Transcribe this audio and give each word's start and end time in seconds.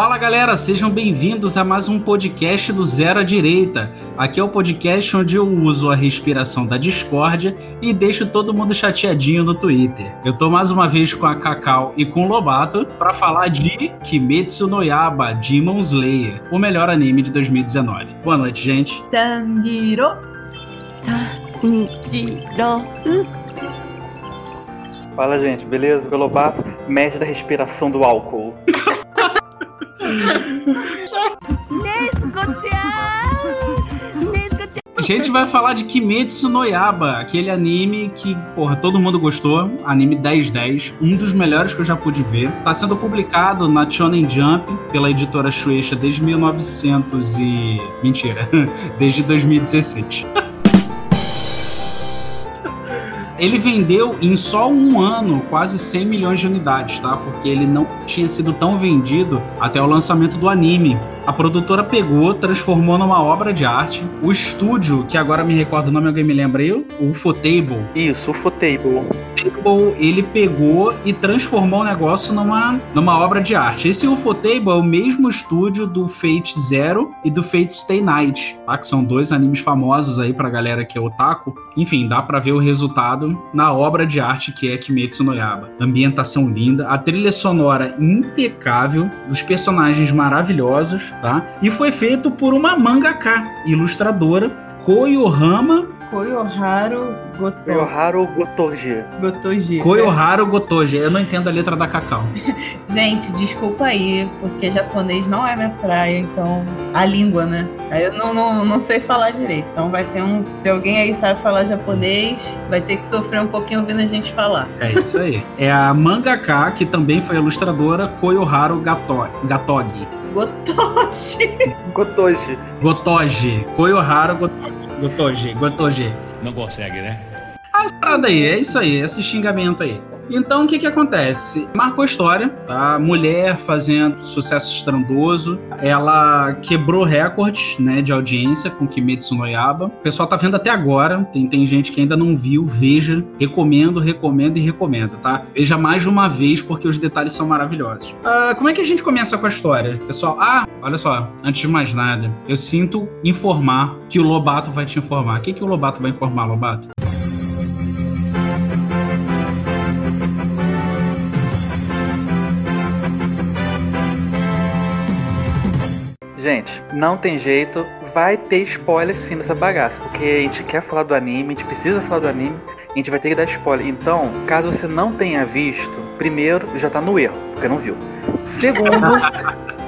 Fala 0.00 0.16
galera, 0.16 0.56
sejam 0.56 0.88
bem-vindos 0.88 1.58
a 1.58 1.62
mais 1.62 1.86
um 1.86 2.00
podcast 2.00 2.72
do 2.72 2.82
Zero 2.82 3.20
à 3.20 3.22
Direita. 3.22 3.92
Aqui 4.16 4.40
é 4.40 4.42
o 4.42 4.48
podcast 4.48 5.14
onde 5.14 5.36
eu 5.36 5.46
uso 5.46 5.90
a 5.90 5.94
respiração 5.94 6.66
da 6.66 6.78
discórdia 6.78 7.54
e 7.82 7.92
deixo 7.92 8.24
todo 8.24 8.54
mundo 8.54 8.74
chateadinho 8.74 9.44
no 9.44 9.54
Twitter. 9.54 10.10
Eu 10.24 10.38
tô 10.38 10.48
mais 10.48 10.70
uma 10.70 10.88
vez 10.88 11.12
com 11.12 11.26
a 11.26 11.34
Cacau 11.34 11.92
e 11.98 12.06
com 12.06 12.24
o 12.24 12.28
Lobato 12.28 12.86
para 12.98 13.12
falar 13.12 13.48
de 13.48 13.92
Kimetsu 14.02 14.66
no 14.66 14.82
Yaba 14.82 15.34
Demon 15.34 15.80
Slayer, 15.80 16.44
o 16.50 16.58
melhor 16.58 16.88
anime 16.88 17.20
de 17.20 17.30
2019. 17.30 18.06
Boa 18.24 18.38
noite, 18.38 18.64
gente. 18.64 19.04
Tanjiro. 19.10 20.16
Tanjiro. 21.60 22.86
Fala, 25.14 25.38
gente, 25.38 25.66
beleza? 25.66 26.06
Pelo 26.08 26.22
Lobato, 26.22 26.64
mede 26.88 27.18
da 27.18 27.26
respiração 27.26 27.90
do 27.90 28.02
álcool. 28.02 28.54
A 35.00 35.02
gente 35.02 35.30
vai 35.30 35.46
falar 35.46 35.72
de 35.72 35.84
Kimetsu 35.84 36.48
no 36.48 36.62
Yaba, 36.62 37.12
aquele 37.12 37.48
anime 37.48 38.12
que, 38.14 38.36
porra, 38.54 38.76
todo 38.76 39.00
mundo 39.00 39.18
gostou, 39.18 39.80
anime 39.84 40.14
1010, 40.14 40.92
um 41.00 41.16
dos 41.16 41.32
melhores 41.32 41.72
que 41.72 41.80
eu 41.80 41.84
já 41.86 41.96
pude 41.96 42.22
ver. 42.24 42.50
Tá 42.62 42.74
sendo 42.74 42.94
publicado 42.94 43.66
na 43.66 43.88
Shonen 43.88 44.28
Jump 44.28 44.70
pela 44.92 45.10
editora 45.10 45.50
Shueisha 45.50 45.96
desde 45.96 46.22
1900 46.22 47.38
e... 47.38 47.80
mentira, 48.02 48.46
desde 49.00 49.22
2016. 49.22 50.26
Ele 53.40 53.58
vendeu 53.58 54.16
em 54.20 54.36
só 54.36 54.70
um 54.70 55.00
ano 55.00 55.40
quase 55.48 55.78
100 55.78 56.04
milhões 56.04 56.40
de 56.40 56.46
unidades, 56.46 57.00
tá? 57.00 57.16
Porque 57.16 57.48
ele 57.48 57.66
não 57.66 57.86
tinha 58.06 58.28
sido 58.28 58.52
tão 58.52 58.78
vendido 58.78 59.40
até 59.58 59.80
o 59.80 59.86
lançamento 59.86 60.36
do 60.36 60.46
anime. 60.46 60.98
A 61.26 61.32
produtora 61.32 61.84
pegou, 61.84 62.34
transformou 62.34 62.98
numa 62.98 63.22
obra 63.22 63.52
de 63.52 63.64
arte. 63.64 64.02
O 64.22 64.32
estúdio, 64.32 65.04
que 65.08 65.16
agora 65.16 65.44
me 65.44 65.54
recordo 65.54 65.88
o 65.88 65.90
nome, 65.90 66.08
alguém 66.08 66.24
me 66.24 66.32
lembra 66.32 66.62
aí? 66.62 66.72
O 66.72 67.10
Ufotable. 67.10 67.78
Isso, 67.94 68.30
Ufotable. 68.30 69.04
Ufotable, 69.36 69.94
ele 69.98 70.22
pegou 70.22 70.94
e 71.04 71.12
transformou 71.12 71.80
o 71.80 71.84
negócio 71.84 72.34
numa, 72.34 72.80
numa 72.94 73.18
obra 73.18 73.40
de 73.40 73.54
arte. 73.54 73.88
Esse 73.88 74.06
Ufotable 74.06 74.70
é 74.70 74.74
o 74.74 74.82
mesmo 74.82 75.28
estúdio 75.28 75.86
do 75.86 76.08
Fate 76.08 76.58
Zero 76.68 77.10
e 77.24 77.30
do 77.30 77.42
Fate 77.42 77.74
Stay 77.74 78.00
Night, 78.00 78.58
tá? 78.66 78.76
Que 78.78 78.86
são 78.86 79.04
dois 79.04 79.32
animes 79.32 79.60
famosos 79.60 80.18
aí 80.18 80.32
pra 80.32 80.50
galera 80.50 80.84
que 80.84 80.98
é 80.98 81.00
otaku. 81.00 81.54
Enfim, 81.76 82.08
dá 82.08 82.20
pra 82.22 82.40
ver 82.40 82.52
o 82.52 82.58
resultado 82.58 83.40
na 83.52 83.72
obra 83.72 84.06
de 84.06 84.20
arte 84.20 84.52
que 84.52 84.70
é 84.72 84.76
Kimetsu 84.76 85.22
no 85.22 85.34
Yaba. 85.34 85.70
Ambientação 85.80 86.48
linda, 86.48 86.88
a 86.88 86.98
trilha 86.98 87.32
sonora 87.32 87.94
impecável, 87.98 89.10
os 89.30 89.42
personagens 89.42 90.10
maravilhosos, 90.10 91.09
tá? 91.20 91.42
E 91.62 91.70
foi 91.70 91.92
feito 91.92 92.30
por 92.30 92.54
uma 92.54 92.76
mangaka, 92.76 93.44
ilustradora, 93.66 94.50
Koyohama 94.84 96.00
Koyoharu 96.10 97.14
Goto... 97.38 97.64
Koyoharu 97.64 98.26
Gotoji. 98.34 99.04
Gotoji. 99.20 99.78
Koyoharu 99.78 100.46
Gotoji. 100.46 100.96
Eu 100.96 101.10
não 101.10 101.20
entendo 101.20 101.48
a 101.48 101.52
letra 101.52 101.76
da 101.76 101.86
Cacau. 101.86 102.24
Gente, 102.90 103.30
desculpa 103.32 103.84
aí, 103.84 104.28
porque 104.40 104.72
japonês 104.72 105.28
não 105.28 105.46
é 105.46 105.54
minha 105.54 105.70
praia, 105.70 106.18
então. 106.18 106.64
A 106.92 107.04
língua, 107.04 107.46
né? 107.46 107.66
Aí 107.90 108.02
eu 108.02 108.12
não, 108.12 108.34
não, 108.34 108.64
não 108.64 108.80
sei 108.80 108.98
falar 108.98 109.30
direito. 109.30 109.66
Então 109.72 109.88
vai 109.88 110.04
ter 110.04 110.20
uns. 110.20 110.46
Se 110.46 110.68
alguém 110.68 110.98
aí 110.98 111.14
sabe 111.14 111.40
falar 111.42 111.64
japonês, 111.64 112.58
vai 112.68 112.80
ter 112.80 112.96
que 112.96 113.04
sofrer 113.04 113.40
um 113.40 113.46
pouquinho 113.46 113.80
ouvindo 113.80 114.00
a 114.00 114.06
gente 114.06 114.32
falar. 114.32 114.68
É 114.80 114.92
isso 114.92 115.16
aí. 115.16 115.42
é 115.56 115.70
a 115.70 115.94
mangaka, 115.94 116.72
que 116.72 116.84
também 116.84 117.22
foi 117.22 117.36
ilustradora, 117.36 118.08
Koyoharu 118.20 118.80
Gato... 118.80 119.28
Gatogi. 119.44 120.19
Gotoji. 120.34 121.74
Gotoji. 121.92 122.58
Gotoji. 122.82 123.64
Koyoharu 123.76 124.36
Gotoji. 124.36 124.80
Gotoji, 125.00 125.54
Gotoji. 125.54 126.12
Não 126.42 126.52
consegue, 126.52 127.00
né? 127.00 127.18
Essa 127.74 127.94
parada 127.94 128.28
aí, 128.28 128.44
é 128.44 128.58
isso 128.58 128.78
aí, 128.78 128.96
esse 128.96 129.22
xingamento 129.22 129.82
aí. 129.82 130.00
Então, 130.30 130.64
o 130.64 130.66
que 130.66 130.78
que 130.78 130.86
acontece? 130.86 131.68
Marcou 131.74 132.02
a 132.02 132.06
história, 132.06 132.48
tá? 132.66 132.98
Mulher 132.98 133.58
fazendo 133.58 134.24
sucesso 134.24 134.72
estrondoso. 134.72 135.58
Ela 135.78 136.54
quebrou 136.62 137.04
recordes, 137.04 137.76
né, 137.78 138.00
de 138.00 138.12
audiência 138.12 138.70
com 138.70 138.86
Kimetsu 138.86 139.34
no 139.34 139.46
Yaba. 139.46 139.86
O 139.86 139.90
pessoal 140.02 140.28
tá 140.28 140.36
vendo 140.36 140.54
até 140.54 140.70
agora. 140.70 141.24
Tem, 141.32 141.48
tem 141.48 141.66
gente 141.66 141.90
que 141.90 142.00
ainda 142.00 142.16
não 142.16 142.36
viu. 142.36 142.66
Veja. 142.66 143.24
Recomendo, 143.38 143.98
recomendo 143.98 144.56
e 144.56 144.60
recomendo, 144.60 145.16
tá? 145.22 145.42
Veja 145.54 145.76
mais 145.76 146.02
de 146.02 146.08
uma 146.08 146.28
vez 146.28 146.62
porque 146.62 146.86
os 146.86 146.98
detalhes 146.98 147.32
são 147.32 147.46
maravilhosos. 147.46 148.14
Ah, 148.24 148.54
como 148.56 148.68
é 148.68 148.72
que 148.72 148.80
a 148.80 148.84
gente 148.84 149.02
começa 149.02 149.36
com 149.36 149.46
a 149.46 149.48
história? 149.48 149.98
Pessoal, 150.06 150.36
ah, 150.40 150.66
olha 150.82 150.96
só. 150.96 151.28
Antes 151.42 151.62
de 151.62 151.68
mais 151.68 151.92
nada, 151.92 152.30
eu 152.48 152.56
sinto 152.56 153.08
informar 153.24 153.96
que 154.08 154.20
o 154.20 154.22
Lobato 154.22 154.70
vai 154.70 154.86
te 154.86 154.98
informar. 154.98 155.40
O 155.40 155.42
que 155.42 155.52
que 155.52 155.64
o 155.64 155.66
Lobato 155.66 156.00
vai 156.00 156.10
informar, 156.10 156.46
Lobato? 156.46 156.88
Gente, 166.40 166.82
não 166.94 167.18
tem 167.18 167.36
jeito, 167.36 167.86
vai 168.14 168.34
ter 168.36 168.62
spoiler 168.62 169.14
sim 169.14 169.34
nessa 169.34 169.54
bagaça, 169.54 170.00
porque 170.00 170.24
a 170.24 170.40
gente 170.40 170.64
quer 170.64 170.80
falar 170.80 171.02
do 171.02 171.14
anime, 171.14 171.54
a 171.54 171.58
gente 171.58 171.66
precisa 171.66 172.00
falar 172.00 172.20
do 172.20 172.28
anime, 172.28 172.56
a 172.88 172.96
gente 172.96 173.10
vai 173.10 173.20
ter 173.20 173.28
que 173.28 173.34
dar 173.34 173.44
spoiler. 173.44 173.86
Então, 173.86 174.32
caso 174.46 174.72
você 174.72 174.86
não 174.86 175.12
tenha 175.12 175.44
visto, 175.44 176.00
primeiro, 176.16 176.66
já 176.78 176.88
tá 176.88 176.98
no 176.98 177.18
erro, 177.18 177.36
porque 177.52 177.68
não 177.68 177.76
viu. 177.76 177.94
Segundo, 178.42 178.90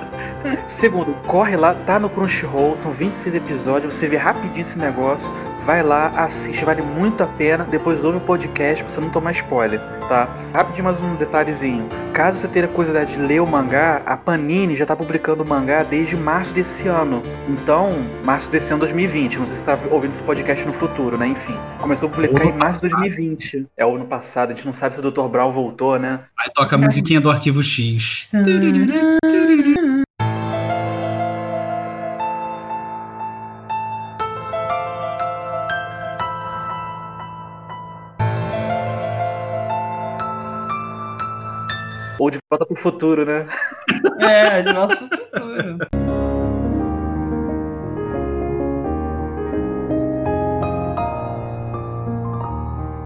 segundo, 0.67 1.15
corre 1.27 1.57
lá, 1.57 1.75
tá 1.75 1.99
no 1.99 2.09
Crunchyroll, 2.09 2.77
são 2.77 2.93
26 2.93 3.35
episódios, 3.35 3.95
você 3.95 4.09
vê 4.09 4.17
rapidinho 4.17 4.63
esse 4.63 4.79
negócio, 4.79 5.33
vai 5.65 5.83
lá, 5.83 6.09
assiste, 6.17 6.65
vale 6.65 6.83
muito 6.83 7.23
a 7.23 7.27
pena. 7.27 7.65
Depois 7.65 8.05
ouve 8.05 8.19
o 8.19 8.21
podcast 8.21 8.83
pra 8.83 8.93
você 8.93 9.01
não 9.01 9.11
tomar 9.11 9.33
spoiler, 9.33 9.81
tá? 10.09 10.29
Rapidinho 10.53 10.85
mais 10.85 11.01
um 11.01 11.15
detalhezinho. 11.15 11.89
Caso 12.13 12.39
você 12.39 12.49
tenha 12.49 12.69
curiosidade 12.69 13.13
de 13.13 13.19
ler 13.19 13.41
o 13.41 13.47
mangá, 13.47 14.03
a 14.05 14.17
Panini 14.17 14.77
já 14.77 14.85
tá 14.85 14.95
publicando 14.95 15.43
o 15.43 15.47
mangá 15.47 15.83
desde 15.83 16.17
março 16.17 16.53
desse 16.53 16.89
ano. 16.89 17.23
Então, 17.49 18.05
março 18.25 18.51
desse 18.51 18.73
ano 18.73 18.81
2020. 18.81 19.39
Não 19.39 19.47
sei 19.47 19.57
se 19.57 19.63
você 19.63 19.67
tá 19.67 19.79
ouvindo 19.91 20.11
esse 20.11 20.23
podcast 20.23 20.67
no 20.67 20.73
futuro, 20.73 21.17
né? 21.17 21.29
Enfim. 21.29 21.57
Começou 21.79 22.09
a 22.09 22.13
publicar 22.13 22.45
em 22.45 22.53
março 22.53 22.83
de 22.83 22.89
2020. 22.91 23.67
É 23.77 23.87
o 23.87 23.95
ano 23.97 24.05
passado, 24.05 24.51
a 24.51 24.55
gente 24.55 24.67
não 24.67 24.73
sabe 24.73 24.95
se 24.95 25.01
o 25.01 25.11
Dr. 25.11 25.29
Brown 25.29 25.53
voltou, 25.53 25.99
né? 25.99 26.21
Aí 26.39 26.51
toca 26.53 26.77
a 26.77 26.79
musiquinha 26.79 27.21
do 27.21 27.31
arquivo 27.31 27.63
X. 27.63 28.29
Ou 42.23 42.31
de 42.31 42.39
volta 42.49 42.65
pro 42.65 42.77
futuro, 42.77 43.27
né? 43.27 43.49
É, 44.23 44.63
de 44.63 44.73
volta 44.73 44.97
pro 44.97 45.09
futuro. 45.09 45.79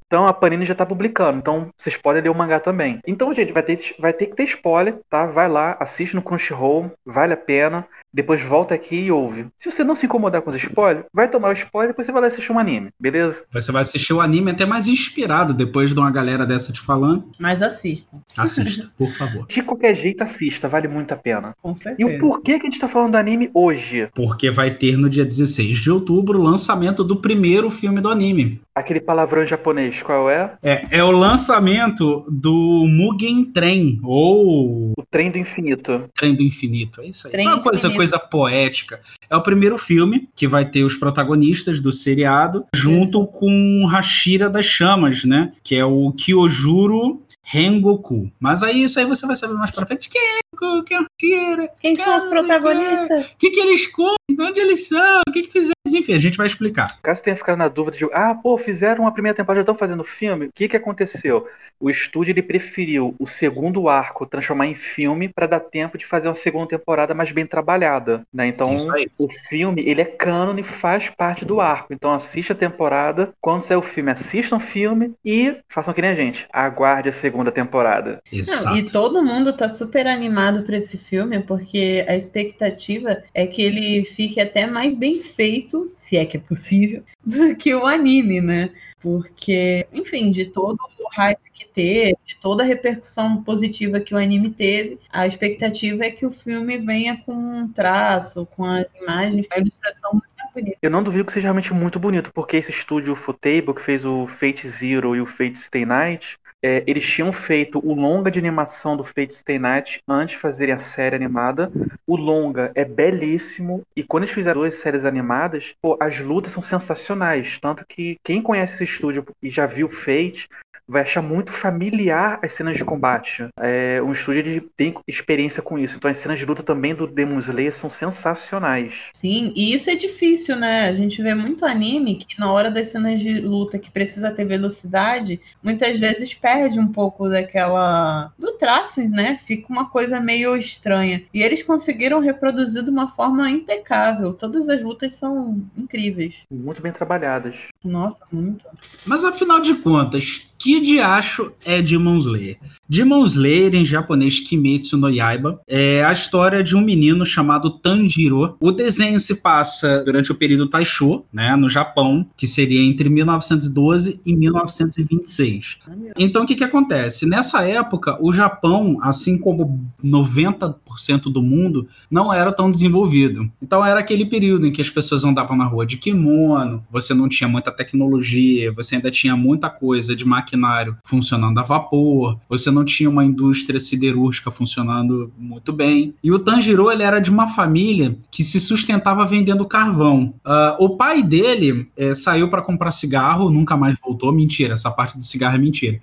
Então 0.06 0.26
a 0.26 0.34
Panini 0.34 0.66
já 0.66 0.74
tá 0.74 0.84
publicando, 0.84 1.38
então 1.38 1.70
vocês 1.74 1.96
podem 1.96 2.22
ler 2.22 2.28
o 2.28 2.34
mangá 2.34 2.60
também. 2.60 3.00
Então, 3.06 3.32
gente, 3.32 3.52
vai 3.52 3.62
ter, 3.62 3.94
vai 3.98 4.12
ter 4.12 4.26
que 4.26 4.36
ter 4.36 4.44
spoiler, 4.44 5.00
tá? 5.08 5.24
Vai 5.24 5.48
lá, 5.48 5.78
assiste 5.80 6.14
no 6.14 6.22
Crunchyroll, 6.22 6.92
vale 7.04 7.32
a 7.32 7.38
pena. 7.38 7.88
Depois 8.16 8.40
volta 8.40 8.74
aqui 8.74 8.96
e 8.96 9.12
ouve. 9.12 9.44
Se 9.58 9.70
você 9.70 9.84
não 9.84 9.94
se 9.94 10.06
incomodar 10.06 10.40
com 10.40 10.48
os 10.48 10.56
spoilers, 10.56 11.04
vai 11.12 11.28
tomar 11.28 11.50
o 11.50 11.52
spoiler 11.52 11.90
e 11.90 11.92
depois 11.92 12.06
você 12.06 12.12
vai 12.12 12.22
lá 12.22 12.28
assistir 12.28 12.50
um 12.50 12.58
anime, 12.58 12.88
beleza? 12.98 13.44
Você 13.52 13.70
vai 13.70 13.82
assistir 13.82 14.14
o 14.14 14.22
anime 14.22 14.52
até 14.52 14.64
mais 14.64 14.86
inspirado 14.86 15.52
depois 15.52 15.92
de 15.92 16.00
uma 16.00 16.10
galera 16.10 16.46
dessa 16.46 16.72
te 16.72 16.80
falando. 16.80 17.30
Mas 17.38 17.60
assista, 17.60 18.16
Assista, 18.34 18.90
por 18.96 19.12
favor. 19.12 19.46
De 19.46 19.60
qualquer 19.62 19.94
jeito, 19.94 20.22
assista, 20.22 20.66
vale 20.66 20.88
muito 20.88 21.12
a 21.12 21.16
pena. 21.16 21.54
com 21.60 21.72
E 21.72 21.74
certeza. 21.74 22.16
o 22.16 22.18
porquê 22.18 22.58
que 22.58 22.66
a 22.66 22.70
gente 22.70 22.80
tá 22.80 22.88
falando 22.88 23.12
do 23.12 23.18
anime 23.18 23.50
hoje? 23.52 24.08
Porque 24.14 24.50
vai 24.50 24.70
ter 24.70 24.96
no 24.96 25.10
dia 25.10 25.24
16 25.26 25.78
de 25.78 25.90
outubro 25.90 26.38
o 26.40 26.42
lançamento 26.42 27.04
do 27.04 27.16
primeiro 27.16 27.70
filme 27.70 28.00
do 28.00 28.08
anime. 28.08 28.62
Aquele 28.74 29.00
palavrão 29.00 29.42
em 29.42 29.46
japonês, 29.46 30.02
qual 30.02 30.30
é? 30.30 30.54
É, 30.62 30.98
é 30.98 31.04
o 31.04 31.10
lançamento 31.10 32.24
do 32.30 32.86
Mugen 32.88 33.44
Train, 33.44 33.98
ou 34.02 34.92
O 34.98 35.02
Trem 35.10 35.30
do 35.30 35.38
Infinito. 35.38 36.04
Trem 36.14 36.34
do 36.34 36.42
Infinito. 36.42 37.00
É 37.00 37.06
isso 37.06 37.26
aí. 37.26 37.32
Trem 37.32 37.46
uma 37.46 37.60
coisa, 37.62 37.86
Infinito. 37.86 38.05
Coisa 38.06 38.18
poética. 38.18 39.00
É 39.28 39.36
o 39.36 39.42
primeiro 39.42 39.76
filme 39.76 40.28
que 40.34 40.46
vai 40.46 40.64
ter 40.64 40.84
os 40.84 40.94
protagonistas 40.94 41.80
do 41.80 41.90
seriado, 41.90 42.64
junto 42.74 43.26
com 43.26 43.86
Hashira 43.86 44.48
das 44.48 44.66
Chamas, 44.66 45.24
né? 45.24 45.52
Que 45.62 45.74
é 45.74 45.84
o 45.84 46.12
Kyojuro 46.12 47.22
Rengoku. 47.42 48.30
Mas 48.38 48.62
aí 48.62 48.84
isso 48.84 48.98
aí 48.98 49.04
você 49.04 49.26
vai 49.26 49.36
saber 49.36 49.54
mais 49.54 49.72
pra 49.72 49.86
frente. 49.86 50.08
Quem 50.08 50.20
é 50.20 50.38
Rengoku? 50.52 50.84
Quem 50.84 50.96
é 50.96 51.00
Hashira? 51.00 51.70
Quem 51.80 51.96
são 51.96 52.16
os 52.16 52.24
Cara, 52.24 52.36
protagonistas? 52.36 53.32
O 53.32 53.38
que, 53.38 53.50
que 53.50 53.60
eles 53.60 53.86
comem? 53.88 54.16
de 54.28 54.42
onde 54.42 54.60
eles 54.60 54.86
são? 54.88 55.20
O 55.26 55.32
que 55.32 55.42
que 55.42 55.50
fizeram? 55.52 55.75
Enfim, 55.92 56.14
a 56.14 56.18
gente 56.18 56.36
vai 56.36 56.46
explicar. 56.46 56.86
Caso 57.02 57.22
tenha 57.22 57.36
ficado 57.36 57.58
na 57.58 57.68
dúvida 57.68 57.96
de, 57.96 58.04
ah, 58.12 58.34
pô, 58.34 58.56
fizeram 58.56 59.04
uma 59.04 59.12
primeira 59.12 59.36
temporada, 59.36 59.60
já 59.60 59.62
estão 59.62 59.74
fazendo 59.74 60.04
filme. 60.04 60.46
O 60.46 60.52
que 60.52 60.68
que 60.68 60.76
aconteceu? 60.76 61.46
O 61.78 61.90
estúdio 61.90 62.32
ele 62.32 62.42
preferiu 62.42 63.14
o 63.18 63.26
segundo 63.26 63.88
arco 63.88 64.24
transformar 64.24 64.66
em 64.66 64.74
filme 64.74 65.28
para 65.28 65.46
dar 65.46 65.60
tempo 65.60 65.98
de 65.98 66.06
fazer 66.06 66.28
uma 66.28 66.34
segunda 66.34 66.66
temporada 66.66 67.14
mais 67.14 67.32
bem 67.32 67.46
trabalhada, 67.46 68.22
né? 68.32 68.46
Então, 68.46 68.88
o 69.18 69.28
filme, 69.28 69.82
ele 69.86 70.00
é 70.00 70.04
cânone 70.04 70.62
e 70.62 70.64
faz 70.64 71.10
parte 71.10 71.44
do 71.44 71.60
arco. 71.60 71.92
Então, 71.92 72.12
assista 72.12 72.54
a 72.54 72.56
temporada, 72.56 73.32
quando 73.40 73.60
sair 73.62 73.76
o 73.76 73.82
filme, 73.82 74.10
assistam 74.10 74.56
o 74.56 74.60
filme 74.60 75.12
e 75.24 75.56
façam 75.68 75.92
que 75.92 76.00
nem 76.00 76.10
a 76.10 76.14
gente, 76.14 76.46
aguarde 76.52 77.10
a 77.10 77.12
segunda 77.12 77.52
temporada. 77.52 78.22
Exato. 78.32 78.64
Não, 78.64 78.76
e 78.76 78.82
todo 78.90 79.22
mundo 79.22 79.54
tá 79.54 79.68
super 79.68 80.06
animado 80.06 80.62
pra 80.62 80.76
esse 80.78 80.96
filme, 80.96 81.40
porque 81.40 82.04
a 82.08 82.16
expectativa 82.16 83.22
é 83.34 83.46
que 83.46 83.60
ele 83.60 84.04
fique 84.06 84.40
até 84.40 84.66
mais 84.66 84.94
bem 84.94 85.20
feito, 85.20 85.75
se 85.92 86.16
é 86.16 86.24
que 86.24 86.36
é 86.36 86.40
possível, 86.40 87.02
do 87.24 87.54
que 87.56 87.74
o 87.74 87.86
anime, 87.86 88.40
né? 88.40 88.70
Porque, 89.00 89.86
enfim, 89.92 90.30
de 90.30 90.46
todo 90.46 90.78
o 90.98 91.08
hype 91.14 91.38
que 91.52 91.66
teve, 91.66 92.16
de 92.24 92.36
toda 92.40 92.62
a 92.62 92.66
repercussão 92.66 93.42
positiva 93.42 94.00
que 94.00 94.14
o 94.14 94.18
anime 94.18 94.50
teve, 94.50 94.98
a 95.12 95.26
expectativa 95.26 96.04
é 96.04 96.10
que 96.10 96.26
o 96.26 96.30
filme 96.30 96.78
venha 96.78 97.16
com 97.24 97.32
um 97.32 97.68
traço, 97.68 98.46
com 98.46 98.64
as 98.64 98.94
imagens, 98.94 99.46
a 99.52 99.58
ilustração 99.58 100.12
muito 100.12 100.52
bonita. 100.54 100.78
Eu 100.82 100.90
não 100.90 101.02
duvido 101.02 101.24
que 101.24 101.32
seja 101.32 101.46
realmente 101.46 101.72
muito 101.72 102.00
bonito, 102.00 102.32
porque 102.32 102.56
esse 102.56 102.70
estúdio 102.70 103.14
Futable, 103.14 103.74
que 103.74 103.82
fez 103.82 104.04
o 104.04 104.26
Fate 104.26 104.68
Zero 104.68 105.14
e 105.14 105.20
o 105.20 105.26
Fate 105.26 105.58
Stay 105.58 105.84
Night, 105.84 106.38
é, 106.62 106.82
eles 106.86 107.04
tinham 107.04 107.32
feito 107.32 107.78
o 107.84 107.94
longa 107.94 108.30
de 108.30 108.38
animação 108.38 108.96
do 108.96 109.04
Fate 109.04 109.34
Stay 109.34 109.58
Night 109.58 110.02
antes 110.08 110.34
de 110.34 110.40
fazerem 110.40 110.74
a 110.74 110.78
série 110.78 111.14
animada. 111.14 111.70
O 112.06 112.16
longa 112.16 112.72
é 112.74 112.84
belíssimo, 112.84 113.82
e 113.94 114.02
quando 114.02 114.24
eles 114.24 114.34
fizeram 114.34 114.60
duas 114.60 114.74
séries 114.74 115.04
animadas, 115.04 115.74
pô, 115.80 115.96
as 116.00 116.18
lutas 116.20 116.52
são 116.52 116.62
sensacionais. 116.62 117.58
Tanto 117.60 117.84
que 117.86 118.16
quem 118.24 118.42
conhece 118.42 118.74
esse 118.74 118.84
estúdio 118.84 119.24
e 119.42 119.50
já 119.50 119.66
viu 119.66 119.88
Fate 119.88 120.48
vai 120.88 121.02
achar 121.02 121.22
muito 121.22 121.52
familiar 121.52 122.38
as 122.42 122.52
cenas 122.52 122.76
de 122.76 122.84
combate. 122.84 123.46
É 123.58 124.00
um 124.02 124.12
estúdio 124.12 124.42
que 124.42 124.60
tem 124.76 124.94
experiência 125.06 125.62
com 125.62 125.78
isso. 125.78 125.96
Então 125.96 126.10
as 126.10 126.18
cenas 126.18 126.38
de 126.38 126.46
luta 126.46 126.62
também 126.62 126.94
do 126.94 127.06
Demon 127.06 127.38
Slayer 127.38 127.74
são 127.74 127.90
sensacionais. 127.90 129.10
Sim, 129.12 129.52
e 129.56 129.74
isso 129.74 129.90
é 129.90 129.94
difícil, 129.94 130.56
né? 130.56 130.88
A 130.88 130.92
gente 130.92 131.22
vê 131.22 131.34
muito 131.34 131.64
anime 131.64 132.16
que 132.16 132.38
na 132.38 132.50
hora 132.50 132.70
das 132.70 132.88
cenas 132.88 133.20
de 133.20 133.40
luta 133.40 133.78
que 133.78 133.90
precisa 133.90 134.30
ter 134.30 134.44
velocidade, 134.44 135.40
muitas 135.62 135.98
vezes 135.98 136.32
perde 136.34 136.78
um 136.78 136.88
pouco 136.88 137.28
daquela 137.28 138.32
do 138.38 138.52
traço, 138.52 139.02
né? 139.10 139.38
Fica 139.46 139.72
uma 139.72 139.88
coisa 139.90 140.20
meio 140.20 140.56
estranha. 140.56 141.24
E 141.32 141.42
eles 141.42 141.62
conseguiram 141.62 142.20
reproduzir 142.20 142.82
de 142.82 142.90
uma 142.90 143.08
forma 143.08 143.50
impecável. 143.50 144.32
Todas 144.32 144.68
as 144.68 144.82
lutas 144.82 145.14
são 145.14 145.60
incríveis. 145.76 146.34
Muito 146.50 146.82
bem 146.82 146.92
trabalhadas. 146.92 147.56
Nossa, 147.86 148.20
muito. 148.32 148.64
Mas 149.04 149.24
afinal 149.24 149.60
de 149.60 149.74
contas, 149.76 150.42
que 150.58 150.80
diacho 150.80 151.52
é 151.64 151.80
Demon 151.80 152.18
Slayer? 152.18 152.58
Demon 152.88 153.24
Slayer, 153.24 153.74
em 153.74 153.84
japonês 153.84 154.38
Kimetsu 154.40 154.96
no 154.96 155.10
Yaiba, 155.10 155.60
é 155.66 156.04
a 156.04 156.12
história 156.12 156.62
de 156.62 156.76
um 156.76 156.80
menino 156.80 157.26
chamado 157.26 157.70
Tanjiro. 157.70 158.56
O 158.60 158.70
desenho 158.70 159.18
se 159.18 159.36
passa 159.36 160.02
durante 160.04 160.30
o 160.30 160.34
período 160.34 160.68
Taisho, 160.68 161.24
né, 161.32 161.56
no 161.56 161.68
Japão, 161.68 162.26
que 162.36 162.46
seria 162.46 162.80
entre 162.80 163.08
1912 163.08 164.20
e 164.24 164.36
1926. 164.36 165.78
Então, 166.16 166.44
o 166.44 166.46
que 166.46 166.54
que 166.54 166.64
acontece? 166.64 167.26
Nessa 167.26 167.62
época, 167.62 168.16
o 168.20 168.32
Japão, 168.32 168.98
assim 169.02 169.36
como 169.36 169.84
90% 170.02 171.22
do 171.24 171.42
mundo, 171.42 171.88
não 172.08 172.32
era 172.32 172.52
tão 172.52 172.70
desenvolvido. 172.70 173.50
Então, 173.60 173.84
era 173.84 173.98
aquele 173.98 174.24
período 174.24 174.66
em 174.66 174.72
que 174.72 174.80
as 174.80 174.90
pessoas 174.90 175.24
andavam 175.24 175.56
na 175.56 175.64
rua 175.64 175.84
de 175.84 175.96
kimono, 175.96 176.84
você 176.90 177.12
não 177.12 177.28
tinha 177.28 177.48
muita 177.48 177.72
tecnologia, 177.76 178.72
você 178.72 178.96
ainda 178.96 179.10
tinha 179.10 179.36
muita 179.36 179.68
coisa 179.70 180.16
de 180.16 180.24
maquinário 180.24 180.96
funcionando 181.04 181.58
a 181.60 181.62
vapor, 181.62 182.38
você 182.48 182.70
não 182.70 182.84
tinha 182.84 183.08
uma 183.10 183.24
indústria 183.24 183.78
siderúrgica 183.78 184.50
funcionando 184.50 185.32
muito 185.38 185.72
bem. 185.72 186.14
E 186.22 186.32
o 186.32 186.38
Tanjiro, 186.38 186.90
ele 186.90 187.02
era 187.02 187.20
de 187.20 187.30
uma 187.30 187.48
família 187.48 188.16
que 188.30 188.42
se 188.42 188.58
sustentava 188.60 189.24
vendendo 189.24 189.64
carvão. 189.66 190.34
Ah, 190.44 190.76
o 190.80 190.90
pai 190.96 191.22
dele 191.22 191.88
eh, 191.96 192.14
saiu 192.14 192.48
para 192.48 192.62
comprar 192.62 192.90
cigarro, 192.90 193.50
nunca 193.50 193.76
mais 193.76 193.96
voltou. 194.02 194.32
Mentira, 194.32 194.74
essa 194.74 194.90
parte 194.90 195.16
do 195.16 195.22
cigarro 195.22 195.56
é 195.56 195.58
mentira. 195.58 196.00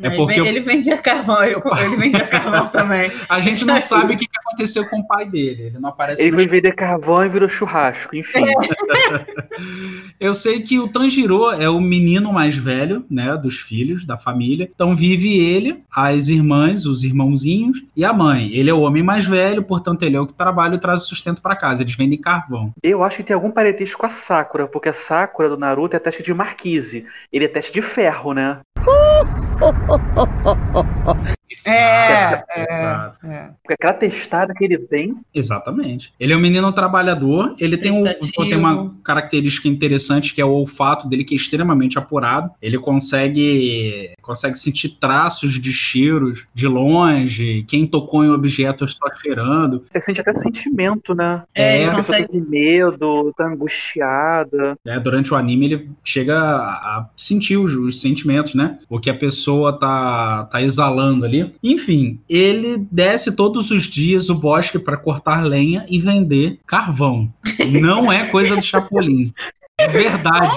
É 0.00 0.06
ele, 0.06 0.16
porque 0.16 0.40
ele 0.40 0.60
vendia 0.60 0.96
carvão, 0.98 1.42
eu- 1.44 1.60
ele 1.84 1.96
vendia 1.96 2.24
carvão 2.26 2.68
também. 2.70 3.10
a 3.28 3.40
gente 3.40 3.64
não 3.64 3.80
sabe 3.80 4.14
o 4.14 4.18
que 4.18 4.26
aconteceu 4.46 4.84
com 4.88 5.00
o 5.00 5.06
pai 5.06 5.28
dele. 5.28 5.62
Ele 5.64 5.78
não 5.78 5.88
aparece 5.88 6.22
Ele 6.22 6.32
foi 6.32 6.46
vender 6.46 6.72
carvão 6.72 7.24
e 7.24 7.28
virou 7.28 7.48
churrasco, 7.48 8.14
enfim. 8.14 8.44
Eu 10.20 10.34
sei 10.34 10.47
que 10.60 10.78
o 10.78 10.88
Tanjiro 10.88 11.50
é 11.50 11.68
o 11.68 11.80
menino 11.80 12.32
mais 12.32 12.56
velho, 12.56 13.04
né, 13.10 13.36
dos 13.36 13.58
filhos 13.58 14.04
da 14.04 14.16
família. 14.16 14.70
Então 14.74 14.96
vive 14.96 15.38
ele, 15.38 15.82
as 15.90 16.28
irmãs, 16.28 16.86
os 16.86 17.04
irmãozinhos 17.04 17.82
e 17.96 18.04
a 18.04 18.12
mãe. 18.12 18.50
Ele 18.52 18.70
é 18.70 18.74
o 18.74 18.80
homem 18.80 19.02
mais 19.02 19.24
velho, 19.24 19.62
portanto 19.62 20.02
ele 20.02 20.16
é 20.16 20.20
o 20.20 20.26
que 20.26 20.34
trabalha 20.34 20.76
e 20.76 20.80
traz 20.80 21.02
o 21.02 21.06
sustento 21.06 21.42
para 21.42 21.56
casa. 21.56 21.82
Eles 21.82 21.94
vendem 21.94 22.20
carvão. 22.20 22.72
Eu 22.82 23.02
acho 23.02 23.18
que 23.18 23.24
tem 23.24 23.34
algum 23.34 23.50
parentesco 23.50 24.00
com 24.00 24.06
a 24.06 24.10
Sakura, 24.10 24.66
porque 24.66 24.88
a 24.88 24.94
Sakura 24.94 25.48
do 25.48 25.56
Naruto 25.56 25.96
é 25.96 25.98
teste 25.98 26.22
de 26.22 26.34
marquise. 26.34 27.06
Ele 27.32 27.44
é 27.44 27.48
teste 27.48 27.72
de 27.72 27.82
ferro, 27.82 28.32
né? 28.32 28.60
É, 31.66 32.28
Exato, 32.32 32.44
é, 32.54 32.62
exato. 32.68 33.26
é. 33.26 33.50
Porque 33.62 33.74
aquela 33.74 33.94
testada 33.94 34.54
que 34.54 34.64
ele 34.64 34.78
tem. 34.78 35.16
Exatamente. 35.34 36.12
Ele 36.18 36.32
é 36.32 36.36
um 36.36 36.40
menino 36.40 36.72
trabalhador, 36.72 37.54
ele 37.58 37.76
tem, 37.76 37.92
um, 37.92 38.04
tem 38.04 38.54
uma 38.56 38.94
característica 39.02 39.68
interessante 39.68 40.32
que 40.34 40.40
é 40.40 40.44
o 40.44 40.50
olfato 40.50 41.08
dele 41.08 41.24
que 41.24 41.34
é 41.34 41.36
extremamente 41.36 41.98
apurado. 41.98 42.50
Ele 42.60 42.78
consegue 42.78 44.12
consegue 44.22 44.58
sentir 44.58 44.90
traços 45.00 45.54
de 45.54 45.72
cheiros 45.72 46.46
de 46.54 46.66
longe, 46.68 47.64
quem 47.66 47.86
tocou 47.86 48.24
em 48.24 48.30
objeto 48.30 48.84
está 48.84 49.10
cheirando. 49.22 49.84
Ele 49.92 50.02
sente 50.02 50.20
até 50.20 50.34
sentimento, 50.34 51.14
né? 51.14 51.42
É, 51.54 51.78
É, 51.78 51.82
ele 51.82 51.90
A 51.90 51.94
pessoa 51.96 52.18
tá 52.18 52.26
consegue. 52.26 52.48
medo, 52.50 53.32
tá 53.36 53.46
angustiada. 53.46 54.76
né? 54.84 54.98
Durante 55.00 55.32
o 55.32 55.36
anime 55.36 55.66
ele 55.66 55.90
chega 56.04 56.38
a 56.38 56.88
a 56.88 57.08
sentir 57.16 57.56
os, 57.56 57.74
os 57.74 58.00
sentimentos, 58.00 58.54
né? 58.54 58.78
O 58.88 58.98
que 58.98 59.10
a 59.10 59.14
pessoa 59.14 59.78
tá, 59.78 60.44
tá 60.44 60.62
exalando 60.62 61.24
ali. 61.26 61.54
Enfim, 61.62 62.20
ele 62.28 62.86
desce 62.90 63.34
todos 63.34 63.70
os 63.70 63.84
dias 63.84 64.28
o 64.28 64.34
bosque 64.34 64.78
para 64.78 64.96
cortar 64.96 65.44
lenha 65.44 65.84
e 65.88 65.98
vender 65.98 66.60
carvão. 66.66 67.32
Não 67.80 68.12
é 68.12 68.26
coisa 68.28 68.54
do 68.56 68.62
Chapolin. 68.62 69.32
É 69.78 69.86
verdade. 69.88 70.56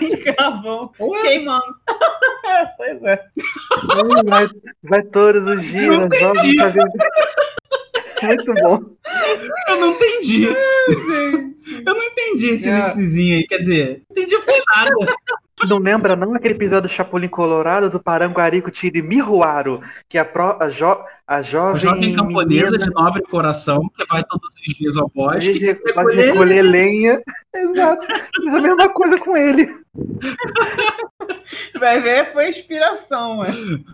em 0.00 0.16
carvão, 0.34 0.92
queimando. 1.22 1.62
É, 2.44 2.66
pois 2.76 3.02
é. 3.04 3.24
Vai, 4.24 4.48
vai 4.82 5.02
todos 5.04 5.46
os 5.46 5.62
dias, 5.64 6.04
entendi. 6.04 6.58
fazendo. 6.58 6.90
Muito 8.22 8.54
bom. 8.54 8.80
Eu 9.68 9.80
não 9.80 9.90
entendi. 9.92 10.44
Eu 10.44 11.94
não 11.94 12.02
entendi 12.02 12.48
esse 12.48 12.68
É. 12.68 12.82
aí. 13.36 13.46
Quer 13.46 13.58
dizer, 13.58 14.02
não 14.10 14.22
entendi 14.22 14.42
foi 14.42 14.62
nada. 14.74 14.90
Não 15.68 15.78
lembra 15.78 16.16
não 16.16 16.34
aquele 16.34 16.54
episódio 16.54 16.88
do 16.88 16.92
Chapolin 16.92 17.28
Colorado 17.28 17.88
do 17.88 18.00
Paranguarico 18.00 18.70
Tiri 18.70 19.02
Miruaro, 19.02 19.80
que 20.08 20.18
a, 20.18 20.24
pro, 20.24 20.56
a, 20.60 20.68
jo, 20.68 20.86
a 21.26 21.36
A 21.36 21.42
jovem, 21.42 21.80
jovem 21.80 22.16
camponesa 22.16 22.72
menina 22.72 22.78
de 22.78 22.90
nobre 22.90 23.22
coração 23.22 23.88
que 23.96 24.04
vai 24.06 24.22
todos 24.24 24.48
os 24.54 24.74
dias 24.74 24.96
ao 24.96 25.10
bosque. 25.14 25.52
de 25.52 25.66
recolher 25.66 25.92
recolher, 25.94 26.32
recolher 26.32 26.62
lenha. 26.62 27.22
Exato. 27.54 28.06
Fiz 28.06 28.54
a 28.54 28.60
mesma 28.60 28.88
coisa 28.88 29.18
com 29.18 29.36
ele. 29.36 29.68
Vai 31.78 32.00
ver, 32.00 32.32
foi 32.32 32.48
inspiração, 32.48 33.38
ué. 33.38 33.50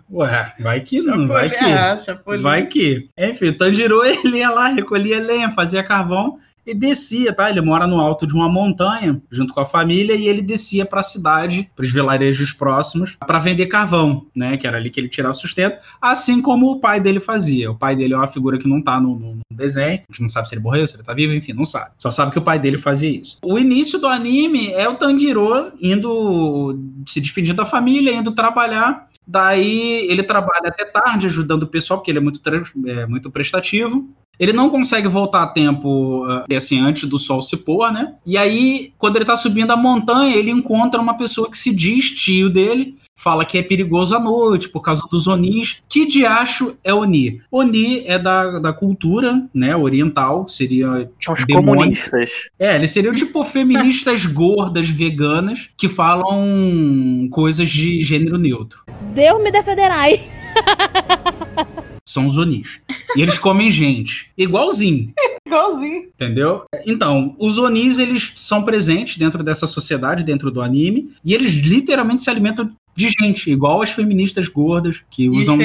Ué, 0.09 0.53
vai 0.59 0.79
que 0.81 1.01
não, 1.01 1.27
vai 1.27 1.49
que. 1.49 1.65
Ah, 1.65 1.97
Chapolin. 1.97 2.41
Vai 2.41 2.67
que. 2.67 3.09
Enfim, 3.17 3.51
Tanjiro 3.51 4.03
ele 4.05 4.37
ia 4.37 4.49
lá, 4.49 4.67
recolhia 4.67 5.19
lenha, 5.19 5.51
fazia 5.51 5.83
carvão 5.83 6.39
e 6.65 6.73
descia, 6.75 7.33
tá? 7.33 7.49
Ele 7.49 7.61
mora 7.61 7.87
no 7.87 7.99
alto 7.99 8.27
de 8.27 8.33
uma 8.33 8.47
montanha, 8.49 9.21
junto 9.31 9.53
com 9.53 9.59
a 9.59 9.65
família, 9.65 10.13
e 10.15 10.27
ele 10.27 10.41
descia 10.41 10.85
para 10.85 10.99
a 10.99 11.03
cidade, 11.03 11.69
para 11.75 11.83
os 11.83 11.91
vilarejos 11.91 12.51
próximos, 12.51 13.15
para 13.25 13.39
vender 13.39 13.65
carvão, 13.67 14.25
né? 14.35 14.55
Que 14.57 14.67
era 14.67 14.77
ali 14.77 14.89
que 14.89 14.99
ele 14.99 15.09
tirava 15.09 15.33
o 15.33 15.37
sustento, 15.37 15.77
assim 16.01 16.41
como 16.41 16.71
o 16.71 16.79
pai 16.79 16.99
dele 16.99 17.19
fazia. 17.19 17.71
O 17.71 17.75
pai 17.75 17.95
dele 17.95 18.13
é 18.13 18.17
uma 18.17 18.27
figura 18.27 18.57
que 18.57 18.67
não 18.67 18.81
tá 18.81 18.99
no, 18.99 19.17
no- 19.17 19.35
no 19.35 19.57
desenho, 19.57 19.99
a 20.07 20.11
gente 20.11 20.21
não 20.21 20.29
sabe 20.29 20.47
se 20.49 20.55
ele 20.55 20.61
morreu, 20.61 20.87
se 20.87 20.95
ele 20.95 21.03
tá 21.03 21.13
vivo, 21.13 21.33
enfim, 21.33 21.53
não 21.53 21.65
sabe. 21.65 21.91
Só 21.97 22.11
sabe 22.11 22.31
que 22.31 22.39
o 22.39 22.43
pai 22.43 22.59
dele 22.59 22.77
fazia 22.77 23.09
isso. 23.09 23.39
O 23.43 23.57
início 23.57 23.99
do 23.99 24.07
anime 24.07 24.71
é 24.73 24.87
o 24.87 24.95
Tanjiro 24.95 25.71
indo 25.81 26.77
se 27.07 27.19
despedindo 27.21 27.57
da 27.57 27.65
família, 27.65 28.11
indo 28.13 28.31
trabalhar. 28.31 29.07
Daí 29.25 30.07
ele 30.09 30.23
trabalha 30.23 30.67
até 30.69 30.85
tarde 30.85 31.27
ajudando 31.27 31.63
o 31.63 31.67
pessoal, 31.67 31.99
porque 31.99 32.11
ele 32.11 32.17
é 32.17 32.21
muito, 32.21 32.41
é, 32.87 33.05
muito 33.05 33.29
prestativo. 33.29 34.09
Ele 34.39 34.53
não 34.53 34.69
consegue 34.69 35.07
voltar 35.07 35.43
a 35.43 35.47
tempo, 35.47 36.25
uh, 36.25 36.55
assim, 36.55 36.79
antes 36.79 37.07
do 37.09 37.19
sol 37.19 37.41
se 37.41 37.57
pôr, 37.57 37.91
né? 37.91 38.13
E 38.25 38.37
aí, 38.37 38.93
quando 38.97 39.17
ele 39.17 39.25
tá 39.25 39.35
subindo 39.35 39.71
a 39.71 39.77
montanha, 39.77 40.35
ele 40.35 40.49
encontra 40.49 41.01
uma 41.01 41.17
pessoa 41.17 41.51
que 41.51 41.57
se 41.57 41.75
diz 41.75 42.11
tio 42.11 42.49
dele, 42.49 42.95
fala 43.19 43.43
que 43.43 43.57
é 43.57 43.61
perigoso 43.61 44.15
à 44.15 44.19
noite 44.19 44.69
por 44.69 44.79
causa 44.79 45.03
dos 45.11 45.27
Onis. 45.27 45.81
Que 45.89 46.05
diacho 46.05 46.77
é 46.83 46.93
Oni? 46.93 47.41
Oni 47.51 48.03
é 48.07 48.17
da, 48.17 48.59
da 48.59 48.71
cultura, 48.71 49.43
né, 49.53 49.75
oriental, 49.75 50.47
seria 50.47 51.09
tipo, 51.19 51.33
Os 51.33 51.43
comunistas. 51.43 52.29
É, 52.57 52.75
eles 52.75 52.91
seriam 52.91 53.13
tipo 53.13 53.43
feministas 53.43 54.25
gordas, 54.25 54.89
veganas, 54.89 55.69
que 55.77 55.89
falam 55.89 57.27
coisas 57.29 57.69
de 57.69 58.01
gênero 58.01 58.37
neutro. 58.37 58.79
Deus 59.13 59.43
me 59.43 59.51
defenderai. 59.51 60.21
São 62.09 62.25
os 62.25 62.37
Onis. 62.37 62.79
E 63.15 63.21
eles 63.21 63.37
comem 63.37 63.69
gente. 63.69 64.31
Igualzinho. 64.35 65.13
Igualzinho. 65.45 66.07
Entendeu? 66.15 66.63
Então, 66.83 67.35
os 67.37 67.59
Onis, 67.59 67.99
eles 67.99 68.33
são 68.35 68.63
presentes 68.63 69.15
dentro 69.15 69.43
dessa 69.43 69.67
sociedade, 69.67 70.23
dentro 70.23 70.49
do 70.49 70.59
anime, 70.59 71.11
e 71.23 71.35
eles 71.35 71.53
literalmente 71.53 72.23
se 72.23 72.29
alimentam 72.31 72.71
de 72.95 73.09
gente, 73.09 73.51
igual 73.51 73.83
as 73.83 73.91
feministas 73.91 74.47
gordas 74.47 75.03
que 75.11 75.25
E 75.25 75.29
usam 75.29 75.59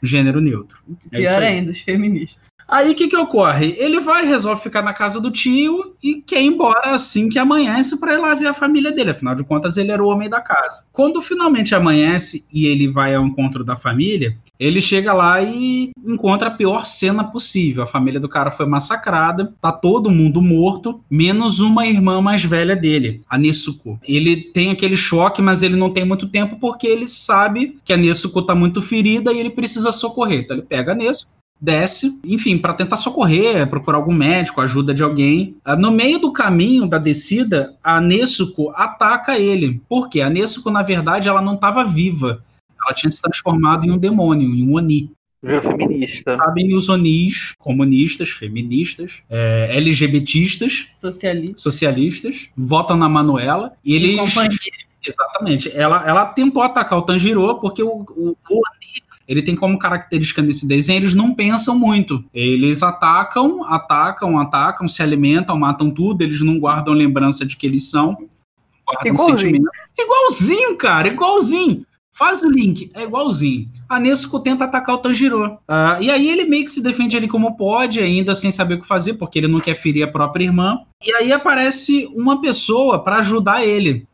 gênero 0.00 0.40
neutro. 0.40 0.78
É 1.10 1.18
Pior 1.18 1.42
aí. 1.42 1.56
ainda, 1.56 1.72
os 1.72 1.80
feministas. 1.80 2.49
Aí 2.70 2.92
o 2.92 2.94
que 2.94 3.08
que 3.08 3.16
ocorre? 3.16 3.74
Ele 3.78 3.98
vai, 3.98 4.24
resolve 4.24 4.62
ficar 4.62 4.80
na 4.80 4.94
casa 4.94 5.20
do 5.20 5.28
tio 5.28 5.96
e 6.00 6.22
quer 6.22 6.40
ir 6.40 6.46
embora 6.46 6.94
assim 6.94 7.28
que 7.28 7.36
amanhece 7.36 7.98
para 7.98 8.14
ir 8.14 8.18
lá 8.18 8.32
ver 8.36 8.46
a 8.46 8.54
família 8.54 8.92
dele. 8.92 9.10
Afinal 9.10 9.34
de 9.34 9.42
contas, 9.42 9.76
ele 9.76 9.90
era 9.90 10.02
o 10.02 10.06
homem 10.06 10.30
da 10.30 10.40
casa. 10.40 10.84
Quando 10.92 11.20
finalmente 11.20 11.74
amanhece 11.74 12.46
e 12.52 12.66
ele 12.66 12.86
vai 12.86 13.12
ao 13.12 13.26
encontro 13.26 13.64
da 13.64 13.74
família, 13.74 14.36
ele 14.56 14.80
chega 14.80 15.12
lá 15.12 15.42
e 15.42 15.90
encontra 16.06 16.46
a 16.46 16.52
pior 16.52 16.86
cena 16.86 17.24
possível. 17.24 17.82
A 17.82 17.88
família 17.88 18.20
do 18.20 18.28
cara 18.28 18.52
foi 18.52 18.66
massacrada, 18.66 19.52
tá 19.60 19.72
todo 19.72 20.08
mundo 20.08 20.40
morto, 20.40 21.00
menos 21.10 21.58
uma 21.58 21.88
irmã 21.88 22.22
mais 22.22 22.44
velha 22.44 22.76
dele, 22.76 23.22
a 23.28 23.36
Nesuko. 23.36 23.98
Ele 24.06 24.36
tem 24.36 24.70
aquele 24.70 24.96
choque, 24.96 25.42
mas 25.42 25.64
ele 25.64 25.74
não 25.74 25.90
tem 25.90 26.04
muito 26.04 26.28
tempo 26.28 26.56
porque 26.60 26.86
ele 26.86 27.08
sabe 27.08 27.78
que 27.84 27.92
a 27.92 27.96
Nesuko 27.96 28.42
tá 28.42 28.54
muito 28.54 28.80
ferida 28.80 29.32
e 29.32 29.40
ele 29.40 29.50
precisa 29.50 29.90
socorrer. 29.90 30.42
Então 30.42 30.56
ele 30.56 30.66
pega 30.66 30.92
a 30.92 30.94
Nesuko 30.94 31.39
desce, 31.60 32.18
enfim, 32.24 32.56
para 32.56 32.72
tentar 32.74 32.96
socorrer, 32.96 33.68
procurar 33.68 33.98
algum 33.98 34.14
médico, 34.14 34.60
ajuda 34.60 34.94
de 34.94 35.02
alguém. 35.02 35.56
Ah, 35.64 35.76
No 35.76 35.90
meio 35.90 36.18
do 36.18 36.32
caminho 36.32 36.86
da 36.86 36.98
descida, 36.98 37.76
a 37.82 38.00
Nesuko 38.00 38.72
ataca 38.74 39.38
ele. 39.38 39.80
Por 39.88 40.08
quê? 40.08 40.20
A 40.20 40.30
Nesuko, 40.30 40.70
na 40.70 40.82
verdade, 40.82 41.28
ela 41.28 41.42
não 41.42 41.54
estava 41.54 41.84
viva. 41.84 42.42
Ela 42.82 42.94
tinha 42.94 43.10
se 43.10 43.20
transformado 43.20 43.86
em 43.86 43.90
um 43.90 43.98
demônio, 43.98 44.54
em 44.54 44.62
um 44.66 44.74
Oni. 44.74 45.10
Virou 45.42 45.62
feminista. 45.62 46.36
Sabem 46.36 46.74
os 46.74 46.88
Onis, 46.90 47.54
comunistas, 47.58 48.28
feministas, 48.28 49.12
é, 49.28 49.70
LGBTistas, 49.74 50.88
Socialista. 50.92 51.58
socialistas, 51.58 52.48
votam 52.56 52.96
na 52.96 53.08
Manuela 53.08 53.72
e 53.84 53.94
eles. 53.94 54.16
Exatamente. 55.02 55.70
Ela, 55.74 56.06
ela 56.06 56.26
tentou 56.26 56.62
atacar 56.62 56.98
o 56.98 57.02
Tanjiro 57.02 57.58
porque 57.58 57.82
o, 57.82 57.88
o, 58.10 58.36
o 58.50 58.60
ele 59.30 59.42
tem 59.42 59.54
como 59.54 59.78
característica 59.78 60.42
nesse 60.42 60.66
desenho, 60.66 60.98
eles 60.98 61.14
não 61.14 61.32
pensam 61.32 61.78
muito. 61.78 62.24
Eles 62.34 62.82
atacam, 62.82 63.62
atacam, 63.62 64.36
atacam, 64.40 64.88
se 64.88 65.04
alimentam, 65.04 65.56
matam 65.56 65.88
tudo, 65.88 66.22
eles 66.22 66.40
não 66.40 66.58
guardam 66.58 66.92
lembrança 66.92 67.46
de 67.46 67.56
que 67.56 67.64
eles 67.64 67.88
são. 67.88 68.28
Guardam 68.84 69.14
Igualzinho. 69.14 69.38
sentimento. 69.38 69.70
Igualzinho, 69.96 70.76
cara, 70.76 71.06
igualzinho. 71.06 71.86
Faz 72.12 72.42
o 72.42 72.50
link, 72.50 72.90
é 72.92 73.04
igualzinho. 73.04 73.68
A 73.88 74.00
Nesuko 74.00 74.40
tenta 74.40 74.64
atacar 74.64 74.96
o 74.96 74.98
Tanjiro. 74.98 75.58
Ah, 75.68 75.96
e 76.00 76.10
aí 76.10 76.28
ele 76.28 76.44
meio 76.44 76.64
que 76.64 76.72
se 76.72 76.82
defende 76.82 77.16
ali 77.16 77.28
como 77.28 77.56
pode, 77.56 78.00
ainda 78.00 78.34
sem 78.34 78.50
saber 78.50 78.74
o 78.74 78.80
que 78.80 78.86
fazer, 78.86 79.14
porque 79.14 79.38
ele 79.38 79.46
não 79.46 79.60
quer 79.60 79.76
ferir 79.76 80.02
a 80.02 80.10
própria 80.10 80.42
irmã. 80.42 80.80
E 81.06 81.14
aí 81.14 81.32
aparece 81.32 82.10
uma 82.16 82.40
pessoa 82.40 82.98
para 82.98 83.18
ajudar 83.18 83.64
ele 83.64 84.08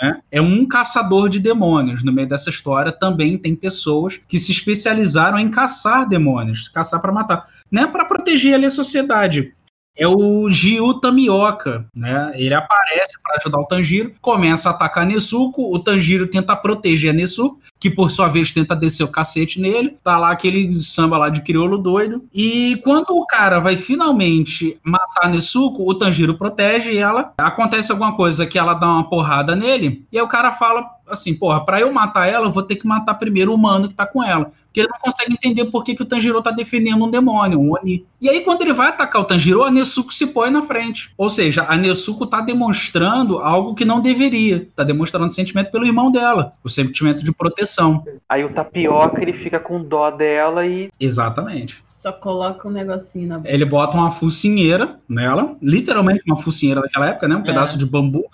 né? 0.00 0.20
É 0.30 0.40
um 0.40 0.66
caçador 0.66 1.28
de 1.28 1.38
demônios. 1.38 2.02
No 2.02 2.12
meio 2.12 2.28
dessa 2.28 2.50
história 2.50 2.90
também 2.90 3.36
tem 3.36 3.54
pessoas 3.54 4.18
que 4.28 4.38
se 4.38 4.50
especializaram 4.50 5.38
em 5.38 5.50
caçar 5.50 6.08
demônios, 6.08 6.68
caçar 6.68 7.00
para 7.00 7.12
matar, 7.12 7.48
né? 7.70 7.86
Para 7.86 8.04
proteger 8.04 8.54
ali 8.54 8.66
a 8.66 8.70
sociedade. 8.70 9.52
É 9.96 10.06
o 10.06 10.50
Giu 10.50 10.94
Tamioka, 10.94 11.84
né? 11.94 12.32
Ele 12.34 12.54
aparece 12.54 13.20
para 13.22 13.36
ajudar 13.36 13.58
o 13.58 13.66
Tanjiro, 13.66 14.14
começa 14.20 14.70
a 14.70 14.72
atacar 14.72 15.04
a 15.04 15.06
Nezuko, 15.06 15.74
o 15.74 15.78
Tanjiro 15.78 16.26
tenta 16.26 16.56
proteger 16.56 17.10
a 17.10 17.12
Nezuko, 17.12 17.60
que 17.78 17.90
por 17.90 18.10
sua 18.10 18.28
vez 18.28 18.52
tenta 18.52 18.74
descer 18.76 19.04
o 19.04 19.08
cacete 19.08 19.60
nele. 19.60 19.98
Tá 20.02 20.16
lá 20.16 20.30
aquele 20.30 20.82
samba 20.82 21.18
lá 21.18 21.28
de 21.28 21.42
crioulo 21.42 21.76
doido. 21.76 22.24
E 22.32 22.80
quando 22.82 23.10
o 23.10 23.26
cara 23.26 23.58
vai 23.58 23.76
finalmente 23.76 24.78
matar 24.82 25.26
a 25.26 25.28
Nezuko, 25.28 25.88
o 25.88 25.94
Tanjiro 25.94 26.36
protege 26.36 26.96
ela. 26.96 27.32
Acontece 27.38 27.92
alguma 27.92 28.14
coisa 28.14 28.46
que 28.46 28.58
ela 28.58 28.74
dá 28.74 28.86
uma 28.86 29.08
porrada 29.08 29.54
nele, 29.54 30.06
e 30.10 30.18
aí 30.18 30.24
o 30.24 30.28
cara 30.28 30.52
fala 30.52 30.84
assim, 31.08 31.34
porra, 31.34 31.64
pra 31.64 31.80
eu 31.80 31.92
matar 31.92 32.28
ela, 32.28 32.46
eu 32.46 32.52
vou 32.52 32.62
ter 32.62 32.76
que 32.76 32.86
matar 32.86 33.14
primeiro 33.14 33.50
o 33.50 33.54
humano 33.54 33.88
que 33.88 33.94
tá 33.94 34.06
com 34.06 34.22
ela. 34.22 34.52
Porque 34.70 34.80
ele 34.80 34.88
não 34.88 35.00
consegue 35.00 35.32
entender 35.32 35.64
por 35.64 35.82
que, 35.82 35.96
que 35.96 36.02
o 36.02 36.06
Tanjiro 36.06 36.40
tá 36.40 36.52
defendendo 36.52 37.04
um 37.04 37.10
demônio, 37.10 37.58
um 37.58 37.72
Oni. 37.74 38.06
E 38.20 38.28
aí, 38.30 38.42
quando 38.42 38.62
ele 38.62 38.72
vai 38.72 38.88
atacar 38.88 39.20
o 39.20 39.24
Tanjiro, 39.24 39.64
a 39.64 39.70
Nesuko 39.70 40.14
se 40.14 40.28
põe 40.28 40.48
na 40.48 40.62
frente. 40.62 41.12
Ou 41.18 41.28
seja, 41.28 41.64
a 41.68 41.76
Nesuko 41.76 42.24
tá 42.24 42.40
demonstrando 42.40 43.38
algo 43.38 43.74
que 43.74 43.84
não 43.84 44.00
deveria. 44.00 44.68
Tá 44.76 44.84
demonstrando 44.84 45.32
sentimento 45.32 45.72
pelo 45.72 45.84
irmão 45.84 46.10
dela. 46.12 46.52
O 46.62 46.68
sentimento 46.70 47.24
de 47.24 47.32
proteção. 47.32 48.04
Aí 48.28 48.44
o 48.44 48.52
tapioca 48.52 49.20
ele 49.20 49.32
fica 49.32 49.58
com 49.58 49.82
dó 49.82 50.08
dela 50.10 50.64
e. 50.64 50.88
Exatamente. 51.00 51.82
Só 51.84 52.12
coloca 52.12 52.68
um 52.68 52.70
negocinho 52.70 53.26
na 53.28 53.38
boca. 53.38 53.50
Ele 53.50 53.64
bota 53.64 53.96
uma 53.96 54.10
focinheira 54.12 55.00
nela, 55.08 55.56
literalmente 55.60 56.22
uma 56.26 56.36
focinheira 56.40 56.80
daquela 56.80 57.08
época, 57.08 57.26
né? 57.26 57.34
Um 57.34 57.40
É. 57.40 57.44
pedaço 57.44 57.76
de 57.76 57.84
bambu 57.84 58.24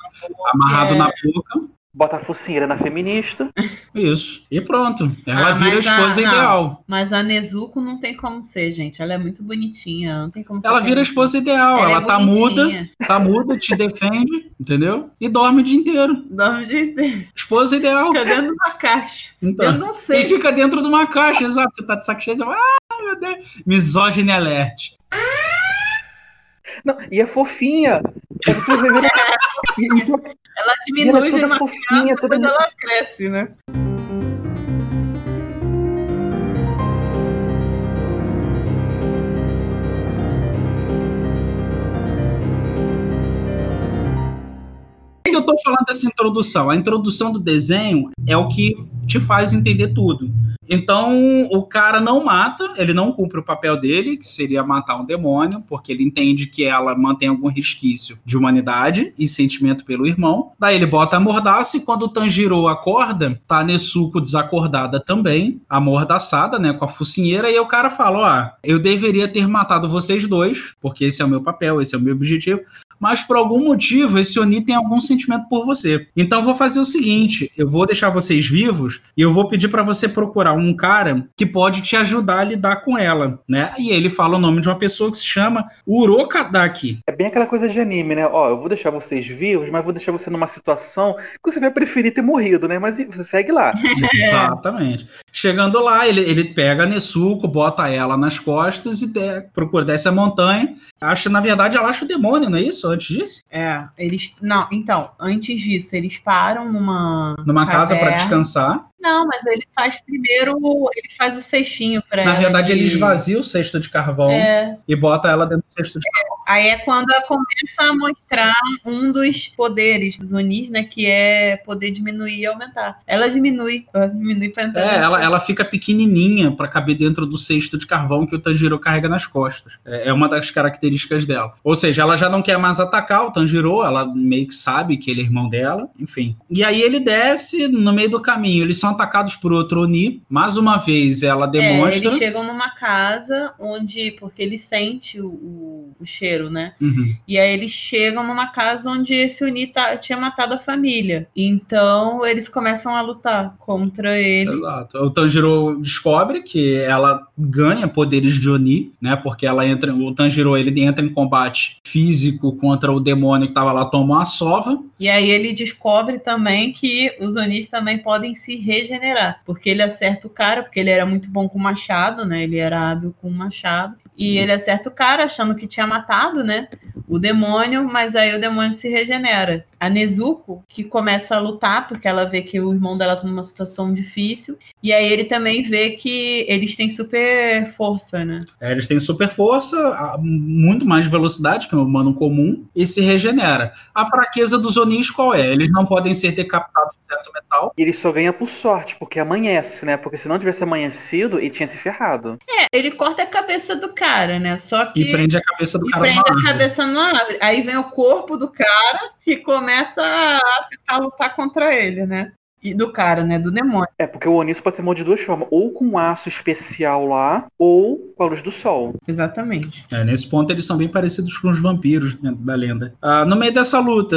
amarrado 0.53 0.95
É. 0.95 0.99
na 0.99 1.07
boca. 1.07 1.61
Bota 1.99 2.17
a 2.17 2.21
focinheira 2.21 2.67
na 2.67 2.77
feminista. 2.77 3.49
Isso. 3.95 4.45
E 4.51 4.61
pronto. 4.61 5.11
Ela 5.27 5.49
Ah, 5.49 5.55
vira 5.55 5.71
a 5.71 5.77
a- 5.77 5.79
esposa 5.81 6.21
não. 6.21 6.29
ideal. 6.29 6.85
Mas 6.87 7.11
a 7.11 7.23
Nezuko 7.23 7.81
não 7.81 7.99
tem 7.99 8.15
como 8.15 8.43
ser, 8.43 8.71
gente. 8.73 9.01
Ela 9.01 9.15
é 9.15 9.19
muito 9.19 9.43
bonitinha. 9.43 10.19
Não 10.19 10.29
tem 10.31 10.43
como 10.43 10.61
ser. 10.61 10.69
Ela 10.69 10.81
vira 10.81 11.01
a 11.01 11.03
esposa 11.03 11.39
ideal. 11.39 11.79
Ela, 11.79 12.03
é 12.03 12.05
tá 12.05 12.19
muda, 12.19 12.87
tá 13.07 13.19
muda, 13.19 13.57
te 13.59 13.75
defende, 13.75 14.51
entendeu? 14.61 15.09
E 15.19 15.27
dorme 15.27 15.63
o 15.63 15.65
dia 15.65 15.79
inteiro. 15.79 16.23
Dorme 16.29 16.65
o 16.65 16.69
dia 16.69 16.81
inteiro. 16.83 17.27
Esposa 17.35 17.77
ideal. 17.77 18.09
Fica 18.13 18.25
dentro 18.27 18.43
de 18.49 18.53
uma 18.53 18.71
caixa. 18.73 19.31
Então, 19.41 19.65
Eu 19.67 19.73
não 19.73 19.93
sei. 19.95 20.23
e 20.25 20.29
fica 20.29 20.53
dentro 20.53 20.83
de 20.83 20.89
uma 20.89 21.07
caixa, 21.07 21.45
exato. 21.45 21.71
Você 21.77 21.87
tá 21.87 21.95
de 21.95 22.05
saco 22.05 22.21
cheio, 22.21 22.37
você 22.37 22.45
fala, 22.45 22.57
ah, 22.59 23.03
meu 23.05 23.19
Deus. 23.19 23.39
Misogyny 23.65 24.31
alert. 24.33 24.93
Não, 26.85 26.99
e 27.11 27.21
é 27.23 27.27
fofinha. 27.27 28.03
Vocês 28.45 28.81
verem. 28.83 29.11
E, 29.79 29.89
e, 30.89 31.01
Ela 31.01 31.01
e 31.01 31.05
diminui, 31.05 31.19
ela 31.19 31.27
é 31.27 31.31
vira 31.31 31.47
uma 31.47 31.59
fofinha, 31.59 32.03
criança, 32.03 32.21
toda. 32.21 32.39
depois 32.39 32.55
ela 32.55 32.71
cresce, 32.79 33.29
né? 33.29 33.49
Que 45.31 45.37
eu 45.37 45.43
tô 45.43 45.57
falando 45.63 45.85
dessa 45.87 46.07
introdução? 46.07 46.71
A 46.71 46.77
introdução 46.77 47.33
do 47.33 47.39
desenho 47.39 48.11
é 48.27 48.37
o 48.37 48.49
que 48.49 48.77
te 49.07 49.21
faz 49.21 49.53
entender 49.53 49.89
tudo. 49.89 50.31
Então, 50.69 51.49
o 51.51 51.63
cara 51.63 52.01
não 52.01 52.25
mata, 52.25 52.75
ele 52.77 52.93
não 52.93 53.13
cumpre 53.13 53.39
o 53.39 53.45
papel 53.45 53.81
dele, 53.81 54.17
que 54.17 54.27
seria 54.27 54.65
matar 54.65 54.97
um 54.97 55.05
demônio, 55.05 55.63
porque 55.69 55.93
ele 55.93 56.03
entende 56.03 56.47
que 56.47 56.65
ela 56.65 56.97
mantém 56.97 57.29
algum 57.29 57.49
resquício 57.49 58.19
de 58.25 58.37
humanidade 58.37 59.13
e 59.19 59.29
sentimento 59.29 59.85
pelo 59.85 60.07
irmão. 60.07 60.53
Daí 60.59 60.75
ele 60.75 60.87
bota 60.87 61.17
a 61.17 61.21
mordaça 61.21 61.77
e 61.77 61.81
quando 61.81 62.03
o 62.05 62.09
Tanjiro 62.09 62.67
acorda, 62.67 63.41
tá 63.47 63.63
Nesuko 63.63 64.21
desacordada 64.21 64.99
também, 64.99 65.61
amordaçada, 65.69 66.59
né, 66.59 66.73
com 66.73 66.85
a 66.85 66.89
focinheira, 66.89 67.51
e 67.51 67.59
o 67.59 67.67
cara 67.67 67.91
fala, 67.91 68.19
ó, 68.19 68.57
eu 68.65 68.79
deveria 68.79 69.29
ter 69.29 69.47
matado 69.47 69.89
vocês 69.89 70.27
dois, 70.27 70.75
porque 70.81 71.05
esse 71.05 71.23
é 71.23 71.25
o 71.25 71.29
meu 71.29 71.43
papel, 71.43 71.81
esse 71.81 71.95
é 71.95 71.99
o 71.99 72.01
meu 72.01 72.15
objetivo, 72.15 72.61
mas 72.99 73.23
por 73.23 73.37
algum 73.37 73.65
motivo 73.65 74.19
esse 74.19 74.39
Oni 74.39 74.65
tem 74.65 74.75
algum 74.75 75.01
sentimento 75.01 75.49
por 75.49 75.65
você. 75.65 76.07
Então 76.17 76.41
eu 76.41 76.45
vou 76.45 76.55
fazer 76.55 76.81
o 76.81 76.85
seguinte, 76.85 77.51
eu 77.57 77.69
vou 77.69 77.87
deixar 77.87 78.11
vocês 78.11 78.47
vivos 78.49 79.01
e 79.17 79.23
eu 79.23 79.33
vou 79.33 79.49
pedir 79.49 79.69
pra 79.69 79.83
você 79.83 80.09
procurar 80.09 80.53
um 80.53 80.75
cara 80.75 81.27
que 81.37 81.47
pode 81.47 81.83
te 81.83 81.97
ajudar 81.97 82.39
a 82.41 82.45
lidar 82.45 82.77
com 82.77 82.97
ela, 82.97 83.41
né? 83.49 83.75
E 83.79 83.91
ele 83.91 84.11
fala 84.11 84.37
o 84.37 84.41
nome 84.41 84.61
de 84.61 84.69
uma 84.69 84.79
pessoa 84.79 85.11
que 85.11 85.17
se 85.19 85.25
chama 85.25 85.67
Urokadaki. 85.87 87.01
É 87.07 87.13
bem 87.13 87.27
aquela 87.27 87.47
coisa 87.47 87.69
de 87.69 87.81
anime, 87.81 88.15
né? 88.15 88.27
Ó, 88.27 88.51
eu 88.51 88.59
vou 88.59 88.69
deixar 88.69 88.91
vocês 88.91 89.27
vivos, 89.27 89.69
mas 89.71 89.85
vou 89.85 89.93
deixar 89.93 90.13
você 90.13 90.31
numa 90.31 90.47
situação 90.47 91.15
que 91.15 91.51
você 91.51 91.61
vai 91.61 91.71
preferir 91.71 92.15
ter 92.15 92.23
morrido, 92.23 92.69
né? 92.69 92.79
Mas 92.79 92.97
você 92.97 93.25
segue 93.25 93.53
lá. 93.53 93.73
Exatamente. 94.15 95.07
Chegando 95.33 95.81
lá, 95.81 96.07
ele, 96.09 96.21
ele 96.21 96.45
pega 96.45 96.85
a 96.85 96.87
Nesuko, 96.87 97.49
bota 97.49 97.89
ela 97.89 98.17
nas 98.17 98.39
costas 98.39 99.03
e 99.03 99.07
de- 99.07 99.43
procura 99.55 99.85
desce 99.85 100.09
a 100.09 100.13
montanha. 100.13 100.75
Acha, 101.01 101.29
na 101.29 101.41
verdade, 101.41 101.77
ela 101.77 101.89
acha 101.89 102.05
o 102.05 102.09
demônio, 102.09 102.49
não 102.49 102.59
é 102.59 102.63
isso? 102.63 102.86
Isso? 102.87 102.93
Antes 102.93 103.17
disso? 103.17 103.41
É, 103.51 103.85
eles. 103.99 104.33
Não, 104.41 104.69
então, 104.73 105.11
antes 105.19 105.61
disso, 105.61 105.95
eles 105.97 106.19
param 106.19 106.73
numa. 106.73 107.37
Numa 107.45 107.67
casa 107.67 107.95
para 107.95 108.05
caverna. 108.11 108.23
descansar. 108.23 108.87
Não, 109.01 109.27
mas 109.27 109.45
ele 109.47 109.63
faz 109.75 110.01
primeiro. 110.01 110.57
Ele 110.97 111.09
faz 111.17 111.37
o 111.37 111.43
cestinho 111.43 112.03
pra 112.09 112.25
Na 112.25 112.35
verdade, 112.35 112.67
de- 112.69 112.73
ele 112.73 112.85
esvazia 112.85 113.39
o 113.39 113.45
cesto 113.45 113.79
de 113.79 113.89
carvão 113.89 114.31
É, 114.31 114.79
e 114.89 114.97
bota 114.97 115.29
ela 115.29 115.47
dentro 115.47 115.65
do 115.67 115.73
cesto 115.73 116.01
de 116.01 116.11
carvão. 116.11 116.37
aí 116.49 116.69
é 116.69 116.79
quando 116.79 117.11
ela 117.13 117.23
começa 117.23 117.83
a 117.83 117.95
mostrar 117.95 118.55
um 118.85 119.13
dos 119.13 119.49
poderes 119.49 120.19
dos 120.19 120.33
Onis, 120.33 120.71
né? 120.71 120.83
Que 120.83 121.07
é 121.07 121.57
poder 121.59 121.91
diminuir 121.91 122.39
e 122.41 122.47
aumentar. 122.47 123.01
Ela 123.07 123.29
diminui. 123.29 123.87
Ela 123.95 124.09
diminui 124.09 124.49
pra 124.49 124.65
entrar. 124.65 124.83
É, 124.83 124.97
ela, 124.97 125.23
ela 125.23 125.41
fica 125.41 125.65
pequenininha 125.65 126.51
para 126.51 126.67
caber 126.67 126.97
dentro 126.97 127.27
do 127.27 127.39
cesto 127.39 127.77
de 127.79 127.87
carvão 127.87 128.27
que 128.27 128.35
o 128.35 128.39
Tanjiro 128.41 128.79
carrega 128.79 129.09
nas 129.09 129.27
costas. 129.27 129.75
É 129.85 130.07
é 130.09 130.13
uma 130.13 130.29
das 130.29 130.51
características 130.51 131.27
dela. 131.27 131.55
Ou 131.65 131.75
seja, 131.77 132.03
ela 132.03 132.17
já 132.17 132.29
não 132.29 132.41
quer 132.43 132.57
mais 132.59 132.79
atacar 132.81 133.25
o 133.27 133.31
Tanjiro, 133.33 133.83
ela 133.83 134.07
meio 134.07 134.47
que 134.47 134.55
sabe 134.55 134.97
que 134.97 135.11
ele 135.11 135.21
é 135.21 135.25
irmão 135.25 135.49
dela, 135.49 135.89
enfim. 135.99 136.37
E 136.49 136.63
aí 136.65 136.81
ele 136.81 137.01
desce 137.01 137.67
no 137.69 137.93
meio 137.93 138.09
do 138.11 138.21
caminho, 138.23 138.63
eles 138.65 138.79
são 138.79 138.96
atacados 138.97 139.37
por 139.37 139.53
outro 139.53 139.83
Oni. 139.83 140.23
Mais 140.29 140.57
uma 140.57 140.77
vez, 140.79 141.23
ela 141.23 141.47
É, 141.47 141.51
demonstra. 141.51 141.97
eles 141.97 142.19
chegam 142.19 142.43
numa 142.45 142.71
casa 142.71 143.53
onde. 143.59 144.11
Porque 144.19 144.43
ele 144.43 144.59
sente 144.59 145.21
o, 145.21 145.27
o, 145.29 145.91
o 146.01 146.07
cheiro, 146.07 146.51
né? 146.51 146.73
Uhum. 146.81 147.15
E 147.29 147.39
aí 147.39 147.53
eles 147.53 147.71
chegam 147.71 148.27
numa 148.27 148.47
casa 148.49 148.91
onde 148.91 149.15
esse 149.15 149.45
Oni 149.45 149.67
tá- 149.67 149.97
tinha 149.97 150.19
matado 150.19 150.55
a 150.55 150.59
família. 150.59 151.29
Então 151.37 152.25
eles 152.27 152.49
começam 152.49 152.95
a 152.95 153.01
lutar 153.01 153.55
contra 153.59 154.19
ele. 154.19 154.51
Exato. 154.51 154.99
O 154.99 155.11
Tanjiro 155.11 155.79
descobre 155.81 156.43
que 156.43 156.75
ela 156.77 157.27
ganha 157.37 157.87
poderes 157.89 158.39
de 158.41 158.49
Oni, 158.51 158.93
né? 159.01 159.17
Porque 159.17 159.47
ela 159.47 159.67
entra, 159.67 159.95
o 159.95 160.15
Tanjiro 160.15 160.57
ele 160.57 160.81
entra 160.83 161.05
em 161.05 161.09
combate 161.13 161.79
físico 161.85 162.53
contra 162.57 162.93
o 162.93 163.01
demônio 163.01 163.47
que 163.49 163.53
tava 163.55 163.73
lá, 163.73 163.85
toma 163.85 164.17
uma 164.17 164.25
sova. 164.25 164.79
E 164.99 165.09
aí 165.09 165.31
ele 165.31 165.53
descobre 165.53 166.19
também 166.19 166.73
que 166.73 167.15
os 167.21 167.37
Onis 167.37 167.69
também 167.69 167.99
podem 167.99 168.35
se 168.35 168.57
regenerar. 168.81 169.41
Porque 169.45 169.69
ele 169.69 169.83
acerta 169.83 170.27
o 170.27 170.31
cara, 170.31 170.63
porque 170.63 170.81
ele 170.81 170.91
era 170.91 171.07
muito 171.07 171.31
bom 171.31 171.49
com 171.49 171.59
machado, 171.59 172.25
né? 172.25 172.43
Ele 172.43 172.59
era 172.59 172.91
hábil 172.91 173.15
com 173.21 173.31
machado. 173.31 173.97
E 174.17 174.39
ele 174.39 174.53
acerta 174.53 174.89
o 174.89 174.93
cara 174.93 175.25
achando 175.25 175.55
que 175.55 175.67
tinha 175.67 175.87
matado, 175.87 176.43
né? 176.43 176.69
O 177.07 177.19
demônio, 177.19 177.85
mas 177.85 178.17
aí 178.17 178.35
o 178.35 178.41
demônio 178.41 178.73
se 178.73 178.89
regenera. 178.89 179.67
A 179.79 179.89
Nezuko, 179.89 180.65
que 180.69 180.83
começa 180.85 181.37
a 181.37 181.39
lutar, 181.39 181.89
porque 181.89 182.09
ela 182.09 182.25
vê 182.25 182.43
que 182.43 182.61
o 182.61 182.73
irmão 182.73 182.97
dela 182.97 183.17
tá 183.17 183.27
numa 183.27 183.45
situação 183.45 183.93
difícil. 183.93 184.59
E 184.83 184.93
aí 184.93 185.11
ele 185.13 185.25
também 185.25 185.63
vê 185.63 185.91
que 185.91 186.47
eles 186.49 186.75
têm 186.77 186.89
super 186.89 187.71
força, 187.77 188.25
né? 188.25 188.39
É, 188.61 188.73
eles 188.73 188.87
têm 188.87 188.99
super 188.99 189.29
força, 189.29 189.77
muito 190.21 190.87
mais 190.87 191.07
velocidade 191.07 191.69
que 191.69 191.77
um 191.77 191.83
humano 191.83 192.15
comum, 192.15 192.65
e 192.75 192.87
se 192.87 193.01
regenera. 193.01 193.73
A 193.95 194.07
fraqueza 194.07 194.59
dos 194.59 194.77
Onis 194.77 195.11
qual 195.11 195.35
é? 195.35 195.47
Eles 195.47 195.71
não 195.71 195.85
podem 195.85 196.15
ser 196.15 196.33
decapitados 196.33 196.95
de 196.97 197.15
certo 197.15 197.31
metal. 197.33 197.73
E 197.77 197.83
ele 197.83 197.93
só 197.93 198.11
ganha 198.13 198.33
por 198.33 198.49
sorte, 198.49 198.97
porque 198.99 199.21
amanhece, 199.21 199.85
né? 199.85 199.97
Porque 199.97 200.17
se 200.17 200.29
não 200.29 200.39
tivesse 200.39 200.63
amanhecido, 200.63 201.39
ele 201.39 201.51
tinha 201.51 201.69
se 201.69 201.77
ferrado. 201.77 202.39
É, 202.49 202.67
ele 202.73 202.91
corta 202.91 203.23
a 203.23 203.27
cabeça 203.27 203.77
do 203.77 203.91
cara, 203.91 204.39
né? 204.39 204.57
Só 204.57 204.87
que. 204.87 205.03
E 205.03 205.13
prende 205.13 205.37
a 205.37 205.43
cabeça 205.43 205.79
do 205.79 205.87
E 205.87 205.91
cara 205.91 206.03
prende 206.03 206.19
a 206.19 206.23
árvore. 206.23 206.45
cabeça 206.45 206.87
na 206.87 207.09
árvore. 207.09 207.39
Aí 207.41 207.63
vem 207.63 207.77
o 207.77 207.85
corpo 207.85 208.37
do 208.37 208.49
cara 208.49 209.11
e 209.27 209.37
começa 209.37 209.66
a 210.03 210.69
tentar 210.71 210.99
lutar 210.99 211.35
contra 211.37 211.75
ele, 211.75 212.07
né? 212.07 212.33
E 212.67 212.75
do 212.75 212.91
cara, 212.91 213.23
né? 213.23 213.39
Do 213.39 213.53
demônio. 213.53 213.87
É, 213.97 214.09
porque 214.09 214.29
o 214.29 214.35
Onis 214.35 214.61
pode 214.61 214.75
ser 214.75 214.83
morto 214.83 214.99
de 214.99 215.05
duas 215.05 215.21
formas. 215.21 215.47
Ou 215.53 215.71
com 215.71 215.85
um 215.87 215.99
aço 215.99 216.29
especial 216.29 217.07
lá, 217.07 217.47
ou 217.57 218.13
com 218.17 218.25
a 218.25 218.27
luz 218.27 218.43
do 218.43 218.51
sol. 218.51 218.95
Exatamente. 219.07 219.85
É, 219.93 220.03
nesse 220.03 220.29
ponto 220.29 220.51
eles 220.51 220.67
são 220.67 220.77
bem 220.77 220.89
parecidos 220.89 221.39
com 221.39 221.49
os 221.49 221.61
vampiros 221.61 222.21
né, 222.21 222.35
da 222.37 222.55
lenda. 222.57 222.95
Ah, 223.01 223.25
no 223.25 223.37
meio 223.37 223.55
dessa 223.55 223.79
luta, 223.79 224.17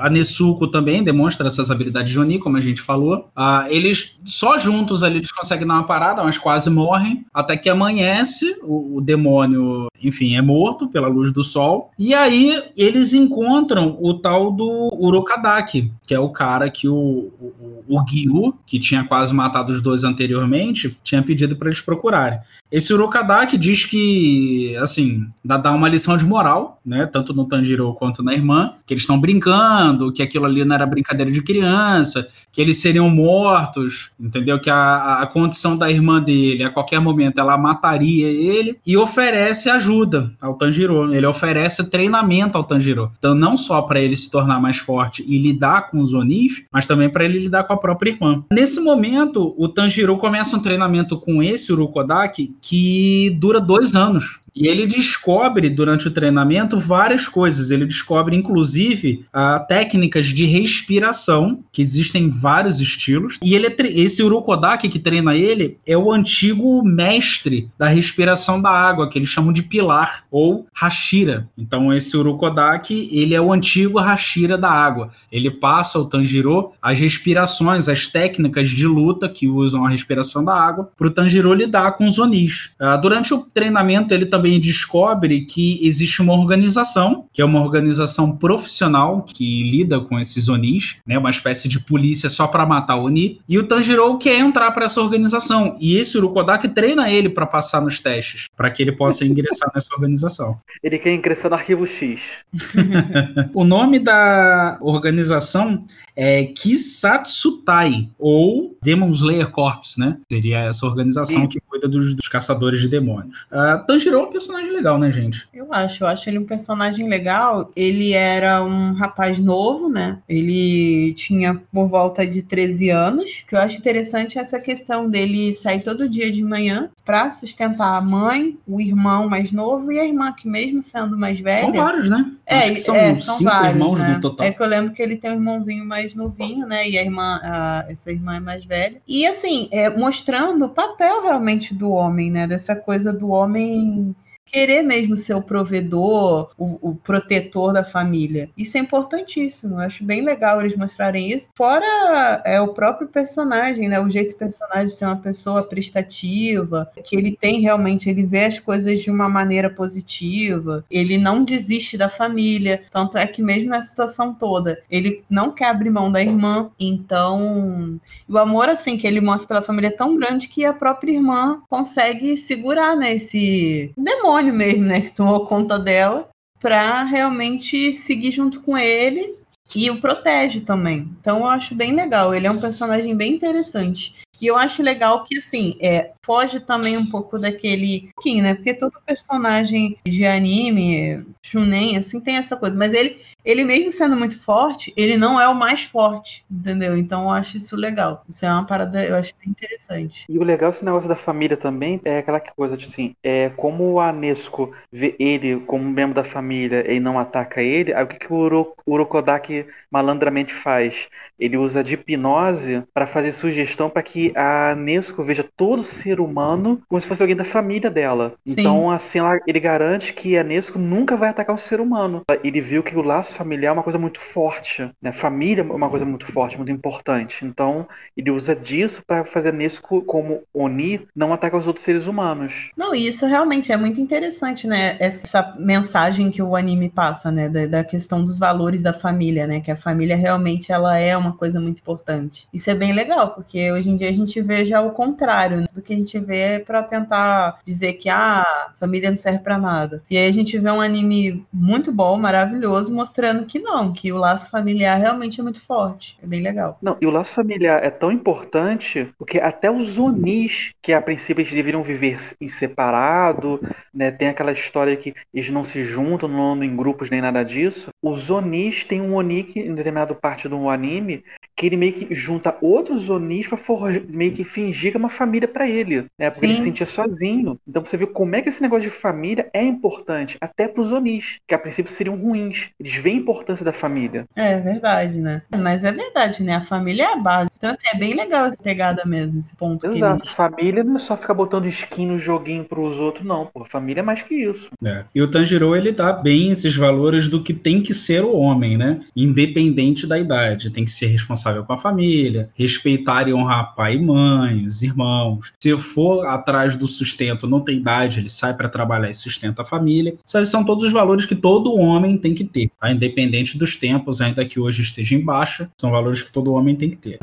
a 0.00 0.10
Nesuko 0.10 0.66
também 0.66 1.04
demonstra 1.04 1.46
essas 1.46 1.70
habilidades 1.70 2.10
de 2.10 2.18
Oni, 2.18 2.40
como 2.40 2.56
a 2.56 2.60
gente 2.60 2.82
falou. 2.82 3.28
Ah, 3.36 3.66
eles, 3.68 4.18
só 4.24 4.58
juntos 4.58 5.04
ali, 5.04 5.18
eles 5.18 5.30
conseguem 5.30 5.66
dar 5.66 5.74
uma 5.74 5.86
parada, 5.86 6.24
mas 6.24 6.38
quase 6.38 6.68
morrem. 6.68 7.24
Até 7.32 7.56
que 7.56 7.68
amanhece, 7.68 8.58
o, 8.62 8.96
o 8.96 9.00
demônio, 9.00 9.86
enfim, 10.02 10.34
é 10.34 10.42
morto 10.42 10.88
pela 10.88 11.06
luz 11.06 11.32
do 11.32 11.44
sol. 11.44 11.92
E 11.96 12.14
aí 12.14 12.60
eles 12.76 13.12
encontram 13.12 13.96
o 14.00 14.14
tal 14.14 14.50
do 14.50 14.90
Urokadaki, 14.98 15.92
que 16.06 16.14
é 16.14 16.18
o 16.18 16.30
cara 16.30 16.70
que 16.70 16.88
o, 16.88 17.32
o, 17.40 17.75
o 17.88 18.04
Gyu, 18.04 18.54
que 18.66 18.78
tinha 18.78 19.04
quase 19.04 19.34
matado 19.34 19.72
os 19.72 19.80
dois 19.80 20.04
anteriormente, 20.04 20.96
tinha 21.02 21.22
pedido 21.22 21.56
para 21.56 21.68
eles 21.68 21.80
procurarem. 21.80 22.38
Esse 22.70 22.92
Urokadaki 22.92 23.56
diz 23.56 23.84
que, 23.84 24.76
assim, 24.76 25.26
dá, 25.44 25.56
dá 25.56 25.72
uma 25.72 25.88
lição 25.88 26.16
de 26.16 26.24
moral, 26.24 26.80
né? 26.84 27.06
Tanto 27.06 27.32
no 27.32 27.44
Tanjiro 27.44 27.94
quanto 27.94 28.22
na 28.22 28.34
irmã, 28.34 28.72
que 28.84 28.92
eles 28.92 29.04
estão 29.04 29.20
brincando, 29.20 30.12
que 30.12 30.22
aquilo 30.22 30.46
ali 30.46 30.64
não 30.64 30.74
era 30.74 30.84
brincadeira 30.84 31.30
de 31.30 31.42
criança, 31.42 32.28
que 32.52 32.60
eles 32.60 32.80
seriam 32.80 33.08
mortos, 33.08 34.10
entendeu? 34.18 34.58
Que 34.58 34.70
a, 34.70 35.20
a 35.20 35.26
condição 35.26 35.76
da 35.76 35.90
irmã 35.90 36.20
dele, 36.20 36.64
a 36.64 36.70
qualquer 36.70 37.00
momento, 37.00 37.38
ela 37.38 37.56
mataria 37.56 38.26
ele 38.26 38.78
e 38.84 38.96
oferece 38.96 39.70
ajuda 39.70 40.32
ao 40.40 40.54
Tanjiro. 40.54 41.14
Ele 41.14 41.26
oferece 41.26 41.88
treinamento 41.88 42.58
ao 42.58 42.64
Tanjiro. 42.64 43.12
Então, 43.18 43.34
não 43.34 43.56
só 43.56 43.82
para 43.82 44.00
ele 44.00 44.16
se 44.16 44.30
tornar 44.30 44.60
mais 44.60 44.78
forte 44.78 45.24
e 45.26 45.38
lidar 45.38 45.90
com 45.90 46.00
os 46.00 46.14
Onis, 46.14 46.64
mas 46.72 46.86
também 46.86 47.08
para 47.08 47.24
ele 47.24 47.38
lidar 47.38 47.64
com 47.64 47.72
a 47.72 47.78
própria 47.78 48.10
irmã. 48.10 48.42
Nesse 48.50 48.80
momento, 48.80 49.54
o 49.56 49.68
Tanjiro 49.68 50.16
começa 50.16 50.56
um 50.56 50.60
treinamento 50.60 51.18
com 51.20 51.42
esse 51.42 51.72
Urokodaki 51.72 52.55
que 52.60 53.30
dura 53.38 53.60
dois 53.60 53.94
anos. 53.94 54.40
E 54.56 54.66
ele 54.66 54.86
descobre 54.86 55.68
durante 55.68 56.08
o 56.08 56.10
treinamento 56.10 56.80
várias 56.80 57.28
coisas. 57.28 57.70
Ele 57.70 57.84
descobre, 57.84 58.34
inclusive, 58.34 59.26
ah, 59.30 59.58
técnicas 59.60 60.28
de 60.28 60.46
respiração, 60.46 61.62
que 61.70 61.82
existem 61.82 62.30
vários 62.30 62.80
estilos. 62.80 63.38
E 63.42 63.54
ele 63.54 63.66
é 63.66 63.76
esse 64.00 64.22
Urokodaki 64.22 64.88
que 64.88 64.98
treina 64.98 65.36
ele 65.36 65.76
é 65.86 65.96
o 65.96 66.10
antigo 66.10 66.82
mestre 66.82 67.68
da 67.76 67.86
respiração 67.86 68.60
da 68.60 68.70
água, 68.70 69.10
que 69.10 69.18
eles 69.18 69.28
chamam 69.28 69.52
de 69.52 69.62
pilar 69.62 70.24
ou 70.30 70.66
Hashira. 70.72 71.48
Então, 71.58 71.92
esse 71.92 72.16
Urokodaki, 72.16 73.10
ele 73.12 73.34
é 73.34 73.40
o 73.40 73.52
antigo 73.52 73.98
Hashira 73.98 74.56
da 74.56 74.70
água. 74.70 75.10
Ele 75.30 75.50
passa 75.50 75.98
ao 75.98 76.06
Tanjiro 76.06 76.72
as 76.80 76.98
respirações, 76.98 77.90
as 77.90 78.06
técnicas 78.06 78.70
de 78.70 78.86
luta 78.86 79.28
que 79.28 79.48
usam 79.48 79.84
a 79.84 79.90
respiração 79.90 80.42
da 80.42 80.54
água 80.54 80.90
para 80.96 81.08
o 81.08 81.10
Tanjiro 81.10 81.52
lidar 81.52 81.92
com 81.92 82.06
os 82.06 82.18
Onis. 82.18 82.70
Ah, 82.78 82.96
durante 82.96 83.34
o 83.34 83.38
treinamento, 83.38 84.14
ele 84.14 84.24
também 84.24 84.45
descobre 84.58 85.44
que 85.44 85.86
existe 85.86 86.22
uma 86.22 86.32
organização, 86.32 87.26
que 87.32 87.42
é 87.42 87.44
uma 87.44 87.60
organização 87.60 88.36
profissional 88.36 89.22
que 89.22 89.62
lida 89.62 90.00
com 90.00 90.18
esses 90.18 90.48
Onis, 90.48 90.96
né, 91.06 91.18
uma 91.18 91.30
espécie 91.30 91.68
de 91.68 91.80
polícia 91.80 92.30
só 92.30 92.46
para 92.46 92.64
matar 92.64 92.96
o 92.96 93.04
Oni, 93.04 93.40
e 93.48 93.58
o 93.58 93.66
Tanjiro 93.66 94.18
quer 94.18 94.38
entrar 94.38 94.70
para 94.72 94.86
essa 94.86 95.00
organização. 95.00 95.76
E 95.80 95.96
esse 95.96 96.16
Urokodaki 96.16 96.68
treina 96.68 97.10
ele 97.10 97.28
para 97.28 97.46
passar 97.46 97.80
nos 97.80 98.00
testes, 98.00 98.46
para 98.56 98.70
que 98.70 98.82
ele 98.82 98.92
possa 98.92 99.24
ingressar 99.26 99.70
nessa 99.74 99.92
organização. 99.94 100.58
Ele 100.82 100.98
quer 100.98 101.12
ingressar 101.12 101.50
no 101.50 101.56
arquivo 101.56 101.86
X. 101.86 102.20
O 103.54 103.64
nome 103.64 103.98
da 103.98 104.78
organização 104.80 105.84
é 106.16 106.44
Kisatsutai, 106.44 108.08
ou 108.18 108.76
Demon 108.82 109.10
Slayer 109.10 109.50
Corps, 109.50 109.96
né? 109.98 110.16
Seria 110.32 110.60
essa 110.60 110.86
organização 110.86 111.42
Sim. 111.42 111.48
que 111.48 111.60
cuida 111.60 111.86
dos, 111.86 112.14
dos 112.14 112.26
caçadores 112.26 112.80
de 112.80 112.88
demônios. 112.88 113.42
Uh, 113.52 113.84
Tanjiro 113.86 114.16
é 114.16 114.22
um 114.22 114.32
personagem 114.32 114.72
legal, 114.72 114.98
né, 114.98 115.12
gente? 115.12 115.46
Eu 115.52 115.72
acho, 115.72 116.04
eu 116.04 116.08
acho 116.08 116.28
ele 116.28 116.38
um 116.38 116.44
personagem 116.44 117.08
legal. 117.08 117.70
Ele 117.76 118.12
era 118.12 118.64
um 118.64 118.94
rapaz 118.94 119.38
novo, 119.38 119.88
né? 119.88 120.18
Ele 120.28 121.12
tinha 121.14 121.60
por 121.72 121.88
volta 121.88 122.26
de 122.26 122.42
13 122.42 122.90
anos. 122.90 123.42
O 123.44 123.48
que 123.48 123.54
eu 123.54 123.58
acho 123.58 123.76
interessante 123.76 124.38
é 124.38 124.40
essa 124.40 124.58
questão 124.58 125.08
dele 125.08 125.54
sair 125.54 125.82
todo 125.82 126.08
dia 126.08 126.32
de 126.32 126.42
manhã 126.42 126.90
para 127.04 127.30
sustentar 127.30 127.96
a 127.96 128.00
mãe, 128.00 128.56
o 128.66 128.80
irmão 128.80 129.28
mais 129.28 129.52
novo 129.52 129.92
e 129.92 129.98
a 129.98 130.04
irmã, 130.04 130.32
que 130.32 130.48
mesmo 130.48 130.82
sendo 130.82 131.16
mais 131.16 131.38
velha. 131.38 131.66
São 131.66 131.72
vários, 131.72 132.10
né? 132.10 132.32
É, 132.46 132.74
são, 132.76 132.96
é, 132.96 133.16
são 133.16 133.38
cinco 133.38 133.50
vários, 133.50 133.72
irmãos 133.72 134.00
né? 134.00 134.08
no 134.14 134.20
total. 134.20 134.46
É 134.46 134.50
que 134.50 134.62
eu 134.62 134.66
lembro 134.66 134.92
que 134.92 135.02
ele 135.02 135.16
tem 135.16 135.30
um 135.30 135.34
irmãozinho 135.34 135.84
mais 135.84 136.05
novinho, 136.14 136.66
né? 136.66 136.88
E 136.88 136.98
a 136.98 137.02
irmã, 137.02 137.40
a- 137.42 137.86
essa 137.88 138.10
irmã 138.10 138.36
é 138.36 138.40
mais 138.40 138.64
velha. 138.64 139.00
E 139.06 139.26
assim, 139.26 139.68
é, 139.72 139.88
mostrando 139.90 140.64
o 140.66 140.68
papel 140.68 141.22
realmente 141.22 141.74
do 141.74 141.90
homem, 141.90 142.30
né? 142.30 142.46
Dessa 142.46 142.76
coisa 142.76 143.12
do 143.12 143.28
homem 143.30 144.14
querer 144.46 144.82
mesmo 144.82 145.16
ser 145.16 145.34
o 145.34 145.42
provedor, 145.42 146.50
o, 146.56 146.90
o 146.90 146.94
protetor 146.94 147.72
da 147.72 147.84
família. 147.84 148.48
Isso 148.56 148.78
é 148.78 148.80
importantíssimo. 148.80 149.74
Eu 149.74 149.80
acho 149.80 150.04
bem 150.04 150.22
legal 150.22 150.60
eles 150.60 150.76
mostrarem 150.76 151.32
isso. 151.32 151.50
Fora 151.54 152.42
é 152.44 152.60
o 152.60 152.68
próprio 152.68 153.08
personagem, 153.08 153.88
né? 153.88 154.00
O 154.00 154.08
jeito 154.08 154.32
do 154.32 154.38
personagem 154.38 154.88
ser 154.88 155.04
uma 155.04 155.16
pessoa 155.16 155.62
prestativa, 155.64 156.90
que 157.04 157.16
ele 157.16 157.36
tem 157.38 157.60
realmente, 157.60 158.08
ele 158.08 158.22
vê 158.22 158.44
as 158.44 158.58
coisas 158.58 159.00
de 159.00 159.10
uma 159.10 159.28
maneira 159.28 159.68
positiva, 159.68 160.84
ele 160.90 161.18
não 161.18 161.42
desiste 161.44 161.98
da 161.98 162.08
família. 162.08 162.84
Tanto 162.90 163.18
é 163.18 163.26
que 163.26 163.42
mesmo 163.42 163.70
na 163.70 163.82
situação 163.82 164.32
toda, 164.32 164.80
ele 164.90 165.24
não 165.28 165.50
quer 165.50 165.68
abrir 165.68 165.90
mão 165.90 166.10
da 166.10 166.22
irmã. 166.22 166.70
Então, 166.78 167.98
o 168.28 168.38
amor 168.38 168.68
assim 168.68 168.96
que 168.96 169.06
ele 169.06 169.20
mostra 169.20 169.48
pela 169.48 169.62
família 169.62 169.88
é 169.88 169.90
tão 169.90 170.16
grande 170.16 170.48
que 170.48 170.64
a 170.64 170.72
própria 170.72 171.12
irmã 171.12 171.60
consegue 171.68 172.36
segurar 172.36 172.96
né, 172.96 173.16
esse 173.16 173.92
demônio 173.96 174.35
mesmo, 174.52 174.84
né, 174.84 175.00
que 175.02 175.10
tomou 175.12 175.46
conta 175.46 175.78
dela. 175.78 176.28
para 176.60 177.04
realmente 177.04 177.92
seguir 177.92 178.32
junto 178.32 178.62
com 178.62 178.76
ele 178.78 179.38
e 179.74 179.90
o 179.90 180.00
protege 180.00 180.60
também. 180.60 181.08
Então 181.20 181.40
eu 181.40 181.46
acho 181.46 181.74
bem 181.74 181.94
legal. 181.94 182.34
Ele 182.34 182.46
é 182.46 182.50
um 182.50 182.60
personagem 182.60 183.14
bem 183.14 183.34
interessante. 183.34 184.14
E 184.40 184.46
eu 184.46 184.56
acho 184.56 184.82
legal 184.82 185.24
que, 185.24 185.38
assim, 185.38 185.76
é, 185.80 186.12
foge 186.26 186.58
também 186.58 186.98
um 186.98 187.06
pouco 187.06 187.38
daquele. 187.38 188.10
Né? 188.42 188.54
Porque 188.54 188.74
todo 188.74 189.00
personagem 189.06 189.96
de 190.04 190.26
anime, 190.26 191.24
Shunen, 191.40 191.96
assim, 191.96 192.20
tem 192.20 192.36
essa 192.36 192.56
coisa. 192.56 192.76
Mas 192.76 192.92
ele, 192.92 193.20
ele 193.46 193.64
mesmo 193.64 193.92
sendo 193.92 194.16
muito 194.16 194.42
forte, 194.42 194.92
ele 194.96 195.16
não 195.16 195.40
é 195.40 195.46
o 195.46 195.54
mais 195.54 195.84
forte, 195.84 196.44
entendeu? 196.50 196.96
Então 196.96 197.22
eu 197.22 197.30
acho 197.30 197.56
isso 197.56 197.76
legal. 197.76 198.24
Isso 198.28 198.44
é 198.44 198.50
uma 198.50 198.66
parada, 198.66 199.04
eu 199.04 199.14
acho 199.14 199.32
bem 199.40 199.50
interessante. 199.50 200.24
E 200.28 200.36
o 200.36 200.42
legal 200.42 200.72
desse 200.72 200.84
negócio 200.84 201.08
da 201.08 201.14
família 201.14 201.56
também 201.56 202.00
é 202.04 202.18
aquela 202.18 202.40
coisa 202.40 202.76
de 202.76 202.86
assim, 202.86 203.14
é 203.22 203.50
como 203.50 204.00
a 204.00 204.12
Nesco 204.12 204.72
vê 204.90 205.14
ele 205.20 205.60
como 205.60 205.88
membro 205.88 206.14
da 206.14 206.24
família 206.24 206.92
e 206.92 206.98
não 206.98 207.18
ataca 207.20 207.62
ele, 207.62 207.94
aí 207.94 208.02
o 208.02 208.08
que, 208.08 208.18
que 208.18 208.32
o 208.32 208.36
Uro, 208.36 208.74
Urokodaki 208.84 209.66
malandramente 209.88 210.52
faz? 210.52 211.08
Ele 211.38 211.56
usa 211.56 211.84
de 211.84 211.94
hipnose 211.94 212.82
para 212.92 213.06
fazer 213.06 213.30
sugestão 213.30 213.88
para 213.88 214.02
que 214.02 214.32
a 214.36 214.74
Nesco 214.74 215.22
veja 215.22 215.48
todo 215.56 215.84
ser 215.84 216.15
humano 216.20 216.80
como 216.88 217.00
se 217.00 217.06
fosse 217.06 217.22
alguém 217.22 217.36
da 217.36 217.44
família 217.44 217.90
dela. 217.90 218.34
Sim. 218.46 218.54
Então, 218.58 218.90
assim, 218.90 219.18
ele 219.46 219.60
garante 219.60 220.12
que 220.12 220.36
a 220.36 220.44
Nesco 220.44 220.78
nunca 220.78 221.16
vai 221.16 221.28
atacar 221.28 221.54
um 221.54 221.58
ser 221.58 221.80
humano. 221.80 222.22
Ele 222.42 222.60
viu 222.60 222.82
que 222.82 222.96
o 222.96 223.02
laço 223.02 223.34
familiar 223.34 223.70
é 223.70 223.72
uma 223.72 223.82
coisa 223.82 223.98
muito 223.98 224.20
forte, 224.20 224.90
né? 225.00 225.12
Família 225.12 225.62
é 225.62 225.64
uma 225.64 225.88
coisa 225.88 226.04
muito 226.04 226.26
forte, 226.26 226.56
muito 226.56 226.72
importante. 226.72 227.44
Então, 227.44 227.86
ele 228.16 228.30
usa 228.30 228.54
disso 228.54 229.02
para 229.06 229.24
fazer 229.24 229.52
Nesco 229.52 230.02
como 230.02 230.42
Oni 230.52 231.06
não 231.14 231.32
atacar 231.32 231.58
os 231.58 231.66
outros 231.66 231.84
seres 231.84 232.06
humanos. 232.06 232.70
Não, 232.76 232.94
e 232.94 233.06
isso 233.06 233.26
realmente 233.26 233.72
é 233.72 233.76
muito 233.76 234.00
interessante, 234.00 234.66
né? 234.66 234.96
Essa 234.98 235.54
mensagem 235.58 236.30
que 236.30 236.42
o 236.42 236.56
anime 236.56 236.88
passa, 236.88 237.30
né? 237.30 237.48
Da, 237.48 237.66
da, 237.66 237.84
questão 237.84 238.24
dos 238.24 238.38
valores 238.38 238.82
da 238.82 238.92
família, 238.92 239.46
né? 239.46 239.60
Que 239.60 239.70
a 239.70 239.76
família 239.76 240.16
realmente 240.16 240.72
ela 240.72 240.98
é 240.98 241.16
uma 241.16 241.32
coisa 241.32 241.60
muito 241.60 241.78
importante. 241.78 242.48
Isso 242.52 242.70
é 242.70 242.74
bem 242.74 242.92
legal, 242.92 243.30
porque 243.30 243.70
hoje 243.70 243.90
em 243.90 243.96
dia 243.96 244.08
a 244.08 244.12
gente 244.12 244.40
vê 244.40 244.64
já 244.64 244.80
o 244.80 244.90
contrário, 244.90 245.58
né? 245.58 245.66
do 245.72 245.82
que 245.82 245.92
a 245.92 245.96
gente 245.96 246.05
vê 246.18 246.36
é 246.36 246.58
para 246.58 246.82
tentar 246.82 247.60
dizer 247.66 247.94
que 247.94 248.08
ah, 248.08 248.42
a 248.42 248.72
família 248.78 249.10
não 249.10 249.16
serve 249.16 249.40
para 249.40 249.58
nada. 249.58 250.02
E 250.10 250.16
aí 250.16 250.28
a 250.28 250.32
gente 250.32 250.58
vê 250.58 250.70
um 250.70 250.80
anime 250.80 251.44
muito 251.52 251.92
bom, 251.92 252.18
maravilhoso, 252.18 252.94
mostrando 252.94 253.26
mostrando 253.26 253.46
que 253.46 253.58
não, 253.58 253.92
que 253.92 254.12
o 254.12 254.16
laço 254.16 254.50
familiar 254.50 254.98
realmente 254.98 255.40
é 255.40 255.42
muito 255.42 255.60
forte. 255.60 256.18
É 256.22 256.26
bem 256.26 256.42
legal. 256.42 256.78
Não, 256.80 256.96
e 257.00 257.06
o 257.06 257.10
laço 257.10 257.32
familiar 257.32 257.82
é 257.82 257.90
tão 257.90 258.12
importante 258.12 259.08
porque 259.18 259.38
até 259.38 259.70
os 259.70 259.98
Onis, 259.98 260.72
que 260.82 260.92
a 260.92 261.00
princípio 261.00 261.42
eles 261.42 261.52
deveriam 261.52 261.82
viver 261.82 262.18
em 262.40 262.48
separado, 262.48 263.60
né? 263.92 264.10
Tem 264.10 264.28
aquela 264.28 264.52
história 264.52 264.96
que 264.96 265.14
eles 265.32 265.50
não 265.50 265.64
se 265.64 265.84
juntam, 265.84 266.28
não 266.28 266.52
andam 266.52 266.64
em 266.64 266.76
grupos 266.76 267.10
nem 267.10 267.20
nada 267.20 267.42
disso. 267.42 267.90
Os 268.02 268.30
Onis 268.30 268.84
têm 268.84 269.00
um 269.00 269.14
Oni 269.14 269.42
que, 269.42 269.60
em 269.60 269.74
determinada 269.74 270.14
parte 270.14 270.48
do 270.48 270.68
anime, 270.68 271.24
que 271.56 271.66
ele 271.66 271.76
meio 271.76 271.92
que 271.92 272.14
junta 272.14 272.54
outros 272.60 273.08
Onis 273.08 273.48
pra 273.48 273.58
meio 274.08 274.32
que 274.32 274.44
fingir 274.44 274.90
que 274.90 274.96
é 274.96 275.00
uma 275.00 275.08
família 275.08 275.48
para 275.48 275.68
ele, 275.68 276.04
né? 276.18 276.30
Porque 276.30 276.40
Sim. 276.40 276.46
ele 276.46 276.54
se 276.56 276.62
sentia 276.62 276.86
sozinho. 276.86 277.58
Então 277.66 277.84
você 277.84 277.96
viu 277.96 278.08
como 278.08 278.36
é 278.36 278.42
que 278.42 278.48
esse 278.48 278.60
negócio 278.62 278.90
de 278.90 278.96
família 278.96 279.48
é 279.52 279.64
importante, 279.64 280.36
até 280.40 280.68
pros 280.68 280.92
Onis, 280.92 281.38
que 281.46 281.54
a 281.54 281.58
princípio 281.58 281.90
seriam 281.90 282.16
ruins. 282.16 282.68
Eles 282.78 282.94
veem 282.96 283.16
a 283.16 283.20
importância 283.20 283.64
da 283.64 283.72
família. 283.72 284.26
É 284.36 284.60
verdade, 284.60 285.18
né? 285.18 285.42
Mas 285.56 285.82
é 285.82 285.92
verdade, 285.92 286.42
né? 286.42 286.56
A 286.56 286.62
família 286.62 287.04
é 287.04 287.12
a 287.14 287.16
base. 287.16 287.52
Então, 287.56 287.70
assim, 287.70 287.86
é 287.92 287.96
bem 287.96 288.14
legal 288.14 288.46
essa 288.46 288.62
pegada 288.62 289.04
mesmo, 289.06 289.38
esse 289.38 289.56
ponto. 289.56 289.86
Exato. 289.86 290.24
Ele... 290.24 290.34
Família 290.34 290.84
não 290.84 290.96
é 290.96 290.98
só 290.98 291.16
ficar 291.16 291.34
botando 291.34 291.66
skin 291.66 292.06
no 292.06 292.18
joguinho 292.18 292.64
pros 292.64 293.00
outros, 293.00 293.26
não. 293.26 293.46
Pô, 293.46 293.64
família 293.64 294.00
é 294.00 294.04
mais 294.04 294.22
que 294.22 294.34
isso. 294.34 294.70
É. 294.84 295.04
E 295.14 295.22
o 295.22 295.30
Tanjiro, 295.30 295.74
ele 295.74 295.92
dá 295.92 296.12
bem 296.12 296.50
esses 296.50 296.76
valores 296.76 297.28
do 297.28 297.42
que 297.42 297.54
tem 297.54 297.82
que 297.82 297.94
ser 297.94 298.22
o 298.22 298.36
homem, 298.36 298.76
né? 298.76 299.00
Independente 299.14 300.06
da 300.06 300.18
idade. 300.18 300.70
Tem 300.70 300.84
que 300.84 300.90
ser 300.90 301.06
responsável 301.06 301.45
com 301.54 301.72
a 301.72 301.78
família, 301.78 302.50
respeitar 302.54 303.28
e 303.28 303.34
honrar 303.34 303.74
pai 303.74 303.96
e 303.96 304.02
mãe, 304.02 304.66
os 304.66 304.82
irmãos. 304.82 305.52
Se 305.60 305.76
for 305.76 306.26
atrás 306.26 306.76
do 306.76 306.88
sustento, 306.88 307.46
não 307.46 307.60
tem 307.60 307.78
idade, 307.78 308.20
ele 308.20 308.30
sai 308.30 308.54
para 308.54 308.68
trabalhar 308.68 309.10
e 309.10 309.14
sustenta 309.14 309.62
a 309.62 309.64
família. 309.64 310.14
Esses 310.26 310.48
são 310.48 310.64
todos 310.64 310.84
os 310.84 310.92
valores 310.92 311.26
que 311.26 311.34
todo 311.34 311.76
homem 311.76 312.18
tem 312.18 312.34
que 312.34 312.44
ter, 312.44 312.70
tá? 312.80 312.90
independente 312.90 313.58
dos 313.58 313.76
tempos, 313.76 314.20
ainda 314.20 314.44
que 314.44 314.60
hoje 314.60 314.82
esteja 314.82 315.14
em 315.14 315.24
baixa, 315.24 315.70
são 315.80 315.90
valores 315.90 316.22
que 316.22 316.32
todo 316.32 316.52
homem 316.52 316.74
tem 316.74 316.90
que 316.90 316.96
ter. 316.96 317.18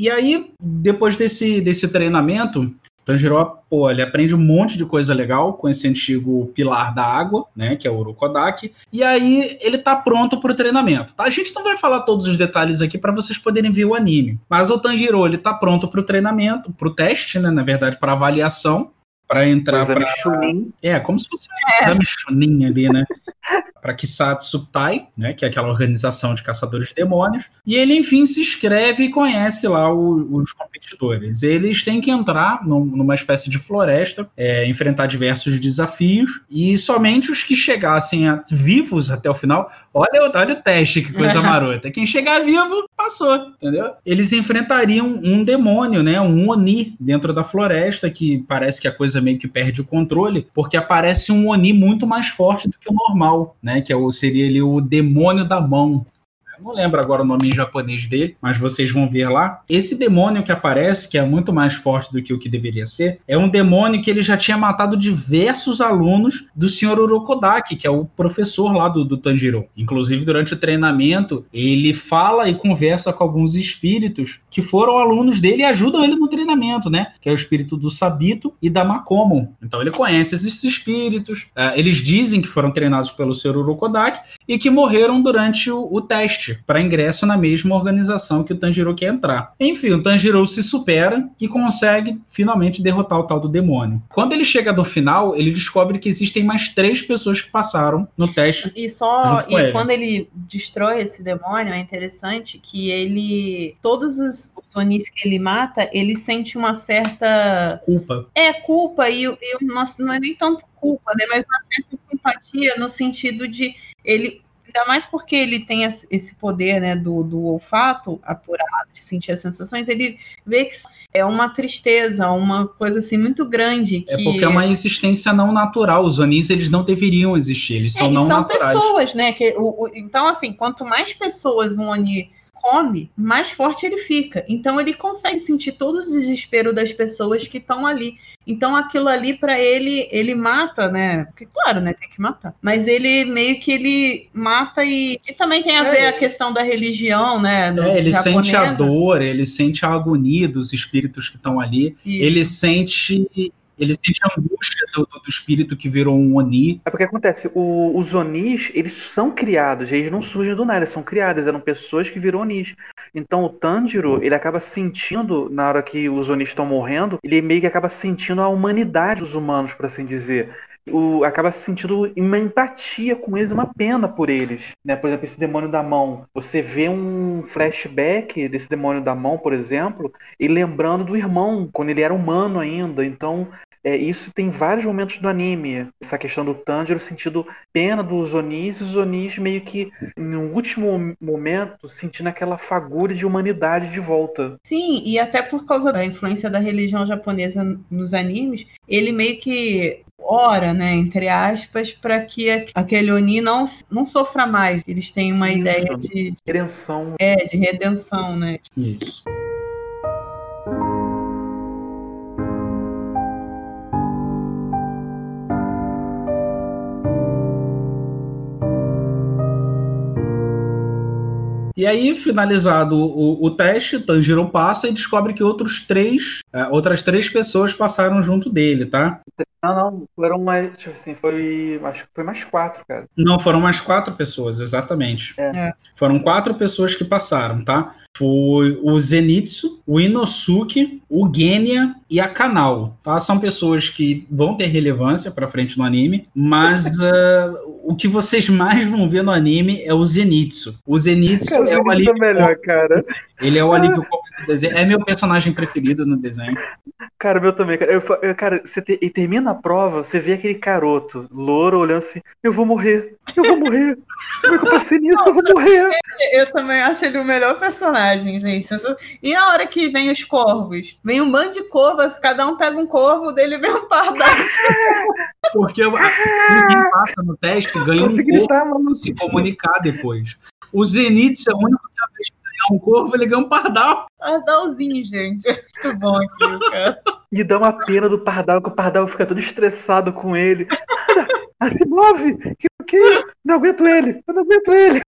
E 0.00 0.08
aí, 0.08 0.52
depois 0.62 1.16
desse, 1.16 1.60
desse 1.60 1.88
treinamento, 1.88 2.72
Tanjiro, 3.08 3.56
pô, 3.70 3.90
ele 3.90 4.02
aprende 4.02 4.34
um 4.34 4.38
monte 4.38 4.76
de 4.76 4.84
coisa 4.84 5.14
legal 5.14 5.54
com 5.54 5.66
esse 5.66 5.88
antigo 5.88 6.52
pilar 6.54 6.94
da 6.94 7.02
água, 7.02 7.46
né, 7.56 7.74
que 7.74 7.88
é 7.88 7.90
o 7.90 7.96
Urokodaki, 7.96 8.74
e 8.92 9.02
aí 9.02 9.56
ele 9.62 9.78
tá 9.78 9.96
pronto 9.96 10.38
pro 10.38 10.54
treinamento, 10.54 11.14
tá? 11.14 11.24
A 11.24 11.30
gente 11.30 11.54
não 11.54 11.64
vai 11.64 11.78
falar 11.78 12.00
todos 12.00 12.26
os 12.26 12.36
detalhes 12.36 12.82
aqui 12.82 12.98
para 12.98 13.10
vocês 13.10 13.38
poderem 13.38 13.72
ver 13.72 13.86
o 13.86 13.94
anime, 13.94 14.38
mas 14.46 14.68
o 14.68 14.78
Tanjiro, 14.78 15.24
ele 15.24 15.38
tá 15.38 15.54
pronto 15.54 15.88
pro 15.88 16.02
treinamento, 16.02 16.70
pro 16.70 16.94
teste, 16.94 17.38
né, 17.38 17.50
na 17.50 17.62
verdade, 17.62 17.96
para 17.96 18.12
avaliação, 18.12 18.90
para 19.28 19.46
entrar 19.46 19.84
para 19.84 20.04
É, 20.82 20.98
como 20.98 21.20
se 21.20 21.28
fosse 21.28 21.48
um 21.48 21.70
é. 21.70 21.84
exame 21.84 22.04
Chunin 22.06 22.64
ali, 22.64 22.88
né? 22.88 23.04
para 23.80 23.94
Kisatsu 23.94 24.66
Tai, 24.66 25.08
né, 25.16 25.32
que 25.32 25.44
é 25.44 25.48
aquela 25.48 25.68
organização 25.68 26.34
de 26.34 26.42
caçadores 26.42 26.88
de 26.88 26.94
demônios, 26.94 27.44
e 27.66 27.76
ele 27.76 27.94
enfim 27.94 28.26
se 28.26 28.40
inscreve 28.40 29.04
e 29.04 29.10
conhece 29.10 29.66
lá 29.68 29.92
o, 29.92 30.36
os 30.36 30.52
competidores. 30.52 31.42
Eles 31.42 31.84
têm 31.84 32.00
que 32.00 32.10
entrar 32.10 32.66
num, 32.66 32.84
numa 32.84 33.14
espécie 33.14 33.48
de 33.48 33.58
floresta, 33.58 34.28
é, 34.36 34.66
enfrentar 34.66 35.06
diversos 35.06 35.58
desafios, 35.60 36.40
e 36.50 36.76
somente 36.76 37.30
os 37.30 37.42
que 37.42 37.54
chegassem 37.54 38.28
a, 38.28 38.42
vivos 38.50 39.10
até 39.10 39.30
o 39.30 39.34
final, 39.34 39.70
olha, 39.98 40.30
olha 40.34 40.54
o 40.54 40.62
teste, 40.62 41.02
que 41.02 41.12
coisa 41.12 41.40
marota. 41.42 41.90
Quem 41.90 42.06
chegar 42.06 42.44
vivo, 42.44 42.88
passou, 42.96 43.52
entendeu? 43.60 43.92
Eles 44.04 44.32
enfrentariam 44.32 45.20
um 45.22 45.44
demônio, 45.44 46.02
né, 46.02 46.20
um 46.20 46.48
Oni 46.48 46.96
dentro 46.98 47.32
da 47.32 47.44
floresta, 47.44 48.10
que 48.10 48.38
parece 48.48 48.80
que 48.80 48.88
a 48.88 48.92
coisa 48.92 49.20
meio 49.20 49.38
que 49.38 49.48
perde 49.48 49.80
o 49.80 49.84
controle, 49.84 50.46
porque 50.54 50.76
aparece 50.76 51.32
um 51.32 51.48
Oni 51.48 51.72
muito 51.72 52.06
mais 52.06 52.28
forte 52.28 52.68
do 52.68 52.78
que 52.78 52.90
o 52.90 52.94
normal, 52.94 53.56
né? 53.62 53.80
Que 53.80 53.92
é 53.92 53.96
o, 53.96 54.10
seria 54.12 54.46
ele 54.46 54.62
o 54.62 54.80
demônio 54.80 55.44
da 55.44 55.60
mão 55.60 56.06
não 56.62 56.72
lembro 56.72 57.00
agora 57.00 57.22
o 57.22 57.26
nome 57.26 57.48
em 57.48 57.54
japonês 57.54 58.06
dele, 58.06 58.36
mas 58.40 58.58
vocês 58.58 58.90
vão 58.90 59.08
ver 59.08 59.28
lá. 59.28 59.62
Esse 59.68 59.98
demônio 59.98 60.42
que 60.42 60.52
aparece, 60.52 61.08
que 61.08 61.18
é 61.18 61.24
muito 61.24 61.52
mais 61.52 61.74
forte 61.74 62.12
do 62.12 62.22
que 62.22 62.32
o 62.32 62.38
que 62.38 62.48
deveria 62.48 62.86
ser, 62.86 63.20
é 63.26 63.36
um 63.36 63.48
demônio 63.48 64.02
que 64.02 64.10
ele 64.10 64.22
já 64.22 64.36
tinha 64.36 64.56
matado 64.56 64.96
diversos 64.96 65.80
alunos 65.80 66.46
do 66.54 66.68
Sr. 66.68 66.98
Urokodaki, 66.98 67.76
que 67.76 67.86
é 67.86 67.90
o 67.90 68.04
professor 68.04 68.72
lá 68.72 68.88
do, 68.88 69.04
do 69.04 69.16
Tanjiro. 69.16 69.66
Inclusive, 69.76 70.24
durante 70.24 70.54
o 70.54 70.56
treinamento, 70.56 71.44
ele 71.52 71.94
fala 71.94 72.48
e 72.48 72.54
conversa 72.54 73.12
com 73.12 73.24
alguns 73.24 73.54
espíritos 73.54 74.40
que 74.50 74.62
foram 74.62 74.98
alunos 74.98 75.40
dele 75.40 75.62
e 75.62 75.66
ajudam 75.66 76.04
ele 76.04 76.16
no 76.16 76.28
treinamento, 76.28 76.90
né? 76.90 77.12
Que 77.20 77.28
é 77.28 77.32
o 77.32 77.34
espírito 77.34 77.76
do 77.76 77.90
Sabito 77.90 78.54
e 78.60 78.70
da 78.70 78.84
Makomo. 78.84 79.56
Então 79.62 79.80
ele 79.80 79.90
conhece 79.90 80.34
esses 80.34 80.62
espíritos. 80.64 81.42
Uh, 81.56 81.74
eles 81.76 81.98
dizem 81.98 82.40
que 82.40 82.48
foram 82.48 82.70
treinados 82.70 83.10
pelo 83.10 83.34
Sr. 83.34 83.56
Urokodaki 83.56 84.20
e 84.46 84.58
que 84.58 84.70
morreram 84.70 85.22
durante 85.22 85.70
o, 85.70 85.88
o 85.90 86.00
teste 86.00 86.47
para 86.54 86.80
ingresso 86.80 87.26
na 87.26 87.36
mesma 87.36 87.74
organização 87.74 88.44
que 88.44 88.52
o 88.52 88.56
Tanjiro 88.56 88.94
quer 88.94 89.12
entrar. 89.12 89.52
Enfim, 89.58 89.90
o 89.90 90.02
Tanjiro 90.02 90.46
se 90.46 90.62
supera 90.62 91.28
e 91.40 91.48
consegue 91.48 92.20
finalmente 92.30 92.82
derrotar 92.82 93.18
o 93.18 93.24
tal 93.24 93.40
do 93.40 93.48
demônio. 93.48 94.02
Quando 94.08 94.32
ele 94.32 94.44
chega 94.44 94.72
do 94.72 94.84
final, 94.84 95.34
ele 95.36 95.50
descobre 95.50 95.98
que 95.98 96.08
existem 96.08 96.44
mais 96.44 96.68
três 96.68 97.02
pessoas 97.02 97.40
que 97.40 97.50
passaram 97.50 98.08
no 98.16 98.32
teste. 98.32 98.72
E 98.76 98.88
só 98.88 99.44
e 99.48 99.54
ele. 99.54 99.72
quando 99.72 99.90
ele 99.90 100.28
destrói 100.32 101.02
esse 101.02 101.22
demônio, 101.22 101.72
é 101.72 101.78
interessante 101.78 102.58
que 102.58 102.90
ele 102.90 103.76
todos 103.80 104.18
os, 104.18 104.52
os 104.56 104.76
Onis 104.76 105.08
que 105.10 105.26
ele 105.26 105.38
mata, 105.38 105.88
ele 105.92 106.16
sente 106.16 106.56
uma 106.56 106.74
certa 106.74 107.80
culpa. 107.84 108.26
É 108.34 108.52
culpa 108.52 109.08
e, 109.08 109.24
e 109.24 109.58
não 109.98 110.12
é 110.12 110.20
nem 110.20 110.34
tanto 110.34 110.64
culpa, 110.76 111.12
né, 111.18 111.24
mas 111.28 111.44
uma 111.44 111.60
certa 111.70 111.98
simpatia 112.10 112.74
no 112.76 112.88
sentido 112.88 113.48
de 113.48 113.74
ele 114.04 114.42
Ainda 114.68 114.86
mais 114.86 115.06
porque 115.06 115.34
ele 115.34 115.60
tem 115.60 115.84
esse 115.84 116.34
poder 116.34 116.80
né, 116.80 116.94
do, 116.94 117.22
do 117.22 117.42
olfato 117.42 118.20
apurado, 118.22 118.88
de 118.92 119.02
sentir 119.02 119.32
as 119.32 119.40
sensações, 119.40 119.88
ele 119.88 120.18
vê 120.44 120.66
que 120.66 120.76
é 121.14 121.24
uma 121.24 121.48
tristeza, 121.48 122.30
uma 122.30 122.68
coisa 122.68 122.98
assim 122.98 123.16
muito 123.16 123.46
grande. 123.46 124.04
É 124.08 124.16
que... 124.16 124.20
É 124.20 124.24
porque 124.24 124.44
é 124.44 124.48
uma 124.48 124.66
existência 124.66 125.32
não 125.32 125.52
natural. 125.52 126.04
Os 126.04 126.18
Onis, 126.18 126.50
eles 126.50 126.68
não 126.68 126.84
deveriam 126.84 127.34
existir, 127.36 127.76
eles 127.76 127.94
são 127.94 128.08
é, 128.08 128.10
não 128.10 128.26
são 128.26 128.40
naturais. 128.40 128.72
São 128.72 128.80
pessoas, 128.82 129.14
né? 129.14 129.32
Que, 129.32 129.54
o, 129.56 129.84
o, 129.84 129.90
então, 129.94 130.28
assim, 130.28 130.52
quanto 130.52 130.84
mais 130.84 131.14
pessoas 131.14 131.78
um 131.78 131.88
Oni 131.88 132.30
come, 132.68 133.10
mais 133.16 133.50
forte 133.50 133.86
ele 133.86 133.98
fica. 133.98 134.44
Então 134.48 134.80
ele 134.80 134.92
consegue 134.92 135.38
sentir 135.38 135.72
todo 135.72 135.96
o 135.96 136.10
desespero 136.10 136.72
das 136.72 136.92
pessoas 136.92 137.46
que 137.46 137.58
estão 137.58 137.86
ali. 137.86 138.16
Então 138.46 138.74
aquilo 138.74 139.08
ali 139.08 139.34
para 139.34 139.60
ele, 139.60 140.08
ele 140.10 140.34
mata, 140.34 140.90
né? 140.90 141.26
Porque 141.26 141.46
claro, 141.46 141.80
né, 141.80 141.92
tem 141.92 142.08
que 142.08 142.20
matar. 142.20 142.54
Mas 142.62 142.86
ele 142.86 143.24
meio 143.24 143.60
que 143.60 143.72
ele 143.72 144.28
mata 144.32 144.84
e, 144.84 145.18
e 145.28 145.32
também 145.34 145.62
tem 145.62 145.76
a 145.76 145.86
é, 145.86 145.90
ver 145.90 146.06
a 146.06 146.12
questão 146.12 146.52
da 146.52 146.62
religião, 146.62 147.40
né? 147.40 147.74
é, 147.78 147.98
ele 147.98 148.10
japonesa. 148.10 148.42
sente 148.42 148.56
a 148.56 148.72
dor, 148.72 149.20
ele 149.20 149.44
sente 149.44 149.84
a 149.84 149.90
agonia 149.90 150.48
dos 150.48 150.72
espíritos 150.72 151.28
que 151.28 151.36
estão 151.36 151.60
ali. 151.60 151.96
Isso. 152.04 152.24
Ele 152.24 152.44
sente 152.46 153.52
ele 153.78 153.94
sente 153.94 154.20
a 154.24 154.38
angústia 154.38 154.86
do, 154.94 155.06
do, 155.06 155.28
espírito 155.28 155.76
que 155.76 155.88
virou 155.88 156.18
um 156.18 156.36
Oni. 156.36 156.80
É 156.84 156.90
porque 156.90 157.04
acontece, 157.04 157.50
o, 157.54 157.96
os 157.96 158.14
Onis, 158.14 158.70
eles 158.74 158.92
são 158.92 159.30
criados, 159.30 159.92
eles 159.92 160.10
não 160.10 160.20
surgem 160.20 160.54
do 160.54 160.64
nada, 160.64 160.80
eles 160.80 160.90
são 160.90 161.02
criados, 161.02 161.46
eram 161.46 161.60
pessoas 161.60 162.10
que 162.10 162.18
viram 162.18 162.40
Onis. 162.40 162.74
Então 163.14 163.44
o 163.44 163.48
Tanjiro, 163.48 164.22
ele 164.22 164.34
acaba 164.34 164.60
sentindo, 164.60 165.48
na 165.50 165.68
hora 165.68 165.82
que 165.82 166.08
os 166.08 166.28
Onis 166.30 166.48
estão 166.48 166.66
morrendo, 166.66 167.18
ele 167.22 167.40
meio 167.40 167.60
que 167.60 167.66
acaba 167.66 167.88
sentindo 167.88 168.40
a 168.40 168.48
humanidade 168.48 169.20
dos 169.20 169.34
humanos, 169.34 169.74
por 169.74 169.86
assim 169.86 170.04
dizer 170.04 170.54
o, 170.90 171.24
acaba 171.24 171.50
se 171.52 171.60
sentindo 171.64 172.12
uma 172.16 172.38
empatia 172.38 173.14
com 173.16 173.36
eles, 173.36 173.52
uma 173.52 173.72
pena 173.72 174.08
por 174.08 174.30
eles. 174.30 174.72
Né? 174.84 174.96
Por 174.96 175.08
exemplo, 175.08 175.24
esse 175.24 175.38
demônio 175.38 175.68
da 175.68 175.82
mão. 175.82 176.26
Você 176.34 176.62
vê 176.62 176.88
um 176.88 177.42
flashback 177.44 178.48
desse 178.48 178.68
demônio 178.68 179.02
da 179.02 179.14
mão, 179.14 179.38
por 179.38 179.52
exemplo, 179.52 180.12
e 180.38 180.48
lembrando 180.48 181.04
do 181.04 181.16
irmão, 181.16 181.68
quando 181.72 181.90
ele 181.90 182.02
era 182.02 182.14
humano 182.14 182.60
ainda. 182.60 183.04
Então, 183.04 183.48
é, 183.88 183.96
isso 183.96 184.30
tem 184.32 184.50
vários 184.50 184.84
momentos 184.84 185.18
do 185.18 185.28
anime. 185.28 185.88
Essa 185.98 186.18
questão 186.18 186.44
do 186.44 186.54
Tanjiro 186.54 187.00
sentindo 187.00 187.46
pena 187.72 188.02
dos 188.02 188.34
Onis 188.34 188.80
e 188.80 188.82
os 188.82 188.96
Onis 188.96 189.38
meio 189.38 189.62
que, 189.62 189.90
no 190.14 190.42
último 190.52 191.16
momento, 191.18 191.88
sentindo 191.88 192.28
aquela 192.28 192.58
fagulha 192.58 193.14
de 193.14 193.24
humanidade 193.24 193.90
de 193.90 193.98
volta. 193.98 194.56
Sim, 194.62 195.02
e 195.06 195.18
até 195.18 195.40
por 195.40 195.64
causa 195.64 195.90
da 195.90 196.04
influência 196.04 196.50
da 196.50 196.58
religião 196.58 197.06
japonesa 197.06 197.78
nos 197.90 198.12
animes, 198.12 198.66
ele 198.86 199.10
meio 199.10 199.38
que 199.40 200.02
ora, 200.18 200.74
né, 200.74 200.92
entre 200.92 201.26
aspas, 201.28 201.90
para 201.90 202.20
que 202.20 202.66
aquele 202.74 203.10
Oni 203.10 203.40
não, 203.40 203.64
não 203.90 204.04
sofra 204.04 204.46
mais. 204.46 204.82
Eles 204.86 205.10
têm 205.10 205.32
uma 205.32 205.48
Isso, 205.48 205.60
ideia 205.60 205.96
de, 205.96 206.08
de 206.32 206.36
redenção. 206.46 207.14
É, 207.18 207.36
de 207.46 207.56
redenção, 207.56 208.36
né? 208.36 208.58
Isso. 208.76 209.22
E 221.78 221.86
aí, 221.86 222.12
finalizado 222.12 222.96
o, 222.96 223.40
o 223.40 223.52
teste, 223.52 224.00
Tanjiro 224.00 224.48
passa 224.48 224.88
e 224.88 224.92
descobre 224.92 225.32
que 225.32 225.44
outros 225.44 225.78
três, 225.78 226.40
é, 226.52 226.66
outras 226.66 227.04
três 227.04 227.30
pessoas 227.30 227.72
passaram 227.72 228.20
junto 228.20 228.50
dele, 228.50 228.84
tá? 228.84 229.20
Não, 229.62 229.74
não, 229.76 230.08
foram 230.16 230.40
mais, 230.40 230.76
tipo 230.76 230.90
assim, 230.90 231.14
foi, 231.14 231.80
acho 231.84 232.02
que 232.02 232.10
foi 232.12 232.24
mais 232.24 232.42
quatro, 232.42 232.84
cara. 232.84 233.06
Não, 233.16 233.38
foram 233.38 233.60
mais 233.60 233.80
quatro 233.80 234.12
pessoas, 234.14 234.58
exatamente. 234.58 235.34
É. 235.38 235.72
Foram 235.94 236.18
quatro 236.18 236.52
pessoas 236.54 236.96
que 236.96 237.04
passaram, 237.04 237.64
tá? 237.64 237.94
Foi 238.18 238.76
o 238.82 238.98
Zenitsu, 238.98 239.80
o 239.86 240.00
Inosuke, 240.00 241.00
o 241.08 241.32
Genya 241.32 241.94
e 242.10 242.18
a 242.18 242.28
Kanal, 242.28 242.98
tá? 243.00 243.20
São 243.20 243.38
pessoas 243.38 243.88
que 243.88 244.26
vão 244.28 244.56
ter 244.56 244.66
relevância 244.66 245.30
para 245.30 245.46
frente 245.46 245.78
no 245.78 245.84
anime, 245.84 246.26
mas 246.34 246.84
uh, 246.98 247.54
o 247.84 247.94
que 247.94 248.08
vocês 248.08 248.48
mais 248.48 248.84
vão 248.88 249.08
ver 249.08 249.22
no 249.22 249.30
anime 249.30 249.82
é 249.84 249.94
o 249.94 250.04
Zenitsu. 250.04 250.80
O 250.84 250.98
Zenitsu 250.98 251.48
cara, 251.48 251.70
é 251.70 251.78
o 251.78 251.88
alívio 251.88 252.16
é 252.16 252.18
melhor, 252.18 252.56
cara. 252.56 253.04
Ele 253.40 253.56
é 253.56 253.64
o 253.64 253.72
alívio 253.72 254.04
desenho. 254.46 254.76
É 254.76 254.84
meu 254.84 255.04
personagem 255.04 255.52
preferido 255.52 256.06
no 256.06 256.16
desenho. 256.16 256.54
Cara, 257.18 257.40
meu 257.40 257.52
também, 257.52 257.76
cara. 257.76 257.92
Eu, 257.92 258.02
eu, 258.22 258.34
cara, 258.34 258.62
você 258.64 258.80
te, 258.80 258.98
e 259.02 259.10
termina 259.10 259.50
a 259.50 259.54
prova, 259.54 260.04
você 260.04 260.20
vê 260.20 260.34
aquele 260.34 260.54
caroto, 260.54 261.26
louro, 261.30 261.80
olhando 261.80 261.98
assim, 261.98 262.20
eu 262.42 262.52
vou 262.52 262.64
morrer, 262.64 263.16
eu 263.36 263.44
vou 263.44 263.58
morrer. 263.58 263.98
Como 264.40 264.54
é 264.54 264.58
que 264.58 264.66
eu 264.66 264.70
passei 264.70 264.98
nisso? 264.98 265.28
Eu 265.28 265.34
vou 265.34 265.42
morrer. 265.42 265.90
Eu 266.32 266.52
também 266.52 266.80
acho 266.80 267.04
ele 267.04 267.18
o 267.18 267.24
melhor 267.24 267.58
personagem, 267.58 268.38
gente. 268.38 268.68
E 269.22 269.32
na 269.32 269.48
hora 269.48 269.66
que 269.66 269.88
vem 269.88 270.10
os 270.10 270.22
corvos? 270.22 270.98
Vem 271.02 271.20
um 271.20 271.30
bando 271.30 271.54
de 271.54 271.64
corvos, 271.64 272.16
cada 272.16 272.46
um 272.46 272.56
pega 272.56 272.78
um 272.78 272.86
corvo, 272.86 273.32
dele 273.32 273.58
vem 273.58 273.72
um 273.72 273.88
pardal. 273.88 274.28
Porque 275.52 275.82
quem 275.82 276.90
passa 276.90 277.22
no 277.24 277.36
teste 277.36 277.78
ganha 277.84 278.04
um 278.04 278.46
corvo 278.46 278.94
se 278.94 279.14
comunicar 279.14 279.78
depois. 279.80 280.36
O 280.72 280.84
Zenith 280.84 281.48
é 281.48 281.52
o 281.52 281.58
único 281.58 281.82
que 281.88 281.98
vez 282.18 282.28
ganhar 282.30 282.37
um 282.70 282.78
corvo, 282.78 283.14
ele 283.14 283.26
ganha 283.26 283.42
um 283.42 283.48
pardal. 283.48 284.06
Pardalzinho, 284.18 285.04
gente. 285.04 285.48
É 285.48 285.52
muito 285.84 285.98
bom 285.98 286.16
aquilo, 286.16 286.60
cara. 286.70 287.02
E 287.30 287.44
dá 287.44 287.58
uma 287.58 287.72
pena 287.84 288.08
do 288.08 288.18
pardal, 288.18 288.62
que 288.62 288.68
o 288.68 288.74
pardal 288.74 289.06
fica 289.06 289.26
todo 289.26 289.38
estressado 289.38 290.12
com 290.12 290.36
ele. 290.36 290.66
Ah, 291.60 291.70
se 291.70 291.84
move! 291.84 292.38
Que, 292.56 292.68
que? 292.86 293.24
Não 293.44 293.56
aguento 293.56 293.84
ele! 293.84 294.22
Eu 294.28 294.32
não 294.32 294.42
aguento 294.42 294.72
ele! 294.72 295.00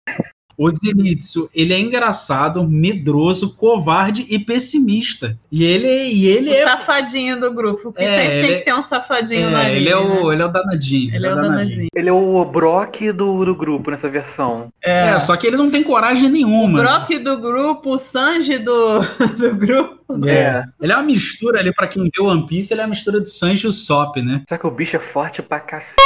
O 0.61 0.69
Zenitsu, 0.69 1.49
ele 1.55 1.73
é 1.73 1.79
engraçado, 1.79 2.63
medroso, 2.69 3.57
covarde 3.57 4.27
e 4.29 4.39
pessimista. 4.39 5.39
E 5.51 5.65
ele, 5.65 5.89
e 5.89 6.27
ele 6.27 6.51
o 6.51 6.55
é. 6.55 6.65
safadinho 6.65 7.41
do 7.41 7.51
grupo. 7.51 7.85
Porque 7.85 8.05
é, 8.05 8.21
sempre 8.21 8.47
tem 8.47 8.59
que 8.59 8.65
ter 8.67 8.75
um 8.75 8.83
safadinho 8.83 9.49
é, 9.49 9.51
lá. 9.51 9.71
Ele, 9.71 9.89
é 9.89 9.97
o, 9.97 10.27
né? 10.27 10.35
ele 10.35 10.43
é 10.43 10.45
o 10.45 10.49
danadinho. 10.49 11.15
Ele, 11.15 11.27
é, 11.27 11.31
é 11.31 11.33
o 11.33 11.35
danadinho. 11.35 11.65
danadinho. 11.65 11.89
Ele 11.95 12.09
é 12.11 12.13
o 12.13 12.45
Brock 12.45 13.11
do, 13.11 13.43
do 13.43 13.55
grupo 13.55 13.91
nessa 13.91 14.07
versão. 14.11 14.71
É. 14.85 15.09
é. 15.09 15.21
só 15.21 15.35
que 15.35 15.47
ele 15.47 15.57
não 15.57 15.71
tem 15.71 15.83
coragem 15.83 16.29
nenhuma. 16.29 16.79
O 16.79 16.83
Brock 16.83 17.19
do 17.19 17.39
grupo, 17.39 17.95
o 17.95 17.99
Sanji 17.99 18.59
do, 18.59 19.01
do 19.39 19.55
grupo. 19.55 19.99
É. 20.29 20.63
Ele 20.79 20.93
é 20.93 20.95
uma 20.95 21.05
mistura 21.05 21.61
ali, 21.61 21.73
pra 21.73 21.89
quem 21.89 22.03
vê 22.03 22.23
One 22.23 22.47
Piece, 22.47 22.75
ele 22.75 22.83
é 22.83 22.85
uma 22.85 22.91
mistura 22.91 23.19
de 23.19 23.31
Sanji 23.31 23.65
e 23.65 23.69
o 23.69 23.73
Sop, 23.73 24.19
né? 24.19 24.43
Só 24.47 24.59
que 24.59 24.67
o 24.67 24.71
bicho 24.71 24.97
é 24.97 25.01
forte 25.01 25.41
pra 25.41 25.59
cacete. 25.59 25.97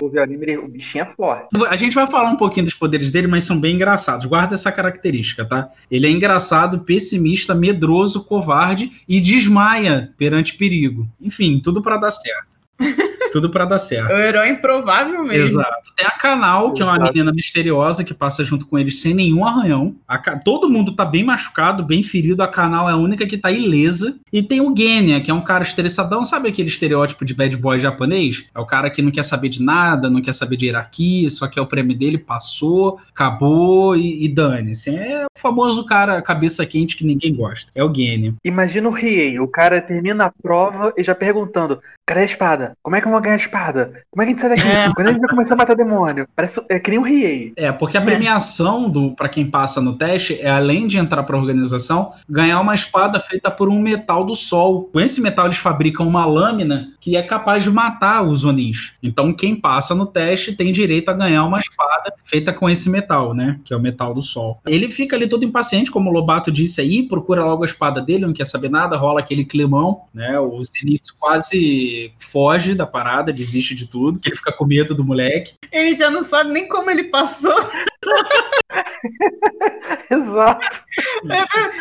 O 0.00 0.64
o 0.64 0.68
bichinho 0.68 1.02
é 1.02 1.10
forte. 1.10 1.48
A 1.68 1.76
gente 1.76 1.94
vai 1.94 2.06
falar 2.06 2.30
um 2.30 2.36
pouquinho 2.36 2.66
dos 2.66 2.74
poderes 2.74 3.10
dele, 3.10 3.26
mas 3.26 3.44
são 3.44 3.60
bem 3.60 3.74
engraçados. 3.74 4.26
Guarda 4.26 4.54
essa 4.54 4.72
característica, 4.72 5.44
tá? 5.44 5.70
Ele 5.90 6.06
é 6.06 6.10
engraçado, 6.10 6.80
pessimista, 6.80 7.54
medroso, 7.54 8.24
covarde 8.24 8.92
e 9.08 9.20
desmaia 9.20 10.12
perante 10.16 10.56
perigo. 10.56 11.06
Enfim, 11.20 11.60
tudo 11.62 11.82
para 11.82 11.98
dar 11.98 12.10
certo. 12.10 12.59
Tudo 13.32 13.48
para 13.48 13.64
dar 13.64 13.78
certo. 13.78 14.10
É 14.10 14.14
o 14.14 14.18
herói 14.18 14.48
improvável 14.48 15.22
mesmo. 15.22 15.60
Exato. 15.60 15.92
Tem 15.96 16.06
a 16.06 16.10
Canal, 16.10 16.72
que 16.72 16.82
é 16.82 16.84
uma 16.84 16.98
menina 16.98 17.32
misteriosa 17.32 18.02
que 18.04 18.12
passa 18.12 18.44
junto 18.44 18.66
com 18.66 18.78
eles 18.78 19.00
sem 19.00 19.14
nenhum 19.14 19.44
arranhão. 19.44 19.94
A, 20.06 20.18
todo 20.38 20.68
mundo 20.68 20.94
tá 20.94 21.04
bem 21.04 21.24
machucado, 21.24 21.84
bem 21.84 22.02
ferido. 22.02 22.42
A 22.42 22.48
Canal 22.48 22.88
é 22.88 22.92
a 22.92 22.96
única 22.96 23.26
que 23.26 23.38
tá 23.38 23.50
ilesa. 23.50 24.16
E 24.32 24.42
tem 24.42 24.60
o 24.60 24.74
Genya, 24.76 25.20
que 25.20 25.30
é 25.30 25.34
um 25.34 25.42
cara 25.42 25.62
estressadão. 25.62 26.24
Sabe 26.24 26.48
aquele 26.48 26.68
estereótipo 26.68 27.24
de 27.24 27.34
bad 27.34 27.56
boy 27.56 27.80
japonês? 27.80 28.46
É 28.54 28.58
o 28.58 28.66
cara 28.66 28.90
que 28.90 29.02
não 29.02 29.10
quer 29.10 29.24
saber 29.24 29.48
de 29.48 29.62
nada, 29.62 30.10
não 30.10 30.20
quer 30.20 30.34
saber 30.34 30.56
de 30.56 30.66
hierarquia, 30.66 31.30
só 31.30 31.46
que 31.46 31.58
é 31.58 31.62
o 31.62 31.66
prêmio 31.66 31.96
dele, 31.96 32.18
passou, 32.18 32.98
acabou 33.10 33.96
e, 33.96 34.24
e 34.24 34.28
dane-se. 34.28 34.90
É 34.90 35.26
o 35.26 35.38
famoso 35.38 35.84
cara 35.84 36.20
cabeça 36.20 36.66
quente 36.66 36.96
que 36.96 37.04
ninguém 37.04 37.34
gosta. 37.34 37.70
É 37.74 37.84
o 37.84 37.94
Genya. 37.94 38.34
Imagina 38.44 38.88
o 38.88 38.92
Riei, 38.92 39.38
o 39.38 39.48
cara 39.48 39.80
termina 39.80 40.26
a 40.26 40.32
prova 40.42 40.92
e 40.96 41.04
já 41.04 41.14
perguntando: 41.14 41.80
cadê 42.10 42.22
a 42.22 42.24
espada? 42.24 42.76
Como 42.82 42.96
é 42.96 43.00
que 43.00 43.06
eu 43.06 43.12
vou 43.12 43.20
ganhar 43.20 43.36
a 43.36 43.38
espada? 43.38 44.02
Como 44.10 44.22
é 44.22 44.24
que 44.24 44.30
a 44.30 44.32
gente 44.32 44.40
sai 44.40 44.50
daqui? 44.50 44.68
É. 44.68 44.92
Quando 44.92 45.06
a 45.06 45.12
gente 45.12 45.20
vai 45.20 45.30
começar 45.30 45.54
a 45.54 45.56
matar 45.56 45.74
demônio? 45.74 46.26
Parece 46.34 46.60
é 46.68 46.80
que 46.80 46.90
nem 46.90 46.98
um 46.98 47.02
Riei. 47.02 47.52
É, 47.56 47.70
porque 47.70 47.96
a 47.96 48.00
premiação 48.00 48.90
do 48.90 49.12
para 49.12 49.28
quem 49.28 49.48
passa 49.48 49.80
no 49.80 49.96
teste 49.96 50.38
é 50.40 50.50
além 50.50 50.88
de 50.88 50.98
entrar 50.98 51.22
para 51.22 51.36
a 51.36 51.38
organização, 51.38 52.12
ganhar 52.28 52.60
uma 52.60 52.74
espada 52.74 53.20
feita 53.20 53.48
por 53.48 53.68
um 53.68 53.80
metal 53.80 54.24
do 54.24 54.34
sol. 54.34 54.90
Com 54.92 55.00
esse 55.00 55.20
metal 55.20 55.46
eles 55.46 55.58
fabricam 55.58 56.06
uma 56.06 56.26
lâmina 56.26 56.92
que 57.00 57.16
é 57.16 57.22
capaz 57.22 57.62
de 57.62 57.70
matar 57.70 58.22
os 58.22 58.44
Onis. 58.44 58.92
Então 59.00 59.32
quem 59.32 59.54
passa 59.54 59.94
no 59.94 60.06
teste 60.06 60.52
tem 60.52 60.72
direito 60.72 61.10
a 61.10 61.14
ganhar 61.14 61.44
uma 61.44 61.60
espada 61.60 62.12
feita 62.24 62.52
com 62.52 62.68
esse 62.68 62.90
metal, 62.90 63.34
né? 63.34 63.60
Que 63.64 63.72
é 63.72 63.76
o 63.76 63.80
metal 63.80 64.12
do 64.12 64.22
sol. 64.22 64.60
Ele 64.66 64.90
fica 64.90 65.14
ali 65.14 65.28
todo 65.28 65.44
impaciente, 65.44 65.90
como 65.90 66.10
o 66.10 66.12
Lobato 66.12 66.50
disse 66.50 66.80
aí, 66.80 67.04
procura 67.04 67.44
logo 67.44 67.62
a 67.62 67.66
espada 67.66 68.00
dele, 68.00 68.26
não 68.26 68.32
quer 68.32 68.46
saber 68.46 68.68
nada, 68.68 68.96
rola 68.96 69.20
aquele 69.20 69.44
climão, 69.44 70.02
né? 70.12 70.38
O 70.40 70.60
Zenitsu 70.64 71.14
quase 71.18 71.99
foge 72.18 72.74
da 72.74 72.86
parada, 72.86 73.32
desiste 73.32 73.74
de 73.74 73.86
tudo, 73.86 74.18
que 74.18 74.28
ele 74.28 74.36
fica 74.36 74.52
com 74.52 74.64
medo 74.64 74.94
do 74.94 75.04
moleque. 75.04 75.54
Ele 75.72 75.96
já 75.96 76.10
não 76.10 76.22
sabe 76.22 76.52
nem 76.52 76.68
como 76.68 76.90
ele 76.90 77.04
passou. 77.04 77.54
Exato. 80.10 80.82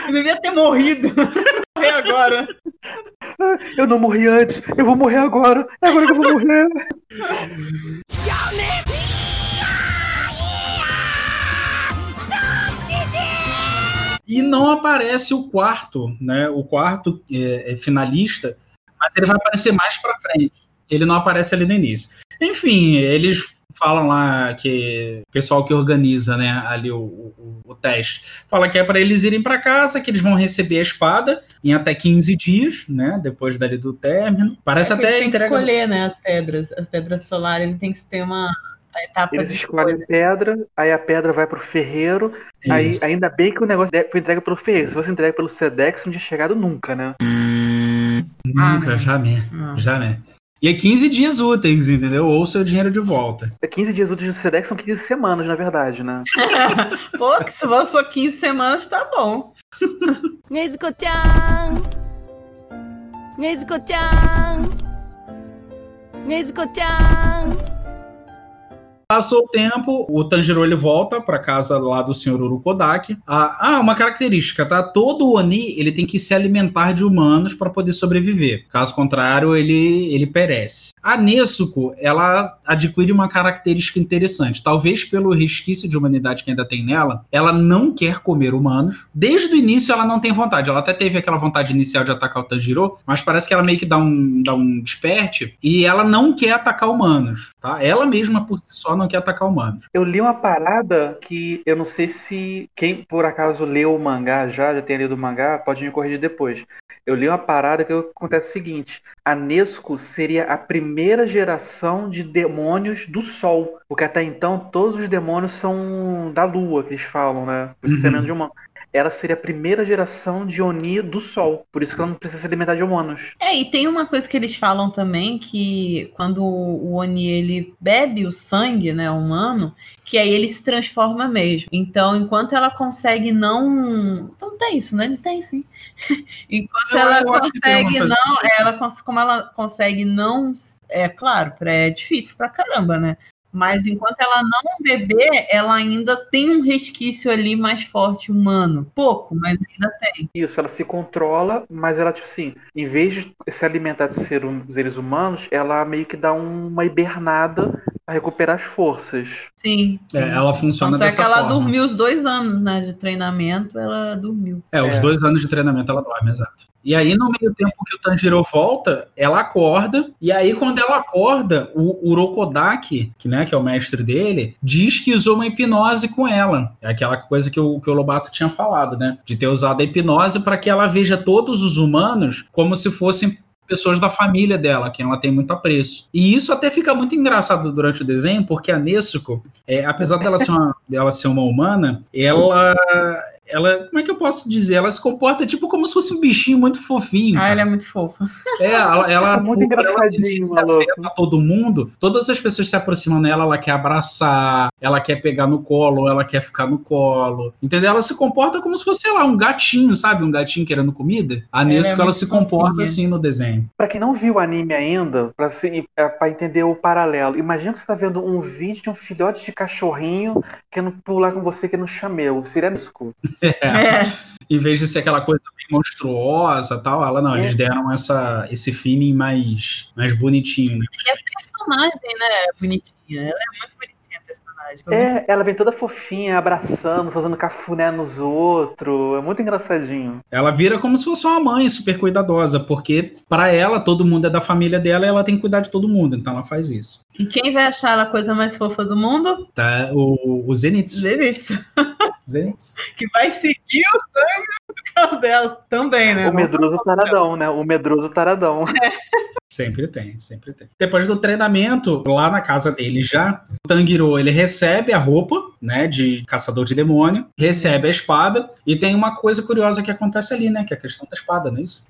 Eu 0.08 0.14
devia 0.14 0.40
ter 0.40 0.52
morrido. 0.52 1.10
Morrer 1.78 1.92
agora. 1.92 2.48
Eu 3.78 3.88
não 3.88 4.00
morri 4.00 4.28
antes, 4.28 4.62
eu 4.78 4.86
vou 4.86 4.96
morrer 4.96 5.18
agora. 5.18 5.68
É 5.82 5.88
agora 5.88 6.06
que 6.06 6.12
eu 6.12 6.16
vou 6.16 6.34
morrer. 6.34 6.68
E 14.28 14.44
não 14.44 14.70
aparece 14.70 15.34
o 15.34 15.50
quarto, 15.50 16.16
né? 16.22 16.48
O 16.50 16.64
quarto 16.64 17.20
é, 17.32 17.74
é 17.74 17.78
finalista, 17.78 18.56
mas 19.00 19.16
ele 19.16 19.26
vai 19.26 19.36
aparecer 19.36 19.72
mais 19.72 19.98
para 19.98 20.18
frente. 20.20 20.54
Ele 20.90 21.06
não 21.06 21.16
aparece 21.16 21.54
ali 21.56 21.66
no 21.66 21.74
início. 21.74 22.10
Enfim, 22.42 22.96
eles 22.96 23.44
falam 23.76 24.08
lá 24.08 24.54
que 24.56 25.22
o 25.28 25.32
pessoal 25.32 25.64
que 25.66 25.74
organiza, 25.74 26.36
né, 26.36 26.64
ali 26.68 26.92
o, 26.92 26.98
o, 26.98 27.62
o 27.66 27.76
teste, 27.76 28.26
fala 28.50 28.68
que 28.68 28.78
é 28.78 28.84
para 28.84 29.00
eles 29.00 29.24
irem 29.24 29.42
para 29.42 29.60
casa, 29.60 30.02
que 30.02 30.12
eles 30.12 30.22
vão 30.22 30.36
receber 30.36 30.80
a 30.80 30.82
espada 30.82 31.42
em 31.64 31.74
até 31.74 31.94
15 31.96 32.36
dias, 32.36 32.84
né, 32.90 33.20
depois 33.22 33.58
dali 33.58 33.78
do 33.78 33.94
término. 33.94 34.58
Parece 34.66 34.92
É 34.92 34.98
que 34.98 35.06
até 35.06 35.12
eles 35.12 35.22
têm 35.22 35.30
que 35.32 35.38
entrega... 35.38 35.56
escolher, 35.56 35.88
né, 35.88 36.06
as 36.06 36.20
pedras. 36.20 36.72
As 36.74 36.88
pedras 36.88 37.24
solares, 37.24 37.68
ele 37.68 37.78
tem 37.78 37.94
que 37.94 38.04
ter 38.06 38.22
uma 38.22 38.52
a 38.94 39.04
etapa 39.04 39.36
Eles 39.36 39.50
escolhem 39.52 39.96
escolha. 40.00 40.08
pedra, 40.08 40.58
aí 40.76 40.92
a 40.92 41.00
pedra 41.00 41.32
vai 41.32 41.46
pro 41.46 41.60
ferreiro. 41.60 42.34
Aí, 42.70 42.88
Isso. 42.88 43.06
ainda 43.06 43.30
bem 43.30 43.54
que 43.54 43.64
o 43.64 43.68
negócio 43.68 43.92
foi 44.12 44.20
entregue 44.20 44.42
pelo 44.42 44.58
ferreiro. 44.58 44.88
Se 44.88 44.94
fosse 44.94 45.12
entregue 45.12 45.36
pelo 45.36 45.48
Sedex, 45.48 46.06
não 46.06 46.12
tinha 46.12 46.20
chegado 46.20 46.56
nunca, 46.56 46.96
né? 46.96 47.14
Nunca, 48.54 48.92
ah, 48.92 48.92
né? 48.92 48.98
jamais. 48.98 49.44
Ah. 49.54 49.76
Jamais. 49.78 50.18
E 50.62 50.68
é 50.68 50.74
15 50.74 51.08
dias 51.08 51.40
úteis, 51.40 51.88
entendeu? 51.88 52.28
Ou 52.28 52.46
seu 52.46 52.66
dinheiro 52.66 52.92
de 52.92 53.00
volta. 53.00 53.50
É 53.62 53.68
15 53.68 53.94
dias 53.94 54.12
úteis 54.12 54.34
do 54.34 54.38
SEDEX 54.38 54.68
são 54.68 54.76
15 54.76 55.02
semanas, 55.02 55.48
na 55.48 55.56
verdade, 55.56 56.04
né? 56.04 56.22
Pô, 57.18 57.42
que 57.44 57.52
se 57.52 57.66
for 57.66 57.86
só 57.86 58.04
15 58.04 58.38
semanas, 58.38 58.86
tá 58.86 59.10
bom. 59.16 59.54
Nezuko-chan! 60.50 61.82
Nezuko-chan! 63.38 64.68
Nezuko-chan! 66.28 67.69
Passou 69.12 69.39
o 69.39 69.48
tempo, 69.48 70.06
o 70.08 70.24
Tanjiro 70.24 70.63
ele 70.63 70.76
volta 70.76 71.19
pra 71.19 71.39
casa 71.39 71.80
lá 71.80 72.04
do 72.04 72.13
senhor 72.13 72.39
Urukodaki. 72.43 73.17
Ah, 73.26 73.58
ah, 73.60 73.80
uma 73.80 73.95
característica, 73.95 74.63
tá? 74.63 74.84
Todo 74.84 75.34
Oni 75.34 75.74
ele 75.80 75.91
tem 75.91 76.06
que 76.06 76.19
se 76.19 76.32
alimentar 76.32 76.91
de 76.91 77.04
humanos 77.04 77.56
para 77.56 77.72
poder 77.72 77.91
sobreviver. 77.91 78.67
Caso 78.69 78.93
contrário, 78.93 79.56
ele, 79.56 80.13
ele 80.13 80.28
perece. 80.28 80.93
A 81.02 81.17
Nezuko, 81.17 81.95
ela 81.98 82.60
adquire 82.63 83.12
uma 83.12 83.28
característica 83.28 83.98
interessante. 83.98 84.62
Talvez 84.62 85.04
pelo 85.04 85.34
resquício 85.34 85.89
de 85.89 85.98
humanidade 85.98 86.43
que 86.43 86.52
ainda 86.52 86.63
tem 86.63 86.86
nela, 86.86 87.26
ela 87.32 87.52
não 87.52 87.91
quer 87.91 88.19
comer 88.19 88.54
humanos. 88.54 89.08
Desde 89.12 89.52
o 89.56 89.58
início 89.58 89.91
ela 89.91 90.06
não 90.06 90.19
tem 90.19 90.32
vontade. 90.32 90.69
Ela 90.69 90.82
até 90.82 90.93
teve 90.93 91.17
aquela 91.17 91.38
vontade 91.38 91.74
inicial 91.74 92.04
de 92.04 92.12
atacar 92.12 92.43
o 92.43 92.45
Tanjiro, 92.45 93.00
mas 93.08 93.22
parece 93.22 93.48
que 93.48 93.56
ela 93.56 93.63
meio 93.63 93.80
que 93.80 93.88
dá 93.88 93.98
um, 93.98 94.43
dá 94.43 94.54
um 94.54 94.80
desperte 94.82 95.58
e 95.63 95.84
ela 95.84 96.04
não 96.04 96.32
quer 96.32 96.52
atacar 96.52 96.91
humanos, 96.91 97.50
tá? 97.62 97.84
Ela 97.84 98.06
mesma 98.06 98.45
por 98.45 98.60
si 98.60 98.67
só 98.69 98.95
não 98.95 99.08
quer 99.08 99.17
atacar 99.17 99.48
humanos. 99.48 99.86
Eu 99.93 100.04
li 100.04 100.19
uma 100.19 100.34
parada 100.34 101.17
que 101.22 101.62
eu 101.65 101.76
não 101.76 101.86
sei 101.86 102.08
se 102.08 102.69
quem 102.76 103.04
por 103.04 103.26
acaso 103.26 103.65
leu 103.65 103.95
o 103.95 104.00
mangá 104.00 104.48
já, 104.48 104.74
já 104.74 104.82
tenha 104.82 105.00
lido 105.00 105.15
o 105.15 105.17
mangá, 105.17 105.58
pode 105.58 105.84
me 105.84 105.91
corrigir 105.91 106.19
depois. 106.19 106.65
Eu 107.06 107.15
li 107.15 107.28
uma 107.28 107.38
parada 107.38 107.84
que 107.84 107.91
acontece 107.91 108.50
o 108.50 108.54
seguinte: 108.54 109.02
a 109.26 109.34
Nesco 109.34 109.98
seria 109.98 110.43
a 110.43 110.58
primeira 110.58 111.26
geração 111.26 112.10
de 112.10 112.24
demônios 112.24 113.08
do 113.08 113.22
Sol. 113.22 113.80
Porque 113.88 114.04
até 114.04 114.22
então 114.22 114.60
todos 114.72 115.02
os 115.02 115.10
demônios 115.10 115.54
são 115.54 116.32
da 116.34 116.43
Lua, 116.45 116.84
que 116.84 116.89
eles 116.89 117.02
falam, 117.02 117.45
né? 117.45 117.72
Por 117.82 117.88
isso 117.89 118.00
que 118.02 118.08
Uhum. 118.08 118.24
de 118.24 118.32
humano. 118.32 118.52
Ela 118.91 119.10
seria 119.12 119.36
a 119.36 119.39
primeira 119.39 119.86
geração 119.86 120.45
de 120.45 120.62
Oni 120.62 121.02
do 121.02 121.19
Sol. 121.19 121.65
Por 121.71 121.84
isso 121.84 121.95
que 121.95 122.02
ela 122.02 122.10
não 122.10 122.17
precisa 122.17 122.41
se 122.41 122.47
alimentar 122.47 122.75
de 122.75 122.84
humanos. 122.84 123.34
É, 123.39 123.56
e 123.56 123.65
tem 123.65 123.88
uma 123.88 124.06
coisa 124.06 124.28
que 124.28 124.36
eles 124.36 124.56
falam 124.56 124.89
também, 124.89 125.38
que 125.38 126.12
quando 126.15 126.43
o 126.43 126.95
Oni 126.95 127.28
ele 127.30 127.73
bebe 127.80 128.25
o 128.25 128.32
sangue, 128.32 128.91
né, 128.91 129.10
humano, 129.12 129.75
que 130.04 130.17
aí 130.17 130.30
ele 130.30 130.49
se 130.49 130.63
transforma 130.63 131.28
mesmo. 131.28 131.69
Então, 131.71 132.15
enquanto 132.15 132.56
ela 132.56 132.71
consegue 132.71 133.32
não... 133.32 134.32
Então 134.36 134.58
tem 134.58 134.78
isso, 134.78 134.95
né? 134.95 135.06
Ele 135.06 135.17
tem 135.17 135.41
sim. 135.41 135.63
enquanto 136.49 136.91
Eu- 136.91 136.99
ela 136.99 137.23
consegue 137.23 137.99
não... 137.99 138.08
assim. 138.15 138.47
Ela, 138.60 138.73
cons- 138.73 139.02
como 139.02 139.19
ela 139.19 139.43
consegue 139.56 140.04
não... 140.04 140.56
É 140.89 141.08
claro, 141.08 141.54
é 141.62 141.91
difícil 141.91 142.36
pra 142.36 142.49
caramba, 142.49 142.97
né? 142.97 143.17
Mas 143.52 143.88
enquanto 143.88 144.20
ela 144.20 144.42
não 144.44 144.78
beber, 144.82 145.48
ela 145.52 145.74
ainda 145.74 146.16
tem 146.16 146.50
um 146.58 146.62
resquício 146.62 147.32
ali 147.32 147.56
mais 147.56 147.84
forte 147.84 148.32
humano. 148.32 148.86
Pouco, 148.94 149.36
mas 149.36 149.58
ainda 149.72 149.92
tem. 150.00 150.30
Isso, 150.36 150.60
ela 150.60 150.70
se 150.70 150.86
controla, 150.86 151.64
mas 151.70 151.98
ela, 151.98 152.12
tipo 152.12 152.28
assim, 152.28 152.54
em 152.76 152.86
vez 152.86 153.14
de 153.14 153.36
se 153.50 153.66
alimentar 153.66 154.08
de 154.08 154.20
ser 154.20 154.46
um- 154.46 154.68
seres 154.68 154.98
humanos, 154.98 155.48
ela 155.50 155.84
meio 155.84 156.06
que 156.06 156.16
dá 156.16 156.32
uma 156.32 156.86
hibernada 156.86 157.82
pra 158.06 158.14
recuperar 158.14 158.56
as 158.58 158.64
forças. 158.64 159.28
Sim. 159.56 160.00
sim. 160.10 160.18
É, 160.18 160.30
ela 160.30 160.54
funciona 160.54 160.92
Tanto 160.98 161.04
é 161.04 161.06
dessa 161.08 161.18
que 161.18 161.24
ela 161.24 161.38
forma. 161.40 161.50
dormiu 161.54 161.84
os 161.86 161.96
dois 161.96 162.26
anos 162.26 162.62
né, 162.62 162.82
de 162.82 162.94
treinamento, 162.94 163.78
ela 163.80 164.16
dormiu. 164.16 164.62
É, 164.72 164.82
os 164.82 164.96
É. 164.96 165.00
dois 165.00 165.24
anos 165.24 165.42
de 165.42 165.48
treinamento 165.48 165.92
ela 165.92 166.02
dorme, 166.02 166.30
exato. 166.32 166.68
E 166.84 166.96
aí, 166.96 167.15
no 167.15 167.30
meio 167.30 167.54
tempo 167.54 167.74
que 167.86 167.96
o 167.96 168.00
Tanjiro 168.00 168.46
volta, 168.52 169.08
ela 169.15 169.39
acorda, 169.39 170.12
e 170.22 170.32
aí, 170.32 170.54
quando 170.54 170.80
ela 170.80 170.98
acorda, 170.98 171.70
o 171.76 172.10
Urokodaki, 172.10 173.12
que, 173.18 173.28
né, 173.28 173.46
que 173.46 173.54
é 173.54 173.58
o 173.58 173.63
mestre 173.63 174.02
dele, 174.04 174.56
diz 174.62 175.00
que 175.00 175.13
usou 175.13 175.36
uma 175.36 175.48
hipnose 175.48 176.10
com 176.10 176.28
ela. 176.28 176.74
É 176.82 176.89
aquela 176.89 177.18
coisa 177.18 177.52
que 177.52 177.60
o, 177.60 177.80
que 177.80 177.89
o 177.89 177.94
Lobato 177.94 178.32
tinha 178.32 178.50
falado, 178.50 178.98
né? 178.98 179.18
De 179.26 179.36
ter 179.36 179.48
usado 179.48 179.82
a 179.82 179.84
hipnose 179.84 180.39
para 180.39 180.58
que 180.58 180.70
ela 180.70 180.88
veja 180.88 181.18
todos 181.18 181.62
os 181.62 181.78
humanos 181.78 182.46
como 182.52 182.76
se 182.76 182.89
fossem 182.92 183.38
pessoas 183.70 184.00
da 184.00 184.10
família 184.10 184.58
dela, 184.58 184.89
que 184.89 185.04
ela 185.04 185.18
tem 185.18 185.32
muito 185.32 185.54
apreço. 185.54 186.08
E 186.12 186.34
isso 186.34 186.52
até 186.52 186.72
fica 186.72 186.96
muito 186.96 187.13
engraçado 187.13 187.72
durante 187.72 188.02
o 188.02 188.06
desenho, 188.06 188.44
porque 188.44 188.72
a 188.72 188.80
Nezuko, 188.80 189.46
é, 189.68 189.86
apesar 189.86 190.18
dela 190.18 190.39
ser, 190.39 190.50
uma, 190.50 190.76
dela 190.88 191.12
ser 191.12 191.28
uma 191.28 191.44
humana, 191.44 192.04
ela 192.12 192.76
ela, 193.50 193.88
como 193.88 194.00
é 194.00 194.04
que 194.04 194.12
eu 194.12 194.16
posso 194.16 194.48
dizer? 194.50 194.76
Ela 194.76 194.92
se 194.92 195.02
comporta 195.02 195.46
tipo 195.46 195.68
como 195.68 195.86
se 195.88 195.94
fosse 195.94 196.14
um 196.14 196.20
bichinho 196.20 196.58
muito 196.58 196.82
fofinho. 196.86 197.38
Ah, 197.38 197.42
cara. 197.42 197.52
ela 197.52 197.62
é 197.62 197.66
muito 197.66 197.88
fofa. 197.90 198.26
É, 198.60 198.72
ela, 198.72 199.12
ela 199.12 199.34
É 199.36 199.40
muito 199.40 199.68
por 199.68 199.80
ela 199.80 199.92
engraçadinho, 199.92 200.46
se 200.46 200.54
maluco. 200.54 200.82
afeta 200.82 201.08
a 201.08 201.10
todo 201.10 201.40
mundo. 201.40 201.92
Todas 202.00 202.30
as 202.30 202.40
pessoas 202.40 202.70
se 202.70 202.76
aproximam 202.76 203.22
dela, 203.22 203.44
ela 203.44 203.58
quer 203.58 203.72
abraçar, 203.72 204.70
ela 204.82 205.00
quer 205.02 205.18
pegar 205.18 205.48
no 205.48 205.62
colo, 205.62 206.08
ela 206.10 206.24
quer 206.24 206.42
ficar 206.42 206.68
no 206.68 206.78
colo. 206.80 207.54
Entendeu? 207.62 207.90
Ela 207.92 208.02
se 208.02 208.16
comporta 208.16 208.62
como 208.62 208.78
se 208.78 208.84
fosse, 208.84 209.02
sei 209.02 209.12
lá, 209.14 209.24
um 209.26 209.38
gatinho, 209.38 209.96
sabe? 209.96 210.24
Um 210.24 210.32
gatinho 210.32 210.66
querendo 210.66 210.92
comida. 210.92 211.44
A 211.52 211.62
Ela 211.62 211.72
é 211.72 211.74
Nesco, 211.76 212.02
ela, 212.02 212.14
se 212.14 212.28
comporta 212.28 212.70
fofinha. 212.72 212.86
assim 212.88 213.08
no 213.08 213.20
desenho. 213.20 213.70
Pra 213.78 213.88
quem 213.88 214.00
não 214.00 214.14
viu 214.14 214.36
o 214.36 214.40
anime 214.40 214.74
ainda, 214.74 215.32
pra, 215.36 215.50
você, 215.52 215.84
é, 215.96 216.08
pra 216.08 216.30
entender 216.30 216.64
o 216.64 216.76
paralelo, 216.76 217.38
imagina 217.38 217.74
que 217.74 217.80
você 217.80 217.86
tá 217.86 217.96
vendo 217.96 218.24
um 218.24 218.40
vídeo 218.40 218.84
de 218.84 218.90
um 218.90 218.94
filhote 218.94 219.46
de 219.46 219.52
cachorrinho 219.52 220.44
querendo 220.72 220.92
pular 221.04 221.32
com 221.32 221.42
você 221.42 221.68
que 221.68 221.78
no 221.78 221.88
chameu. 221.88 222.44
Seria 222.44 222.70
Nesco. 222.70 223.14
É. 223.41 224.12
Em 224.49 224.58
vez 224.58 224.80
de 224.80 224.88
ser 224.88 224.99
aquela 224.99 225.21
coisa 225.21 225.41
bem 225.56 225.67
monstruosa 225.69 226.75
e 226.75 226.84
tal, 226.84 227.06
ela 227.06 227.21
não, 227.21 227.36
É. 227.36 227.41
eles 227.41 227.56
deram 227.56 227.91
essa, 227.91 228.47
esse 228.49 228.73
feeling 228.73 229.13
mais, 229.13 229.89
mais 229.95 230.13
bonitinho, 230.17 230.80
né? 230.80 230.86
personagem, 231.38 232.17
né? 232.19 232.45
Bonitinha. 232.60 233.21
Ela 233.21 233.30
é 233.30 233.60
muito 233.60 233.75
bonitinha 233.75 233.99
personagem. 234.30 234.84
Muito- 234.86 234.94
É, 234.94 235.26
ela 235.28 235.44
vem 235.44 235.56
toda 235.56 235.72
fofinha, 235.72 236.38
abraçando, 236.38 237.12
fazendo 237.12 237.36
cafuné 237.36 237.89
nos 237.92 238.20
outros. 238.20 239.18
É 239.18 239.22
muito 239.22 239.42
engraçadinho. 239.42 240.20
Ela 240.32 240.52
vira 240.52 240.78
como 240.80 240.98
se 240.98 241.06
fosse 241.06 241.26
uma 241.26 241.39
mãe 241.39 241.68
super 241.70 241.98
cuidadosa, 242.00 242.60
porque 242.60 243.15
para 243.28 243.50
ela 243.50 243.80
todo 243.80 244.06
mundo 244.06 244.28
é 244.28 244.30
da 244.30 244.42
família 244.42 244.80
dela 244.80 245.06
e 245.06 245.10
ela 245.10 245.24
tem 245.24 245.36
que 245.36 245.42
cuidar 245.42 245.62
de 245.62 245.70
todo 245.70 245.88
mundo, 245.89 246.15
então 246.15 246.34
ela 246.34 246.44
faz 246.44 246.70
isso. 246.70 247.02
E 247.18 247.26
quem 247.26 247.52
vai 247.52 247.65
achar 247.65 247.92
ela 247.92 248.04
a 248.04 248.06
coisa 248.06 248.34
mais 248.36 248.56
fofa 248.56 248.86
do 248.86 248.96
mundo? 248.96 249.48
Tá? 249.54 249.89
O, 249.94 250.46
o 250.48 250.56
Zenitsu. 250.56 251.00
Zenitsu. 251.02 251.54
Zenitsu. 252.30 252.74
Que 252.96 253.08
vai 253.10 253.32
seguir 253.32 253.84
o 253.96 254.00
sangue 254.13 254.48
do 254.68 254.94
carro 254.96 255.18
dela 255.20 255.62
também, 255.70 256.13
né? 256.13 256.30
O 256.30 256.34
medroso 256.34 256.78
taradão, 256.86 257.36
né? 257.36 257.50
O 257.50 257.63
medroso 257.63 258.10
taradão. 258.13 258.65
Sempre 259.52 259.88
tem, 259.88 260.20
sempre 260.20 260.54
tem. 260.54 260.70
Depois 260.78 261.08
do 261.08 261.16
treinamento, 261.18 262.04
lá 262.08 262.30
na 262.30 262.40
casa 262.40 262.72
dele 262.72 263.02
já, 263.02 263.44
o 263.66 263.68
Tanjiro, 263.68 264.20
ele 264.20 264.30
recebe 264.30 264.94
a 264.94 265.00
roupa, 265.00 265.36
né, 265.60 265.88
de 265.88 266.24
caçador 266.26 266.66
de 266.66 266.76
demônio, 266.76 267.26
recebe 267.38 267.88
a 267.88 267.92
espada, 267.92 268.50
e 268.66 268.76
tem 268.76 268.94
uma 268.94 269.16
coisa 269.16 269.42
curiosa 269.42 269.82
que 269.82 269.90
acontece 269.90 270.34
ali, 270.34 270.50
né, 270.50 270.64
que 270.64 270.74
é 270.74 270.78
a 270.78 270.80
questão 270.80 271.08
da 271.10 271.16
espada, 271.16 271.50
não 271.50 271.58
é 271.58 271.64
isso? 271.64 271.84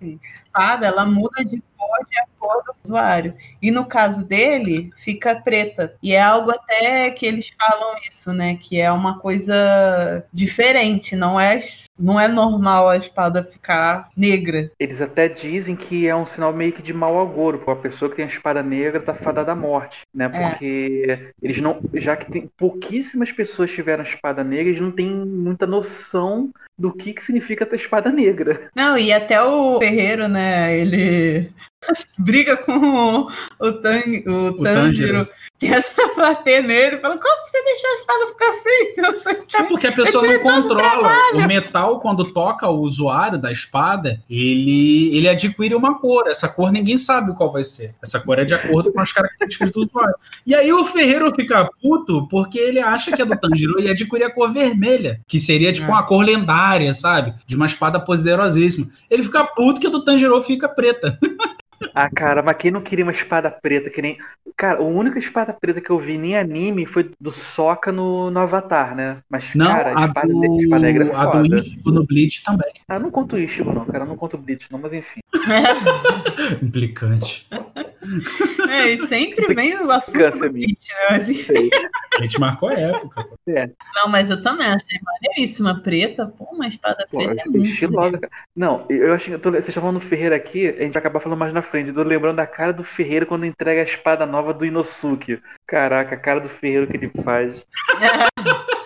espada, 0.60 0.88
ela 0.88 1.06
muda 1.06 1.46
de 1.46 1.62
cor 1.78 2.06
de 2.10 2.20
acordo 2.20 2.66
com 2.66 2.74
o 2.74 2.82
usuário. 2.84 3.34
E 3.62 3.72
no 3.72 3.86
caso 3.86 4.26
dele, 4.26 4.92
fica 4.98 5.40
preta. 5.40 5.96
E 6.04 6.14
é 6.14 6.22
algo 6.22 6.52
até 6.52 7.10
que 7.12 7.26
eles 7.26 7.52
falam 7.58 7.96
isso, 8.10 8.34
né? 8.34 8.56
Que 8.56 8.80
é 8.80 8.92
uma 8.92 9.20
coisa 9.20 10.26
diferente. 10.34 11.16
Não 11.16 11.40
é, 11.40 11.62
não 11.98 12.20
é 12.20 12.28
normal 12.28 12.90
a 12.90 12.98
espada 12.98 13.44
ficar 13.44 14.10
negra. 14.16 14.72
Eles 14.80 15.02
até 15.02 15.28
dizem 15.28 15.76
que 15.76 16.08
é 16.08 16.16
um 16.16 16.26
sinal 16.26 16.54
meio 16.54 16.74
que 16.74 16.82
de 16.82 16.94
mau 16.94 17.22
agouro, 17.22 17.49
porque 17.58 17.72
a 17.72 17.76
pessoa 17.76 18.10
que 18.10 18.18
tem 18.18 18.26
a 18.26 18.28
espada 18.28 18.62
negra 18.62 19.02
tá 19.02 19.14
fadada 19.14 19.52
à 19.52 19.56
morte, 19.56 20.02
né? 20.14 20.30
É. 20.32 20.50
Porque 20.50 21.32
eles 21.42 21.60
não. 21.60 21.82
Já 21.94 22.16
que 22.16 22.32
tem 22.32 22.50
pouquíssimas 22.58 23.32
pessoas 23.32 23.72
tiveram 23.72 24.04
espada 24.04 24.44
negra, 24.44 24.70
eles 24.70 24.82
não 24.82 24.92
têm 24.92 25.10
muita 25.10 25.66
noção 25.66 26.52
do 26.78 26.94
que, 26.94 27.14
que 27.14 27.24
significa 27.24 27.66
ter 27.66 27.76
espada 27.76 28.12
negra. 28.12 28.70
Não, 28.76 28.98
e 28.98 29.12
até 29.12 29.42
o 29.42 29.80
ferreiro, 29.80 30.28
né? 30.28 30.78
Ele 30.78 31.52
briga 32.18 32.56
com 32.56 32.72
o, 32.72 33.32
o, 33.60 33.72
Tan, 33.74 34.02
o, 34.28 34.64
Tanjiro, 34.64 35.28
quer 35.62 35.84
bater 36.16 36.64
nele, 36.64 36.98
fala, 37.00 37.18
como 37.18 37.46
você 37.46 37.62
deixou 37.64 37.90
a 37.90 37.94
espada 37.96 38.28
ficar 38.28 38.50
assim? 38.50 38.94
Não 39.02 39.16
sei. 39.16 39.38
É 39.54 39.64
porque 39.64 39.88
a 39.88 39.92
pessoa 39.92 40.26
não 40.26 40.40
controla. 40.40 41.10
O 41.34 41.48
metal, 41.48 42.00
quando 42.00 42.32
toca 42.32 42.68
o 42.70 42.80
usuário 42.80 43.38
da 43.38 43.52
espada, 43.52 44.22
ele, 44.30 45.16
ele 45.16 45.28
adquire 45.28 45.76
uma 45.76 46.00
cor. 46.00 46.28
Essa 46.28 46.48
cor 46.48 46.72
ninguém 46.72 46.98
sabe 46.98 47.36
qual 47.36 47.52
vai 47.52 47.64
ser. 47.64 47.96
Essa 48.02 48.20
cor 48.20 48.40
é 48.40 48.46
de 48.46 48.54
acordo 48.54 48.92
com 48.92 49.00
as 49.02 49.12
características 49.12 49.72
do 49.72 49.82
usuário. 49.82 50.16
E 50.46 50.56
aí 50.56 50.72
o 50.72 50.86
ferreiro 50.86 51.34
fica 51.36 51.70
puto 51.82 52.28
porque 52.30 52.58
ele 52.58 52.80
acha 52.80 53.12
que 53.12 53.22
é 53.22 53.26
do 53.26 53.38
Tanjiro 53.38 53.82
e 53.82 53.90
adquire 53.90 54.24
a 54.24 54.32
cor 54.32 54.52
vermelha, 54.54 55.20
que 55.28 55.40
seria 55.40 55.74
tipo 55.74 55.88
É. 55.88 55.90
uma 55.92 56.04
cor 56.04 56.24
lendária, 56.24 56.94
sabe? 56.94 57.34
De 57.46 57.56
uma 57.56 57.66
espada 57.66 58.00
poderosíssima. 58.00 58.90
Ele 59.10 59.24
fica 59.24 59.44
puto 59.44 59.82
que 59.82 59.88
a 59.88 59.90
do 59.90 60.04
Tanjiro 60.04 60.42
fica 60.44 60.70
preta. 60.70 61.18
Ah, 61.94 62.10
cara, 62.10 62.42
mas 62.42 62.56
quem 62.58 62.72
não 62.72 62.82
queria 62.82 63.06
uma 63.06 63.12
espada 63.12 63.50
preta 63.50 63.90
que 63.90 64.02
nem. 64.02 64.18
Cara, 64.58 64.80
a 64.80 64.84
única 64.84 65.18
espada 65.20 65.54
preta 65.54 65.80
que 65.80 65.90
eu 65.90 66.00
vi 66.00 66.14
em 66.16 66.38
anime 66.38 66.86
foi 66.86 67.12
do 67.20 67.32
Sokka 67.32 67.92
no, 67.92 68.30
no 68.30 68.40
Avatar, 68.40 68.96
né? 68.96 69.18
Mas, 69.30 69.54
Não, 69.56 69.68
cara, 69.68 69.94
a 69.94 70.04
a 70.04 70.06
espada, 70.08 70.28
do, 70.28 70.44
a 70.54 70.58
espada 70.58 70.80
negra 70.82 71.06
é 71.08 71.16
a 71.16 71.26
do. 71.26 71.56
Ichigo 71.58 71.92
no 71.92 72.06
Bleach 72.06 72.44
também. 72.44 72.72
Ah, 72.88 72.96
eu 72.96 73.00
não 73.00 73.12
conto 73.12 73.36
o 73.36 73.40
Ichigo, 73.40 73.72
não, 73.74 73.86
cara. 73.86 74.04
Eu 74.04 74.08
não 74.08 74.18
conto 74.18 74.36
o 74.36 74.40
Bleach, 74.40 74.68
não, 74.72 74.80
mas 74.80 74.94
enfim. 74.94 75.22
Implicante. 76.62 77.48
É, 78.70 78.88
e 78.92 79.08
sempre 79.08 79.54
vem 79.54 79.78
o 79.80 79.92
assunto 79.92 80.18
do. 80.40 80.50
Bleach, 80.52 80.88
né? 80.90 81.08
Mas, 81.10 81.26
Sei. 81.46 81.70
A 82.18 82.22
gente 82.24 82.40
marcou 82.40 82.70
a 82.70 82.74
época. 82.74 83.24
pô. 83.24 83.38
não, 83.96 84.10
mas 84.10 84.30
eu 84.30 84.42
também 84.42 84.68
achei 84.68 85.00
maneiríssima. 85.04 85.82
Preta, 85.82 86.28
pô, 86.28 86.46
uma 86.52 86.68
espada 86.68 87.08
Pô, 87.10 87.18
preta 87.20 87.44
é 87.46 87.50
muito 87.50 87.68
estilosa, 87.68 88.18
cara. 88.18 88.32
Não, 88.56 88.86
eu 88.90 89.14
acho 89.14 89.32
que. 89.32 89.38
tô- 89.38 89.52
Vocês 89.52 89.70
estão 89.70 89.82
falando 89.82 90.00
do 90.00 90.06
Ferreira 90.06 90.36
aqui, 90.36 90.68
a 90.68 90.82
gente 90.84 90.94
vai 90.94 91.00
acabar 91.00 91.20
falando 91.20 91.40
mais 91.40 91.54
na 91.54 91.62
frente. 91.70 91.90
Eu 91.90 91.94
tô 91.96 92.04
lembrando 92.04 92.38
da 92.38 92.48
cara 92.48 92.74
do 92.74 92.84
Ferreira 92.84 93.26
quando 93.26 93.46
entrega 93.46 93.82
a 93.82 93.84
espada 93.84 94.26
nova 94.26 94.54
do 94.54 94.66
Inosuke. 94.66 95.40
Caraca, 95.68 96.16
a 96.16 96.20
cara 96.20 96.40
do 96.40 96.50
Ferreiro 96.50 96.88
que 96.88 96.98
ele 96.98 97.12
faz. 97.24 97.64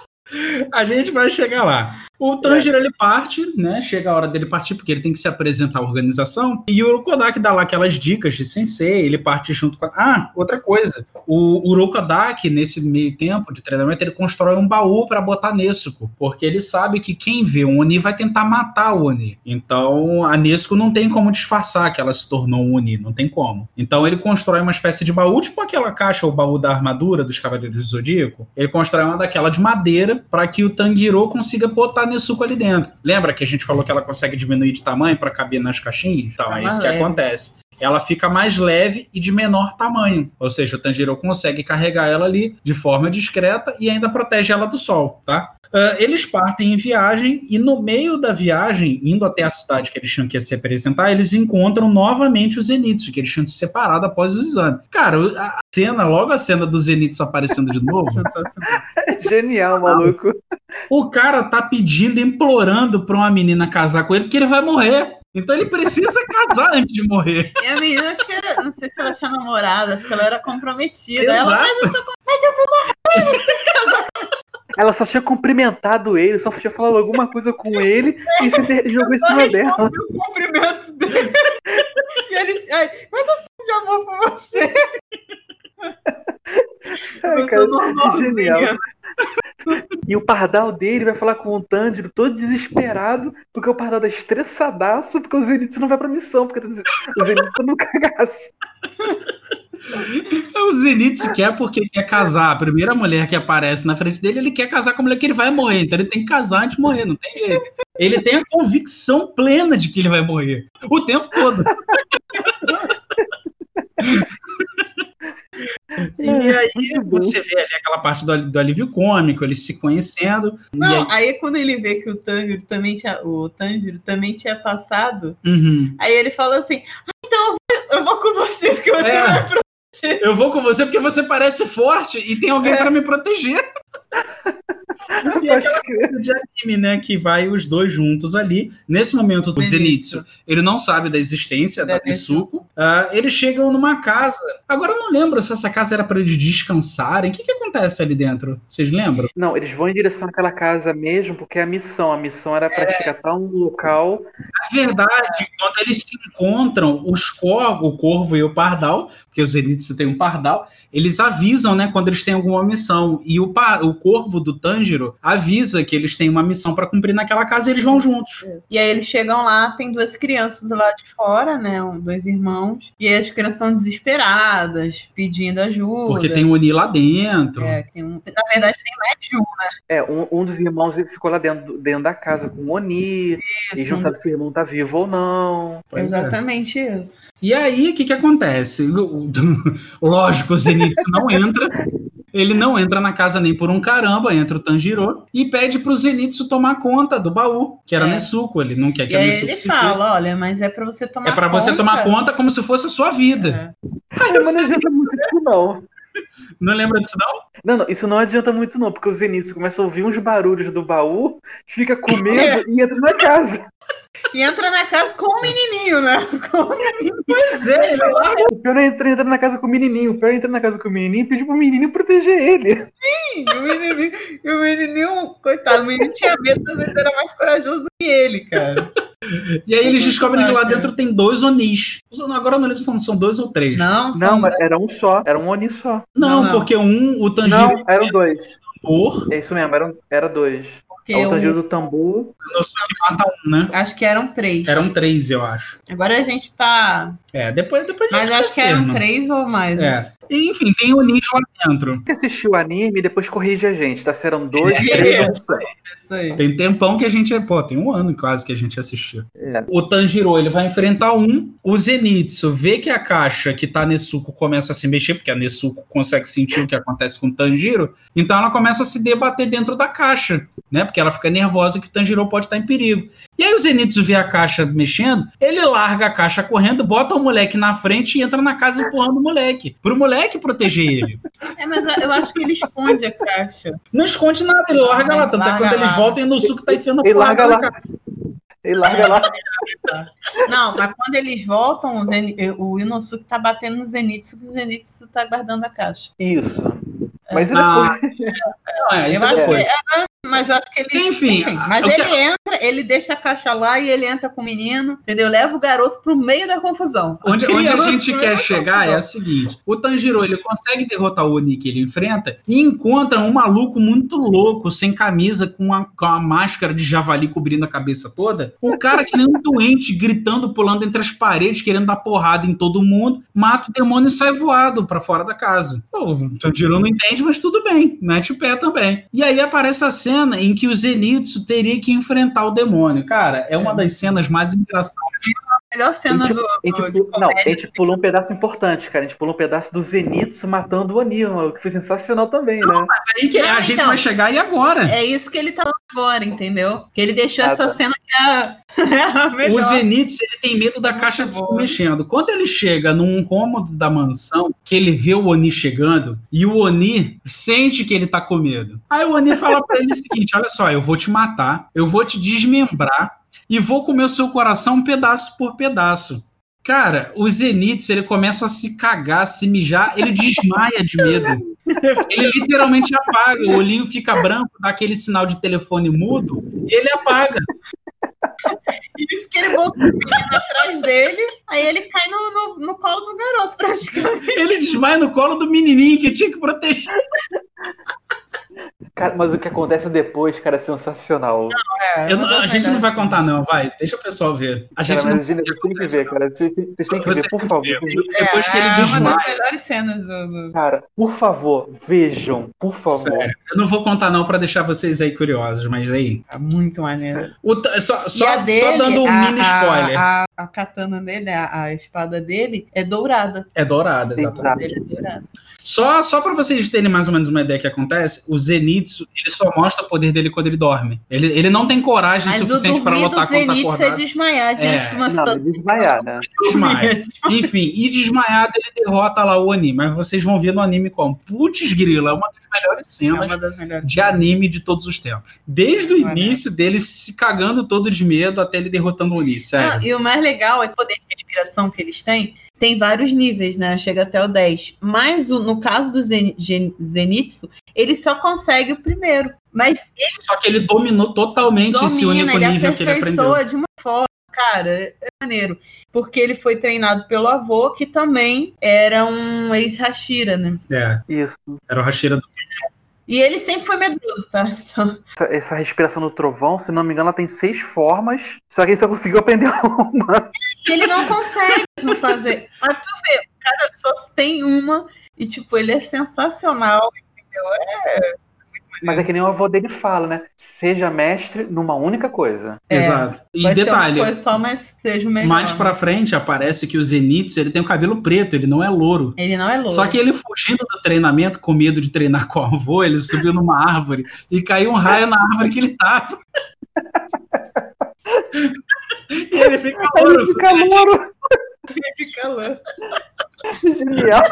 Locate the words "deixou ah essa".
347.14-347.68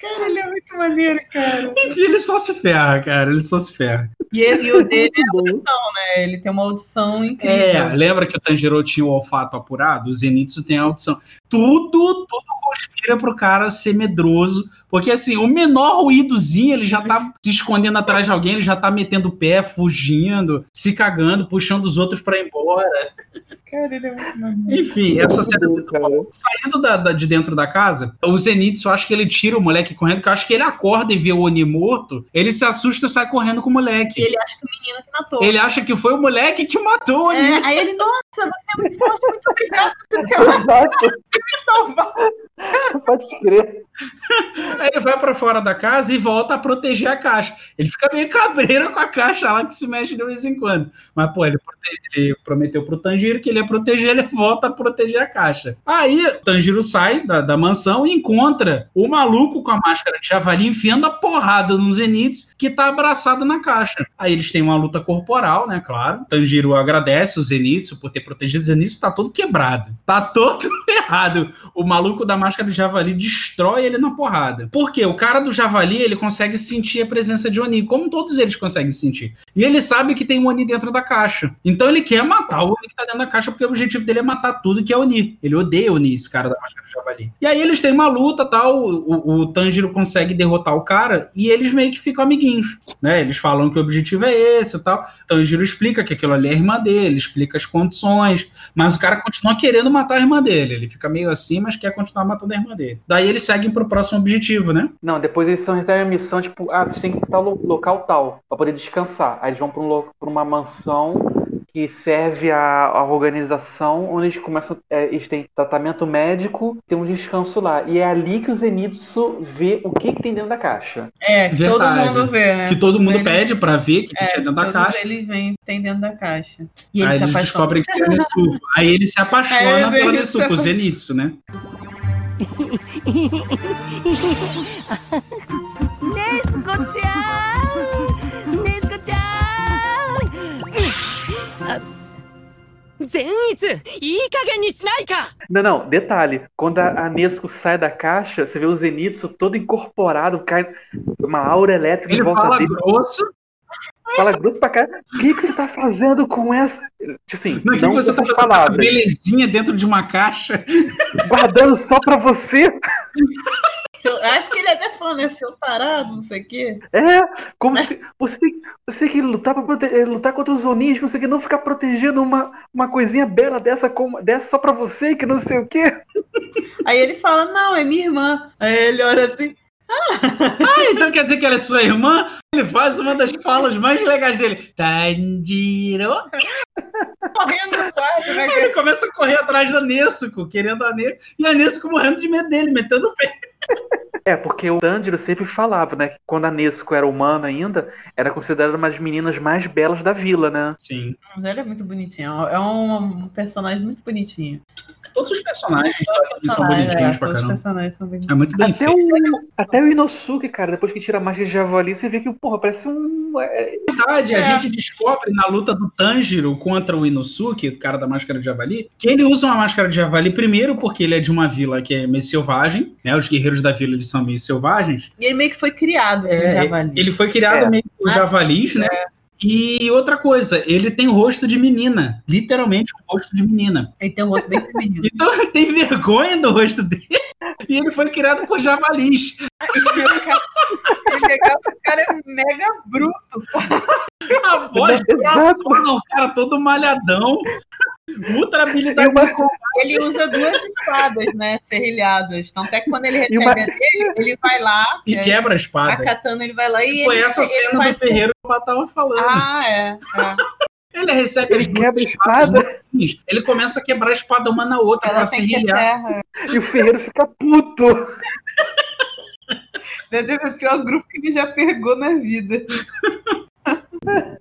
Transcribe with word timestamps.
Cara, 0.00 0.30
ele 0.30 0.38
é 0.38 0.46
muito 0.46 0.76
maneiro, 0.76 1.20
cara. 1.30 1.74
Enfim, 1.76 2.00
ele 2.00 2.20
só 2.20 2.38
se 2.38 2.54
ferra, 2.54 3.00
cara. 3.00 3.30
Ele 3.30 3.42
só 3.42 3.60
se 3.60 3.76
ferra. 3.76 4.10
E, 4.32 4.40
ele, 4.40 4.68
e 4.68 4.72
o 4.72 4.82
dele 4.82 5.10
é 5.14 5.36
audição, 5.36 5.92
né? 5.94 6.24
Ele 6.24 6.38
tem 6.38 6.50
uma 6.50 6.62
audição 6.62 7.24
incrível. 7.24 7.54
É, 7.54 7.94
lembra 7.94 8.26
que 8.26 8.36
o 8.36 8.40
Tanjiro 8.40 8.82
tinha 8.82 9.04
o 9.04 9.10
olfato 9.10 9.56
apurado? 9.56 10.08
O 10.08 10.12
Zenitsu 10.14 10.64
tem 10.64 10.78
a 10.78 10.82
audição. 10.84 11.20
Tudo, 11.48 12.26
tudo 12.26 12.44
conspira 12.62 13.16
pro 13.18 13.36
cara 13.36 13.70
ser 13.70 13.94
medroso. 13.94 14.70
Porque, 14.88 15.10
assim, 15.10 15.36
o 15.36 15.46
menor 15.46 16.02
ruídozinho, 16.02 16.74
ele 16.74 16.84
já 16.84 17.02
tá 17.02 17.32
se 17.44 17.50
escondendo 17.50 17.98
atrás 17.98 18.26
de 18.26 18.32
alguém, 18.32 18.54
ele 18.54 18.62
já 18.62 18.76
tá 18.76 18.90
metendo 18.90 19.28
o 19.28 19.36
pé, 19.36 19.62
fugindo, 19.62 20.64
se 20.72 20.92
cagando, 20.92 21.46
puxando 21.46 21.84
os 21.84 21.98
outros 21.98 22.20
pra 22.20 22.38
ir 22.38 22.46
embora. 22.46 23.12
Cara, 23.70 23.94
ele 23.94 24.06
é 24.08 24.34
muito. 24.34 24.72
Enfim, 24.74 25.20
essa 25.20 25.42
cena 25.44 25.66
saindo 26.32 26.80
da- 26.82 26.96
da- 26.96 27.12
de 27.12 27.26
dentro 27.26 27.54
da 27.54 27.66
casa, 27.66 28.16
o 28.24 28.36
Zenitsu, 28.36 28.88
eu 28.88 28.92
acho 28.92 29.06
que 29.06 29.12
ele 29.14 29.26
tira 29.26 29.56
o 29.56 29.60
moleque 29.60 29.94
correndo, 29.94 30.20
que 30.20 30.28
eu 30.28 30.32
acho 30.32 30.46
que 30.46 30.54
ele 30.54 30.62
acorda 30.64 31.12
e 31.12 31.16
vê 31.18 31.32
o 31.32 31.40
Oni 31.40 31.64
morto, 31.64 32.26
ele 32.34 32.52
se 32.52 32.64
assusta 32.64 33.06
e 33.06 33.10
sai 33.10 33.28
correndo 33.30 33.62
com 33.62 33.68
o 33.68 33.72
E 33.72 33.74
moleque. 33.74 34.20
ele 34.20 34.36
acha 34.36 34.58
que 34.58 34.64
o 34.66 34.68
menino 34.80 35.04
que 35.04 35.12
matou. 35.12 35.44
Ele 35.44 35.58
acha 35.58 35.84
que 35.84 35.96
foi 35.96 36.14
o 36.14 36.20
moleque 36.20 36.64
que 36.66 36.78
matou 36.80 37.26
o 37.26 37.28
Oni. 37.28 37.38
É, 37.38 37.64
aí 37.66 37.78
ele, 37.78 37.92
nossa, 37.94 38.12
você 38.34 38.44
é 38.76 38.80
muito 38.80 38.98
forte, 38.98 39.20
muito 39.28 39.50
obrigado 39.50 39.92
por 40.10 40.26
ter 40.98 41.40
me 41.40 41.64
salvado. 41.64 42.32
pode 43.06 43.24
crer. 43.40 43.82
Aí 44.78 44.90
ele 44.92 45.00
vai 45.00 45.18
pra 45.18 45.34
fora 45.34 45.60
da 45.60 45.74
casa 45.74 46.12
e 46.12 46.18
volta 46.18 46.54
a 46.54 46.58
proteger 46.58 47.08
a 47.08 47.16
caixa. 47.16 47.54
Ele 47.78 47.88
fica 47.88 48.10
meio 48.12 48.28
cabreiro 48.28 48.92
com 48.92 48.98
a 48.98 49.06
caixa 49.08 49.50
lá 49.52 49.64
que 49.64 49.74
se 49.74 49.86
mexe 49.86 50.16
de 50.16 50.24
vez 50.24 50.44
em 50.44 50.56
quando. 50.58 50.90
Mas, 51.14 51.32
pô, 51.32 51.44
ele, 51.46 51.58
ele 52.14 52.34
prometeu 52.44 52.84
pro 52.84 52.98
Tanjiro 52.98 53.40
que 53.40 53.48
ele 53.48 53.59
ia 53.60 53.66
proteger, 53.66 54.10
ele 54.10 54.22
volta 54.22 54.66
a 54.66 54.70
proteger 54.70 55.22
a 55.22 55.26
caixa. 55.26 55.76
Aí 55.84 56.20
Tanjiro 56.44 56.82
sai 56.82 57.26
da, 57.26 57.40
da 57.40 57.56
mansão 57.56 58.06
e 58.06 58.12
encontra 58.12 58.88
o 58.94 59.08
maluco 59.08 59.62
com 59.62 59.70
a 59.70 59.80
máscara 59.84 60.18
de 60.20 60.28
javali 60.28 60.66
enfiando 60.66 61.06
a 61.06 61.10
porrada 61.10 61.76
no 61.76 61.92
Zenitsu 61.92 62.54
que 62.56 62.70
tá 62.70 62.88
abraçado 62.88 63.44
na 63.44 63.60
caixa. 63.60 64.06
Aí 64.18 64.32
eles 64.32 64.50
têm 64.52 64.62
uma 64.62 64.76
luta 64.76 65.00
corporal, 65.00 65.66
né? 65.66 65.82
Claro. 65.84 66.24
Tanjiro 66.28 66.74
agradece 66.74 67.38
o 67.38 67.42
Zenitsu 67.42 67.96
por 67.96 68.10
ter 68.10 68.20
protegido 68.20 68.62
o 68.62 68.66
Zenitsu, 68.66 69.00
tá 69.00 69.10
todo 69.10 69.32
quebrado. 69.32 69.94
Tá 70.04 70.20
todo 70.20 70.68
errado. 70.88 71.52
O 71.74 71.84
maluco 71.84 72.24
da 72.24 72.36
máscara 72.36 72.68
de 72.68 72.76
javali 72.76 73.14
destrói 73.14 73.84
ele 73.84 73.98
na 73.98 74.10
porrada. 74.10 74.68
Por 74.70 74.92
quê? 74.92 75.04
O 75.06 75.14
cara 75.14 75.40
do 75.40 75.52
javali, 75.52 75.96
ele 75.96 76.16
consegue 76.16 76.58
sentir 76.58 77.02
a 77.02 77.06
presença 77.06 77.50
de 77.50 77.60
Oni, 77.60 77.82
como 77.82 78.10
todos 78.10 78.38
eles 78.38 78.56
conseguem 78.56 78.92
sentir. 78.92 79.34
E 79.54 79.64
ele 79.64 79.80
sabe 79.80 80.14
que 80.14 80.24
tem 80.24 80.38
um 80.38 80.46
Oni 80.46 80.66
dentro 80.66 80.90
da 80.90 81.02
caixa. 81.02 81.54
Então 81.64 81.88
ele 81.88 82.02
quer 82.02 82.22
matar 82.22 82.62
o 82.62 82.68
Oni 82.68 82.88
que 82.88 82.94
tá 82.94 83.04
dentro 83.04 83.18
da 83.18 83.26
caixa, 83.26 83.49
porque 83.50 83.64
o 83.64 83.68
objetivo 83.68 84.04
dele 84.04 84.20
é 84.20 84.22
matar 84.22 84.54
tudo 84.54 84.82
que 84.84 84.92
é 84.92 84.96
Oni. 84.96 85.38
Ele 85.42 85.54
odeia 85.54 85.92
Oni, 85.92 86.14
esse 86.14 86.28
cara 86.30 86.48
da 86.48 86.56
máscara 86.60 86.86
de 86.86 86.92
javali. 86.92 87.32
E 87.40 87.46
aí 87.46 87.60
eles 87.60 87.80
têm 87.80 87.92
uma 87.92 88.08
luta, 88.08 88.44
tal, 88.44 88.78
o, 88.78 89.42
o, 89.42 89.46
Tanjiro 89.52 89.92
consegue 89.92 90.34
derrotar 90.34 90.74
o 90.74 90.82
cara, 90.82 91.30
e 91.34 91.48
eles 91.48 91.72
meio 91.72 91.90
que 91.90 92.00
ficam 92.00 92.24
amiguinhos, 92.24 92.78
né? 93.00 93.20
Eles 93.20 93.36
falam 93.36 93.70
que 93.70 93.78
o 93.78 93.82
objetivo 93.82 94.24
é 94.24 94.32
esse 94.32 94.76
e 94.76 94.80
tal. 94.80 95.06
Tanjiro 95.26 95.62
explica 95.62 96.04
que 96.04 96.12
aquilo 96.12 96.32
ali 96.32 96.48
é 96.48 96.50
a 96.50 96.54
irmã 96.54 96.80
dele, 96.80 97.16
explica 97.16 97.56
as 97.58 97.66
condições, 97.66 98.50
mas 98.74 98.96
o 98.96 99.00
cara 99.00 99.20
continua 99.20 99.56
querendo 99.56 99.90
matar 99.90 100.16
a 100.16 100.20
irmã 100.20 100.42
dele. 100.42 100.74
Ele 100.74 100.88
fica 100.88 101.08
meio 101.08 101.30
assim, 101.30 101.60
mas 101.60 101.76
quer 101.76 101.94
continuar 101.94 102.24
matando 102.24 102.52
a 102.52 102.56
irmã 102.56 102.74
dele. 102.74 103.00
Daí 103.06 103.28
eles 103.28 103.42
seguem 103.42 103.70
pro 103.70 103.88
próximo 103.88 104.18
objetivo, 104.18 104.72
né? 104.72 104.88
Não, 105.02 105.20
depois 105.20 105.48
eles 105.48 105.60
só 105.60 105.72
recebem 105.72 106.02
a 106.02 106.06
missão, 106.06 106.40
tipo, 106.40 106.70
ah, 106.70 106.86
vocês 106.86 107.00
têm 107.00 107.12
que 107.12 107.26
tal 107.30 107.42
lo- 107.42 107.60
local 107.64 108.00
tal, 108.00 108.42
pra 108.48 108.58
poder 108.58 108.72
descansar. 108.72 109.38
Aí 109.42 109.50
eles 109.50 109.58
vão 109.58 109.68
pra, 109.68 109.80
um 109.80 110.04
uma 110.20 110.44
mansão 110.44 111.39
que 111.72 111.86
serve 111.88 112.50
a, 112.50 112.86
a 112.86 113.04
organização, 113.04 114.12
onde 114.12 114.26
eles 114.26 114.38
começam, 114.38 114.76
é, 114.90 115.04
eles 115.06 115.28
têm 115.28 115.46
tratamento 115.54 116.06
médico, 116.06 116.76
tem 116.88 116.98
um 116.98 117.04
descanso 117.04 117.60
lá. 117.60 117.82
E 117.86 117.98
é 117.98 118.04
ali 118.04 118.40
que 118.40 118.50
o 118.50 118.54
Zenitsu 118.54 119.38
vê 119.40 119.80
o 119.84 119.90
que, 119.90 120.12
que 120.12 120.22
tem 120.22 120.34
dentro 120.34 120.48
da 120.48 120.56
caixa. 120.56 121.08
É, 121.20 121.48
que 121.50 121.56
todo 121.64 121.90
mundo 121.90 122.26
vê, 122.26 122.54
né? 122.54 122.68
Que 122.68 122.76
todo 122.76 122.98
mundo 123.00 123.14
Ele- 123.16 123.24
pede 123.24 123.54
pra 123.54 123.76
ver 123.76 124.00
o 124.00 124.06
que, 124.08 124.14
que 124.14 124.24
É, 124.24 124.26
tinha 124.26 124.38
dentro 124.38 124.54
da 124.54 124.72
caixa. 124.72 124.98
eles 125.02 125.26
vêm, 125.26 125.54
tem 125.64 125.80
dentro 125.80 126.00
da 126.00 126.12
caixa. 126.16 126.64
E 126.92 127.02
ele 127.02 127.10
Aí 127.12 127.18
se 127.18 127.24
eles 127.24 127.34
descobrem 127.34 127.82
que 127.82 127.90
é 127.90 128.04
a 128.04 128.08
Nessuko. 128.08 128.58
Aí 128.76 128.88
ele 128.88 129.06
se 129.06 129.20
apaixona 129.20 129.60
ele 129.70 129.90
pela 129.90 130.12
se 130.12 130.18
Nessuko, 130.18 130.52
o. 130.52 130.56
Zenitsu, 130.56 131.14
né? 131.14 131.32
Não, 145.48 145.62
não, 145.62 145.88
detalhe. 145.88 146.42
Quando 146.56 146.78
a, 146.78 147.06
a 147.06 147.10
Nesco 147.10 147.48
sai 147.48 147.78
da 147.78 147.90
caixa, 147.90 148.46
você 148.46 148.58
vê 148.58 148.66
o 148.66 148.72
Zenitsu 148.72 149.28
todo 149.28 149.56
incorporado, 149.56 150.44
cai 150.44 150.68
uma 151.22 151.40
aura 151.40 151.74
elétrica 151.74 152.12
Ele 152.12 152.20
em 152.20 152.24
volta 152.24 152.42
fala 152.42 152.58
dele. 152.58 152.68
grosso, 152.74 153.22
Fala 154.16 154.32
grosso 154.32 154.58
pra 154.58 154.68
cara. 154.68 154.88
O 155.14 155.18
que, 155.18 155.34
que 155.34 155.40
você 155.42 155.52
tá 155.52 155.68
fazendo 155.68 156.26
com 156.26 156.52
essa. 156.52 156.80
Tipo 156.98 157.18
assim, 157.34 157.62
não, 157.64 157.74
que 157.74 157.82
não 157.82 157.90
com 157.90 157.96
você 157.96 158.12
tá 158.12 158.22
essas 158.22 158.30
essa 158.30 158.48
palavras. 158.48 158.76
belezinha 158.76 159.46
dentro 159.46 159.76
de 159.76 159.86
uma 159.86 160.08
caixa. 160.08 160.64
Guardando 161.28 161.76
só 161.76 162.00
pra 162.00 162.16
você. 162.16 162.72
Seu- 164.00 164.16
acho 164.24 164.50
que 164.50 164.58
ele 164.58 164.68
até 164.68 164.90
falou, 164.90 165.16
né? 165.16 165.28
Seu 165.30 165.52
tarado, 165.52 166.14
não 166.14 166.22
sei 166.22 166.40
o 166.40 166.48
quê. 166.48 166.78
É, 166.92 167.28
como 167.58 167.76
se 167.78 168.00
você 168.18 168.38
tem, 168.38 168.60
você 168.88 168.98
tem 169.00 169.08
que 169.08 169.22
lutar 169.22 169.54
para 169.54 169.62
proteger, 169.62 170.08
lutar 170.08 170.32
contra 170.32 170.52
os 170.54 170.64
Onis, 170.64 170.98
você 170.98 171.18
que 171.18 171.26
não 171.26 171.38
ficar 171.40 171.58
protegendo 171.58 172.22
uma, 172.22 172.50
uma 172.72 172.88
coisinha 172.88 173.26
bela 173.26 173.60
dessa, 173.60 173.88
como, 173.90 174.22
dessa 174.22 174.48
só 174.48 174.58
pra 174.58 174.72
você, 174.72 175.14
que 175.14 175.26
não 175.26 175.40
sei 175.40 175.58
o 175.58 175.66
quê. 175.66 176.02
Aí 176.86 176.98
ele 176.98 177.14
fala, 177.14 177.46
não, 177.46 177.76
é 177.76 177.84
minha 177.84 178.06
irmã. 178.06 178.52
Aí 178.58 178.74
ele 178.74 179.02
olha 179.02 179.32
assim, 179.32 179.54
Ah, 179.90 180.84
então 180.92 181.10
quer 181.10 181.24
dizer 181.24 181.36
que 181.38 181.44
ela 181.46 181.56
é 181.56 181.58
sua 181.58 181.82
irmã? 181.82 182.38
Ele 182.54 182.64
faz 182.66 182.98
uma 182.98 183.14
das 183.14 183.32
falas 183.42 183.76
mais 183.76 184.00
legais 184.04 184.36
dele. 184.38 184.72
Tanjiro. 184.76 186.10
correndo 187.34 187.76
no 187.84 187.92
quarto, 187.92 188.32
né? 188.34 188.42
Aí 188.44 188.64
ele 188.64 188.72
começa 188.74 189.06
a 189.06 189.12
correr 189.12 189.34
atrás 189.34 189.70
da 189.72 189.80
Nessuko, 189.80 190.48
querendo 190.48 190.84
a 190.84 190.92
Nessuko. 190.94 191.20
E 191.38 191.46
a 191.46 191.52
Nessuko 191.52 191.90
morrendo 191.90 192.20
de 192.20 192.28
medo 192.28 192.48
dele, 192.48 192.70
metendo 192.70 193.08
o 193.08 193.14
pé. 193.14 193.32
É, 194.24 194.36
porque 194.36 194.70
o 194.70 194.78
Tanjiro 194.78 195.16
sempre 195.16 195.44
falava, 195.44 195.96
né, 195.96 196.08
que 196.08 196.18
quando 196.26 196.44
a 196.44 196.50
Nesco 196.50 196.94
era 196.94 197.06
humana 197.06 197.48
ainda, 197.48 197.92
era 198.16 198.30
considerada 198.30 198.76
uma 198.76 198.88
das 198.88 198.98
meninas 198.98 199.38
mais 199.38 199.66
belas 199.66 200.02
da 200.02 200.12
vila, 200.12 200.50
né? 200.50 200.74
Sim. 200.78 201.16
Mas 201.34 201.44
ele 201.44 201.60
é 201.60 201.64
muito 201.64 201.82
bonitinho. 201.82 202.30
É 202.46 202.58
um 202.60 203.28
personagem 203.28 203.82
muito 203.82 204.04
bonitinho. 204.04 204.60
Todos 205.20 205.32
os 205.32 205.42
personagens 205.42 205.94
Todos 206.30 206.54
são 206.54 206.66
bonitinhos 206.66 206.94
é, 206.94 207.18
pra 207.18 207.28
todos 207.28 207.28
os 207.28 207.32
caramba. 207.34 207.48
personagens 207.48 207.94
são 207.94 208.06
bem 208.06 208.20
É 208.28 208.34
muito 208.34 208.56
bem 208.56 208.70
Até 208.70 208.86
feito. 208.86 208.92
o, 208.92 209.48
até 209.56 209.82
o 209.82 209.86
Inosuke, 209.90 210.48
cara, 210.48 210.72
depois 210.72 210.92
que 210.92 211.00
tira 211.00 211.18
a 211.18 211.20
máscara 211.20 211.46
de 211.46 211.52
javali, 211.52 211.94
você 211.94 212.08
vê 212.08 212.20
que, 212.20 212.32
porra, 212.32 212.58
parece 212.60 212.88
um. 212.88 213.32
é, 213.40 213.76
verdade, 213.88 214.34
a 214.34 214.38
É. 214.38 214.42
gente 214.60 214.70
descobre 214.74 215.32
na 215.32 215.46
luta 215.46 215.74
do 215.74 215.90
Tanjiro 215.90 216.56
contra 216.56 216.96
o 216.96 217.06
Inosuke, 217.06 217.68
o 217.68 217.78
cara 217.78 217.96
da 217.98 218.06
máscara 218.06 218.38
de 218.38 218.44
javali, 218.44 218.88
que 218.98 219.08
ele 219.08 219.24
usa 219.24 219.46
uma 219.46 219.56
máscara 219.56 219.88
de 219.88 219.96
javali 219.96 220.30
primeiro 220.32 220.76
porque 220.76 221.04
ele 221.04 221.14
é 221.14 221.20
de 221.20 221.30
uma 221.30 221.46
vila 221.48 221.80
que 221.82 221.94
é 221.94 222.06
meio 222.06 222.22
selvagem, 222.22 222.94
né? 223.04 223.14
Os 223.16 223.28
guerreiros 223.28 223.60
da 223.60 223.72
vila 223.72 223.94
eles 223.94 224.08
são 224.08 224.24
meio 224.24 224.40
selvagens. 224.40 225.12
E 225.20 225.26
ele 225.26 225.34
meio 225.34 225.50
que 225.50 225.56
foi 225.56 225.70
criado 225.70 226.22
com 226.22 226.32
É, 226.34 226.54
javali. 226.64 226.92
Ele 226.96 227.12
foi 227.12 227.30
criado 227.30 227.64
É. 227.66 227.70
meio 227.70 227.84
com 227.98 228.04
Nossa, 228.06 228.18
javalis, 228.18 228.74
né? 228.74 228.88
E 229.42 229.90
outra 229.90 230.18
coisa, 230.18 230.62
ele 230.66 230.90
tem 230.90 231.08
rosto 231.08 231.46
de 231.46 231.58
menina, 231.58 232.22
literalmente 232.28 232.92
um 232.94 233.12
rosto 233.12 233.34
de 233.34 233.42
menina. 233.42 233.94
Ele 233.98 234.10
tem 234.10 234.24
um 234.24 234.28
rosto 234.28 234.48
bem 234.48 234.60
feminino. 234.60 235.02
Então 235.12 235.32
ele 235.32 235.46
tem 235.46 235.72
vergonha 235.72 236.36
do 236.36 236.50
rosto 236.50 236.82
dele. 236.82 237.06
E 237.68 237.76
ele 237.76 237.90
foi 237.92 238.10
criado 238.10 238.46
por 238.46 238.58
javalis. 238.58 239.36
E 239.38 239.78
o 239.78 239.94
legal 239.94 240.40
é 241.28 241.38
que 241.38 241.70
o 241.70 241.80
cara 241.82 242.02
é 242.02 242.06
mega 242.26 242.66
bruto, 242.86 243.40
sabe? 243.50 243.82
A 244.44 244.68
voz 244.68 245.00
Exato. 245.08 245.58
grossona, 245.58 245.92
o 245.92 246.00
cara 246.10 246.28
todo 246.30 246.60
malhadão. 246.60 247.38
Ultra 248.36 248.62
habilidade. 248.64 249.08
E 249.08 249.10
uma- 249.10 249.48
Ele 249.76 249.98
usa 250.02 250.26
duas 250.28 250.54
espadas, 250.62 251.32
né? 251.34 251.58
Serrilhadas. 251.68 252.50
Tanto 252.50 252.74
é 252.74 252.80
que 252.80 252.90
quando 252.90 253.04
ele 253.06 253.18
recebe 253.18 253.38
uma- 253.38 253.50
a 253.52 253.54
dele, 253.54 254.12
ele 254.16 254.38
vai 254.42 254.58
lá. 254.60 254.84
E 255.06 255.14
é, 255.16 255.22
quebra 255.22 255.52
a 255.52 255.54
A 255.54 255.56
espada. 255.56 256.04
katana 256.04 256.44
ele 256.44 256.52
vai 256.52 256.68
lá 256.68 256.84
e 256.84 257.04
Foi 257.04 257.16
ele, 257.16 257.24
essa 257.24 257.42
ele 257.42 257.48
cena 257.50 257.84
do 257.92 257.94
Ferreiro 257.98 258.32
que 258.46 258.52
eu 258.52 258.60
tava 258.62 258.88
falando. 258.88 259.24
Ah, 259.26 259.64
é. 259.68 259.98
é. 260.18 260.36
Ele 260.92 261.12
recebe 261.12 261.54
Ele 261.54 261.66
quebra 261.66 262.00
a 262.00 262.04
espadas 262.04 262.62
espada. 262.64 262.82
Ele 263.28 263.42
começa 263.42 263.78
a 263.78 263.82
quebrar 263.82 264.10
a 264.10 264.12
espada 264.12 264.50
uma 264.50 264.64
na 264.64 264.80
outra 264.80 265.08
Ela 265.10 265.18
pra 265.18 265.26
serrilhar. 265.28 266.20
e 266.50 266.58
o 266.58 266.62
Ferreiro 266.62 266.98
fica 266.98 267.26
puto. 267.38 267.86
Deve 270.10 270.32
ser 270.34 270.46
o 270.48 270.52
pior 270.54 270.78
grupo 270.84 271.06
que 271.08 271.18
ele 271.18 271.30
já 271.30 271.46
pegou 271.46 271.96
na 271.96 272.14
vida. 272.14 272.66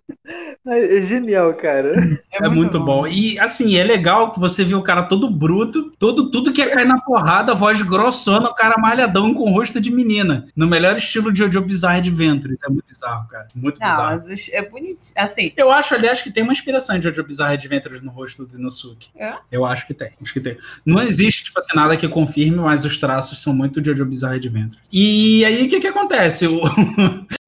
É 0.67 0.97
é 0.97 1.01
genial, 1.01 1.55
cara. 1.55 1.95
É 2.31 2.47
muito, 2.47 2.79
bom. 2.79 3.07
E 3.07 3.39
assim, 3.39 3.75
é 3.77 3.83
legal 3.83 4.31
que 4.31 4.39
você 4.39 4.63
vê 4.63 4.75
o 4.75 4.83
cara 4.83 5.01
todo 5.03 5.27
bruto, 5.27 5.91
todo 5.97 6.29
tudo 6.29 6.53
que 6.53 6.61
é 6.61 6.67
cair 6.69 6.85
na 6.85 7.01
porrada, 7.01 7.55
voz 7.55 7.81
grossona, 7.81 8.49
o 8.49 8.53
cara 8.53 8.75
malhadão 8.77 9.33
com 9.33 9.49
rosto 9.51 9.81
de 9.81 9.89
menina. 9.89 10.47
No 10.55 10.67
melhor 10.67 10.95
estilo 10.97 11.31
de 11.31 11.39
Jojo 11.39 11.61
Bizarre 11.61 11.97
Adventures. 11.97 12.59
É 12.63 12.69
muito 12.69 12.85
bizarro, 12.85 13.27
cara. 13.27 13.47
Muito 13.55 13.79
Não, 13.79 13.87
bizarro. 13.87 14.03
mas 14.27 14.49
é 14.49 14.61
bonitinho. 14.69 14.97
Assim, 15.15 15.51
Eu 15.57 15.71
acho, 15.71 15.95
aliás, 15.95 16.21
que 16.21 16.29
tem 16.31 16.43
uma 16.43 16.53
inspiração 16.53 16.99
de 16.99 17.05
Jojo 17.05 17.23
Bizarre 17.23 17.53
Adventures 17.55 18.01
no 18.03 18.11
rosto 18.11 18.45
do 18.45 18.59
Inosuke. 18.59 19.07
É? 19.17 19.33
Eu 19.51 19.65
acho 19.65 19.87
que 19.87 19.95
tem, 19.95 20.11
acho 20.21 20.33
que 20.33 20.39
tem. 20.41 20.57
Não 20.85 21.01
existe, 21.01 21.45
tipo 21.45 21.57
assim, 21.59 21.75
nada 21.75 21.97
que 21.97 22.07
confirme, 22.07 22.57
mas 22.57 22.85
os 22.85 22.99
traços 22.99 23.41
são 23.41 23.53
muito 23.53 23.81
de 23.81 23.89
Jojo 23.89 24.05
Bizarre 24.05 24.35
Adventures. 24.35 24.77
E 24.91 25.43
aí, 25.43 25.65
o 25.65 25.69
que 25.69 25.79
que 25.79 25.87
acontece? 25.87 26.45
O- 26.47 26.61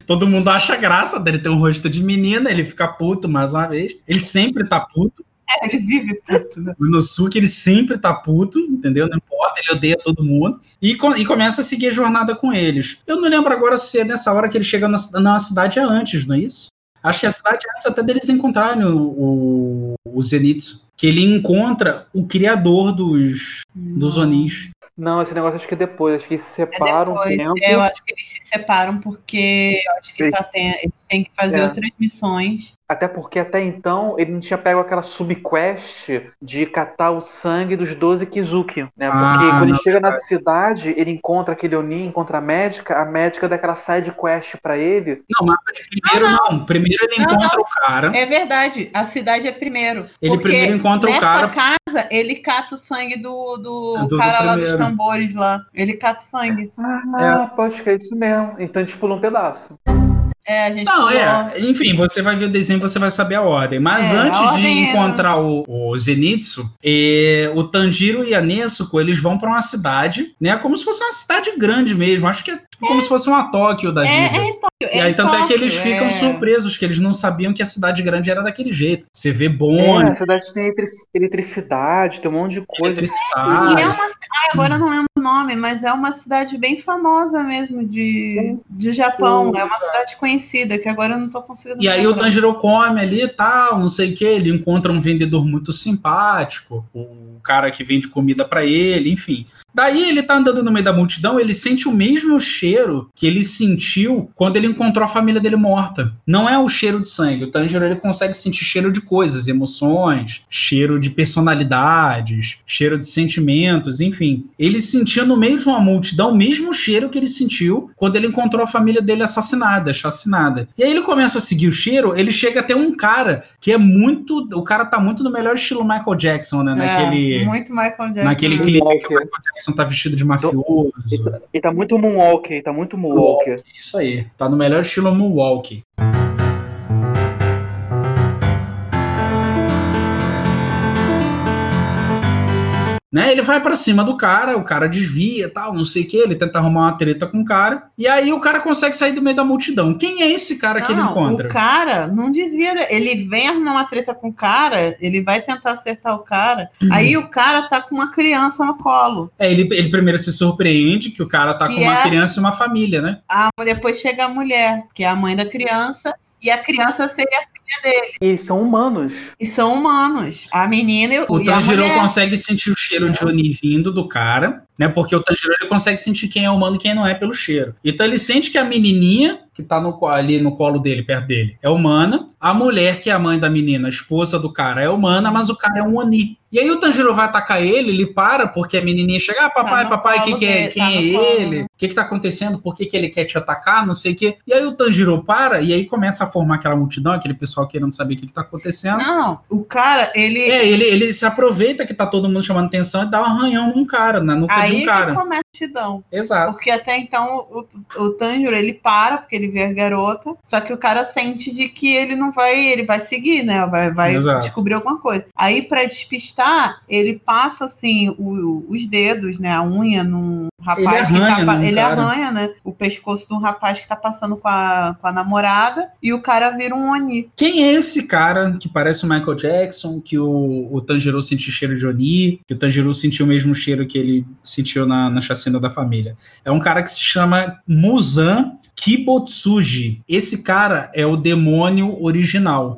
Todo 0.05 0.27
mundo 0.27 0.49
acha 0.49 0.75
graça 0.75 1.19
dele 1.19 1.39
ter 1.39 1.49
um 1.49 1.59
rosto 1.59 1.89
de 1.89 2.03
menina, 2.03 2.49
ele 2.49 2.65
fica 2.65 2.87
puto 2.87 3.27
mais 3.29 3.53
uma 3.53 3.67
vez. 3.67 3.95
Ele 4.07 4.19
sempre 4.19 4.65
tá 4.65 4.79
puto. 4.79 5.23
é, 5.49 5.65
ele 5.65 5.79
vive 5.79 6.21
puto, 6.25 6.61
né? 6.61 6.73
O 6.79 6.85
Inosuke, 6.85 7.37
ele 7.37 7.47
sempre 7.47 7.97
tá 7.97 8.13
puto, 8.13 8.59
entendeu? 8.59 9.07
Não 9.07 9.17
importa, 9.17 9.59
ele 9.59 9.77
odeia 9.77 9.97
todo 9.97 10.23
mundo. 10.23 10.59
E, 10.81 10.91
e 10.91 11.25
começa 11.25 11.61
a 11.61 11.63
seguir 11.63 11.87
a 11.87 11.93
jornada 11.93 12.35
com 12.35 12.53
eles. 12.53 12.99
Eu 13.05 13.19
não 13.19 13.29
lembro 13.29 13.51
agora 13.51 13.77
se 13.77 13.99
é 13.99 14.03
nessa 14.03 14.31
hora 14.31 14.47
que 14.47 14.57
ele 14.57 14.63
chega 14.63 14.87
na, 14.87 14.97
na 15.19 15.39
cidade 15.39 15.79
é 15.79 15.83
antes, 15.83 16.25
não 16.25 16.35
é 16.35 16.39
isso? 16.39 16.67
Acho 17.03 17.21
que 17.21 17.25
a 17.25 17.31
cidade 17.31 17.65
antes 17.75 17.87
até 17.87 18.03
deles 18.03 18.29
encontrarem 18.29 18.83
o, 18.85 18.97
o, 18.97 19.93
o 20.05 20.23
Zenitsu. 20.23 20.81
Que 20.95 21.07
ele 21.07 21.21
encontra 21.21 22.07
o 22.13 22.27
criador 22.27 22.91
dos, 22.91 23.61
dos 23.73 24.17
Onis. 24.17 24.69
Não, 24.97 25.21
esse 25.21 25.33
negócio 25.33 25.55
acho 25.55 25.67
que 25.67 25.73
é 25.73 25.77
depois, 25.77 26.15
acho 26.15 26.27
que 26.27 26.33
eles 26.35 26.43
se 26.45 26.55
separam 26.55 27.13
Depois, 27.13 27.33
um 27.33 27.37
tempo. 27.37 27.53
é, 27.63 27.73
eu 27.75 27.81
acho 27.81 28.03
que 28.03 28.13
eles 28.13 28.27
se 28.27 28.39
separam 28.47 28.99
porque 28.99 29.81
eu 29.85 29.91
acho 29.93 30.13
que 30.13 30.29
tá 30.29 30.43
ten- 30.43 30.75
eles 30.83 30.93
têm 31.07 31.23
que 31.23 31.31
fazer 31.35 31.59
É. 31.59 31.63
outras 31.63 31.89
missões. 31.97 32.73
Até 32.91 33.07
porque 33.07 33.39
até 33.39 33.63
então 33.63 34.15
ele 34.17 34.33
não 34.33 34.41
tinha 34.41 34.57
pego 34.57 34.81
aquela 34.81 35.01
subquest 35.01 36.09
de 36.41 36.65
catar 36.65 37.11
o 37.11 37.21
sangue 37.21 37.77
dos 37.77 37.95
12 37.95 38.25
Kizuki, 38.25 38.81
né? 38.97 39.09
Porque 39.09 39.45
Ah, 39.45 39.55
quando 39.59 39.69
ele 39.69 39.77
chega 39.77 40.01
na 40.01 40.11
cidade, 40.11 40.93
ele 40.97 41.11
encontra 41.11 41.53
aquele 41.53 41.77
Oni, 41.77 42.05
encontra 42.05 42.39
a 42.39 42.41
médica, 42.41 43.01
a 43.01 43.05
médica 43.05 43.47
dá 43.47 43.55
aquela 43.55 43.75
side 43.75 44.11
quest 44.11 44.55
pra 44.61 44.77
ele. 44.77 45.21
Não, 45.39 45.47
mas 45.47 45.57
primeiro 45.89 46.37
não. 46.37 46.65
Primeiro 46.65 47.01
ele 47.05 47.23
Não, 47.25 47.33
encontra 47.33 47.61
o 47.61 47.65
cara. 47.85 48.11
É 48.13 48.25
verdade, 48.25 48.89
a 48.93 49.05
cidade 49.05 49.47
é 49.47 49.53
primeiro. 49.53 50.07
Ele 50.21 50.33
porque 50.33 50.49
primeiro 50.49 50.75
encontra 50.75 51.09
o 51.09 51.13
nessa 51.13 51.21
cara. 51.21 51.47
casa, 51.47 52.07
ele 52.11 52.35
cata 52.35 52.75
o 52.75 52.77
sangue 52.77 53.15
do, 53.17 53.55
do, 53.55 53.97
Do- 53.99 54.07
do 54.09 54.17
cara 54.17 54.41
lá 54.43 54.57
dos 54.57 54.75
tambores 54.75 55.33
lá. 55.33 55.61
Ele 55.73 55.93
cata 55.93 56.19
o 56.19 56.23
sangue. 56.23 56.73
Ah, 56.77 57.49
pode 57.55 57.81
crer, 57.81 57.99
isso 57.99 58.15
mesmo. 58.17 58.55
Então 58.59 58.81
a 58.81 58.85
gente 58.85 58.97
pula 58.97 59.15
um 59.15 59.21
pedaço. 59.21 59.79
É, 60.47 60.65
a 60.65 60.71
gente 60.71 60.85
Não, 60.85 61.09
é. 61.09 61.59
Enfim, 61.59 61.95
você 61.95 62.21
vai 62.21 62.35
ver 62.35 62.45
o 62.45 62.49
desenho 62.49 62.79
você 62.79 62.97
vai 62.97 63.11
saber 63.11 63.35
a 63.35 63.41
ordem. 63.41 63.79
Mas 63.79 64.11
É, 64.11 64.15
antes 64.15 64.55
de 64.59 64.65
é- 64.65 64.69
encontrar 64.71 65.37
o, 65.39 65.63
o 65.67 65.95
Zenitsu, 65.97 66.67
eh, 66.83 67.51
o 67.53 67.63
Tanjiro 67.63 68.23
e 68.23 68.33
a 68.33 68.41
Nezuko, 68.41 68.99
eles 68.99 69.19
vão 69.19 69.37
pra 69.37 69.49
uma 69.49 69.61
cidade, 69.61 70.33
né? 70.41 70.57
Como 70.57 70.75
se 70.77 70.83
fosse 70.83 71.03
uma 71.03 71.11
cidade 71.13 71.51
grande 71.57 71.93
mesmo. 71.93 72.27
Acho 72.27 72.43
que 72.43 72.51
é 72.51 72.55
tipo 72.57 72.87
como 72.87 73.01
se 73.01 73.07
fosse 73.07 73.29
uma 73.29 73.51
Tóquio 73.51 73.91
da 73.91 74.05
É, 74.05 74.27
vida. 74.29 74.37
é 74.43 74.51
Tóquio. 74.53 74.61
E 74.81 74.99
aí, 74.99 75.11
em 75.11 75.13
tanto 75.13 75.35
é 75.35 75.45
que 75.45 75.53
eles 75.53 75.75
ficam 75.75 76.07
é. 76.07 76.09
surpresos, 76.09 76.75
que 76.75 76.83
eles 76.83 76.97
não 76.97 77.13
sabiam 77.13 77.53
que 77.53 77.61
a 77.61 77.65
cidade 77.65 78.01
grande 78.01 78.31
era 78.31 78.41
daquele 78.41 78.73
jeito. 78.73 79.05
Você 79.13 79.31
vê 79.31 79.45
É, 79.45 79.49
bonde, 79.49 80.11
a 80.11 80.15
cidade 80.15 80.51
tem 80.53 80.63
eletric- 80.63 80.89
eletricidade, 81.13 82.19
tem 82.21 82.31
um 82.31 82.33
monte 82.33 82.53
de 82.53 82.63
coisa. 82.65 82.99
eletricidade. 82.99 83.79
E 83.79 83.81
é 83.83 83.85
uma. 83.85 83.95
Ai, 84.03 84.49
agora 84.53 84.73
eu 84.75 84.79
não 84.79 84.89
lembro 84.89 85.05
nome, 85.21 85.55
mas 85.55 85.83
é 85.83 85.93
uma 85.93 86.11
cidade 86.11 86.57
bem 86.57 86.81
famosa 86.81 87.43
mesmo 87.43 87.85
de, 87.85 88.57
de 88.69 88.91
Japão. 88.91 89.53
É 89.55 89.63
uma 89.63 89.79
cidade 89.79 90.17
conhecida, 90.17 90.77
que 90.77 90.89
agora 90.89 91.13
eu 91.13 91.19
não 91.19 91.29
tô 91.29 91.41
conseguindo. 91.41 91.83
E 91.83 91.87
aí 91.87 92.05
o. 92.05 92.15
Tanjiro 92.15 92.53
come 92.55 92.99
ali 92.99 93.23
e 93.23 93.27
tal, 93.27 93.79
não 93.79 93.89
sei 93.89 94.11
o 94.11 94.15
que, 94.15 94.25
ele 94.25 94.51
encontra 94.51 94.91
um 94.91 95.01
vendedor 95.01 95.45
muito 95.45 95.71
simpático, 95.71 96.85
o 96.93 97.39
cara 97.43 97.71
que 97.71 97.83
vende 97.83 98.07
comida 98.07 98.45
pra 98.45 98.65
ele, 98.65 99.11
enfim. 99.11 99.45
Daí 99.73 100.09
ele 100.09 100.23
tá 100.23 100.35
andando 100.35 100.63
no 100.63 100.71
meio 100.71 100.83
da 100.83 100.93
multidão, 100.93 101.39
ele 101.39 101.53
sente 101.53 101.87
o 101.87 101.91
mesmo 101.91 102.39
cheiro 102.39 103.09
que 103.15 103.25
ele 103.25 103.43
sentiu 103.43 104.29
quando 104.35 104.57
ele 104.57 104.67
encontrou 104.67 105.05
a 105.05 105.07
família 105.07 105.39
dele 105.39 105.55
morta. 105.55 106.13
Não 106.25 106.49
é 106.49 106.57
o 106.57 106.67
cheiro 106.67 106.99
de 106.99 107.09
sangue, 107.09 107.45
o 107.45 107.51
Tanjiro 107.51 107.85
ele 107.85 107.95
consegue 107.95 108.33
sentir 108.33 108.63
cheiro 108.63 108.91
de 108.91 109.01
coisas, 109.01 109.47
emoções, 109.47 110.43
cheiro 110.49 110.99
de 110.99 111.09
personalidades, 111.09 112.57
cheiro 112.65 112.97
de 112.97 113.05
sentimentos, 113.05 114.01
enfim. 114.01 114.45
Ele 114.57 114.81
sentia 114.81 115.25
no 115.25 115.37
meio 115.37 115.57
de 115.57 115.65
uma 115.65 115.79
multidão 115.79 116.31
o 116.31 116.37
mesmo 116.37 116.73
cheiro 116.73 117.09
que 117.09 117.17
ele 117.17 117.27
sentiu 117.27 117.91
quando 117.95 118.15
ele 118.15 118.27
encontrou 118.27 118.63
a 118.63 118.67
família 118.67 119.01
dele 119.01 119.23
assassinada, 119.23 119.93
chacinada. 119.93 120.67
E 120.77 120.83
aí 120.83 120.91
ele 120.91 121.01
começa 121.01 121.37
a 121.37 121.41
seguir 121.41 121.67
o 121.67 121.71
cheiro, 121.71 122.17
ele 122.17 122.31
chega 122.31 122.59
até 122.59 122.75
um 122.75 122.95
cara 122.95 123.43
que 123.59 123.71
é 123.71 123.77
muito. 123.77 124.47
O 124.53 124.63
cara 124.63 124.85
tá 124.85 124.99
muito 124.99 125.23
no 125.23 125.31
melhor 125.31 125.55
estilo 125.55 125.83
Michael 125.83 126.15
Jackson, 126.15 126.63
né? 126.63 126.71
É, 126.71 126.75
Naquele. 126.75 127.45
Muito 127.45 127.71
Michael 127.71 127.95
Jackson. 127.97 128.23
Naquele 128.23 128.59
clipe 128.59 128.99
que 128.99 129.07
o. 129.07 129.19
Michael 129.19 129.43
Jackson 129.43 129.60
tá 129.75 129.83
vestido 129.83 130.15
de 130.15 130.25
mafioso. 130.25 130.91
Ele 131.53 131.61
tá 131.61 131.71
muito 131.71 131.97
Moonwalker, 131.97 132.63
tá 132.63 132.73
muito 132.73 132.97
Moonwalker. 132.97 133.61
Isso 133.79 133.97
aí. 133.97 134.25
Tá 134.37 134.49
no 134.49 134.57
melhor 134.57 134.81
estilo 134.81 135.13
Moonwalk. 135.13 135.83
Né, 143.11 143.29
ele 143.33 143.41
vai 143.41 143.59
pra 143.59 143.75
cima 143.75 144.05
do 144.05 144.15
cara, 144.15 144.55
o 144.57 144.63
cara 144.63 144.87
desvia 144.87 145.49
tal, 145.49 145.73
não 145.73 145.83
sei 145.83 146.03
o 146.03 146.07
que, 146.07 146.15
ele 146.15 146.33
tenta 146.33 146.59
arrumar 146.59 146.83
uma 146.83 146.97
treta 146.97 147.27
com 147.27 147.41
o 147.41 147.45
cara, 147.45 147.83
e 147.97 148.07
aí 148.07 148.31
o 148.31 148.39
cara 148.39 148.61
consegue 148.61 148.95
sair 148.95 149.11
do 149.11 149.21
meio 149.21 149.35
da 149.35 149.43
multidão. 149.43 149.97
Quem 149.97 150.23
é 150.23 150.31
esse 150.31 150.57
cara 150.57 150.79
que 150.81 150.93
ele 150.93 151.01
Não, 151.01 151.11
encontra? 151.11 151.47
o 151.47 151.51
cara 151.51 152.07
não 152.07 152.31
desvia. 152.31 152.71
Ele 152.89 153.27
vem 153.27 153.49
arrumar 153.49 153.71
uma 153.71 153.83
treta 153.83 154.15
com 154.15 154.29
o 154.29 154.33
cara, 154.33 154.95
ele 155.01 155.21
vai 155.21 155.41
tentar 155.41 155.71
acertar 155.71 156.15
o 156.15 156.19
cara. 156.23 156.69
Uhum. 156.81 156.87
Aí 156.93 157.17
o 157.17 157.27
cara 157.27 157.63
tá 157.63 157.81
com 157.81 157.95
uma 157.95 158.11
criança 158.13 158.65
no 158.65 158.77
colo. 158.77 159.29
É, 159.37 159.51
ele, 159.51 159.63
ele 159.75 159.89
primeiro 159.91 160.17
se 160.17 160.31
surpreende 160.31 161.09
que 161.09 161.21
o 161.21 161.27
cara 161.27 161.53
tá 161.55 161.67
Que 161.67 161.75
com 161.75 161.81
uma 161.81 161.99
é- 161.99 162.03
criança 162.03 162.39
e 162.39 162.39
uma 162.39 162.53
família, 162.53 163.01
né? 163.01 163.19
A, 163.29 163.49
depois 163.65 163.99
chega 163.99 164.23
a 164.23 164.29
mulher, 164.29 164.83
que 164.93 165.03
é 165.03 165.07
a 165.09 165.15
mãe 165.17 165.35
da 165.35 165.45
criança, 165.45 166.15
e 166.41 166.49
a 166.49 166.57
criança 166.57 167.07
seria 167.09 167.41
dele. 167.81 168.13
E 168.21 168.37
são 168.37 168.61
humanos. 168.61 169.13
E 169.39 169.45
são 169.45 169.73
humanos. 169.73 170.47
A 170.51 170.67
menina 170.67 171.13
e, 171.13 171.25
O 171.27 171.43
Tanjiro 171.43 171.83
consegue 171.93 172.37
sentir 172.37 172.71
o 172.71 172.77
cheiro 172.77 173.11
de 173.11 173.23
Oni 173.25 173.51
vindo 173.61 173.91
do 173.91 174.07
cara, 174.07 174.63
né? 174.77 174.87
Porque 174.87 175.15
o 175.15 175.21
Tanjiro 175.21 175.53
ele 175.59 175.69
consegue 175.69 175.99
sentir 175.99 176.27
quem 176.27 176.45
é 176.45 176.49
humano 176.49 176.75
e 176.75 176.79
quem 176.79 176.93
não 176.93 177.05
é 177.05 177.13
pelo 177.13 177.33
cheiro. 177.33 177.75
Então 177.83 178.05
ele 178.05 178.17
sente 178.17 178.51
que 178.51 178.57
a 178.57 178.63
menininha 178.63 179.39
que 179.53 179.61
tá 179.61 179.79
no, 179.79 180.05
ali 180.05 180.41
no 180.41 180.55
colo 180.55 180.79
dele, 180.79 181.03
perto 181.03 181.27
dele, 181.27 181.57
é 181.61 181.69
humana. 181.69 182.29
A 182.39 182.53
mulher, 182.53 183.01
que 183.01 183.09
é 183.09 183.13
a 183.13 183.19
mãe 183.19 183.37
da 183.37 183.49
menina, 183.49 183.87
a 183.87 183.91
esposa 183.91 184.39
do 184.39 184.51
cara, 184.51 184.81
é 184.81 184.89
humana, 184.89 185.29
mas 185.29 185.49
o 185.49 185.55
cara 185.55 185.79
é 185.79 185.83
um 185.83 185.97
Oni. 185.97 186.37
E 186.51 186.59
aí 186.59 186.69
o 186.69 186.79
Tanjiro 186.79 187.13
vai 187.15 187.25
atacar 187.25 187.61
ele, 187.61 187.91
ele 187.91 188.07
para, 188.07 188.47
porque 188.47 188.77
a 188.77 188.83
menininha 188.83 189.19
chega, 189.19 189.45
ah, 189.45 189.49
papai, 189.49 189.83
no 189.85 189.89
papai, 189.89 190.23
quem, 190.23 190.37
que 190.37 190.45
é, 190.45 190.53
dele, 190.53 190.67
quem 190.69 190.83
tá 190.83 190.91
é 190.91 191.41
ele? 191.41 191.61
O 191.61 191.67
que 191.77 191.87
que 191.87 191.95
tá 191.95 192.01
acontecendo? 192.01 192.59
Por 192.59 192.75
que, 192.75 192.85
que 192.85 192.97
ele 192.97 193.09
quer 193.09 193.25
te 193.25 193.37
atacar? 193.37 193.85
Não 193.85 193.93
sei 193.93 194.13
o 194.13 194.15
quê. 194.15 194.37
E 194.45 194.53
aí 194.53 194.65
o 194.65 194.75
Tanjiro 194.75 195.23
para, 195.23 195.61
e 195.61 195.71
aí 195.71 195.85
começa 195.85 196.23
a 196.23 196.27
formar 196.27 196.55
aquela 196.55 196.75
multidão, 196.75 197.13
aquele 197.13 197.33
pessoal 197.33 197.60
querendo 197.67 197.93
saber 197.95 198.15
o 198.15 198.17
que, 198.17 198.27
que 198.27 198.33
tá 198.33 198.41
acontecendo. 198.41 198.97
Não, 198.99 199.39
o 199.49 199.63
cara, 199.63 200.11
ele. 200.15 200.39
É, 200.39 200.67
ele, 200.67 200.83
ele 200.83 201.13
se 201.13 201.25
aproveita 201.25 201.85
que 201.85 201.93
tá 201.93 202.05
todo 202.05 202.27
mundo 202.27 202.43
chamando 202.43 202.65
atenção 202.67 203.03
e 203.03 203.11
dá 203.11 203.21
um 203.21 203.25
arranhão 203.25 203.73
num 203.75 203.85
cara, 203.85 204.21
na 204.21 204.35
nuca 204.35 204.53
de 204.55 204.61
aí 204.61 204.75
um 204.75 204.79
que 204.79 204.85
cara. 204.85 205.15
começa 205.15 205.41
a. 205.75 205.99
Exato. 206.11 206.51
Porque 206.53 206.71
até 206.71 206.97
então 206.97 207.47
o, 207.51 207.65
o 208.03 208.09
Tanjiro 208.11 208.55
ele 208.55 208.73
para, 208.73 209.17
porque 209.17 209.35
ele 209.35 209.47
vê 209.47 209.63
a 209.65 209.73
garota, 209.73 210.35
só 210.43 210.59
que 210.61 210.73
o 210.73 210.77
cara 210.77 211.03
sente 211.03 211.53
de 211.53 211.67
que 211.69 211.93
ele 211.93 212.15
não 212.15 212.31
vai, 212.31 212.57
ele 212.57 212.83
vai 212.83 212.99
seguir, 212.99 213.43
né? 213.43 213.65
Vai, 213.67 213.91
vai 213.91 214.15
Exato. 214.15 214.39
descobrir 214.39 214.73
alguma 214.75 214.97
coisa. 214.99 215.25
Aí, 215.35 215.61
pra 215.61 215.83
despistar, 215.85 216.81
ele 216.87 217.19
passa 217.23 217.65
assim 217.65 218.09
o- 218.17 218.65
os 218.69 218.85
dedos, 218.85 219.39
né? 219.39 219.51
A 219.51 219.63
unha 219.63 220.03
num 220.03 220.47
rapaz 220.61 221.09
Ele 221.09 221.17
que 221.19 221.23
arranha 221.23 221.35
tá. 221.37 221.45
pa- 221.45 221.57
num 221.57 221.63
Ele 221.63 221.75
cara. 221.81 222.01
arranha, 222.01 222.31
né? 222.31 222.49
O 222.63 222.71
pescoço 222.71 223.27
de 223.27 223.33
um 223.33 223.39
rapaz 223.39 223.79
que 223.79 223.87
tá 223.87 223.95
passando 223.95 224.37
com 224.37 224.47
a, 224.47 224.95
com 224.99 225.07
a 225.07 225.11
namorada 225.11 225.89
e 226.01 226.13
o 226.13 226.21
cara 226.21 226.49
vira 226.51 226.75
um 226.75 226.89
Oni. 226.91 227.29
Quem 227.35 227.63
é 227.63 227.73
esse 227.73 228.03
cara 228.07 228.57
que 228.59 228.69
parece 228.69 229.05
o 229.05 229.09
Michael 229.09 229.35
Jackson, 229.35 229.99
que 229.99 230.17
o, 230.17 230.69
o 230.71 230.81
Tanjiro 230.81 231.21
sentiu 231.21 231.51
cheiro 231.51 231.77
de 231.77 231.85
Oni, 231.85 232.39
que 232.47 232.53
o 232.53 232.57
Tanjiro 232.57 232.93
sentiu 232.93 233.25
o 233.25 233.29
mesmo 233.29 233.53
cheiro 233.55 233.85
que 233.87 233.97
ele 233.97 234.25
sentiu 234.43 234.85
na, 234.85 235.09
na 235.09 235.21
chacina 235.21 235.59
da 235.59 235.69
família? 235.69 236.15
É 236.45 236.51
um 236.51 236.59
cara 236.59 236.81
que 236.83 236.91
se 236.91 236.99
chama 237.01 237.57
Muzan 237.67 238.51
Kibotsuji. 238.75 240.01
Esse 240.07 240.43
cara 240.43 240.89
é 240.93 241.05
o 241.05 241.17
demônio 241.17 242.01
original. 242.03 242.77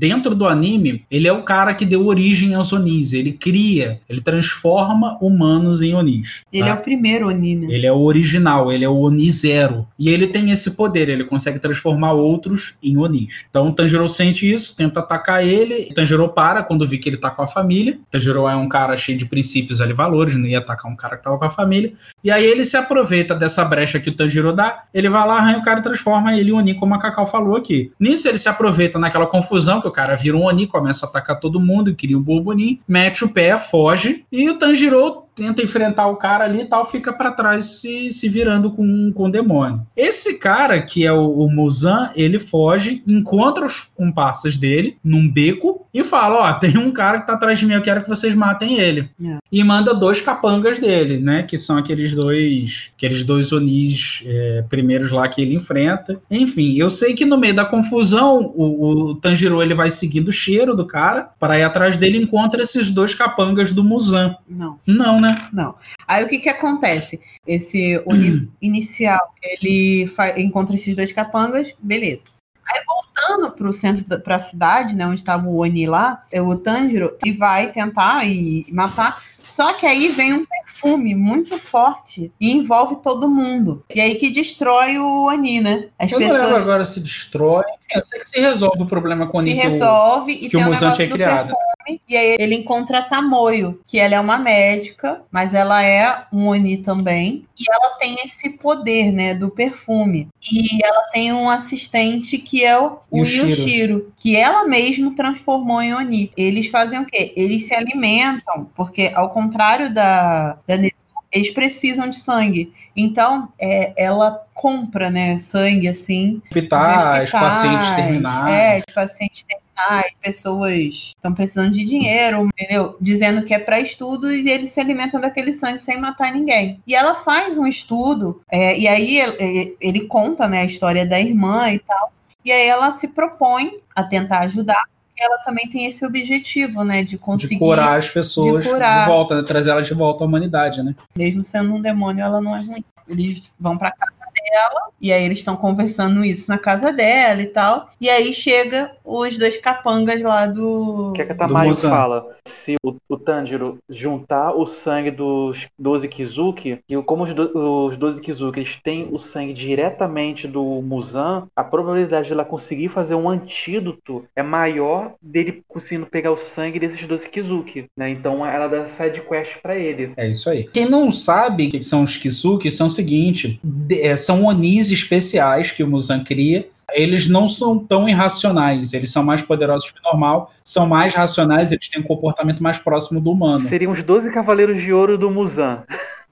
Dentro 0.00 0.34
do 0.34 0.48
anime, 0.48 1.04
ele 1.10 1.28
é 1.28 1.32
o 1.32 1.42
cara 1.42 1.74
que 1.74 1.84
deu 1.84 2.06
origem 2.06 2.54
aos 2.54 2.72
Onis. 2.72 3.12
Ele 3.12 3.32
cria, 3.32 4.00
ele 4.08 4.22
transforma 4.22 5.18
humanos 5.20 5.82
em 5.82 5.94
Onis. 5.94 6.40
Ele 6.50 6.64
tá? 6.64 6.70
é 6.70 6.72
o 6.72 6.78
primeiro 6.78 7.28
Oni, 7.28 7.54
né? 7.54 7.66
Ele 7.68 7.86
é 7.86 7.92
o 7.92 8.00
original, 8.00 8.72
ele 8.72 8.82
é 8.82 8.88
o 8.88 8.96
Oni 8.96 9.30
Zero. 9.30 9.86
E 9.98 10.08
ele 10.08 10.26
tem 10.26 10.50
esse 10.50 10.70
poder, 10.70 11.10
ele 11.10 11.24
consegue 11.24 11.58
transformar 11.58 12.12
outros 12.12 12.72
em 12.82 12.96
Onis. 12.96 13.44
Então 13.50 13.68
o 13.68 13.72
Tanjiro 13.74 14.08
sente 14.08 14.50
isso, 14.50 14.74
tenta 14.74 15.00
atacar 15.00 15.46
ele. 15.46 15.88
O 15.90 15.94
Tanjiro 15.94 16.26
para 16.30 16.62
quando 16.62 16.88
vê 16.88 16.96
que 16.96 17.06
ele 17.06 17.18
tá 17.18 17.28
com 17.28 17.42
a 17.42 17.46
família. 17.46 17.96
O 17.96 18.10
Tanjiro 18.10 18.48
é 18.48 18.56
um 18.56 18.70
cara 18.70 18.96
cheio 18.96 19.18
de 19.18 19.26
princípios 19.26 19.82
ali, 19.82 19.92
valores, 19.92 20.34
não 20.34 20.46
ia 20.46 20.60
atacar 20.60 20.90
um 20.90 20.96
cara 20.96 21.18
que 21.18 21.24
tava 21.24 21.36
com 21.36 21.44
a 21.44 21.50
família. 21.50 21.92
E 22.24 22.30
aí 22.30 22.46
ele 22.46 22.64
se 22.64 22.78
aproveita 22.78 23.34
dessa 23.34 23.62
brecha 23.66 24.00
que 24.00 24.08
o 24.08 24.16
Tanjiro 24.16 24.54
dá, 24.54 24.84
ele 24.94 25.10
vai 25.10 25.28
lá, 25.28 25.36
arranha 25.36 25.58
o 25.58 25.62
cara 25.62 25.80
e 25.80 25.82
transforma 25.82 26.34
ele 26.34 26.52
em 26.52 26.54
Oni, 26.54 26.72
como 26.72 26.94
a 26.94 26.98
Cacau 26.98 27.26
falou 27.26 27.54
aqui. 27.54 27.92
Nisso 28.00 28.26
ele 28.26 28.38
se 28.38 28.48
aproveita 28.48 28.98
naquela 28.98 29.26
confusão, 29.26 29.78
que 29.78 29.89
o 29.90 29.92
cara 29.92 30.16
vira 30.16 30.36
um 30.36 30.44
Oni, 30.44 30.66
começa 30.66 31.04
a 31.04 31.08
atacar 31.08 31.38
todo 31.38 31.60
mundo, 31.60 31.94
cria 31.94 32.16
um 32.16 32.22
Bobonin, 32.22 32.80
mete 32.88 33.24
o 33.24 33.28
pé, 33.28 33.58
foge, 33.58 34.24
e 34.32 34.48
o 34.48 34.58
Tanjiro 34.58 35.24
tenta 35.40 35.62
enfrentar 35.62 36.06
o 36.06 36.16
cara 36.16 36.44
ali 36.44 36.60
e 36.60 36.66
tal, 36.66 36.84
fica 36.90 37.14
pra 37.14 37.32
trás 37.32 37.80
se, 37.80 38.10
se 38.10 38.28
virando 38.28 38.70
com, 38.72 39.10
com 39.10 39.24
o 39.24 39.30
demônio. 39.30 39.80
Esse 39.96 40.38
cara, 40.38 40.82
que 40.82 41.06
é 41.06 41.12
o, 41.12 41.30
o 41.30 41.50
Muzan, 41.50 42.10
ele 42.14 42.38
foge, 42.38 43.02
encontra 43.06 43.64
os 43.64 43.80
comparsas 43.80 44.58
dele 44.58 44.98
num 45.02 45.26
beco, 45.26 45.80
e 45.92 46.04
fala: 46.04 46.50
Ó, 46.50 46.52
tem 46.54 46.78
um 46.78 46.90
cara 46.90 47.20
que 47.20 47.26
tá 47.26 47.34
atrás 47.34 47.58
de 47.58 47.66
mim, 47.66 47.74
eu 47.74 47.82
quero 47.82 48.02
que 48.02 48.08
vocês 48.08 48.34
matem 48.34 48.78
ele. 48.78 49.10
É. 49.22 49.38
E 49.50 49.64
manda 49.64 49.92
dois 49.92 50.20
capangas 50.20 50.78
dele, 50.78 51.18
né? 51.18 51.42
Que 51.42 51.58
são 51.58 51.76
aqueles 51.76 52.14
dois. 52.14 52.90
Aqueles 52.96 53.24
dois 53.24 53.52
Onis 53.52 54.22
é, 54.24 54.64
primeiros 54.68 55.10
lá 55.10 55.28
que 55.28 55.42
ele 55.42 55.54
enfrenta. 55.54 56.20
Enfim, 56.30 56.76
eu 56.76 56.88
sei 56.88 57.14
que 57.14 57.24
no 57.24 57.36
meio 57.36 57.54
da 57.54 57.64
confusão, 57.64 58.52
o, 58.54 59.10
o 59.10 59.14
Tanjiro 59.16 59.60
ele 59.60 59.74
vai 59.74 59.90
seguindo 59.90 60.28
o 60.28 60.32
cheiro 60.32 60.76
do 60.76 60.86
cara. 60.86 61.30
Para 61.38 61.58
ir 61.58 61.64
atrás 61.64 61.98
dele, 61.98 62.18
encontra 62.18 62.62
esses 62.62 62.90
dois 62.90 63.14
capangas 63.14 63.72
do 63.72 63.82
Muzan. 63.82 64.36
Não. 64.48 64.78
Não, 64.86 65.20
né? 65.20 65.29
Não. 65.52 65.74
Aí 66.06 66.24
o 66.24 66.28
que 66.28 66.38
que 66.38 66.48
acontece? 66.48 67.20
Esse 67.46 68.02
inicial, 68.60 69.20
ele 69.42 70.06
encontra 70.36 70.74
esses 70.74 70.94
dois 70.96 71.12
capangas, 71.12 71.74
beleza. 71.80 72.24
Aí 72.72 72.80
voltando 72.86 73.50
pro 73.56 73.72
centro, 73.72 74.04
da, 74.06 74.18
pra 74.18 74.38
cidade, 74.38 74.94
né, 74.94 75.04
onde 75.06 75.16
estava 75.20 75.48
o 75.48 75.56
Oni 75.58 75.86
lá, 75.86 76.24
é 76.32 76.40
o 76.40 76.56
Tanjiro, 76.56 77.16
e 77.24 77.32
vai 77.32 77.72
tentar 77.72 78.24
e 78.28 78.64
matar. 78.70 79.22
Só 79.44 79.72
que 79.72 79.84
aí 79.84 80.06
vem 80.08 80.32
um 80.32 80.46
perfume 80.46 81.12
muito 81.12 81.58
forte 81.58 82.30
e 82.40 82.52
envolve 82.52 82.96
todo 83.02 83.28
mundo. 83.28 83.84
E 83.92 84.00
aí 84.00 84.14
que 84.14 84.30
destrói 84.30 84.98
o 84.98 85.24
Oni, 85.26 85.60
né? 85.60 85.88
As 85.98 86.12
Eu 86.12 86.18
pessoas 86.18 86.52
agora 86.54 86.84
se 86.84 87.00
destrói. 87.00 87.64
Eu 87.92 88.02
sei 88.04 88.20
que 88.20 88.26
se 88.28 88.40
resolve 88.40 88.82
o 88.82 88.86
problema 88.86 89.26
com 89.26 89.38
o 89.38 89.42
se 89.42 89.50
Oni, 89.50 89.60
que 89.60 89.66
o- 89.66 89.70
resolve 89.70 90.32
e 90.32 90.48
que 90.48 90.56
o 90.56 90.60
tem 90.60 90.62
o 90.62 90.66
Muzan 90.66 90.80
negócio 90.86 91.08
do 91.08 91.12
criado. 91.14 91.46
perfume. 91.48 91.70
E 92.08 92.16
aí 92.16 92.36
ele 92.38 92.54
encontra 92.54 92.98
a 92.98 93.02
Tamoio, 93.02 93.80
que 93.86 93.98
ela 93.98 94.14
é 94.14 94.20
uma 94.20 94.38
médica, 94.38 95.22
mas 95.30 95.54
ela 95.54 95.82
é 95.82 96.24
um 96.32 96.48
Oni 96.48 96.78
também. 96.78 97.46
E 97.58 97.64
ela 97.70 97.96
tem 97.96 98.16
esse 98.24 98.50
poder, 98.50 99.12
né, 99.12 99.34
do 99.34 99.50
perfume. 99.50 100.28
E 100.50 100.84
ela 100.84 101.02
tem 101.12 101.32
um 101.32 101.48
assistente 101.48 102.38
que 102.38 102.64
é 102.64 102.78
o, 102.78 102.98
o 103.10 103.18
Yushiro. 103.18 103.48
Yushiro, 103.48 104.12
que 104.16 104.36
ela 104.36 104.64
mesma 104.64 105.14
transformou 105.14 105.80
em 105.80 105.94
Oni. 105.94 106.30
Eles 106.36 106.68
fazem 106.68 107.00
o 107.00 107.06
quê? 107.06 107.32
Eles 107.36 107.66
se 107.66 107.74
alimentam, 107.74 108.70
porque 108.74 109.12
ao 109.14 109.30
contrário 109.30 109.92
da, 109.92 110.58
da 110.66 110.76
eles 111.32 111.50
precisam 111.50 112.08
de 112.08 112.16
sangue. 112.16 112.72
Então, 112.96 113.52
é, 113.58 113.92
ela 113.96 114.44
compra, 114.52 115.10
né, 115.10 115.38
sangue, 115.38 115.88
assim, 115.88 116.42
hospitais, 116.44 116.96
hospitais, 116.96 117.30
pacientes 117.30 117.90
terminais. 117.94 118.52
É, 118.52 118.80
de 118.80 118.94
pacientes 118.94 119.46
terminais, 119.80 120.12
pessoas 120.20 121.12
estão 121.16 121.32
precisando 121.34 121.72
de 121.72 121.84
dinheiro, 121.84 122.48
entendeu? 122.54 122.96
Dizendo 123.00 123.42
que 123.42 123.54
é 123.54 123.58
para 123.58 123.80
estudo 123.80 124.30
e 124.30 124.50
eles 124.50 124.70
se 124.70 124.80
alimentam 124.80 125.20
daquele 125.20 125.52
sangue 125.52 125.78
sem 125.78 125.98
matar 125.98 126.32
ninguém. 126.32 126.82
E 126.86 126.94
ela 126.94 127.14
faz 127.14 127.58
um 127.58 127.66
estudo, 127.66 128.42
é, 128.50 128.78
e 128.78 128.86
aí 128.86 129.18
ele, 129.18 129.76
ele 129.80 130.00
conta 130.06 130.48
né, 130.48 130.60
a 130.60 130.64
história 130.64 131.06
da 131.06 131.20
irmã 131.20 131.70
e 131.70 131.78
tal. 131.78 132.12
E 132.44 132.50
aí 132.52 132.66
ela 132.66 132.90
se 132.90 133.08
propõe 133.08 133.78
a 133.94 134.02
tentar 134.02 134.40
ajudar, 134.40 134.82
ela 135.18 135.38
também 135.38 135.68
tem 135.68 135.84
esse 135.84 136.04
objetivo, 136.06 136.82
né? 136.82 137.04
De 137.04 137.18
conseguir, 137.18 137.54
de 137.54 137.58
curar 137.58 137.98
as 137.98 138.08
pessoas 138.08 138.64
de 138.64 138.70
curar. 138.70 139.02
de 139.02 139.06
volta, 139.06 139.36
né? 139.36 139.42
trazer 139.46 139.70
elas 139.70 139.86
de 139.86 139.92
volta 139.92 140.24
à 140.24 140.26
humanidade, 140.26 140.82
né? 140.82 140.94
mesmo 141.14 141.42
sendo 141.42 141.74
um 141.74 141.80
demônio, 141.80 142.24
ela 142.24 142.40
não 142.40 142.56
é 142.56 142.60
ruim. 142.60 142.84
Eles 143.06 143.52
vão 143.60 143.76
pra 143.76 143.90
casa 143.90 144.19
dela, 144.42 144.90
e 145.00 145.12
aí 145.12 145.24
eles 145.24 145.38
estão 145.38 145.56
conversando 145.56 146.24
isso 146.24 146.48
na 146.48 146.58
casa 146.58 146.92
dela 146.92 147.42
e 147.42 147.46
tal. 147.46 147.90
E 148.00 148.08
aí 148.08 148.32
chega 148.32 148.92
os 149.04 149.36
dois 149.38 149.56
capangas 149.58 150.20
lá 150.22 150.46
do. 150.46 151.10
O 151.10 151.12
que, 151.12 151.22
é 151.22 151.26
que 151.26 151.32
a 151.32 151.34
Tamayo 151.34 151.74
fala? 151.74 152.26
Se 152.46 152.76
o, 152.84 152.94
o 153.08 153.16
Tanjiro 153.16 153.78
juntar 153.88 154.52
o 154.52 154.66
sangue 154.66 155.10
dos 155.10 155.68
12 155.78 156.08
Kizuki, 156.08 156.78
e 156.88 156.96
como 157.02 157.24
os, 157.24 157.34
do, 157.34 157.86
os 157.86 157.96
12 157.96 158.20
Kizuki 158.20 158.60
eles 158.60 158.76
têm 158.82 159.08
o 159.10 159.18
sangue 159.18 159.52
diretamente 159.52 160.46
do 160.48 160.62
Muzan, 160.82 161.46
a 161.54 161.62
probabilidade 161.64 162.28
de 162.28 162.32
ela 162.32 162.44
conseguir 162.44 162.88
fazer 162.88 163.14
um 163.14 163.28
antídoto 163.28 164.24
é 164.34 164.42
maior 164.42 165.12
dele 165.20 165.62
conseguindo 165.68 166.06
pegar 166.06 166.32
o 166.32 166.36
sangue 166.36 166.78
desses 166.78 167.06
12 167.06 167.28
Kizuki. 167.28 167.86
Né? 167.96 168.10
Então 168.10 168.44
ela 168.44 168.68
dá 168.68 168.86
side 168.86 169.20
quest 169.22 169.58
pra 169.62 169.76
ele. 169.76 170.12
É 170.16 170.28
isso 170.28 170.48
aí. 170.48 170.64
Quem 170.72 170.88
não 170.88 171.10
sabe 171.10 171.68
o 171.68 171.70
que 171.70 171.82
são 171.82 172.02
os 172.02 172.16
Kizuki, 172.16 172.70
são 172.70 172.86
o 172.88 172.90
seguinte: 172.90 173.60
de- 173.62 174.00
é, 174.00 174.16
são 174.16 174.29
Onis 174.32 174.90
especiais 174.90 175.70
que 175.70 175.82
o 175.82 175.88
Muzan 175.88 176.22
cria. 176.22 176.68
Eles 176.92 177.28
não 177.28 177.48
são 177.48 177.78
tão 177.78 178.08
irracionais, 178.08 178.92
eles 178.92 179.12
são 179.12 179.22
mais 179.22 179.42
poderosos 179.42 179.90
que 179.90 180.00
o 180.00 180.02
normal, 180.02 180.52
são 180.64 180.88
mais 180.88 181.14
racionais, 181.14 181.70
eles 181.70 181.88
têm 181.88 182.00
um 182.00 182.04
comportamento 182.04 182.60
mais 182.62 182.78
próximo 182.78 183.20
do 183.20 183.30
humano. 183.30 183.60
Seriam 183.60 183.92
os 183.92 184.02
12 184.02 184.32
Cavaleiros 184.32 184.80
de 184.80 184.92
Ouro 184.92 185.16
do 185.16 185.30
Muzan. 185.30 185.84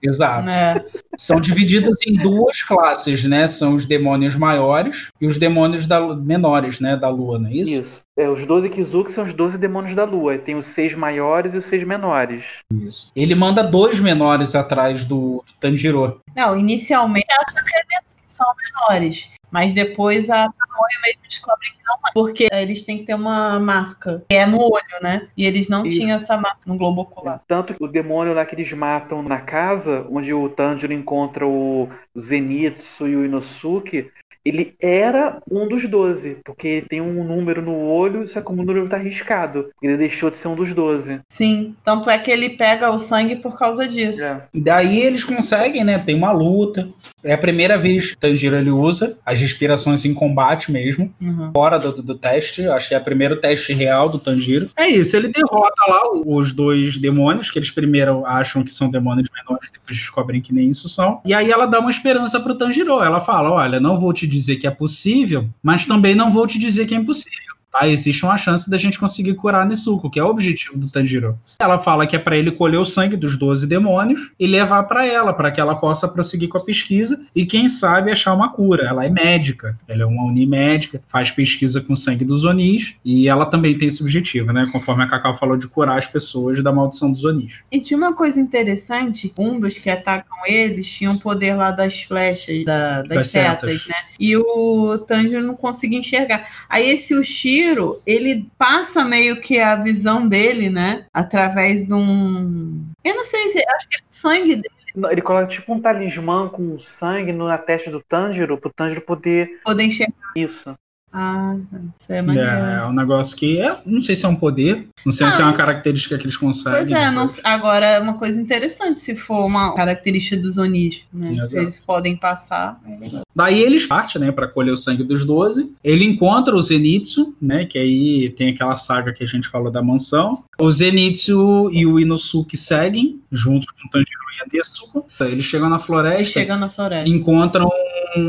Exato. 0.02 0.46
né? 0.46 0.84
São 1.16 1.40
divididos 1.40 1.98
em 2.06 2.14
duas 2.14 2.62
classes, 2.62 3.24
né? 3.24 3.48
São 3.48 3.74
os 3.74 3.86
demônios 3.86 4.34
maiores 4.34 5.08
e 5.20 5.26
os 5.26 5.38
demônios 5.38 5.86
da, 5.86 6.00
menores, 6.14 6.80
né? 6.80 6.96
Da 6.96 7.08
lua, 7.08 7.38
não 7.38 7.48
é 7.48 7.54
isso? 7.54 7.72
Isso. 7.72 8.02
É, 8.16 8.28
os 8.28 8.44
12 8.44 8.68
Kizuki 8.68 9.12
são 9.12 9.24
os 9.24 9.32
12 9.32 9.58
demônios 9.58 9.94
da 9.94 10.04
lua. 10.04 10.38
Tem 10.38 10.56
os 10.56 10.66
seis 10.66 10.94
maiores 10.94 11.54
e 11.54 11.58
os 11.58 11.64
seis 11.64 11.84
menores. 11.84 12.44
Isso. 12.82 13.10
Ele 13.14 13.34
manda 13.34 13.62
dois 13.62 14.00
menores 14.00 14.54
atrás 14.54 15.04
do 15.04 15.44
Tanjiro. 15.60 16.20
Não, 16.36 16.56
inicialmente 16.56 17.26
ela 17.30 17.42
acredita 17.42 18.02
que 18.16 18.30
são 18.30 18.46
menores. 18.56 19.28
Mas 19.50 19.74
depois 19.74 20.28
a 20.28 20.34
Tamoio 20.34 21.00
mesmo 21.04 21.22
descobre 21.28 21.68
que 21.70 21.78
não 21.84 21.94
é. 21.94 22.12
Porque 22.12 22.48
eles 22.52 22.84
têm 22.84 22.98
que 22.98 23.04
ter 23.04 23.14
uma 23.14 23.58
marca. 23.58 24.24
Que 24.28 24.36
é 24.36 24.46
no 24.46 24.60
olho, 24.60 25.02
né? 25.02 25.28
E 25.36 25.44
eles 25.44 25.68
não 25.68 25.84
Isso. 25.84 25.98
tinham 25.98 26.16
essa 26.16 26.36
marca 26.36 26.60
no 26.66 26.76
globo 26.76 27.02
ocular. 27.02 27.42
Tanto 27.46 27.74
que 27.74 27.82
o 27.82 27.88
demônio 27.88 28.34
lá 28.34 28.44
que 28.44 28.54
eles 28.54 28.72
matam 28.72 29.22
na 29.22 29.40
casa, 29.40 30.06
onde 30.10 30.32
o 30.34 30.48
Tanjiro 30.48 30.92
encontra 30.92 31.46
o 31.46 31.88
Zenitsu 32.18 33.06
e 33.08 33.16
o 33.16 33.24
Inosuke, 33.24 34.10
ele 34.48 34.74
era 34.80 35.38
um 35.50 35.68
dos 35.68 35.86
12, 35.86 36.38
porque 36.44 36.84
tem 36.88 37.00
um 37.00 37.24
número 37.24 37.60
no 37.62 37.76
olho, 37.86 38.26
só 38.28 38.40
que 38.40 38.50
o 38.52 38.54
número 38.56 38.88
tá 38.88 38.96
riscado. 38.96 39.68
Ele 39.82 39.96
deixou 39.96 40.30
de 40.30 40.36
ser 40.36 40.48
um 40.48 40.54
dos 40.54 40.72
12. 40.74 41.20
Sim. 41.28 41.74
Tanto 41.84 42.08
é 42.10 42.18
que 42.18 42.30
ele 42.30 42.50
pega 42.50 42.90
o 42.90 42.98
sangue 42.98 43.36
por 43.36 43.58
causa 43.58 43.86
disso. 43.86 44.22
É. 44.22 44.42
E 44.54 44.60
daí 44.60 45.00
eles 45.02 45.24
conseguem, 45.24 45.84
né? 45.84 45.98
Tem 45.98 46.14
uma 46.14 46.32
luta. 46.32 46.88
É 47.22 47.34
a 47.34 47.38
primeira 47.38 47.78
vez 47.78 48.08
que 48.10 48.14
o 48.14 48.18
Tanjiro 48.18 48.56
ele 48.56 48.70
usa 48.70 49.18
as 49.24 49.38
respirações 49.38 50.04
em 50.04 50.14
combate 50.14 50.70
mesmo, 50.72 51.12
Uhum. 51.20 51.50
fora 51.54 51.78
do, 51.78 52.02
do 52.02 52.14
teste. 52.14 52.66
Acho 52.68 52.88
que 52.88 52.94
é 52.94 52.98
o 52.98 53.04
primeiro 53.04 53.36
teste 53.40 53.72
real 53.72 54.08
do 54.08 54.18
Tanjiro. 54.18 54.70
É 54.76 54.88
isso, 54.88 55.16
ele 55.16 55.28
derrota 55.28 55.82
lá 55.88 56.00
os 56.26 56.52
dois 56.52 56.96
demônios, 56.98 57.50
que 57.50 57.58
eles 57.58 57.70
primeiro 57.70 58.24
acham 58.26 58.62
que 58.62 58.72
são 58.72 58.90
demônios 58.90 59.28
menores, 59.34 59.68
depois 59.72 59.96
descobrem 59.98 60.40
que 60.40 60.54
nem 60.54 60.70
isso 60.70 60.88
são. 60.88 61.20
E 61.24 61.34
aí 61.34 61.50
ela 61.50 61.66
dá 61.66 61.80
uma 61.80 61.90
esperança 61.90 62.40
pro 62.40 62.54
Tanjiro. 62.54 63.02
Ela 63.02 63.20
fala: 63.20 63.50
Olha, 63.50 63.78
não 63.80 63.98
vou 63.98 64.12
te 64.12 64.26
dizer 64.26 64.37
que 64.56 64.66
é 64.66 64.70
possível, 64.70 65.48
mas 65.62 65.86
também 65.86 66.14
não 66.14 66.32
vou 66.32 66.46
te 66.46 66.58
dizer 66.58 66.86
que 66.86 66.94
é 66.94 66.98
impossível. 66.98 67.47
Tá, 67.70 67.86
existe 67.86 68.24
uma 68.24 68.38
chance 68.38 68.68
da 68.70 68.78
gente 68.78 68.98
conseguir 68.98 69.34
curar 69.34 69.66
Nezuko, 69.66 70.08
que 70.10 70.18
é 70.18 70.24
o 70.24 70.28
objetivo 70.28 70.78
do 70.78 70.88
Tanjiro. 70.88 71.38
Ela 71.58 71.78
fala 71.78 72.06
que 72.06 72.16
é 72.16 72.18
para 72.18 72.36
ele 72.36 72.50
colher 72.50 72.78
o 72.78 72.86
sangue 72.86 73.14
dos 73.16 73.36
12 73.36 73.66
demônios 73.66 74.30
e 74.40 74.46
levar 74.46 74.84
para 74.84 75.06
ela, 75.06 75.34
para 75.34 75.50
que 75.50 75.60
ela 75.60 75.74
possa 75.76 76.08
prosseguir 76.08 76.48
com 76.48 76.56
a 76.56 76.64
pesquisa 76.64 77.20
e, 77.34 77.44
quem 77.44 77.68
sabe, 77.68 78.10
achar 78.10 78.32
uma 78.32 78.50
cura. 78.52 78.86
Ela 78.86 79.04
é 79.04 79.10
médica, 79.10 79.78
ela 79.86 80.02
é 80.02 80.06
uma 80.06 80.24
Oni 80.24 80.46
médica, 80.46 81.02
faz 81.10 81.30
pesquisa 81.30 81.80
com 81.82 81.92
o 81.92 81.96
sangue 81.96 82.24
dos 82.24 82.42
Onis 82.44 82.94
e 83.04 83.28
ela 83.28 83.44
também 83.44 83.76
tem 83.76 83.88
esse 83.88 84.02
objetivo, 84.02 84.50
né? 84.52 84.66
Conforme 84.72 85.04
a 85.04 85.06
Cacau 85.08 85.36
falou, 85.36 85.56
de 85.58 85.68
curar 85.68 85.98
as 85.98 86.06
pessoas 86.06 86.62
da 86.62 86.72
maldição 86.72 87.12
dos 87.12 87.24
Onis. 87.24 87.52
E 87.70 87.80
tinha 87.80 87.98
uma 87.98 88.14
coisa 88.14 88.40
interessante, 88.40 89.32
um 89.38 89.60
dos 89.60 89.78
que 89.78 89.90
atacam 89.90 90.38
eles 90.46 90.88
tinha 90.90 91.10
o 91.10 91.18
poder 91.20 91.54
lá 91.54 91.70
das 91.70 92.02
flechas, 92.02 92.64
da- 92.64 93.02
das, 93.02 93.08
Das 93.18 93.28
setas, 93.28 93.82
setas. 93.82 93.86
né? 93.88 93.94
E 94.18 94.34
o 94.36 94.98
Tanjiro 95.06 95.42
não 95.46 95.54
conseguia 95.54 95.98
enxergar. 95.98 96.46
Aí 96.68 96.88
esse 96.88 97.14
Ushiro, 97.58 98.00
ele 98.06 98.48
passa 98.56 99.04
meio 99.04 99.40
que 99.40 99.58
a 99.58 99.74
visão 99.76 100.26
dele, 100.26 100.70
né? 100.70 101.06
Através 101.12 101.86
de 101.86 101.92
um... 101.92 102.84
Eu 103.04 103.16
não 103.16 103.24
sei 103.24 103.50
se... 103.50 103.58
Acho 103.58 103.88
que 103.88 103.96
é 103.96 104.00
o 104.00 104.04
sangue 104.08 104.56
dele 104.56 105.10
Ele 105.10 105.22
coloca 105.22 105.46
tipo 105.46 105.74
um 105.74 105.80
talismã 105.80 106.48
com 106.48 106.78
sangue 106.78 107.32
na 107.32 107.58
testa 107.58 107.90
do 107.90 108.00
Tanjiro, 108.00 108.58
pro 108.58 108.72
Tanjiro 108.72 109.00
poder. 109.02 109.60
poder 109.64 109.84
enxergar. 109.84 110.14
Isso. 110.36 110.74
Ah, 111.12 111.56
isso 111.98 112.12
é 112.12 112.20
maneiro. 112.22 112.48
É, 112.48 112.76
é 112.82 112.86
um 112.86 112.92
negócio 112.92 113.36
que 113.36 113.58
é, 113.58 113.78
não 113.86 114.00
sei 114.00 114.14
se 114.14 114.24
é 114.26 114.28
um 114.28 114.34
poder, 114.36 114.88
não 115.06 115.12
sei 115.12 115.26
Ah, 115.26 115.32
se 115.32 115.40
é 115.40 115.44
uma 115.44 115.54
característica 115.54 116.18
que 116.18 116.24
eles 116.24 116.36
conseguem. 116.36 116.78
Pois 116.80 116.90
é, 116.90 117.10
não- 117.10 117.26
agora 117.44 117.86
é 117.86 117.98
uma 117.98 118.14
coisa 118.18 118.40
interessante 118.40 119.00
se 119.00 119.16
for 119.16 119.46
uma 119.46 119.74
característica 119.74 120.36
dos 120.36 120.58
Onis, 120.58 121.02
né? 121.12 121.32
Exato. 121.32 121.48
Se 121.48 121.58
eles 121.58 121.78
podem 121.78 122.14
passar, 122.16 122.78
é. 122.86 123.22
Daí 123.34 123.60
eles 123.62 123.86
partem, 123.86 124.20
né, 124.20 124.32
para 124.32 124.48
colher 124.48 124.72
o 124.72 124.76
sangue 124.76 125.02
dos 125.04 125.24
12. 125.24 125.72
Ele 125.82 126.04
encontra 126.04 126.54
o 126.54 126.60
Zenitsu, 126.60 127.34
né, 127.40 127.64
que 127.64 127.78
aí 127.78 128.30
tem 128.30 128.50
aquela 128.50 128.76
saga 128.76 129.12
que 129.12 129.24
a 129.24 129.26
gente 129.26 129.48
falou 129.48 129.70
da 129.70 129.82
mansão. 129.82 130.44
O 130.60 130.70
Zenitsu 130.70 131.70
e 131.72 131.86
o 131.86 131.98
Inosuke 131.98 132.56
seguem, 132.56 133.20
juntos 133.32 133.70
com 133.70 133.86
o 133.86 133.90
Tanjiro 133.90 134.18
e 134.38 134.42
a 134.42 134.46
Nezuko. 134.52 135.06
Eles 135.20 135.44
chegam 135.44 135.68
na 135.68 135.78
floresta, 135.78 136.40
Chegando 136.40 136.60
na 136.60 136.68
floresta. 136.70 137.08
encontram 137.08 137.70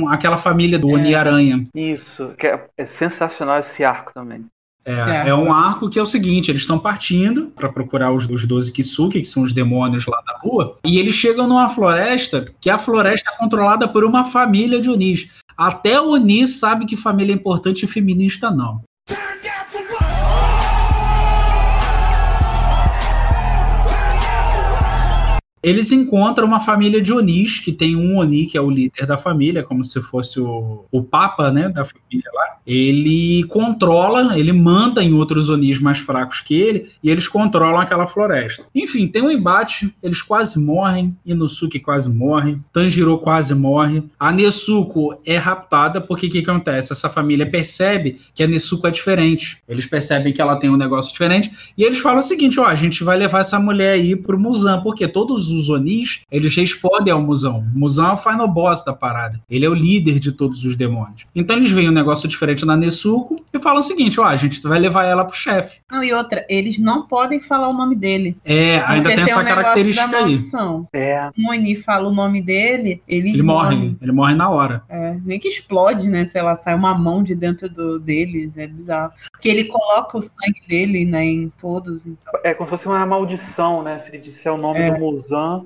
aquela 0.10 0.38
família 0.38 0.76
É. 0.76 0.80
do 0.80 0.88
Oni-Aranha. 0.90 1.68
Isso. 1.74 2.34
Que 2.38 2.48
é, 2.48 2.66
é 2.78 2.86
sensacional 2.86 3.60
esse 3.60 3.84
arco 3.84 4.14
também. 4.14 4.46
É, 4.86 5.30
é 5.30 5.36
um 5.36 5.54
arco 5.54 5.90
que 5.90 6.00
é 6.00 6.02
o 6.02 6.08
seguinte: 6.08 6.50
eles 6.50 6.62
estão 6.62 6.80
partindo 6.80 7.48
para 7.56 7.70
procurar 7.70 8.12
os, 8.12 8.28
os 8.30 8.46
12 8.46 8.72
Kisuke, 8.72 9.20
que 9.20 9.28
são 9.28 9.44
os 9.44 9.54
demônios 9.54 10.06
lá 10.06 10.22
da 10.26 10.40
lua, 10.44 10.78
e 10.86 10.98
eles 10.98 11.16
chegam 11.16 11.48
numa 11.48 11.70
floresta 11.70 12.52
que 12.60 12.70
a 12.70 12.80
floresta 12.80 13.30
é 13.30 13.38
controlada 13.38 13.88
por 13.88 14.04
uma 14.04 14.26
família 14.26 14.82
de 14.82 14.90
Onis. 14.90 15.30
Até 15.58 16.00
o 16.00 16.12
Oni 16.12 16.48
sabe 16.48 16.86
que 16.86 16.96
família 16.96 17.34
é 17.34 17.36
importante 17.36 17.84
e 17.84 17.88
feminista 17.88 18.50
não. 18.50 18.82
Eles 25.62 25.91
encontram 25.91 26.47
uma 26.47 26.60
família 26.60 27.01
de 27.01 27.12
Onis, 27.12 27.60
que 27.60 27.72
tem 27.72 27.95
um 27.95 28.18
Oni, 28.18 28.45
que 28.45 28.57
é 28.57 28.62
o 28.62 28.70
líder 28.70 29.05
da 29.05 29.18
família, 29.18 29.64
como 29.64 29.84
se 29.84 30.01
fosse 30.01 30.39
o, 30.39 30.86
o 30.91 31.03
papa, 31.03 31.51
né, 31.51 31.70
da 31.70 31.84
família 31.84 32.30
lá. 32.34 32.60
Ele 32.66 33.43
controla, 33.45 34.38
ele 34.38 34.53
manda 34.53 35.03
em 35.03 35.14
outros 35.14 35.49
Onis 35.49 35.80
mais 35.80 35.97
fracos 35.97 36.39
que 36.39 36.53
ele, 36.53 36.89
e 37.03 37.10
eles 37.10 37.28
controlam 37.28 37.80
aquela 37.80 38.05
floresta. 38.05 38.64
Enfim, 38.74 39.07
tem 39.07 39.24
um 39.24 39.32
embate, 39.32 39.93
eles 40.03 40.22
quase 40.22 40.60
morrem, 40.60 41.16
Inosuke 41.26 41.80
quase 41.80 42.07
morre, 42.07 42.57
Tanjiro 42.72 43.18
quase 43.18 43.55
morre. 43.55 44.03
A 44.20 44.32
Nesuko 44.32 45.20
é 45.26 45.38
raptada, 45.38 45.99
porque 45.99 46.28
o 46.28 46.30
que, 46.30 46.39
acontece? 46.39 46.93
Essa 46.93 47.10
família 47.10 47.49
percebe 47.49 48.20
que 48.34 48.43
a 48.43 48.47
Nesuko 48.47 48.88
é 48.88 48.91
diferente. 48.91 49.57
Eles 49.68 49.86
percebem 49.86 50.32
que 50.32 50.41
ela 50.41 50.55
tem 50.55 50.70
um 50.70 50.78
negócio 50.78 51.12
diferente, 51.12 51.51
e 51.78 51.84
eles 51.84 51.99
falam 51.99 52.20
o 52.20 52.24
seguinte, 52.24 52.60
ó, 52.60 52.66
a 52.66 52.76
gente 52.76 53.03
vai 53.03 53.18
levar 53.18 53.39
essa 53.39 53.60
mulher 53.60 53.93
aí 53.93 54.16
pro 54.16 54.39
Muzan, 54.39 54.82
porque 54.82 55.07
todos 55.07 55.49
os 55.50 55.70
Onis, 55.70 56.22
eles 56.32 56.56
respondem 56.56 57.12
ao 57.14 57.22
Muzan. 57.22 57.56
O 57.56 57.64
Muzan 57.74 58.10
é 58.10 58.14
o 58.14 58.18
final 58.18 58.47
boss 58.47 58.84
da 58.84 58.93
parada. 58.93 59.39
Ele 59.50 59.66
é 59.66 59.70
o 59.70 59.74
líder 59.74 60.20
de 60.20 60.32
todos 60.32 60.64
os 60.64 60.76
demônios. 60.76 61.26
Então 61.36 61.56
eles 61.56 61.72
veem 61.72 61.89
um 61.89 61.93
negócio 61.93 62.28
diferente 62.28 62.66
na 62.66 62.76
Nesuko 62.76 63.43
e 63.54 63.60
falam 63.60 63.80
o 63.80 63.84
seguinte, 63.84 64.20
ó, 64.20 64.26
a 64.26 64.36
gente 64.36 64.62
vai 64.62 64.80
levar 64.80 65.04
ela 65.06 65.26
pro 65.26 65.36
chefe. 65.36 65.80
Não, 65.91 66.04
e 66.04 66.14
outra, 66.14 66.45
eles 66.50 66.80
não 66.80 67.08
podem 67.08 67.39
falar 67.39 67.70
o 67.70 67.74
nome 67.74 67.95
dele. 67.95 68.38
É, 68.45 68.80
ainda 68.86 69.10
tem 69.10 69.24
essa 69.24 69.39
um 69.41 69.45
característica 69.45 70.06
aí. 70.06 70.12
maldição. 70.12 70.88
É. 70.93 71.30
O 71.38 71.50
Oni 71.50 71.76
fala 71.78 72.10
o 72.10 72.14
nome 72.14 72.41
dele, 72.41 73.02
eles 73.08 73.34
Ele 73.34 73.43
morre, 73.43 73.95
ele 74.02 74.12
morre 74.12 74.36
na 74.36 74.50
hora. 74.50 74.84
É, 74.89 75.16
meio 75.24 75.39
que 75.39 75.47
explode, 75.47 76.10
né? 76.10 76.26
Sei 76.26 76.41
lá, 76.41 76.56
sai 76.56 76.76
uma 76.76 76.93
mão 76.93 77.24
de 77.24 77.36
dentro 77.36 77.70
do, 77.70 78.00
deles, 78.00 78.58
é 78.58 78.68
bizarro. 78.68 79.12
Porque 79.32 79.47
ele 79.50 79.66
coloca 79.66 80.18
o 80.18 80.22
sangue 80.22 80.62
dele, 80.68 81.06
né, 81.06 81.24
em 81.26 81.50
todos. 81.60 82.06
Então. 82.06 82.34
É 82.43 82.54
como 82.54 82.68
se 82.68 82.72
fosse 82.72 82.88
uma 82.88 83.06
maldição, 83.06 83.82
né? 83.82 83.97
Se 84.00 84.10
ele 84.12 84.20
disser 84.20 84.54
o 84.54 84.58
nome 84.58 84.80
É. 84.80 84.91
do 84.91 85.00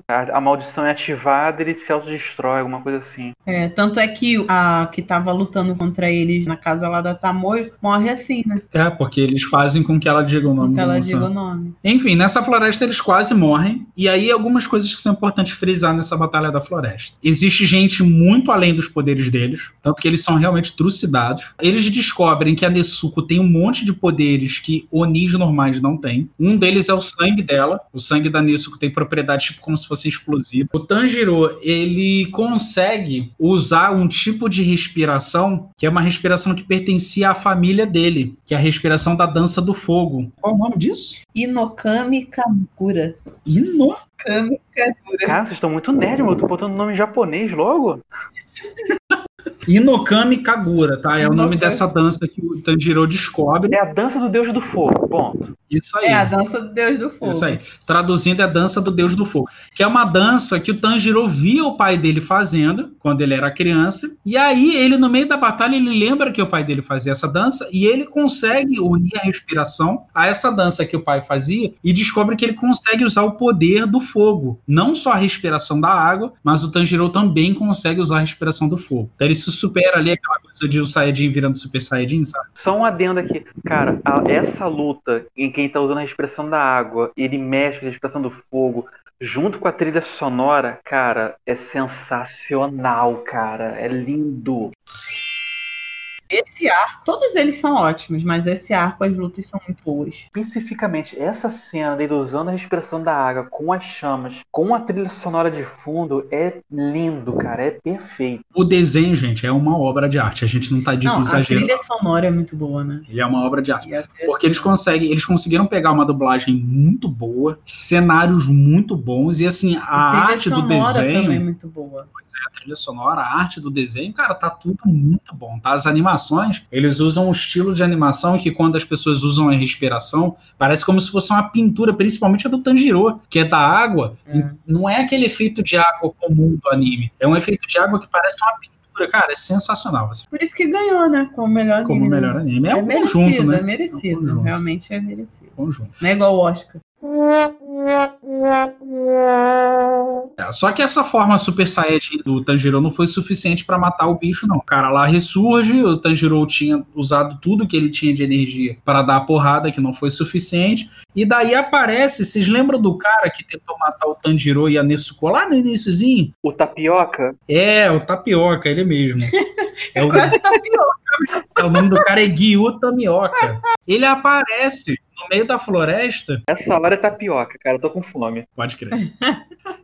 A, 0.08 0.36
a 0.36 0.40
maldição 0.40 0.86
é 0.86 0.90
ativada 0.90 1.62
ele 1.62 1.74
se 1.74 1.92
autodestrói, 1.92 2.60
alguma 2.60 2.80
coisa 2.80 2.98
assim. 2.98 3.32
É, 3.46 3.68
tanto 3.68 3.98
é 3.98 4.06
que 4.06 4.44
a 4.48 4.88
que 4.92 5.02
tava 5.02 5.32
lutando 5.32 5.74
contra 5.74 6.10
eles 6.10 6.46
na 6.46 6.56
casa 6.56 6.88
lá 6.88 7.00
da 7.00 7.14
Tamoio 7.14 7.72
morre 7.80 8.08
assim, 8.08 8.42
né? 8.46 8.60
É, 8.72 8.90
porque 8.90 9.20
eles 9.20 9.42
fazem 9.42 9.82
com 9.82 9.98
que 9.98 10.08
ela 10.08 10.22
diga 10.22 10.48
o 10.48 10.54
nome 10.54 10.74
do 10.74 10.80
ela 10.80 11.00
diga 11.00 11.26
o 11.26 11.32
nome. 11.32 11.74
Enfim, 11.82 12.16
nessa 12.16 12.42
floresta 12.42 12.84
eles 12.84 13.00
quase 13.00 13.34
morrem. 13.34 13.86
E 13.96 14.08
aí, 14.08 14.30
algumas 14.30 14.66
coisas 14.66 14.94
que 14.94 15.00
são 15.00 15.12
importantes 15.12 15.52
frisar 15.52 15.94
nessa 15.94 16.16
batalha 16.16 16.50
da 16.50 16.60
floresta. 16.60 17.16
Existe 17.22 17.66
gente 17.66 18.02
muito 18.02 18.50
além 18.50 18.74
dos 18.74 18.88
poderes 18.88 19.30
deles, 19.30 19.70
tanto 19.82 20.00
que 20.00 20.08
eles 20.08 20.22
são 20.22 20.36
realmente 20.36 20.74
trucidados. 20.76 21.44
Eles 21.60 21.90
descobrem 21.90 22.54
que 22.54 22.64
a 22.64 22.70
Nesuko 22.70 23.22
tem 23.22 23.40
um 23.40 23.48
monte 23.48 23.84
de 23.84 23.92
poderes 23.92 24.58
que 24.58 24.86
Onis 24.90 25.32
normais 25.34 25.80
não 25.80 25.96
têm. 25.96 26.28
Um 26.38 26.56
deles 26.56 26.88
é 26.88 26.94
o 26.94 27.02
sangue 27.02 27.42
dela. 27.42 27.80
O 27.92 28.00
sangue 28.00 28.28
da 28.28 28.42
Nesuko 28.42 28.78
tem 28.78 28.90
propriedades 28.90 29.46
tipo 29.46 29.60
como 29.64 29.78
se 29.78 29.88
fosse 29.88 30.08
explosivo. 30.08 30.68
O 30.72 30.80
Tanjiro, 30.80 31.58
ele 31.62 32.26
consegue 32.26 33.32
usar 33.38 33.92
um 33.92 34.06
tipo 34.06 34.48
de 34.48 34.62
respiração 34.62 35.70
que 35.76 35.86
é 35.86 35.90
uma 35.90 36.00
respiração 36.00 36.54
que 36.54 36.62
pertencia 36.62 37.30
à 37.30 37.34
família 37.34 37.86
dele, 37.86 38.36
que 38.44 38.54
é 38.54 38.56
a 38.56 38.60
respiração 38.60 39.16
da 39.16 39.26
dança 39.26 39.60
do 39.62 39.74
fogo. 39.74 40.30
Qual 40.40 40.52
é 40.52 40.56
o 40.56 40.58
nome 40.58 40.76
disso? 40.76 41.22
Inokami 41.34 42.26
Kamura. 42.26 43.16
Ino 43.46 43.96
Kami 44.18 44.60
Kamura. 44.74 45.26
Cara, 45.26 45.46
vocês 45.46 45.56
estão 45.56 45.70
muito 45.70 45.92
nerd, 45.92 46.22
mano. 46.22 46.34
Eu 46.34 46.40
tô 46.40 46.46
botando 46.46 46.74
nome 46.74 46.92
em 46.92 46.96
japonês 46.96 47.52
logo. 47.52 48.00
Inokami 49.66 50.38
Kagura, 50.38 51.00
tá? 51.00 51.18
É 51.18 51.26
o 51.26 51.30
nome 51.30 51.56
Inokami. 51.56 51.56
dessa 51.56 51.86
dança 51.86 52.26
que 52.28 52.40
o 52.40 52.60
Tanjiro 52.60 53.06
descobre. 53.06 53.74
É 53.74 53.80
a 53.80 53.92
dança 53.92 54.18
do 54.18 54.28
deus 54.28 54.52
do 54.52 54.60
fogo, 54.60 55.08
ponto. 55.08 55.54
Isso 55.76 55.96
aí. 55.98 56.06
É 56.06 56.14
a 56.14 56.24
dança 56.24 56.60
do 56.60 56.72
Deus 56.72 56.98
do 56.98 57.10
Fogo. 57.10 57.32
Isso 57.32 57.44
aí. 57.44 57.60
Traduzindo, 57.86 58.40
é 58.40 58.44
a 58.44 58.48
dança 58.48 58.80
do 58.80 58.90
Deus 58.90 59.14
do 59.14 59.24
Fogo. 59.24 59.48
Que 59.74 59.82
é 59.82 59.86
uma 59.86 60.04
dança 60.04 60.60
que 60.60 60.70
o 60.70 60.78
Tanjiro 60.78 61.26
via 61.28 61.64
o 61.64 61.76
pai 61.76 61.96
dele 61.96 62.20
fazendo 62.20 62.92
quando 62.98 63.20
ele 63.20 63.34
era 63.34 63.50
criança. 63.50 64.16
E 64.24 64.36
aí, 64.36 64.76
ele, 64.76 64.96
no 64.96 65.08
meio 65.08 65.28
da 65.28 65.36
batalha, 65.36 65.76
ele 65.76 65.98
lembra 65.98 66.30
que 66.30 66.40
o 66.40 66.46
pai 66.46 66.64
dele 66.64 66.82
fazia 66.82 67.12
essa 67.12 67.26
dança 67.26 67.68
e 67.72 67.86
ele 67.86 68.04
consegue 68.06 68.80
unir 68.80 69.16
a 69.16 69.24
respiração 69.24 70.04
a 70.14 70.26
essa 70.26 70.50
dança 70.50 70.84
que 70.84 70.96
o 70.96 71.02
pai 71.02 71.22
fazia 71.22 71.72
e 71.82 71.92
descobre 71.92 72.36
que 72.36 72.44
ele 72.44 72.54
consegue 72.54 73.04
usar 73.04 73.22
o 73.22 73.32
poder 73.32 73.86
do 73.86 74.00
fogo. 74.00 74.60
Não 74.66 74.94
só 74.94 75.12
a 75.12 75.16
respiração 75.16 75.80
da 75.80 75.90
água, 75.90 76.32
mas 76.42 76.62
o 76.62 76.70
Tanjiro 76.70 77.08
também 77.08 77.54
consegue 77.54 78.00
usar 78.00 78.18
a 78.18 78.20
respiração 78.20 78.68
do 78.68 78.76
fogo. 78.76 79.10
Então 79.14 79.26
ele 79.26 79.33
se 79.34 79.50
supera 79.52 79.98
ali 79.98 80.12
aquela 80.12 80.38
coisa 80.40 80.68
de 80.68 80.80
o 80.80 80.86
Saiyajin 80.86 81.30
virando 81.30 81.58
Super 81.58 81.80
Saiyajin, 81.80 82.24
sabe? 82.24 82.46
Só 82.54 82.76
um 82.76 82.84
adendo 82.84 83.20
aqui. 83.20 83.44
Cara, 83.64 83.98
a- 84.04 84.22
essa 84.28 84.66
luta 84.66 85.26
em 85.36 85.50
quem 85.50 85.68
tá 85.68 85.80
usando 85.80 85.98
a 85.98 86.02
respiração 86.02 86.48
da 86.48 86.60
água, 86.60 87.10
ele 87.16 87.38
mexe 87.38 87.80
com 87.80 87.86
a 87.86 87.88
respiração 87.88 88.22
do 88.22 88.30
fogo, 88.30 88.86
junto 89.20 89.58
com 89.58 89.68
a 89.68 89.72
trilha 89.72 90.02
sonora, 90.02 90.78
cara, 90.84 91.36
é 91.46 91.54
sensacional, 91.54 93.18
cara. 93.18 93.76
É 93.78 93.88
lindo. 93.88 94.70
Esse 96.34 96.68
arco, 96.68 97.02
todos 97.04 97.36
eles 97.36 97.56
são 97.58 97.76
ótimos, 97.76 98.24
mas 98.24 98.44
esse 98.46 98.72
arco, 98.72 99.04
as 99.04 99.16
lutas 99.16 99.46
são 99.46 99.60
muito 99.66 99.84
boas. 99.84 100.24
Especificamente, 100.24 101.16
essa 101.20 101.48
cena 101.48 101.94
dele 101.94 102.14
usando 102.14 102.48
a 102.48 102.52
respiração 102.52 103.00
da 103.00 103.14
água 103.14 103.44
com 103.44 103.72
as 103.72 103.84
chamas, 103.84 104.40
com 104.50 104.74
a 104.74 104.80
trilha 104.80 105.08
sonora 105.08 105.48
de 105.50 105.62
fundo, 105.64 106.26
é 106.32 106.54
lindo, 106.70 107.32
cara. 107.34 107.62
É 107.62 107.70
perfeito. 107.70 108.44
O 108.52 108.64
desenho, 108.64 109.14
gente, 109.14 109.46
é 109.46 109.52
uma 109.52 109.78
obra 109.78 110.08
de 110.08 110.18
arte. 110.18 110.44
A 110.44 110.48
gente 110.48 110.72
não 110.72 110.82
tá 110.82 110.94
de 110.94 111.06
Não, 111.06 111.18
a 111.18 111.20
exagerando. 111.20 111.66
trilha 111.66 111.82
sonora 111.82 112.26
é 112.26 112.30
muito 112.30 112.56
boa, 112.56 112.82
né? 112.82 113.02
Ele 113.08 113.20
é 113.20 113.26
uma 113.26 113.44
obra 113.46 113.62
de 113.62 113.70
arte. 113.70 113.94
A 113.94 114.04
Porque 114.26 114.46
eles 114.46 114.58
conseguem, 114.58 115.10
eles 115.10 115.24
conseguiram 115.24 115.66
pegar 115.66 115.92
uma 115.92 116.04
dublagem 116.04 116.54
muito 116.56 117.08
boa, 117.08 117.58
cenários 117.64 118.48
muito 118.48 118.96
bons 118.96 119.38
e 119.38 119.46
assim, 119.46 119.76
a 119.76 119.80
trilha 120.10 120.24
arte 120.34 120.50
do 120.50 120.56
sonora 120.56 120.94
também 120.94 121.16
é 121.16 121.22
desenho, 121.22 121.44
muito 121.44 121.68
boa. 121.68 122.08
A 122.46 122.50
trilha 122.50 122.76
sonora, 122.76 123.20
a 123.20 123.38
arte 123.38 123.60
do 123.60 123.70
desenho, 123.70 124.12
cara, 124.12 124.34
tá 124.34 124.50
tudo 124.50 124.78
muito 124.86 125.34
bom, 125.34 125.58
tá? 125.58 125.72
As 125.72 125.86
animações, 125.86 126.62
eles 126.70 127.00
usam 127.00 127.28
um 127.28 127.32
estilo 127.32 127.74
de 127.74 127.82
animação 127.82 128.38
que 128.38 128.50
quando 128.50 128.76
as 128.76 128.84
pessoas 128.84 129.22
usam 129.22 129.48
a 129.48 129.54
respiração, 129.54 130.36
parece 130.58 130.84
como 130.84 131.00
se 131.00 131.10
fosse 131.10 131.30
uma 131.32 131.42
pintura, 131.44 131.92
principalmente 131.92 132.46
a 132.46 132.50
do 132.50 132.58
Tanjiro, 132.58 133.20
que 133.28 133.40
é 133.40 133.44
da 133.44 133.58
água. 133.58 134.16
É. 134.26 134.50
Não 134.66 134.88
é 134.88 135.00
aquele 135.00 135.26
efeito 135.26 135.62
de 135.62 135.76
água 135.76 136.12
comum 136.18 136.58
do 136.62 136.70
anime, 136.70 137.12
é 137.18 137.26
um 137.26 137.36
efeito 137.36 137.66
de 137.66 137.78
água 137.78 138.00
que 138.00 138.08
parece 138.08 138.36
uma 138.42 138.58
pintura, 138.58 139.10
cara, 139.10 139.32
é 139.32 139.36
sensacional, 139.36 140.10
assim, 140.10 140.24
Por 140.30 140.42
isso 140.42 140.54
que 140.54 140.66
ganhou, 140.66 141.08
né? 141.08 141.28
Como 141.34 141.48
melhor 141.48 141.76
anime. 141.76 141.86
como 141.88 142.08
né? 142.08 142.20
melhor 142.20 142.36
anime. 142.36 142.68
É, 142.68 142.72
É 142.72 142.76
um 142.76 142.84
merecido, 142.84 143.12
conjunto, 143.12 143.46
né? 143.46 143.58
é 143.58 143.62
merecido. 143.62 144.30
É 144.30 144.34
um. 144.34 144.42
Realmente 144.42 144.94
é 144.94 145.00
merecido. 145.00 145.50
Conjunto. 145.56 145.90
Não 146.00 146.08
é 146.08 146.12
igual 146.12 146.34
o 146.34 146.38
Oscar. 146.38 146.80
É, 150.36 150.52
Só 150.52 150.70
que 150.72 150.82
essa 150.82 151.02
forma 151.02 151.36
Super 151.38 151.66
Saiyajin 151.66 152.18
do 152.24 152.44
Tanjiro 152.44 152.80
não 152.80 152.90
foi 152.90 153.06
suficiente 153.06 153.64
pra 153.64 153.78
matar 153.78 154.06
o 154.06 154.14
bicho, 154.14 154.46
não. 154.46 154.56
O 154.56 154.62
cara 154.62 154.90
lá 154.90 155.06
ressurge, 155.06 155.82
o 155.82 155.96
Tanjiro 155.96 156.44
tinha 156.46 156.84
usado 156.94 157.38
tudo 157.40 157.66
que 157.66 157.76
ele 157.76 157.90
tinha 157.90 158.14
de 158.14 158.22
energia 158.22 158.76
para 158.84 159.02
dar 159.02 159.16
a 159.16 159.20
porrada, 159.20 159.72
que 159.72 159.80
não 159.80 159.92
foi 159.92 160.10
suficiente. 160.10 160.88
E 161.14 161.24
daí 161.24 161.54
aparece, 161.54 162.24
vocês 162.24 162.48
lembram 162.48 162.80
do 162.80 162.96
cara 162.96 163.30
que 163.30 163.44
tentou 163.44 163.76
matar 163.78 164.06
o 164.08 164.14
Tanjiro 164.14 164.68
e 164.68 164.78
a 164.78 164.82
Nezuko 164.82 165.28
lá 165.28 165.48
no 165.48 165.54
iníciozinho? 165.54 166.32
O 166.42 166.52
tapioca, 166.52 167.34
É, 167.48 167.90
o 167.90 168.00
Tapioca, 168.00 168.68
ele 168.68 168.84
mesmo. 168.84 169.20
É 169.92 170.04
o, 170.04 170.08
Quase 170.08 170.38
pior. 170.38 170.86
é 171.58 171.62
o 171.64 171.70
nome 171.70 171.88
do 171.88 171.96
cara 171.96 172.22
é 172.22 172.28
Gyu 172.28 172.78
Tamioka. 172.78 173.60
Ele 173.86 174.06
aparece 174.06 174.96
no 175.24 175.28
meio 175.28 175.46
da 175.46 175.58
floresta 175.58 176.42
essa 176.48 176.78
hora 176.78 176.94
é 176.94 176.98
tapioca, 176.98 177.58
cara. 177.64 177.76
Eu 177.76 177.80
tô 177.80 177.90
com 177.90 178.02
fome. 178.02 178.46
Pode 178.54 178.76
crer. 178.76 179.12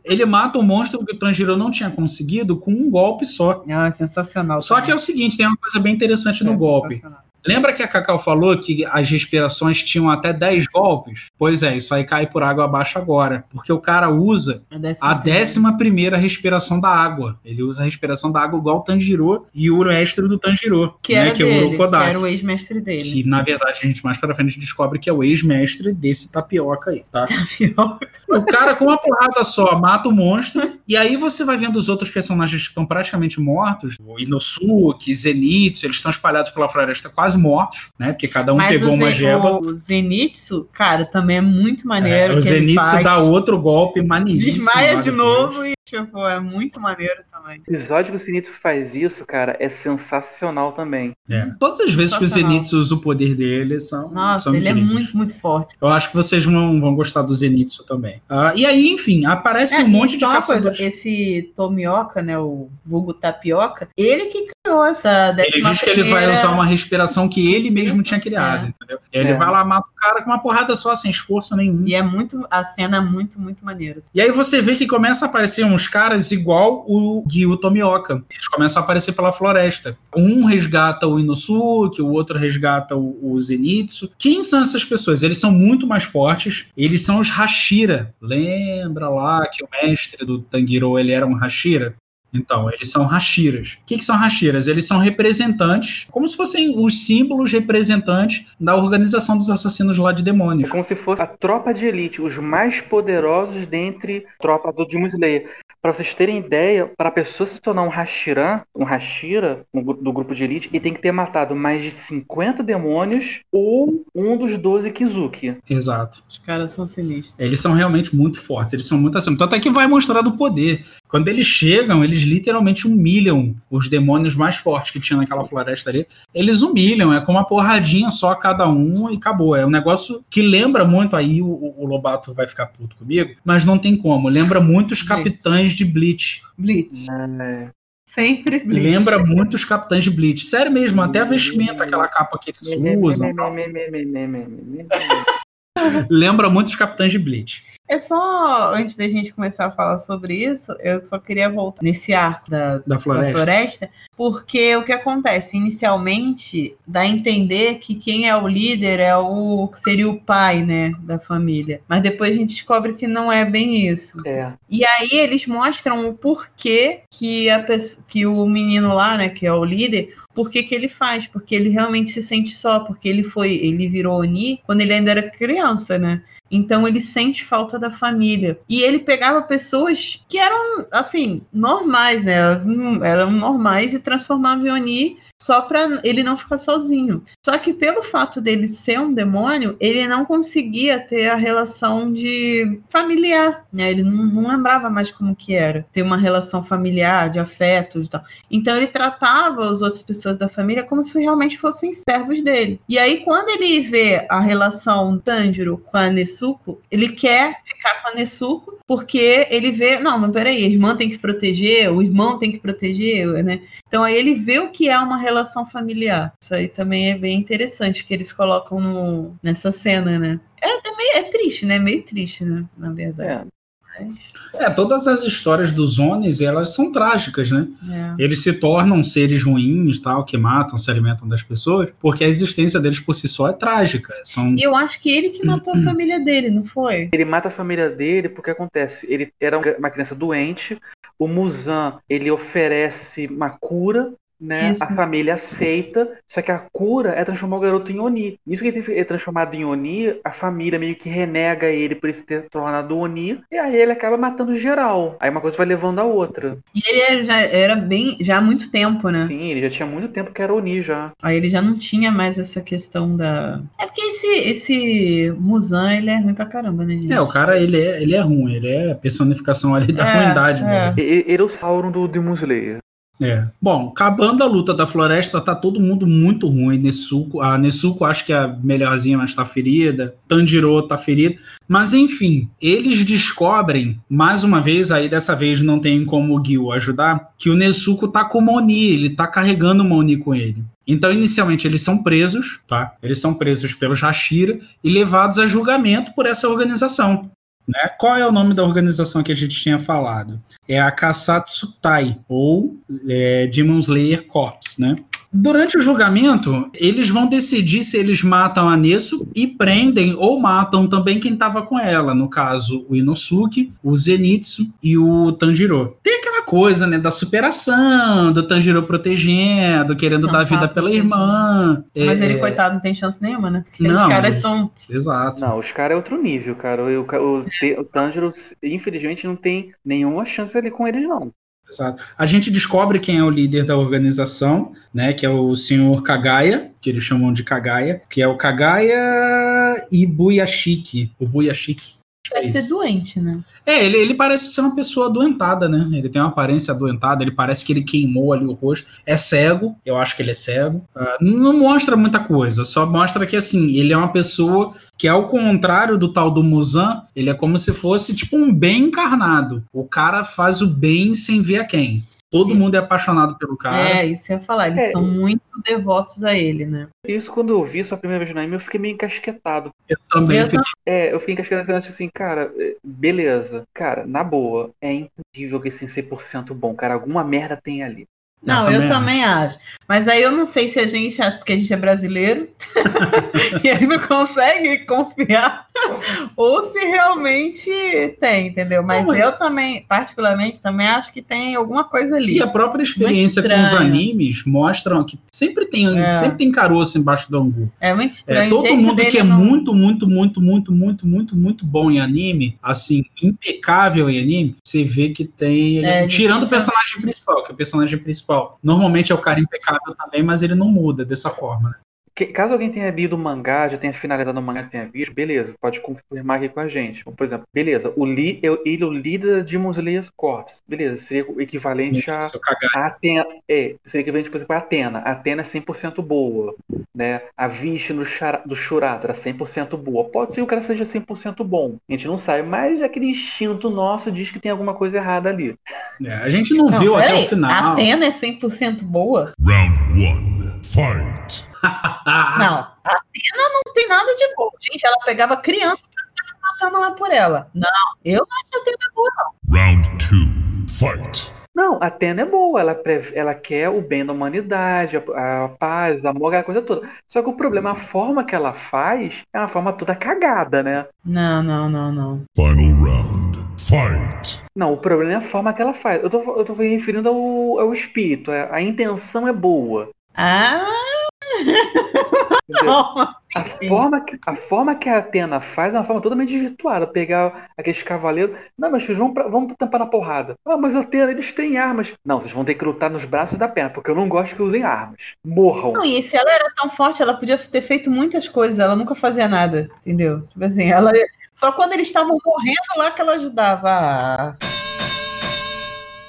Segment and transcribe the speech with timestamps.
[0.05, 3.63] Ele mata o monstro que o Tanjiro não tinha conseguido com um golpe só.
[3.67, 4.61] Ah, é sensacional.
[4.61, 7.01] Só que é o seguinte, tem uma coisa bem interessante no É golpe.
[7.45, 11.27] Lembra que a Cacau falou que as respirações tinham até 10 golpes?
[11.37, 13.43] Pois é, isso aí cai por água abaixo agora.
[13.49, 17.39] Porque o cara usa A décima a décima primeira respiração da água.
[17.43, 20.95] Ele usa a respiração da água igual o Tanjiro e o mestre do Tanjiro.
[21.01, 22.09] Que né, era que é o dele, que Urokodaki.
[22.09, 23.11] era o ex-mestre dele.
[23.11, 26.91] Que, na verdade, a gente mais pra frente descobre que é o ex-mestre desse tapioca
[26.91, 27.25] aí, tá?
[28.29, 30.79] O cara, com uma porrada só, mata o monstro.
[30.87, 33.97] E aí você vai vendo os outros personagens que estão praticamente mortos.
[33.99, 38.11] O Inosuke, Zenitsu, eles estão espalhados pela floresta quase quase mortos, né?
[38.11, 39.59] Porque cada um Mas pegou o, uma geba.
[39.59, 42.37] o Zenitsu, cara, também é muito É, maneiro.
[42.37, 44.65] o que ele Zenitsu dá outro golpe maneiríssimo.
[44.65, 47.59] Desmaia de novo e, tipo, é muito maneiro também.
[47.67, 51.11] O episódio que o Sinitsu faz isso, cara, é sensacional também.
[51.29, 51.47] É.
[51.59, 52.27] Todas as vezes que o.
[52.27, 54.09] Zenitsu usa o poder dele são.
[54.11, 54.93] Nossa, são ele é incríveis.
[54.93, 55.75] muito, muito forte.
[55.81, 58.21] Eu acho que vocês vão, vão gostar do Zenitsu também.
[58.29, 60.79] Ah, e aí, enfim, aparece É, um monte de uma coisa, caçadores.
[60.79, 66.21] esse Tomioka, né, o vulgo tapioca, ele que criou essa Ele diz que ele vai
[66.21, 68.69] primeira- usar uma respiração que ele mesmo tinha criado, É.
[68.69, 68.99] entendeu?
[69.11, 69.33] Ele É.
[69.35, 71.83] vai lá, mata o cara com uma porrada só, sem esforço nenhum.
[71.85, 74.01] E é muito, a cena é muito, muito maneira.
[74.13, 78.23] E aí você vê que começa a aparecer uns caras igual o Gyu Tomioka.
[78.29, 79.97] Eles começam a aparecer pela floresta.
[80.15, 84.11] Um resgata o Inosuke, o outro resgata o, o Zenitsu.
[84.17, 85.23] Quem são essas pessoas?
[85.23, 86.65] Eles são muito mais fortes.
[86.75, 88.13] Eles são os Hashira.
[88.21, 91.95] Lembra lá que o mestre do Tanjiro, ele era um Hashira?
[92.33, 93.77] Então, eles são Hashiras.
[93.81, 94.67] O que, que são Hashiras?
[94.67, 100.21] Eles são representantes, como se fossem os símbolos representantes da organização dos assassinos lá de
[100.21, 100.69] É demônios.
[100.69, 105.05] como se fosse a tropa de elite, os mais poderosos dentre a tropa do Demon
[105.07, 105.49] Slayer.
[105.81, 110.13] Pra vocês terem ideia, para a pessoa se tornar um Hashiran, um Hashira um do
[110.13, 114.59] grupo de elite, ele tem que ter matado mais de 50 demônios ou um dos
[114.59, 115.55] 12 Kizuki.
[115.67, 116.23] Exato.
[116.29, 117.39] Os caras são sinistros.
[117.39, 119.35] Eles são realmente muito fortes, eles são muito acima.
[119.35, 120.85] Tanto é que vai mostrar do poder.
[121.11, 126.07] Quando eles chegam, eles literalmente humilham os demônios mais fortes que tinha naquela floresta ali.
[126.33, 129.53] Eles humilham, é com uma porradinha só cada um e acabou.
[129.53, 133.65] É um negócio que lembra muito, aí o, o Lobato vai ficar puto comigo, mas
[133.65, 134.29] não tem como.
[134.29, 136.43] Lembra muito os capitães de Bleach.
[136.57, 137.07] Bleach.
[137.11, 137.67] É,
[138.05, 138.81] Sempre Bleach.
[138.81, 140.45] Lembra muito os capitães de Bleach.
[140.45, 143.33] Sério mesmo, até a vestimenta, aquela capa que eles usam.
[146.09, 147.63] Lembra muito os capitães de Bleach.
[147.91, 152.13] É só, antes da gente começar a falar sobre isso, eu só queria voltar nesse
[152.13, 153.31] arco da, Da da floresta.
[153.33, 155.57] floresta, porque o que acontece?
[155.57, 160.63] Inicialmente, dá a entender que quem é o líder é o que seria o pai,
[160.63, 161.81] né, da família.
[161.85, 164.25] Mas depois a gente descobre que não é bem isso.
[164.25, 164.53] é.
[164.69, 169.45] E aí eles mostram o porquê que, a pessoa, que o menino lá, né, que
[169.45, 171.27] é o líder, por que que ele faz?
[171.27, 175.11] Porque ele realmente se sente só, porque ele foi, ele virou Oni quando ele ainda
[175.11, 176.23] era criança, né?
[176.51, 178.59] Então ele sente falta da família.
[178.67, 182.33] E ele pegava pessoas que eram, assim, normais, né?
[182.33, 182.65] Elas
[183.03, 187.23] eram normais e transformava em Oni só para ele não ficar sozinho.
[187.43, 192.79] Só que pelo fato dele ser um demônio, ele não conseguia ter a relação de
[192.89, 193.89] familiar, né?
[193.89, 198.07] Ele não, não lembrava mais como que era ter uma relação familiar, de afeto e
[198.07, 198.23] tal.
[198.51, 202.79] Então ele tratava as outras pessoas da família como se realmente fossem servos dele.
[202.87, 208.09] E aí quando ele vê a relação Tanjiro com a Nesuko, ele quer ficar com
[208.09, 212.37] a Nesuko porque ele vê, não, mas peraí, a irmã tem que proteger, o irmão
[212.37, 213.61] tem que proteger, né?
[213.91, 216.31] Então aí ele vê o que é uma relação familiar.
[216.41, 220.39] Isso aí também é bem interessante que eles colocam no, nessa cena, né?
[220.61, 221.77] É, também é triste, né?
[221.77, 222.63] Meio triste, né?
[222.77, 223.49] Na verdade.
[223.49, 224.11] É.
[224.53, 227.67] É, todas as histórias dos Onis, elas são trágicas, né?
[228.17, 228.23] É.
[228.23, 232.79] Eles se tornam seres ruins, tal, que matam, se alimentam das pessoas, porque a existência
[232.79, 234.13] deles por si só é trágica.
[234.23, 237.09] São E eu acho que ele que matou a família dele, não foi?
[237.11, 239.05] Ele mata a família dele porque acontece.
[239.11, 240.77] Ele era um- uma criança doente.
[241.21, 244.11] O Muzan ele oferece uma cura,
[244.41, 244.71] né?
[244.71, 244.83] Isso.
[244.83, 246.09] A família aceita.
[246.27, 248.39] Só que a cura é transformar o garoto em Oni.
[248.45, 252.21] Nisso que ele é transformado em Oni, a família meio que renega ele por ele
[252.21, 253.39] ter tornado Oni.
[253.51, 255.17] E aí ele acaba matando geral.
[255.19, 256.57] Aí uma coisa vai levando a outra.
[256.73, 256.81] E
[257.11, 259.19] ele já era bem, já há muito tempo, né?
[259.27, 261.11] Sim, ele já tinha muito tempo que era Oni já.
[261.21, 263.61] Aí ele já não tinha mais essa questão da.
[263.79, 267.11] É porque esse, esse Muzan, ele é ruim pra caramba, né, gente?
[267.13, 270.25] É, o cara, ele é, ele é ruim, ele é a personificação ali da É,
[270.25, 270.65] ruindade é.
[270.65, 270.99] mesmo.
[270.99, 272.79] E- e- Ele é o Sauron do Demon Slayer.
[273.21, 273.45] É.
[273.61, 276.79] Bom, acabando a luta da floresta, tá todo mundo muito ruim.
[276.79, 280.15] Nesuko, a Nesuko acho que é a melhorzinha, mas tá ferida.
[280.27, 281.35] Tanjiro tá ferido.
[281.67, 286.71] Mas enfim, eles descobrem, mais uma vez, aí dessa vez não tem como o Gil
[286.71, 290.63] ajudar, que o Nesuko tá com uma Oni, ele tá carregando uma Oni com ele.
[290.87, 292.95] Então, inicialmente, eles são presos, tá?
[293.03, 297.29] Eles são presos pelos Hashira e levados a julgamento por essa organização.
[297.67, 297.89] Né?
[297.99, 300.41] Qual é o nome da organização que a gente tinha falado?
[300.67, 304.95] É a Kasatsutai, ou é, Demon Slayer Corps, né?
[305.33, 310.87] Durante o julgamento, eles vão decidir se eles matam a Nesu e prendem ou matam
[310.87, 315.95] também quem estava com ela, no caso, o Inosuke, o Zenitsu e o Tanjiro.
[316.03, 320.91] Tem aquela coisa, né, da superação, do Tanjiro protegendo, querendo Não, dar tá vida pela
[320.91, 321.83] irmã.
[321.95, 323.63] Mas É, ele, coitado, não tem chance nenhuma, né?
[323.65, 324.71] Porque os Não, caras mas- são.
[324.89, 325.39] Exato.
[325.39, 326.83] Não, os caras é outro nível, cara.
[326.83, 327.45] O, o, o,
[327.79, 328.29] o Tanjiro,
[328.61, 331.31] infelizmente, não tem nenhuma chance ali com eles, não.
[331.71, 332.03] Exato.
[332.17, 335.13] A gente descobre quem é o líder da organização, né?
[335.13, 341.11] Que é o senhor Kagaya, que eles chamam de Kagaya, que é o Kagaya Ibuyashiki.
[341.17, 342.00] O Buyashiki.
[342.29, 343.39] É Deve ser doente, né?
[343.65, 345.87] É, ele, ele parece ser uma pessoa adoentada, né?
[345.91, 348.87] Ele tem uma aparência adoentada, ele parece que ele queimou ali o rosto.
[349.05, 350.83] É cego, eu acho que ele é cego.
[350.95, 355.27] Ah, não mostra muita coisa, só mostra que, assim, ele é uma pessoa que, ao
[355.27, 359.63] contrário do tal do Muzan, ele é como se fosse, tipo, um bem encarnado.
[359.73, 362.03] O cara faz o bem sem ver a quem.
[362.31, 363.89] Todo mundo é apaixonado pelo cara.
[363.89, 364.69] É, isso eu ia falar.
[364.69, 364.91] Eles É.
[364.91, 366.87] são muito devotos a ele, né?
[367.05, 369.69] Isso quando eu vi isso a primeira vez no anime, eu fiquei meio encasquetado.
[369.89, 373.63] Eu também Eu fiquei É, eu fiquei encasquetado assim, cara, é, beleza.
[373.73, 376.93] Cara, na boa, é impossível que esse 100% bom, cara.
[376.93, 378.07] Alguma merda tem ali.
[378.43, 379.57] Não, eu também acho.
[379.87, 382.47] Mas aí eu não sei se a gente acha porque a gente é brasileiro
[383.63, 385.67] e aí não consegue confiar
[386.35, 387.69] ou se realmente
[388.19, 388.81] tem, entendeu?
[388.83, 392.37] Mas, Não, mas- eu também, particularmente, também acho que tem alguma coisa ali.
[392.37, 396.13] E a própria experiência com os animes mostram que sempre tem, É.
[396.15, 397.71] sempre tem caroço embaixo do angu.
[397.79, 398.53] É muito É, estranho.
[398.57, 401.99] o todo mundo que é não- muito, muito, muito, muito, muito, muito, muito bom em
[401.99, 405.83] anime, assim, impecável em anime, você vê que tem.
[405.85, 408.30] É, tirando o personagem principal, que o personagem principal
[408.63, 411.69] normalmente é o cara impecável também, mas ele não muda dessa forma.
[411.69, 411.75] né?
[412.13, 415.55] Que- caso alguém tenha lido o mangá, já tenha finalizado o mangá, tenha visto, beleza,
[415.61, 417.03] pode confirmar aqui com a gente.
[417.05, 420.61] Por exemplo, beleza, o Lee, eu- ele é o líder Demon Slayer Corps.
[420.67, 422.29] Beleza, seria o equivalente a.
[422.75, 424.99] A Atena, é, seria equivalente, por exemplo, a Atena.
[424.99, 426.53] A Atena é 100% boa,
[426.93, 427.21] né?
[427.37, 430.03] A Vish no Chara- do Churato era 100% boa.
[430.05, 431.77] Pode ser que o cara seja 100% bom.
[431.89, 435.55] A gente não sabe, mas aquele instinto nosso diz que tem alguma coisa errada ali.
[436.03, 437.51] É, a gente não, Não, viu até peraí, o final.
[437.51, 439.33] A Atena é 100% boa?
[439.41, 440.51] Round one.
[440.63, 441.49] Fight.
[441.63, 444.51] Não, a Atena não tem nada de boa.
[444.61, 447.49] Gente, ela pegava criança pra ficar se matando lá por ela.
[447.53, 447.67] Não,
[448.03, 449.57] eu não acho a Atena boa, não.
[449.57, 450.41] Round two.
[450.69, 451.33] Fight.
[451.53, 452.81] Não, a Atena é boa, ela,
[453.13, 456.89] ela quer o bem da humanidade, a, a paz, o amor, aquela coisa toda.
[457.07, 460.87] Só que o problema, a forma que ela faz é uma forma toda cagada, né?
[461.03, 462.23] Não, não, não, não.
[462.35, 463.37] Final round.
[463.57, 464.43] Fight.
[464.55, 466.01] Não, o problema é a forma que ela faz.
[466.01, 469.89] Eu tô, eu tô me referindo ao, ao espírito, a, a intenção é boa.
[470.15, 470.65] Ah.
[473.33, 476.85] A forma, que, a forma que a Atena faz é uma forma totalmente desvirtuada.
[476.85, 478.35] Pegar aqueles cavaleiros.
[478.57, 480.35] Não, mas filhos, vamos, pra- vamos tampar na porrada.
[480.45, 481.93] Ah, mas Atena, eles têm armas.
[482.03, 484.41] Não, vocês vão ter que lutar nos braços da perna, porque eu não gosto que
[484.41, 485.13] usem armas.
[485.25, 485.71] Morram.
[485.71, 488.95] Não, e se ela era tão forte, ela podia ter feito muitas coisas, ela nunca
[488.95, 490.27] fazia nada, entendeu?
[490.27, 490.91] Tipo assim, ela.
[491.35, 493.69] Só quando eles estavam morrendo lá que ela ajudava.
[493.69, 494.35] Ah,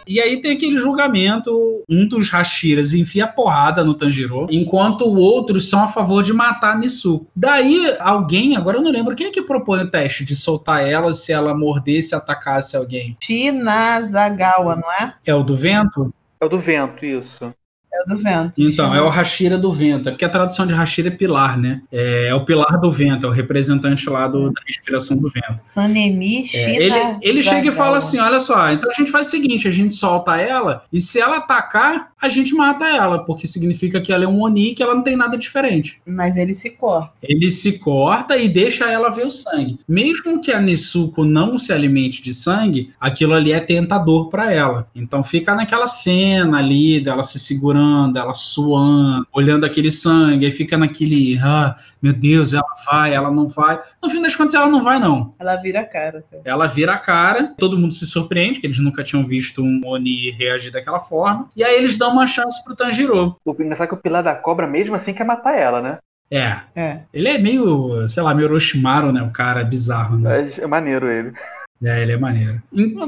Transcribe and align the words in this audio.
E 0.06 0.20
aí 0.20 0.40
tem 0.40 0.52
aquele 0.52 0.78
julgamento, 0.78 1.82
um 1.88 2.06
dos 2.06 2.30
Hashiras 2.30 2.92
enfia 2.92 3.26
porrada 3.26 3.84
no 3.84 3.94
Tanjiro, 3.94 4.46
enquanto 4.50 5.06
outros 5.06 5.68
são 5.68 5.84
a 5.84 5.88
favor 5.88 6.22
de 6.22 6.32
matar 6.32 6.74
a 6.74 6.78
Nisuko. 6.78 7.26
Daí 7.34 7.94
alguém, 7.98 8.56
agora 8.56 8.78
eu 8.78 8.82
não 8.82 8.90
lembro, 8.90 9.14
quem 9.14 9.28
é 9.28 9.30
que 9.30 9.42
propõe 9.42 9.82
o 9.82 9.90
teste 9.90 10.24
de 10.24 10.34
soltar 10.34 10.86
ela 10.86 11.12
se 11.12 11.32
ela 11.32 11.54
mordesse 11.54 12.14
e 12.14 12.16
atacasse 12.16 12.76
alguém? 12.76 13.16
Shinazagawa, 13.20 14.76
não 14.76 14.90
é? 14.92 15.14
É 15.24 15.34
o 15.34 15.42
do 15.42 15.56
vento? 15.56 16.12
É 16.40 16.44
o 16.44 16.48
do 16.48 16.58
vento, 16.58 17.04
isso. 17.04 17.52
É 17.94 18.02
o 18.05 18.16
do 18.16 18.23
vento. 18.23 18.52
Então, 18.56 18.94
é 18.94 19.02
o 19.02 19.09
Hashira 19.09 19.59
do 19.59 19.73
vento. 19.73 20.09
É 20.09 20.12
porque 20.12 20.24
a 20.24 20.28
tradução 20.28 20.66
de 20.66 20.73
Hashira 20.73 21.09
é 21.09 21.10
pilar, 21.10 21.59
né? 21.59 21.82
É, 21.93 22.28
é 22.28 22.35
o 22.35 22.44
pilar 22.44 22.81
do 22.81 22.90
vento, 22.90 23.27
é 23.27 23.28
o 23.28 23.32
representante 23.32 24.09
lá 24.09 24.27
do- 24.27 24.51
da 24.51 24.60
inspiração 24.69 25.16
do 25.16 25.28
vento. 25.28 25.52
Sanemi 25.52 26.40
É, 26.40 26.44
Shinazagawa. 26.44 26.78
ele, 26.81 27.19
ele 27.23 27.43
chega 27.43 27.69
e 27.69 27.73
fala 27.73 27.98
assim: 27.98 28.19
olha 28.19 28.40
só, 28.40 28.70
então 28.73 28.90
a 28.90 28.94
gente 28.94 29.10
faz 29.10 29.28
o 29.28 29.31
seguinte: 29.31 29.69
a 29.69 29.70
gente 29.70 29.94
solta 29.94 30.36
ela, 30.36 30.85
e 30.93 31.01
se 31.01 31.20
ela 31.20 31.36
atacar, 31.39 32.12
a 32.20 32.28
gente 32.28 32.55
mata 32.55 32.86
ela, 32.86 33.19
porque 33.24 33.47
significa 33.47 34.01
que 34.01 34.12
ela 34.12 34.24
é 34.24 34.28
um 34.28 34.40
Oni 34.43 34.74
que 34.74 34.82
ela 34.82 34.94
não 34.94 35.02
tem 35.02 35.16
nada 35.16 35.36
diferente. 35.36 36.01
Mas 36.06 36.36
ele 36.36 36.55
se 36.55 36.70
corta. 36.70 37.12
Ele 37.23 37.51
se 37.51 37.78
corta 37.78 38.36
e 38.36 38.48
deixa 38.48 38.90
ela 38.90 39.10
ver 39.10 39.27
o 39.27 39.31
sangue. 39.31 39.78
Mesmo 39.89 40.40
que 40.40 40.51
a 40.52 40.60
Nisuko 40.60 41.24
não 41.24 41.59
se 41.59 41.73
alimente 41.73 42.23
de 42.23 42.32
sangue, 42.32 42.90
aquilo 43.01 43.35
ali 43.35 43.52
é 43.52 43.60
tentador 43.60 44.31
para 44.31 44.52
ela. 44.52 44.86
Então 44.94 45.23
fica 45.23 45.55
naquela 45.55 45.86
cena 45.89 46.59
ali 46.59 47.01
dela 47.01 47.23
se 47.23 47.39
segurando, 47.39 47.81
ela 48.16 48.34
suando, 48.34 49.26
olhando 49.32 49.64
aquele 49.64 49.90
sangue, 49.90 50.46
aí 50.46 50.52
fica 50.52 50.76
naquele, 50.76 51.38
ah, 51.42 51.76
meu 52.00 52.12
Deus, 52.12 52.52
ela 52.52 52.64
vai, 52.90 53.14
ela 53.14 53.30
não 53.30 53.48
vai. 53.48 53.80
No 54.02 54.10
fim 54.10 54.20
das 54.22 54.34
contas, 54.36 54.54
ela 54.54 54.68
não 54.68 54.82
vai, 54.82 54.98
não. 54.98 55.34
Ela 55.38 55.56
vira 55.56 55.80
a 55.80 55.84
cara. 55.84 56.24
tá? 56.30 56.38
Ela 56.44 56.66
vira 56.66 56.92
a 56.94 56.98
cara, 56.98 57.54
todo 57.59 57.78
mundo 57.78 57.94
se 57.94 58.06
surpreende, 58.06 58.60
que 58.60 58.66
eles 58.66 58.78
nunca 58.78 59.02
tinham 59.04 59.26
visto 59.26 59.62
um 59.62 59.80
Oni 59.84 60.30
reagir 60.30 60.70
daquela 60.72 60.98
forma. 61.00 61.48
E 61.56 61.62
aí 61.64 61.76
eles 61.76 61.96
dão 61.96 62.12
uma 62.12 62.26
chance 62.26 62.62
pro 62.64 62.76
Tanjiro. 62.76 63.36
O 63.44 63.52
engraçado 63.52 63.84
é 63.84 63.88
que 63.88 63.94
o 63.94 63.98
pilar 63.98 64.22
da 64.22 64.34
cobra, 64.34 64.66
mesmo 64.66 64.94
assim, 64.94 65.12
quer 65.14 65.24
matar 65.24 65.54
ela, 65.56 65.80
né? 65.80 65.98
É, 66.30 66.56
É. 66.74 67.00
ele 67.12 67.28
é 67.28 67.36
meio, 67.36 68.09
sei 68.09 68.22
lá, 68.22 68.34
meio 68.34 68.48
Orochimaru, 68.48 69.12
né? 69.12 69.22
O 69.22 69.30
cara 69.30 69.62
bizarro, 69.62 70.16
né? 70.16 70.48
É, 70.48 70.62
é 70.62 70.66
maneiro 70.66 71.10
ele. 71.10 71.32
É, 71.84 72.00
ele 72.02 72.12
é 72.12 72.16
maneiro. 72.16 72.62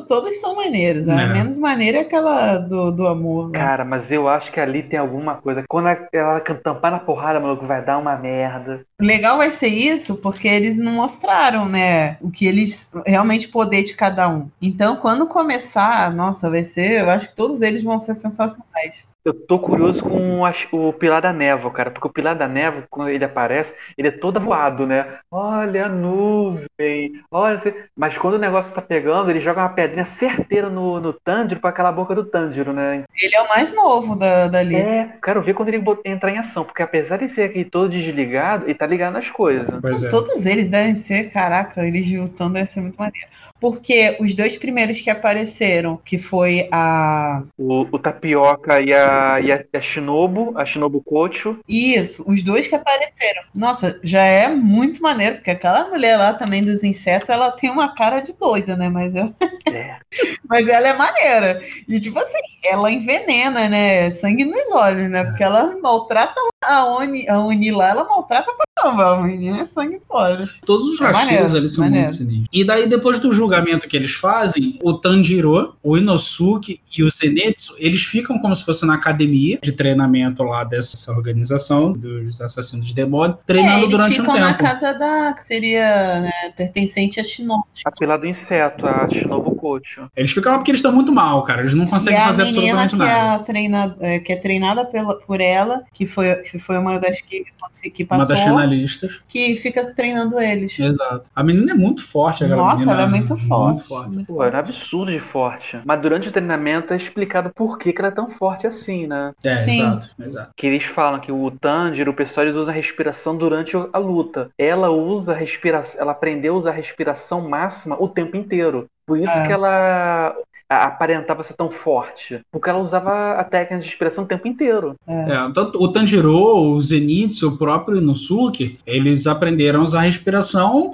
Todos 0.08 0.40
são 0.40 0.56
maneiros. 0.56 1.08
A 1.08 1.20
É. 1.20 1.32
menos 1.32 1.58
maneira 1.58 1.98
é 1.98 2.00
aquela 2.00 2.58
do, 2.58 2.90
do 2.90 3.06
amor. 3.06 3.50
Né? 3.50 3.58
Cara, 3.58 3.84
mas 3.84 4.10
eu 4.10 4.28
acho 4.28 4.50
que 4.50 4.58
ali 4.60 4.82
tem 4.82 4.98
alguma 4.98 5.36
coisa. 5.36 5.62
Quando 5.68 5.88
ela, 5.88 6.08
ela 6.12 6.40
tampar 6.40 6.90
na 6.90 6.98
porrada, 6.98 7.38
maluco, 7.40 7.66
vai 7.66 7.84
dar 7.84 7.98
uma 7.98 8.16
merda. 8.16 8.84
O 9.00 9.04
legal 9.04 9.36
vai 9.38 9.50
ser 9.50 9.68
isso, 9.68 10.16
porque 10.16 10.48
eles 10.48 10.76
não 10.78 10.92
mostraram, 10.92 11.68
né, 11.68 12.16
o 12.20 12.30
que 12.30 12.46
eles 12.46 12.90
realmente 13.06 13.48
poder 13.48 13.82
de 13.84 13.94
cada 13.94 14.28
um. 14.28 14.48
Então, 14.60 14.96
quando 14.96 15.26
começar, 15.26 16.12
nossa, 16.14 16.50
vai 16.50 16.64
ser, 16.64 17.00
eu 17.00 17.10
acho 17.10 17.28
que 17.28 17.36
todos 17.36 17.60
eles 17.60 17.82
vão 17.82 17.98
ser 17.98 18.14
sensacionais. 18.14 19.06
Eu 19.24 19.32
tô 19.32 19.58
curioso 19.58 20.04
com 20.04 20.42
o 20.72 20.92
Pilar 20.92 21.22
da 21.22 21.32
Névoa, 21.32 21.70
cara, 21.70 21.90
porque 21.90 22.06
o 22.06 22.12
Pilar 22.12 22.36
da 22.36 22.46
Névoa, 22.46 22.84
quando 22.90 23.08
ele 23.08 23.24
aparece, 23.24 23.74
ele 23.96 24.08
é 24.08 24.10
todo 24.10 24.38
voado, 24.38 24.86
né? 24.86 25.18
Olha 25.30 25.86
a 25.86 25.88
nuvem, 25.88 27.22
olha. 27.30 27.58
Mas 27.96 28.18
quando 28.18 28.34
o 28.34 28.38
negócio 28.38 28.74
tá 28.74 28.82
pegando, 28.82 29.30
ele 29.30 29.40
joga 29.40 29.62
uma 29.62 29.70
pedrinha 29.70 30.04
certeira 30.04 30.68
no, 30.68 31.00
no 31.00 31.14
Tanjiro 31.14 31.58
pra 31.58 31.70
aquela 31.70 31.90
boca 31.90 32.14
do 32.14 32.24
Tanjiro, 32.24 32.74
né? 32.74 33.04
Ele 33.18 33.34
é 33.34 33.40
o 33.40 33.48
mais 33.48 33.74
novo 33.74 34.14
da, 34.14 34.46
dali. 34.46 34.76
É, 34.76 35.16
quero 35.22 35.40
ver 35.40 35.54
quando 35.54 35.70
ele 35.70 35.82
entrar 36.04 36.30
em 36.30 36.38
ação, 36.38 36.62
porque 36.62 36.82
apesar 36.82 37.16
de 37.16 37.28
ser 37.28 37.44
aqui 37.44 37.64
todo 37.64 37.88
desligado, 37.88 38.66
ele 38.66 38.74
tá 38.74 38.86
ligado 38.86 39.14
nas 39.14 39.30
coisas. 39.30 39.74
Pois 39.80 40.02
é. 40.02 40.08
Todos 40.10 40.44
eles 40.44 40.68
devem 40.68 40.96
ser, 40.96 41.30
caraca, 41.30 41.86
eles 41.86 42.06
lutando 42.12 42.54
deve 42.54 42.66
ser 42.66 42.82
muito 42.82 42.96
maneiro. 42.96 43.28
Porque 43.58 44.18
os 44.20 44.34
dois 44.34 44.56
primeiros 44.56 45.00
que 45.00 45.08
apareceram, 45.08 45.98
que 46.04 46.18
foi 46.18 46.68
a. 46.70 47.42
O, 47.56 47.86
o 47.90 47.98
Tapioca 47.98 48.82
e 48.82 48.92
a 48.92 49.13
a, 49.14 49.40
e 49.40 49.52
a, 49.52 49.64
a 49.72 49.80
Shinobu, 49.80 50.52
a 50.56 50.64
Shinobu 50.64 51.02
Kocho. 51.02 51.58
Isso, 51.68 52.24
os 52.26 52.42
dois 52.42 52.66
que 52.66 52.74
apareceram. 52.74 53.42
Nossa, 53.54 53.98
já 54.02 54.22
é 54.22 54.48
muito 54.48 55.02
maneiro, 55.02 55.36
porque 55.36 55.50
aquela 55.50 55.88
mulher 55.88 56.16
lá 56.16 56.32
também 56.34 56.64
dos 56.64 56.82
insetos, 56.84 57.28
ela 57.28 57.50
tem 57.52 57.70
uma 57.70 57.94
cara 57.94 58.20
de 58.20 58.32
doida, 58.32 58.76
né? 58.76 58.88
Mas, 58.88 59.14
eu... 59.14 59.34
É. 59.72 59.96
Mas 60.48 60.68
ela 60.68 60.88
é 60.88 60.92
maneira. 60.92 61.62
E 61.88 61.98
tipo 62.00 62.18
assim, 62.18 62.38
ela 62.64 62.90
envenena, 62.90 63.68
né? 63.68 64.10
Sangue 64.10 64.44
nos 64.44 64.70
olhos, 64.72 65.10
né? 65.10 65.24
Porque 65.24 65.42
ela 65.42 65.76
maltrata 65.82 66.34
a 66.62 66.84
Oni, 66.86 67.28
a 67.28 67.40
Oni 67.40 67.70
lá, 67.70 67.90
ela 67.90 68.04
maltrata 68.04 68.50
pra 68.52 68.64
caramba. 68.76 69.14
A 69.16 69.22
menina 69.22 69.60
é 69.60 69.64
sangue 69.64 69.98
nos 69.98 70.10
olhos. 70.10 70.50
Todos 70.64 70.86
os 70.86 71.00
É 71.00 71.04
rachis 71.04 71.24
maneiro, 71.24 71.56
ali 71.56 71.68
são 71.68 71.84
maneiro. 71.84 72.06
muito 72.06 72.16
sinistros. 72.18 72.48
E 72.52 72.64
daí, 72.64 72.88
depois 72.88 73.18
do 73.20 73.32
julgamento 73.32 73.88
que 73.88 73.96
eles 73.96 74.14
fazem, 74.14 74.78
o 74.82 74.94
Tanjiro, 74.94 75.74
o 75.82 75.96
Inosuke 75.96 76.80
e 76.96 77.02
o 77.02 77.10
Zenitsu, 77.10 77.74
eles 77.78 78.02
ficam 78.02 78.38
como 78.38 78.54
se 78.54 78.64
fosse 78.64 78.86
na 78.86 78.98
academia 79.04 79.58
de 79.62 79.72
treinamento 79.72 80.42
lá 80.42 80.64
dessa 80.64 81.12
organização 81.12 81.92
dos 81.92 82.40
assassinos 82.40 82.86
de 82.86 82.94
demônio, 82.94 83.36
É, 83.40 83.46
treinando 83.46 83.78
eles 83.80 83.90
durante 83.90 84.20
um 84.20 84.24
ficam 84.24 84.38
na 84.40 84.54
tempo. 84.54 84.64
casa 84.64 84.92
da. 84.94 85.32
que 85.34 85.42
seria 85.44 86.20
né, 86.20 86.32
pertencente 86.56 87.20
a 87.20 87.24
Shinobu. 87.24 87.66
A 87.84 87.90
pila 87.90 88.18
do 88.18 88.26
inseto, 88.26 88.86
a 88.86 89.08
Shinobu 89.08 89.54
Kocho. 89.54 90.08
Eles 90.16 90.32
ficam 90.32 90.52
lá 90.52 90.58
porque 90.58 90.70
eles 90.70 90.78
estão 90.78 90.92
muito 90.92 91.12
mal, 91.12 91.42
cara. 91.44 91.60
Eles 91.62 91.74
não 91.74 91.86
conseguem 91.86 92.20
fazer 92.20 92.44
menina 92.44 92.82
absolutamente 92.82 92.94
é, 92.94 93.22
nada. 93.22 93.34
a 93.34 93.38
treina, 93.44 93.96
é, 94.00 94.18
que 94.18 94.32
é 94.32 94.36
treinada 94.36 94.84
pela, 94.84 95.16
por 95.20 95.40
ela, 95.40 95.82
que 95.92 96.06
foi, 96.06 96.34
que 96.36 96.58
foi 96.58 96.78
uma 96.78 96.98
das 96.98 97.20
que, 97.20 97.44
que 97.92 98.02
Uma 98.04 98.08
passou, 98.08 98.26
das 98.28 98.40
finalistas. 98.42 99.20
que 99.28 99.56
fica 99.56 99.84
treinando 99.94 100.40
eles. 100.40 100.78
Exato. 100.78 101.24
A 101.34 101.42
menina 101.42 101.72
é 101.72 101.74
muito 101.74 102.06
forte, 102.06 102.44
aquela 102.44 102.62
Nossa, 102.62 102.76
menina 102.78 102.92
ela 102.92 103.02
é 103.02 103.06
muito 103.06 103.36
forte. 103.36 103.74
Muito 103.74 103.84
forte. 103.88 104.10
muito 104.10 104.34
Pô, 104.34 104.42
era 104.44 104.56
um 104.56 104.60
absurdo 104.60 105.12
de 105.12 105.18
forte. 105.20 105.78
Mas 105.84 106.00
durante 106.00 106.28
o 106.28 106.32
treinamento 106.32 106.92
é 106.92 106.96
explicado 106.96 107.50
por 107.54 107.78
que, 107.78 107.92
que 107.92 108.00
ela 108.00 108.08
é 108.08 108.10
tão 108.14 108.28
forte 108.28 108.66
assim, 108.66 108.93
né? 109.06 109.32
É, 109.42 109.56
Sim. 109.56 109.80
exato, 109.80 110.10
exato. 110.20 110.50
Que 110.56 110.66
eles 110.66 110.84
falam 110.84 111.20
que 111.20 111.32
o 111.32 111.50
Tanjiro, 111.50 112.10
o 112.12 112.14
pessoal, 112.14 112.44
eles 112.46 112.56
usam 112.56 112.72
a 112.72 112.76
respiração 112.76 113.36
durante 113.36 113.76
a 113.92 113.98
luta. 113.98 114.48
Ela 114.58 114.90
usa 114.90 115.32
a 115.32 115.36
respiração, 115.36 116.00
ela 116.00 116.12
aprendeu 116.12 116.54
a 116.54 116.58
usar 116.58 116.70
a 116.70 116.74
respiração 116.74 117.48
máxima 117.48 117.96
o 118.00 118.08
tempo 118.08 118.36
inteiro. 118.36 118.86
Por 119.06 119.18
isso 119.18 119.32
É. 119.32 119.46
que 119.46 119.52
ela 119.52 120.34
aparentava 120.68 121.42
ser 121.42 121.54
tão 121.54 121.70
forte. 121.70 122.40
Porque 122.50 122.68
ela 122.70 122.78
usava 122.78 123.32
a 123.32 123.44
técnica 123.44 123.78
de 123.82 123.86
respiração 123.86 124.24
o 124.24 124.26
tempo 124.26 124.48
inteiro. 124.48 124.94
É, 125.06 125.34
tanto 125.54 125.78
o 125.78 125.88
Tanjiro, 125.92 126.34
o 126.34 126.80
Zenitsu, 126.80 127.48
o 127.48 127.56
próprio 127.58 127.98
Inosuke, 127.98 128.78
eles 128.86 129.26
aprenderam 129.26 129.80
a 129.80 129.84
usar 129.84 129.98
a 129.98 130.02
respiração 130.02 130.92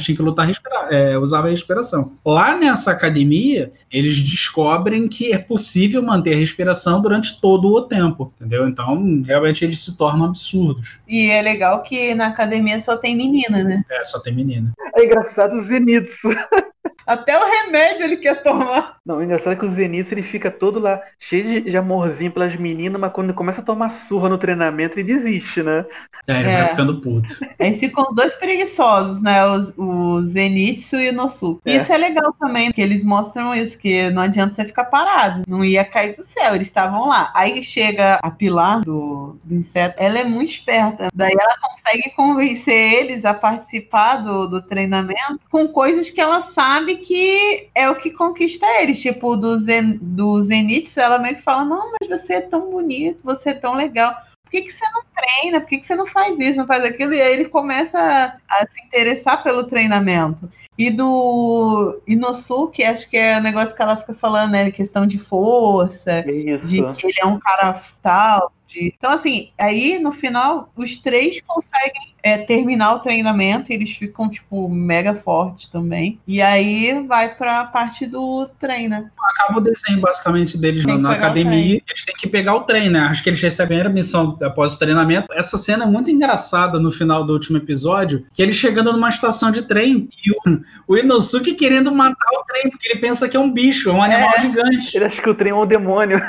tinha 0.00 0.16
que 0.16 0.22
lutar, 0.22 0.46
respirar, 0.46 0.88
é, 0.92 1.16
usava 1.18 1.48
a 1.48 1.50
respiração. 1.50 2.12
Lá 2.24 2.56
nessa 2.56 2.90
academia, 2.90 3.72
eles 3.90 4.18
descobrem 4.22 5.08
que 5.08 5.32
é 5.32 5.38
possível 5.38 6.02
manter 6.02 6.34
a 6.34 6.38
respiração 6.38 7.00
durante 7.00 7.40
todo 7.40 7.68
o 7.68 7.82
tempo, 7.82 8.32
entendeu? 8.36 8.68
Então, 8.68 9.22
realmente, 9.24 9.64
eles 9.64 9.82
se 9.82 9.96
tornam 9.96 10.26
absurdos. 10.26 10.98
E 11.08 11.30
é 11.30 11.40
legal 11.42 11.82
que 11.82 12.14
na 12.14 12.28
academia 12.28 12.80
só 12.80 12.96
tem 12.96 13.16
menina, 13.16 13.62
né? 13.62 13.84
É, 13.90 14.04
só 14.04 14.20
tem 14.20 14.34
menina. 14.34 14.72
É 14.94 15.04
engraçado 15.04 15.54
o 15.54 15.62
Zenitsu. 15.62 16.28
Até 17.06 17.36
o 17.36 17.48
remédio 17.50 18.04
ele 18.04 18.16
quer 18.16 18.42
tomar. 18.42 18.96
Não, 19.04 19.16
o 19.18 19.22
engraçado 19.22 19.52
é 19.52 19.56
que 19.56 19.64
o 19.64 19.68
Zenitsu 19.68 20.14
ele 20.14 20.22
fica 20.22 20.50
todo 20.50 20.78
lá, 20.78 21.00
cheio 21.18 21.42
de, 21.44 21.60
de 21.62 21.76
amorzinho 21.76 22.30
pelas 22.30 22.54
meninas, 22.56 23.00
mas 23.00 23.12
quando 23.12 23.34
começa 23.34 23.60
a 23.60 23.64
tomar 23.64 23.90
surra 23.90 24.28
no 24.28 24.38
treinamento, 24.38 24.98
ele 24.98 25.06
desiste, 25.06 25.62
né? 25.62 25.84
É, 26.26 26.40
ele 26.40 26.48
É. 26.48 26.56
vai 26.58 26.68
ficando 26.68 27.00
puto. 27.00 27.34
Eles 27.58 27.80
ficam 27.80 28.04
os 28.08 28.14
dois 28.14 28.34
preguiçosos, 28.34 29.20
né? 29.20 29.44
Os, 29.46 29.74
o 29.76 30.22
Zenitsu 30.22 30.96
e 30.96 31.08
o 31.08 31.12
Inosuke. 31.12 31.62
É. 31.66 31.76
Isso 31.76 31.92
é 31.92 31.98
legal 31.98 32.32
também, 32.38 32.70
que 32.70 32.80
eles 32.80 33.04
mostram 33.04 33.54
isso, 33.54 33.76
que 33.78 34.08
não 34.10 34.22
adianta 34.22 34.54
você 34.54 34.64
ficar 34.64 34.84
parado. 34.84 35.42
Não 35.48 35.64
ia 35.64 35.84
cair 35.84 36.14
do 36.14 36.22
céu, 36.22 36.54
eles 36.54 36.68
estavam 36.68 37.08
lá. 37.08 37.32
Aí 37.34 37.62
chega 37.64 38.20
a 38.22 38.30
Pilar 38.30 38.80
do, 38.80 39.36
do 39.42 39.54
inseto, 39.54 39.96
ela 39.98 40.18
é 40.20 40.24
muito 40.24 40.52
esperta. 40.52 41.08
Daí 41.12 41.32
ela 41.38 41.56
consegue 41.60 42.10
convencer 42.14 42.94
eles 42.94 43.24
a 43.24 43.34
participar 43.34 44.16
do, 44.16 44.46
do 44.46 44.62
treinamento 44.62 45.40
com 45.50 45.66
coisas 45.68 46.08
que 46.08 46.20
ela 46.20 46.40
sabe 46.40 46.71
que 47.04 47.68
é 47.74 47.88
o 47.90 47.96
que 47.96 48.10
conquista 48.10 48.66
eles. 48.80 49.00
Tipo, 49.00 49.36
do, 49.36 49.58
Zen, 49.58 49.98
do 50.00 50.42
Zenitsu, 50.42 51.00
ela 51.00 51.18
meio 51.18 51.36
que 51.36 51.42
fala: 51.42 51.64
Não, 51.64 51.92
mas 51.92 52.08
você 52.08 52.34
é 52.34 52.40
tão 52.40 52.70
bonito, 52.70 53.22
você 53.24 53.50
é 53.50 53.54
tão 53.54 53.74
legal. 53.74 54.14
Por 54.44 54.50
que, 54.50 54.62
que 54.62 54.72
você 54.72 54.84
não 54.90 55.02
treina? 55.14 55.60
Por 55.60 55.68
que, 55.68 55.78
que 55.78 55.86
você 55.86 55.94
não 55.94 56.06
faz 56.06 56.38
isso, 56.38 56.58
não 56.58 56.66
faz 56.66 56.84
aquilo? 56.84 57.14
E 57.14 57.22
aí 57.22 57.32
ele 57.32 57.46
começa 57.46 57.98
a, 57.98 58.36
a 58.48 58.66
se 58.66 58.84
interessar 58.84 59.42
pelo 59.42 59.64
treinamento. 59.64 60.50
E 60.76 60.90
do 60.90 62.00
Inosuke, 62.06 62.82
acho 62.82 63.08
que 63.08 63.16
é 63.16 63.38
o 63.38 63.42
negócio 63.42 63.74
que 63.76 63.82
ela 63.82 63.96
fica 63.96 64.14
falando, 64.14 64.52
né? 64.52 64.70
Questão 64.70 65.06
de 65.06 65.18
força, 65.18 66.20
isso. 66.30 66.66
de 66.66 66.82
que 66.94 67.06
ele 67.06 67.20
é 67.20 67.26
um 67.26 67.38
cara 67.38 67.80
tal. 68.02 68.52
Então, 68.80 69.10
assim, 69.10 69.50
aí 69.58 69.98
no 69.98 70.12
final, 70.12 70.70
os 70.76 70.98
três 70.98 71.40
conseguem 71.46 72.12
é, 72.22 72.38
terminar 72.38 72.94
o 72.94 73.00
treinamento, 73.00 73.72
e 73.72 73.74
eles 73.74 73.90
ficam, 73.90 74.28
tipo, 74.28 74.68
mega 74.68 75.14
fortes 75.14 75.68
também. 75.68 76.20
E 76.26 76.40
aí 76.40 77.04
vai 77.06 77.34
pra 77.34 77.64
parte 77.64 78.06
do 78.06 78.48
treino. 78.60 79.10
Acaba 79.34 79.58
o 79.58 79.60
desenho, 79.60 80.00
basicamente, 80.00 80.56
deles 80.56 80.86
na, 80.86 80.96
na 80.96 81.12
academia. 81.12 81.82
Eles 81.88 82.04
têm 82.04 82.14
que 82.14 82.28
pegar 82.28 82.54
o 82.54 82.60
trem, 82.60 82.88
né? 82.88 83.00
Acho 83.00 83.22
que 83.22 83.30
eles 83.30 83.40
recebem 83.40 83.80
a 83.80 83.88
missão 83.88 84.38
após 84.42 84.74
o 84.74 84.78
treinamento. 84.78 85.26
Essa 85.32 85.58
cena 85.58 85.84
é 85.84 85.86
muito 85.86 86.10
engraçada 86.10 86.78
no 86.78 86.92
final 86.92 87.24
do 87.24 87.32
último 87.32 87.58
episódio, 87.58 88.24
que 88.32 88.42
ele 88.42 88.52
chegando 88.52 88.92
numa 88.92 89.08
estação 89.08 89.50
de 89.50 89.62
trem 89.62 90.08
e 90.24 90.30
o, 90.30 90.60
o 90.86 90.96
Inosuke 90.96 91.54
querendo 91.54 91.92
matar 91.92 92.30
o 92.38 92.44
trem, 92.44 92.70
porque 92.70 92.88
ele 92.88 93.00
pensa 93.00 93.28
que 93.28 93.36
é 93.36 93.40
um 93.40 93.50
bicho, 93.50 93.90
é 93.90 93.92
um 93.92 94.02
animal 94.02 94.40
gigante. 94.40 94.96
Ele 94.96 95.06
acha 95.06 95.20
que 95.20 95.30
o 95.30 95.34
trem 95.34 95.50
é 95.50 95.54
um 95.54 95.66
demônio. 95.66 96.20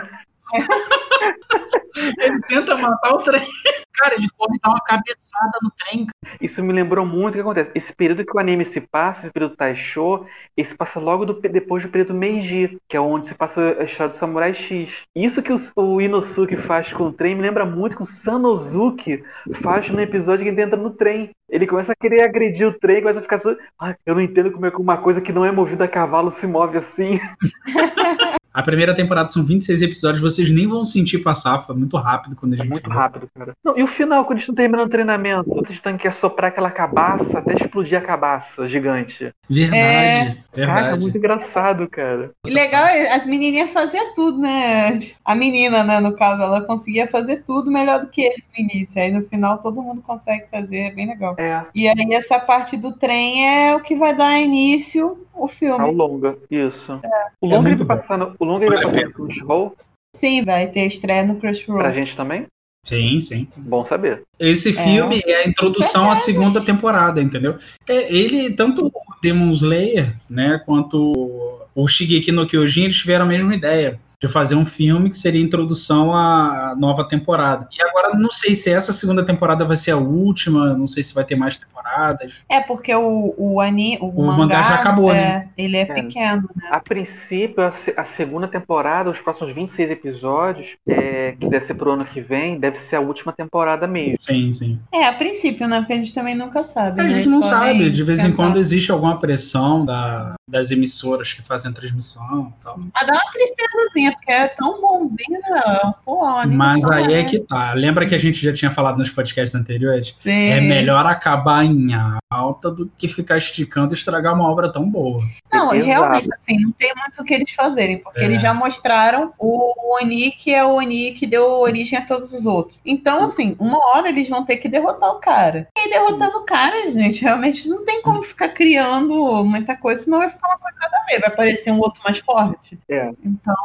Ele 2.19 2.41
tenta 2.47 2.75
matar 2.77 3.13
o 3.13 3.17
trem. 3.19 3.47
Cara, 3.93 4.15
ele 4.15 4.27
corre 4.35 4.55
e 4.57 4.59
dá 4.59 4.69
uma 4.69 4.81
cabeçada 4.81 5.59
no 5.61 5.71
trem. 5.71 6.07
Isso 6.41 6.63
me 6.63 6.73
lembrou 6.73 7.05
muito 7.05 7.33
o 7.33 7.37
que 7.37 7.41
acontece. 7.41 7.71
Esse 7.75 7.95
período 7.95 8.25
que 8.25 8.35
o 8.35 8.39
anime 8.39 8.65
se 8.65 8.81
passa, 8.81 9.25
esse 9.25 9.31
período 9.31 9.55
Taisho, 9.55 10.25
esse 10.57 10.75
passa 10.75 10.99
logo 10.99 11.25
do- 11.25 11.39
depois 11.39 11.83
do 11.83 11.89
período 11.89 12.13
Meiji, 12.13 12.77
que 12.89 12.97
é 12.97 12.99
onde 12.99 13.27
se 13.27 13.35
passa 13.35 13.77
a 13.79 13.83
história 13.83 14.09
do 14.09 14.15
Samurai 14.15 14.53
X. 14.53 15.03
Isso 15.15 15.43
que 15.43 15.53
o, 15.53 15.57
o 15.77 16.01
Inosuke 16.01 16.57
faz 16.57 16.91
com 16.91 17.03
o 17.07 17.13
trem 17.13 17.35
me 17.35 17.41
lembra 17.43 17.65
muito 17.65 17.95
que 17.95 18.01
o 18.01 18.05
Sanosuke 18.05 19.23
faz 19.61 19.89
no 19.89 20.01
episódio 20.01 20.43
que 20.43 20.49
ele 20.49 20.61
entra 20.61 20.77
no 20.77 20.89
trem. 20.89 21.29
Ele 21.47 21.67
começa 21.67 21.91
a 21.91 21.95
querer 21.95 22.21
agredir 22.21 22.67
o 22.67 22.73
trem, 22.73 23.01
começa 23.01 23.19
a 23.19 23.21
ficar 23.21 23.35
assim, 23.35 23.55
ah, 23.79 23.95
eu 24.05 24.15
não 24.15 24.21
entendo 24.21 24.51
como 24.51 24.65
é 24.65 24.71
que 24.71 24.81
uma 24.81 24.97
coisa 24.97 25.21
que 25.21 25.31
não 25.31 25.45
é 25.45 25.51
movida 25.51 25.85
a 25.85 25.87
cavalo 25.87 26.31
se 26.31 26.47
move 26.47 26.77
assim. 26.77 27.19
A 28.53 28.61
primeira 28.61 28.93
temporada 28.93 29.29
são 29.29 29.43
26 29.43 29.81
episódios, 29.81 30.21
vocês 30.21 30.49
nem 30.49 30.67
vão 30.67 30.85
sentir 30.85 31.19
passar, 31.19 31.59
foi 31.59 31.75
muito 31.75 31.97
rápido 31.97 32.35
quando 32.35 32.53
a 32.53 32.55
É 32.55 32.59
gente 32.59 32.69
muito 32.69 32.87
viu. 32.89 32.93
rápido, 32.99 33.27
cara. 33.33 33.53
Não, 33.63 33.77
e 33.77 33.81
o 33.83 33.87
final, 33.87 34.23
quando 34.25 34.33
eles 34.37 34.43
estão 34.43 34.53
terminando 34.55 34.85
o 34.85 34.89
treinamento, 34.89 35.49
eles 35.57 35.71
estão 35.71 35.97
que 35.97 36.09
soprar 36.11 36.49
aquela 36.49 36.69
cabaça 36.69 37.39
até 37.39 37.53
explodir 37.55 37.97
a 37.97 38.01
cabaça 38.01 38.67
gigante. 38.67 39.33
Verdade, 39.49 39.81
É. 39.83 40.37
verdade. 40.53 40.79
Caraca, 40.79 40.95
muito 40.97 41.17
engraçado, 41.17 41.87
cara. 41.89 42.31
E 42.45 42.51
legal, 42.51 42.85
é, 42.85 43.11
as 43.13 43.25
menininhas 43.25 43.71
faziam 43.71 44.13
tudo, 44.13 44.37
né? 44.37 44.99
A 45.25 45.33
menina, 45.33 45.83
né, 45.83 45.99
no 45.99 46.15
caso, 46.15 46.41
ela 46.43 46.61
conseguia 46.61 47.07
fazer 47.07 47.43
tudo 47.47 47.71
melhor 47.71 48.01
do 48.01 48.07
que 48.07 48.21
eles 48.21 48.47
no 48.55 48.63
início. 48.63 49.01
Aí 49.01 49.11
no 49.11 49.23
final 49.27 49.57
todo 49.59 49.81
mundo 49.81 50.01
consegue 50.01 50.45
fazer, 50.51 50.77
é 50.77 50.91
bem 50.91 51.07
legal. 51.07 51.35
É, 51.39 51.63
E 51.73 51.87
aí 51.87 52.13
essa 52.13 52.39
parte 52.39 52.77
do 52.77 52.91
trem 52.93 53.47
é 53.47 53.75
o 53.75 53.79
que 53.81 53.95
vai 53.95 54.15
dar 54.15 54.39
início 54.39 55.17
ao 55.33 55.43
ao 55.43 55.47
filme. 55.47 55.91
longa, 55.91 56.37
isso. 56.51 56.93
O 57.41 57.47
É 57.47 57.55
longa 57.55 57.55
ele 57.55 57.69
muito 57.69 57.85
vai 57.85 57.97
bom. 57.97 58.01
passando, 58.01 58.35
o 58.43 58.45
longa 58.45 58.67
vai 58.67 58.83
passando 58.83 59.11
pro 59.11 59.31
show 59.31 59.75
Sim, 60.15 60.43
vai 60.43 60.67
ter 60.67 60.85
estreia 60.85 61.23
no 61.23 61.35
pra 61.35 61.49
Crunchyroll. 61.49 61.91
gente 61.91 62.15
também? 62.15 62.45
Sim, 62.85 63.21
sim. 63.21 63.47
Bom 63.55 63.83
saber. 63.83 64.23
Esse 64.37 64.73
filme 64.73 65.21
é 65.25 65.43
a 65.43 65.47
introdução 65.47 66.11
à 66.11 66.15
segunda 66.15 66.61
temporada, 66.61 67.21
entendeu? 67.21 67.57
É, 67.87 68.13
ele, 68.13 68.51
tanto 68.51 68.87
o 68.87 68.91
Demon 69.21 69.51
Slayer, 69.51 70.15
né, 70.29 70.61
quanto 70.65 71.61
o 71.73 71.87
Shigeki 71.87 72.31
no 72.31 72.45
Kyojin, 72.45 72.83
eles 72.83 72.97
tiveram 72.97 73.25
a 73.25 73.27
mesma 73.27 73.55
ideia 73.55 73.99
de 74.23 74.29
fazer 74.29 74.55
um 74.55 74.65
filme 74.65 75.09
que 75.09 75.17
seria 75.17 75.41
a 75.41 75.43
introdução 75.43 76.15
à 76.15 76.73
nova 76.77 77.05
temporada. 77.05 77.67
E 77.77 77.83
agora 77.83 78.17
não 78.17 78.31
sei 78.31 78.55
se 78.55 78.69
essa 78.69 78.93
segunda 78.93 79.21
temporada 79.21 79.65
vai 79.65 79.75
ser 79.75 79.91
a 79.91 79.97
última, 79.97 80.73
não 80.73 80.87
sei 80.87 81.03
se 81.03 81.13
vai 81.13 81.25
ter 81.25 81.35
mais 81.35 81.57
temporadas. 81.57 82.33
É, 82.47 82.61
porque 82.61 82.95
o, 82.95 83.35
o, 83.37 83.59
ani, 83.59 83.97
o, 83.99 84.07
O 84.07 84.25
mangá 84.27 84.63
já 84.63 84.75
acabou, 84.75 85.11
é, 85.11 85.15
né? 85.15 85.49
Ele 85.57 85.75
é, 85.75 85.81
É. 85.81 85.85
pequeno, 85.85 86.49
né? 86.55 86.69
A 86.71 86.79
princípio, 86.79 87.61
a, 87.61 87.73
a 87.97 88.05
segunda 88.05 88.47
temporada, 88.47 89.09
os 89.09 89.19
próximos 89.19 89.53
26 89.53 89.91
episódios, 89.91 90.77
é, 90.87 91.35
que 91.37 91.45
deve 91.49 91.65
ser 91.65 91.73
pro 91.73 91.91
ano 91.91 92.05
que 92.05 92.21
vem, 92.21 92.57
deve 92.57 92.77
ser 92.77 92.95
a 92.95 93.01
última 93.01 93.33
temporada 93.33 93.85
mesmo. 93.85 94.15
Sim, 94.21 94.53
sim. 94.53 94.79
É, 94.93 95.05
a 95.05 95.11
princípio, 95.11 95.67
né? 95.67 95.79
Porque 95.79 95.91
a 95.91 95.97
gente 95.97 96.13
também 96.13 96.33
nunca 96.33 96.63
sabe. 96.63 97.01
A 97.01 97.03
né? 97.03 97.17
gente 97.17 97.27
não 97.27 97.43
sabe, 97.43 97.89
de 97.89 98.03
vez 98.03 98.23
em 98.23 98.31
quando 98.31 98.57
existe 98.57 98.89
alguma 98.89 99.19
pressão 99.19 99.83
da, 99.83 100.33
das 100.49 100.71
emissoras 100.71 101.31
que 101.33 101.41
fazem 101.41 101.71
a 101.71 101.73
transmissão 101.73 102.53
e 102.59 102.63
tal. 102.63 102.77
Mas 102.77 103.07
dá 103.07 103.13
uma 103.13 103.31
tristezazinha, 103.31 104.11
porque 104.11 104.31
é 104.31 104.47
tão 104.49 104.81
bonzinho, 104.81 105.39
né? 105.41 105.93
Pô, 106.03 106.25
Mas 106.47 106.83
aí 106.83 106.99
é 106.99 107.01
maneiro. 107.01 107.29
que 107.29 107.39
tá. 107.39 107.71
Lembra 107.73 108.05
que 108.05 108.13
a 108.13 108.17
gente 108.17 108.43
já 108.43 108.51
tinha 108.53 108.69
falado 108.69 108.97
nos 108.97 109.09
podcasts 109.09 109.55
anteriores? 109.59 110.13
Sim. 110.21 110.49
É 110.49 110.59
melhor 110.59 111.05
acabar 111.05 111.63
em 111.63 111.91
alta 112.29 112.69
do 112.69 112.91
que 112.97 113.07
ficar 113.07 113.37
esticando 113.37 113.93
e 113.93 113.97
estragar 113.97 114.33
uma 114.33 114.49
obra 114.49 114.69
tão 114.71 114.87
boa. 114.89 115.23
Não, 115.51 115.73
e 115.73 115.81
realmente, 115.81 116.27
assim, 116.33 116.59
não 116.59 116.71
tem 116.73 116.91
muito 116.95 117.21
o 117.21 117.23
que 117.23 117.33
eles 117.33 117.51
fazerem, 117.51 117.99
porque 117.99 118.19
É. 118.19 118.25
eles 118.25 118.41
já 118.41 118.53
mostraram 118.53 119.33
o 119.39 119.95
Oni, 119.95 120.31
que 120.31 120.53
é 120.53 120.63
o 120.65 120.73
Oni 120.75 121.11
que 121.13 121.25
deu 121.25 121.45
origem 121.61 121.97
a 121.97 122.05
todos 122.05 122.33
os 122.33 122.45
outros. 122.45 122.77
Então, 122.85 123.23
assim, 123.23 123.55
uma 123.59 123.77
hora 123.91 124.09
eles 124.09 124.27
vão 124.27 124.43
ter 124.43 124.57
que 124.57 124.67
derrotar 124.67 125.09
o 125.11 125.19
cara. 125.19 125.67
E 125.77 125.79
aí, 125.81 125.89
derrotando 125.89 126.37
o 126.39 126.43
cara, 126.45 126.91
gente, 126.91 127.21
realmente 127.21 127.69
não 127.69 127.85
tem 127.85 128.01
como 128.01 128.21
ficar 128.23 128.49
criando 128.49 129.45
muita 129.45 129.77
coisa, 129.77 130.03
senão 130.03 130.17
vai 130.19 130.32
ficar 130.33 130.47
uma 130.49 130.57
coisa 130.57 130.77
nada 130.81 130.97
a 130.97 131.05
ver, 131.05 131.19
vai 131.19 131.29
aparecer 131.29 131.71
um 131.71 131.79
outro 131.79 132.01
mais 132.03 132.17
forte. 132.19 132.77
É. 132.89 133.09
Então, 133.23 133.55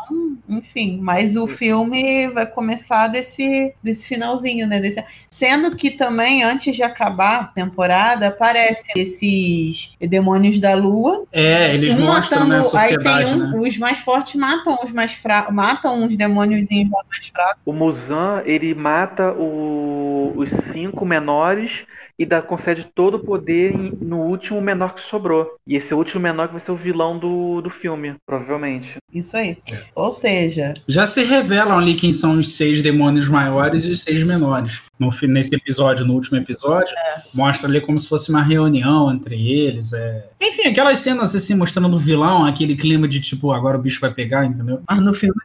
enfim, 0.49 0.99
mas 1.03 1.37
o 1.37 1.47
filme 1.47 2.29
vai 2.29 2.47
começar 2.47 3.09
desse, 3.09 3.75
desse 3.83 4.07
finalzinho, 4.07 4.67
né? 4.67 4.81
Desse... 4.81 5.05
Sendo 5.31 5.75
que 5.77 5.91
também, 5.91 6.43
antes 6.43 6.75
de 6.75 6.83
acabar 6.83 7.41
a 7.41 7.45
temporada, 7.45 8.29
aparecem 8.29 8.93
esses 8.97 9.93
demônios 10.01 10.61
da 10.61 10.75
lua. 10.75 11.25
É, 11.33 11.75
eles 11.75 11.95
Um 11.95 12.01
mostram 12.07 12.47
né, 12.47 12.57
a 12.57 12.59
matando- 12.59 12.77
aí 12.77 12.89
sociedade, 12.89 13.25
tem 13.33 13.43
um, 13.43 13.51
né? 13.51 13.59
os 13.69 13.79
mais 13.79 13.99
fortes 13.99 14.35
matam 14.35 14.79
os 14.85 14.93
mais 14.93 15.13
fracos, 15.13 15.55
matam 15.55 16.03
uns 16.03 16.17
demôniozinhos 16.17 16.91
lá 16.91 17.03
mais 17.11 17.27
fracos. 17.29 17.61
O 17.65 17.73
Muzan, 17.73 18.43
ele 18.45 18.75
mata 18.75 19.33
o- 19.33 20.33
os 20.37 20.51
cinco 20.51 21.05
menores 21.07 21.85
e 22.19 22.27
dá, 22.27 22.43
concede 22.43 22.85
todo 22.85 23.15
o 23.17 23.21
poder 23.21 23.75
em- 23.75 23.93
no 24.01 24.23
último 24.23 24.61
menor 24.61 24.93
que 24.95 25.01
sobrou. 25.01 25.57
E 25.67 25.77
esse 25.77 25.95
último 25.95 26.23
menor 26.23 26.49
que 26.49 26.55
vai 26.55 26.61
ser 26.61 26.73
o 26.73 26.77
vilão 26.77 27.19
do, 27.19 27.61
do 27.61 27.71
filme, 27.71 28.17
provavelmente. 28.27 28.97
Isso 29.13 29.37
aí. 29.37 29.59
É. 29.71 29.83
Ou 29.95 30.11
seja, 30.11 30.75
Já 30.89 31.07
se 31.07 31.23
revelam 31.23 31.79
ali 31.79 31.95
quem 31.95 32.13
são 32.13 32.39
os 32.39 32.57
seis 32.57 32.83
demônios 32.83 33.29
maiores 33.29 33.85
e 33.85 33.91
os 33.91 34.01
seis 34.03 34.23
menores. 34.25 34.81
No, 34.99 35.11
nesse 35.29 35.55
episódio, 35.55 36.05
no 36.05 36.15
último 36.15 36.37
episódio, 36.39 36.95
mostra 37.33 37.69
ali 37.69 37.81
como 37.81 37.99
se 37.99 38.09
fosse 38.09 38.31
uma 38.31 38.43
reunião 38.43 39.13
entre 39.13 39.51
eles. 39.51 39.93
É... 39.93 40.29
Enfim, 40.41 40.69
aquelas 40.69 40.99
cenas 40.99 41.35
assim 41.35 41.55
mostrando 41.55 41.97
o 41.97 42.01
vilão, 42.01 42.45
aquele 42.45 42.77
clima 42.77 43.07
de 43.07 43.21
tipo, 43.21 43.53
agora 43.53 43.79
o 43.79 43.81
bicho 43.81 44.01
vai 44.01 44.11
pegar, 44.13 44.45
entendeu? 44.45 44.83
mas 44.89 45.01
no 45.01 45.15
filme 45.15 45.37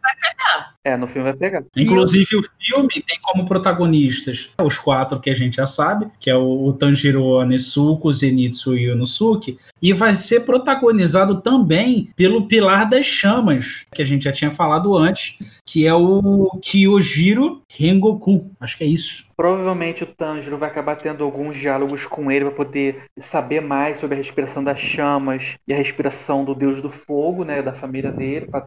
É, 0.85 0.97
no 0.97 1.07
filme 1.07 1.29
vai 1.29 1.37
pegar. 1.37 1.63
Inclusive, 1.77 2.35
o 2.35 2.43
filme 2.43 3.01
tem 3.07 3.17
como 3.21 3.45
protagonistas 3.45 4.49
os 4.61 4.77
quatro 4.77 5.19
que 5.19 5.29
a 5.29 5.35
gente 5.35 5.55
já 5.55 5.65
sabe, 5.65 6.07
que 6.19 6.29
é 6.29 6.35
o, 6.35 6.65
o 6.65 6.73
Tanjiro 6.73 7.39
Anesuko, 7.39 8.09
o 8.09 8.13
Zenitsu 8.13 8.77
e 8.77 8.89
o 8.89 8.93
Inosuke, 8.93 9.57
e 9.81 9.93
vai 9.93 10.13
ser 10.13 10.41
protagonizado 10.41 11.39
também 11.39 12.09
pelo 12.17 12.47
Pilar 12.47 12.89
das 12.89 13.05
Chamas, 13.05 13.85
que 13.93 14.01
a 14.01 14.05
gente 14.05 14.25
já 14.25 14.33
tinha 14.33 14.51
falado 14.51 14.97
antes, 14.97 15.37
que 15.65 15.87
é 15.87 15.93
o 15.93 16.59
Kyojiro 16.61 17.61
Rengoku. 17.69 18.51
Acho 18.59 18.77
que 18.77 18.83
é 18.83 18.87
isso. 18.87 19.23
Provavelmente 19.35 20.03
o 20.03 20.15
Tanjiro 20.15 20.57
vai 20.57 20.69
acabar 20.69 20.95
tendo 20.95 21.23
alguns 21.23 21.55
diálogos 21.55 22.05
com 22.05 22.31
ele 22.31 22.45
para 22.45 22.55
poder 22.55 23.05
saber 23.19 23.61
mais 23.61 23.97
sobre 23.97 24.15
a 24.15 24.17
respiração 24.17 24.63
das 24.63 24.79
chamas 24.79 25.57
e 25.67 25.73
a 25.73 25.77
respiração 25.77 26.45
do 26.45 26.53
deus 26.53 26.81
do 26.81 26.89
fogo, 26.89 27.43
né, 27.43 27.61
da 27.61 27.73
família 27.73 28.11
dele, 28.11 28.47
para 28.47 28.65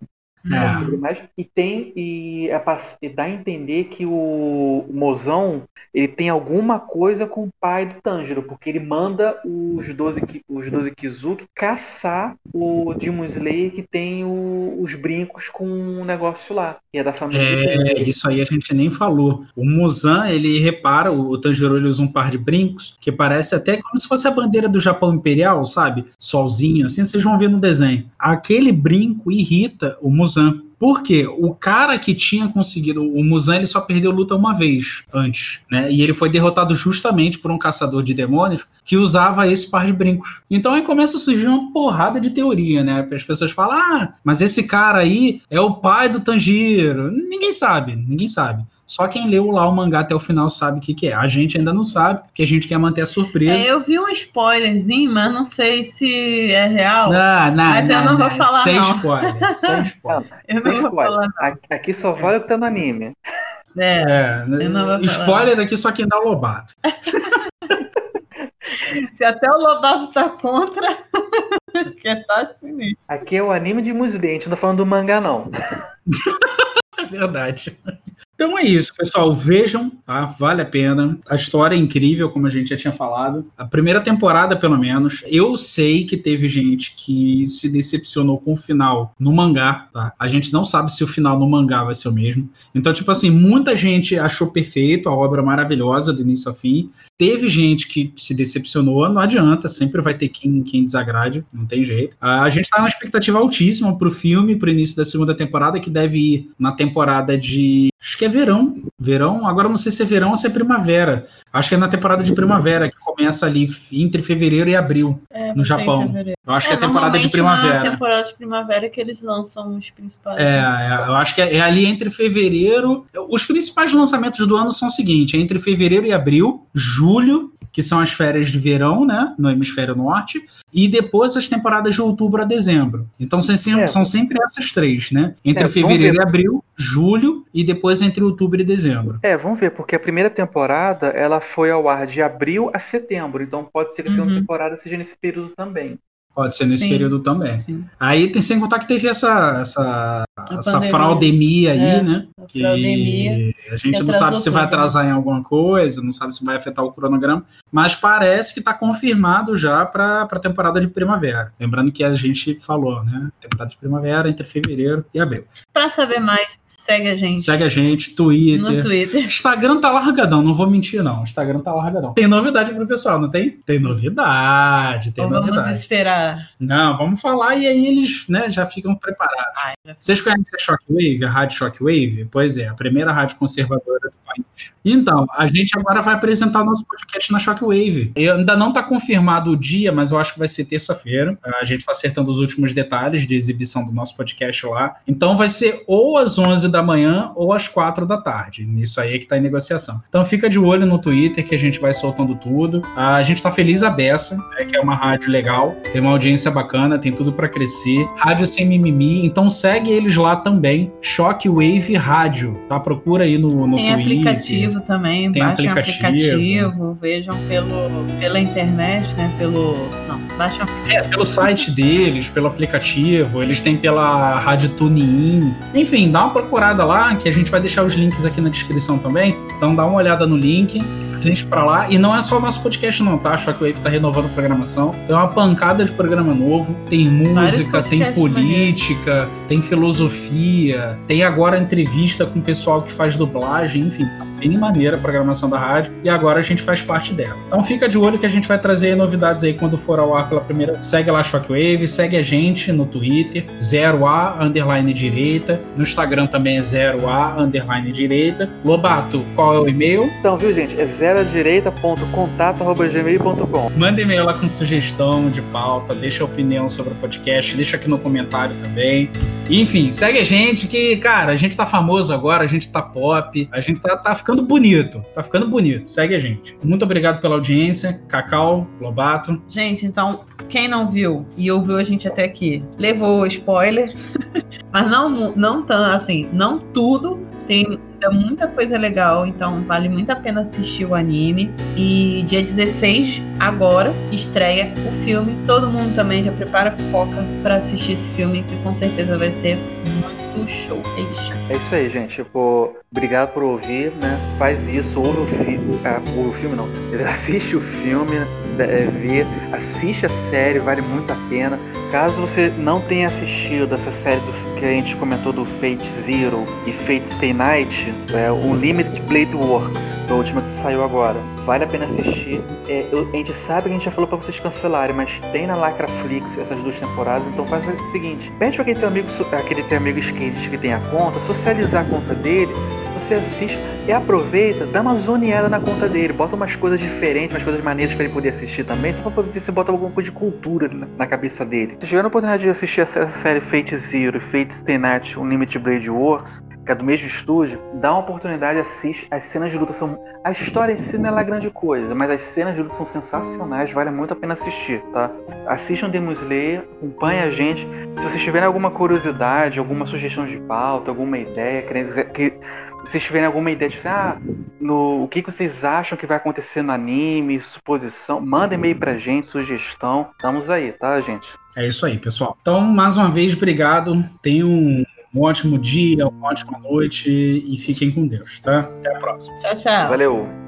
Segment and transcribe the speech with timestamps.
[0.53, 0.97] É.
[0.97, 1.23] mais.
[1.37, 2.63] E tem e, é
[3.03, 5.63] e dá a entender que o, o Mozão
[5.95, 10.43] ele tem alguma coisa com o pai do Tanjiro, porque ele manda os 12, Ki-
[10.49, 16.55] os 12 Kizuki caçar o Demon Slayer que tem o- os brincos com um negócio
[16.55, 19.45] lá, que é da família É, isso aí a gente nem falou.
[19.57, 23.79] O Muzan, ele repara, o Tanjiro ele usa um par de brincos, que parece até
[23.79, 26.05] como se fosse a bandeira do Japão Imperial, sabe?
[26.19, 28.05] Solzinho, assim, vocês vão ver no desenho.
[28.19, 30.36] Aquele brinco irrita o Muzan.
[30.79, 31.27] Por quê?
[31.27, 33.03] O cara que tinha conseguido.
[33.03, 35.91] O Muzan ele só perdeu luta uma vez antes, né?
[35.91, 39.93] E ele foi derrotado justamente por um caçador de demônios que usava esse par de
[39.93, 40.43] brincos.
[40.51, 43.09] Então aí começa a surgir uma porrada de teoria, né?
[43.11, 47.11] As pessoas falam, ah, mas esse cara aí é o pai do Tanjiro.
[47.11, 48.65] Ninguém sabe, ninguém sabe.
[48.87, 51.15] Só quem leu lá o mangá até o final sabe o que, que é.
[51.15, 53.53] A gente ainda não sabe, porque a gente quer manter a surpresa.
[53.53, 57.11] é, eu vi um spoilerzinho, mas não sei se é real.
[57.11, 58.97] Não, não, Mas eu não vou falar, Sem não.
[58.97, 60.29] spoiler, sem spoiler.
[60.47, 61.13] eu Sem não vou spoiler.
[61.13, 61.29] falar.
[61.39, 63.13] Aqui- Aqui só vale o que tá no anime.
[63.77, 65.05] É, É, Eu não vou falar.
[65.05, 66.75] spoiler aqui só quem dá o Lobato.
[69.13, 70.97] se até o Lobato tá contra,
[71.73, 72.99] porque tá sinistro.
[73.09, 75.51] Aqui é o anime de Musley, a gente não tá falando do mangá, não.
[76.99, 77.77] É verdade.
[78.37, 79.35] Então é isso, pessoal.
[79.35, 80.27] Vejam, tá?
[80.39, 81.19] Vale a pena.
[81.27, 83.47] A história é incrível, como a gente já tinha falado.
[83.57, 85.25] A primeira temporada, pelo menos.
[85.27, 90.13] Eu sei que teve gente que se decepcionou com o final no mangá, tá?
[90.19, 92.49] A gente não sabe se o final no mangá vai ser o mesmo.
[92.75, 96.91] Então, tipo assim, muita gente achou perfeito, a obra maravilhosa do início ao fim.
[97.19, 101.83] Teve gente que se decepcionou, não adianta, sempre vai ter quem, quem desagrade, não tem
[101.83, 102.17] jeito.
[102.21, 106.19] A gente tá numa expectativa altíssima pro filme, pro início da segunda temporada, que deve
[106.19, 107.89] ir na temporada de.
[108.03, 108.83] Acho que é verão.
[108.99, 111.27] Verão, agora não sei se é verão ou se é primavera.
[111.53, 115.55] Acho que é na temporada de primavera, que começa ali entre fevereiro e abril, É,
[115.55, 116.15] no Japão.
[116.47, 117.83] Eu acho que é a É, temporada de primavera.
[117.83, 120.39] Na temporada de primavera que eles lançam os principais.
[120.39, 123.07] É, é, eu acho que é, é ali entre fevereiro.
[123.29, 127.06] Os principais lançamentos do ano são o seguinte: é entre fevereiro e abril, julho,
[127.73, 129.35] que são as férias de verão, né?
[129.39, 130.43] No hemisfério norte,
[130.73, 133.07] e depois as temporadas de outubro a dezembro.
[133.21, 133.87] Então são sempre, É.
[133.87, 135.35] são sempre essas três, né?
[135.45, 136.21] Entre É, fevereiro ver.
[136.21, 139.19] e abril, julho, e depois entre outubro e dezembro.
[139.23, 143.43] É, vamos ver, porque a primeira temporada ela foi ao ar de abril a setembro,
[143.43, 144.41] então pode ser que a segunda Uhum.
[144.41, 145.99] temporada seja nesse período também.
[146.35, 146.89] Pode ser nesse Sim.
[146.91, 147.59] período também.
[147.59, 147.85] Sim.
[148.01, 150.91] Aí tem sem contar que teve essa, essa, essa pandemia.
[150.91, 152.27] fraudemia aí, É, né?
[152.41, 153.55] A que fraudemia.
[153.73, 156.57] a gente não sabe se vai tudo, atrasar em alguma coisa, não sabe se vai
[156.57, 161.53] afetar o cronograma, mas parece que está confirmado já para a temporada de primavera.
[161.59, 163.29] Lembrando que a gente falou, né?
[163.41, 165.45] Temporada de primavera entre fevereiro e abril.
[165.73, 168.61] Pra saber mais, segue a gente Segue a gente, Twitter.
[168.61, 169.25] no Twitter.
[169.25, 171.23] Instagram tá largadão, não vou mentir, não.
[171.23, 172.13] Instagram tá largadão.
[172.13, 173.51] Tem novidade pro pessoal, não tem?
[173.51, 175.77] Tem novidade, tem Ou vamos novidade.
[175.77, 176.51] esperar.
[176.61, 179.37] Não, vamos falar e aí eles né, já ficam preparados.
[179.65, 182.29] Ai, já- Vocês conhecem a Shockwave, a rádio Shockwave?
[182.31, 184.77] Pois é, a primeira rádio conservadora do país.
[184.85, 188.13] Então, a gente agora vai apresentar o nosso podcast na Shockwave.
[188.15, 191.37] Eu, ainda não está confirmado o dia, mas eu acho que vai ser terça-feira.
[191.61, 194.97] A gente está acertando os últimos detalhes de exibição do nosso podcast lá.
[195.07, 198.69] Então vai ser ou às 11 da manhã ou às 4 da tarde.
[198.81, 200.01] Isso aí é que está em negociação.
[200.09, 202.83] Então fica de olho no Twitter que a gente vai soltando tudo.
[202.97, 206.51] A gente está feliz a beça, né, que é uma rádio legal, tem uma audiência
[206.51, 208.07] bacana, tem tudo para crescer.
[208.17, 210.93] Rádio sem mimimi, então segue eles lá também.
[211.01, 212.79] Shockwave Rádio, tá?
[212.81, 214.01] Procura aí no, no Tem Twitter.
[214.19, 216.07] aplicativo também, Tem baixem aplicativo.
[216.07, 219.33] aplicativo, vejam pelo, pela internet, né?
[219.39, 219.77] Pelo.
[220.09, 225.53] Não, baixem o É, pelo site deles, pelo aplicativo, eles têm pela Rádio TuneIn.
[225.75, 228.99] Enfim, dá uma procurada lá, que a gente vai deixar os links aqui na descrição
[228.99, 229.37] também.
[229.57, 230.81] Então dá uma olhada no link.
[231.21, 231.91] Gente pra lá.
[231.91, 233.35] E não é só o nosso podcast, não, tá?
[233.35, 234.95] A Shockwave tá renovando a programação.
[235.07, 236.75] Tem uma pancada de programa novo.
[236.89, 243.83] Tem música, tem política, tem filosofia, tem agora entrevista com o pessoal que faz dublagem,
[243.83, 244.05] enfim.
[244.19, 245.93] Tá bem maneira a programação da rádio.
[246.05, 247.37] E agora a gente faz parte dela.
[247.47, 250.29] Então fica de olho que a gente vai trazer novidades aí quando for ao ar
[250.29, 250.83] pela primeira.
[250.83, 255.61] Segue lá a Shockwave, segue a gente no Twitter, 0A underline direita.
[255.77, 258.49] No Instagram também é 0A underline direita.
[258.65, 260.11] Lobato, qual é o e-mail?
[260.21, 260.79] Então, viu, gente?
[260.81, 267.55] É zeradireita.contato.gmail.com Manda e-mail lá com sugestão de pauta, deixa a opinião sobre o podcast,
[267.55, 269.09] deixa aqui no comentário também.
[269.49, 273.49] Enfim, segue a gente que, cara, a gente tá famoso agora, a gente tá pop,
[273.53, 275.89] a gente tá, tá ficando bonito, tá ficando bonito.
[275.89, 276.59] Segue a gente.
[276.65, 279.41] Muito obrigado pela audiência, Cacau, Lobato.
[279.49, 283.95] Gente, então, quem não viu e ouviu a gente até aqui, levou o spoiler,
[284.73, 287.25] mas não, não tão assim, não tudo.
[287.47, 291.51] Tem ainda muita coisa legal, então vale muito a pena assistir o anime.
[291.77, 295.37] E dia 16, agora, estreia o filme.
[295.47, 299.31] Todo mundo também já prepara a pipoca pra assistir esse filme, que com certeza vai
[299.31, 300.81] ser muito show.
[300.97, 301.33] É isso.
[301.51, 302.15] É isso aí, gente.
[302.17, 304.19] Tipo, obrigado por ouvir, né?
[304.39, 305.81] Faz isso, ouve o filme.
[305.85, 306.69] Ah, ouve o filme não.
[307.09, 308.17] Assiste o filme,
[308.59, 311.59] é, vê, assiste a série, vale muito a pena.
[311.91, 316.45] Caso você não tenha assistido essa série do- que a gente comentou do Fate Zero
[316.67, 321.19] e Fate Stay Night, é, o Limited Blade Works, a última que saiu agora.
[321.45, 322.41] Vale a pena assistir.
[322.69, 325.47] É, eu- a gente sabe que a gente já falou pra vocês cancelarem, mas tem
[325.47, 329.63] na Lacraflix essas duas temporadas, então faz o seguinte: pede pra aquele teu amigo, aquele
[329.63, 332.53] teu amigo skate que tem a conta, socializar a conta dele,
[332.95, 337.45] você assiste e aproveita, dá uma zoneada na conta dele, bota umas coisas diferentes, umas
[337.45, 340.17] coisas maneiras pra ele poder assistir também, só pra ver se bota alguma coisa de
[340.17, 340.69] cultura
[340.99, 341.77] na, cabeça dele.
[341.81, 345.63] Se tiver a oportunidade de assistir essa série Fate Zero e Fate Stay Night Unlimited
[345.63, 349.07] Blade Works, que é do mesmo estúdio, dá uma oportunidade, assiste.
[349.09, 349.97] As cenas de luta são.
[350.25, 352.85] A história em si não é lá grande coisa, mas as cenas de luta são
[352.85, 355.09] sensacionais, vale muito a pena assistir, tá?
[355.47, 357.69] Assistam Demon Slayer, acompanhe a gente.
[357.97, 361.63] Se vocês tiverem alguma curiosidade, alguma sugestão de pauta, alguma ideia,
[362.13, 362.35] que
[362.87, 364.17] vocês tiverem alguma ideia de ah,
[364.61, 368.97] no, o que que vocês acham que vai acontecer no anime, suposição, manda e-mail pra
[368.97, 370.09] gente, sugestão.
[370.13, 371.29] Estamos aí, tá, gente?
[371.57, 372.37] É isso aí, pessoal.
[372.41, 374.05] Então, mais uma vez, obrigado.
[374.23, 374.85] Tenham um,
[375.15, 378.61] um ótimo dia, uma ótima noite e fiquem com Deus, tá?
[378.61, 379.37] Até a próxima.
[379.39, 379.89] Tchau, tchau.
[379.89, 380.46] Valeu!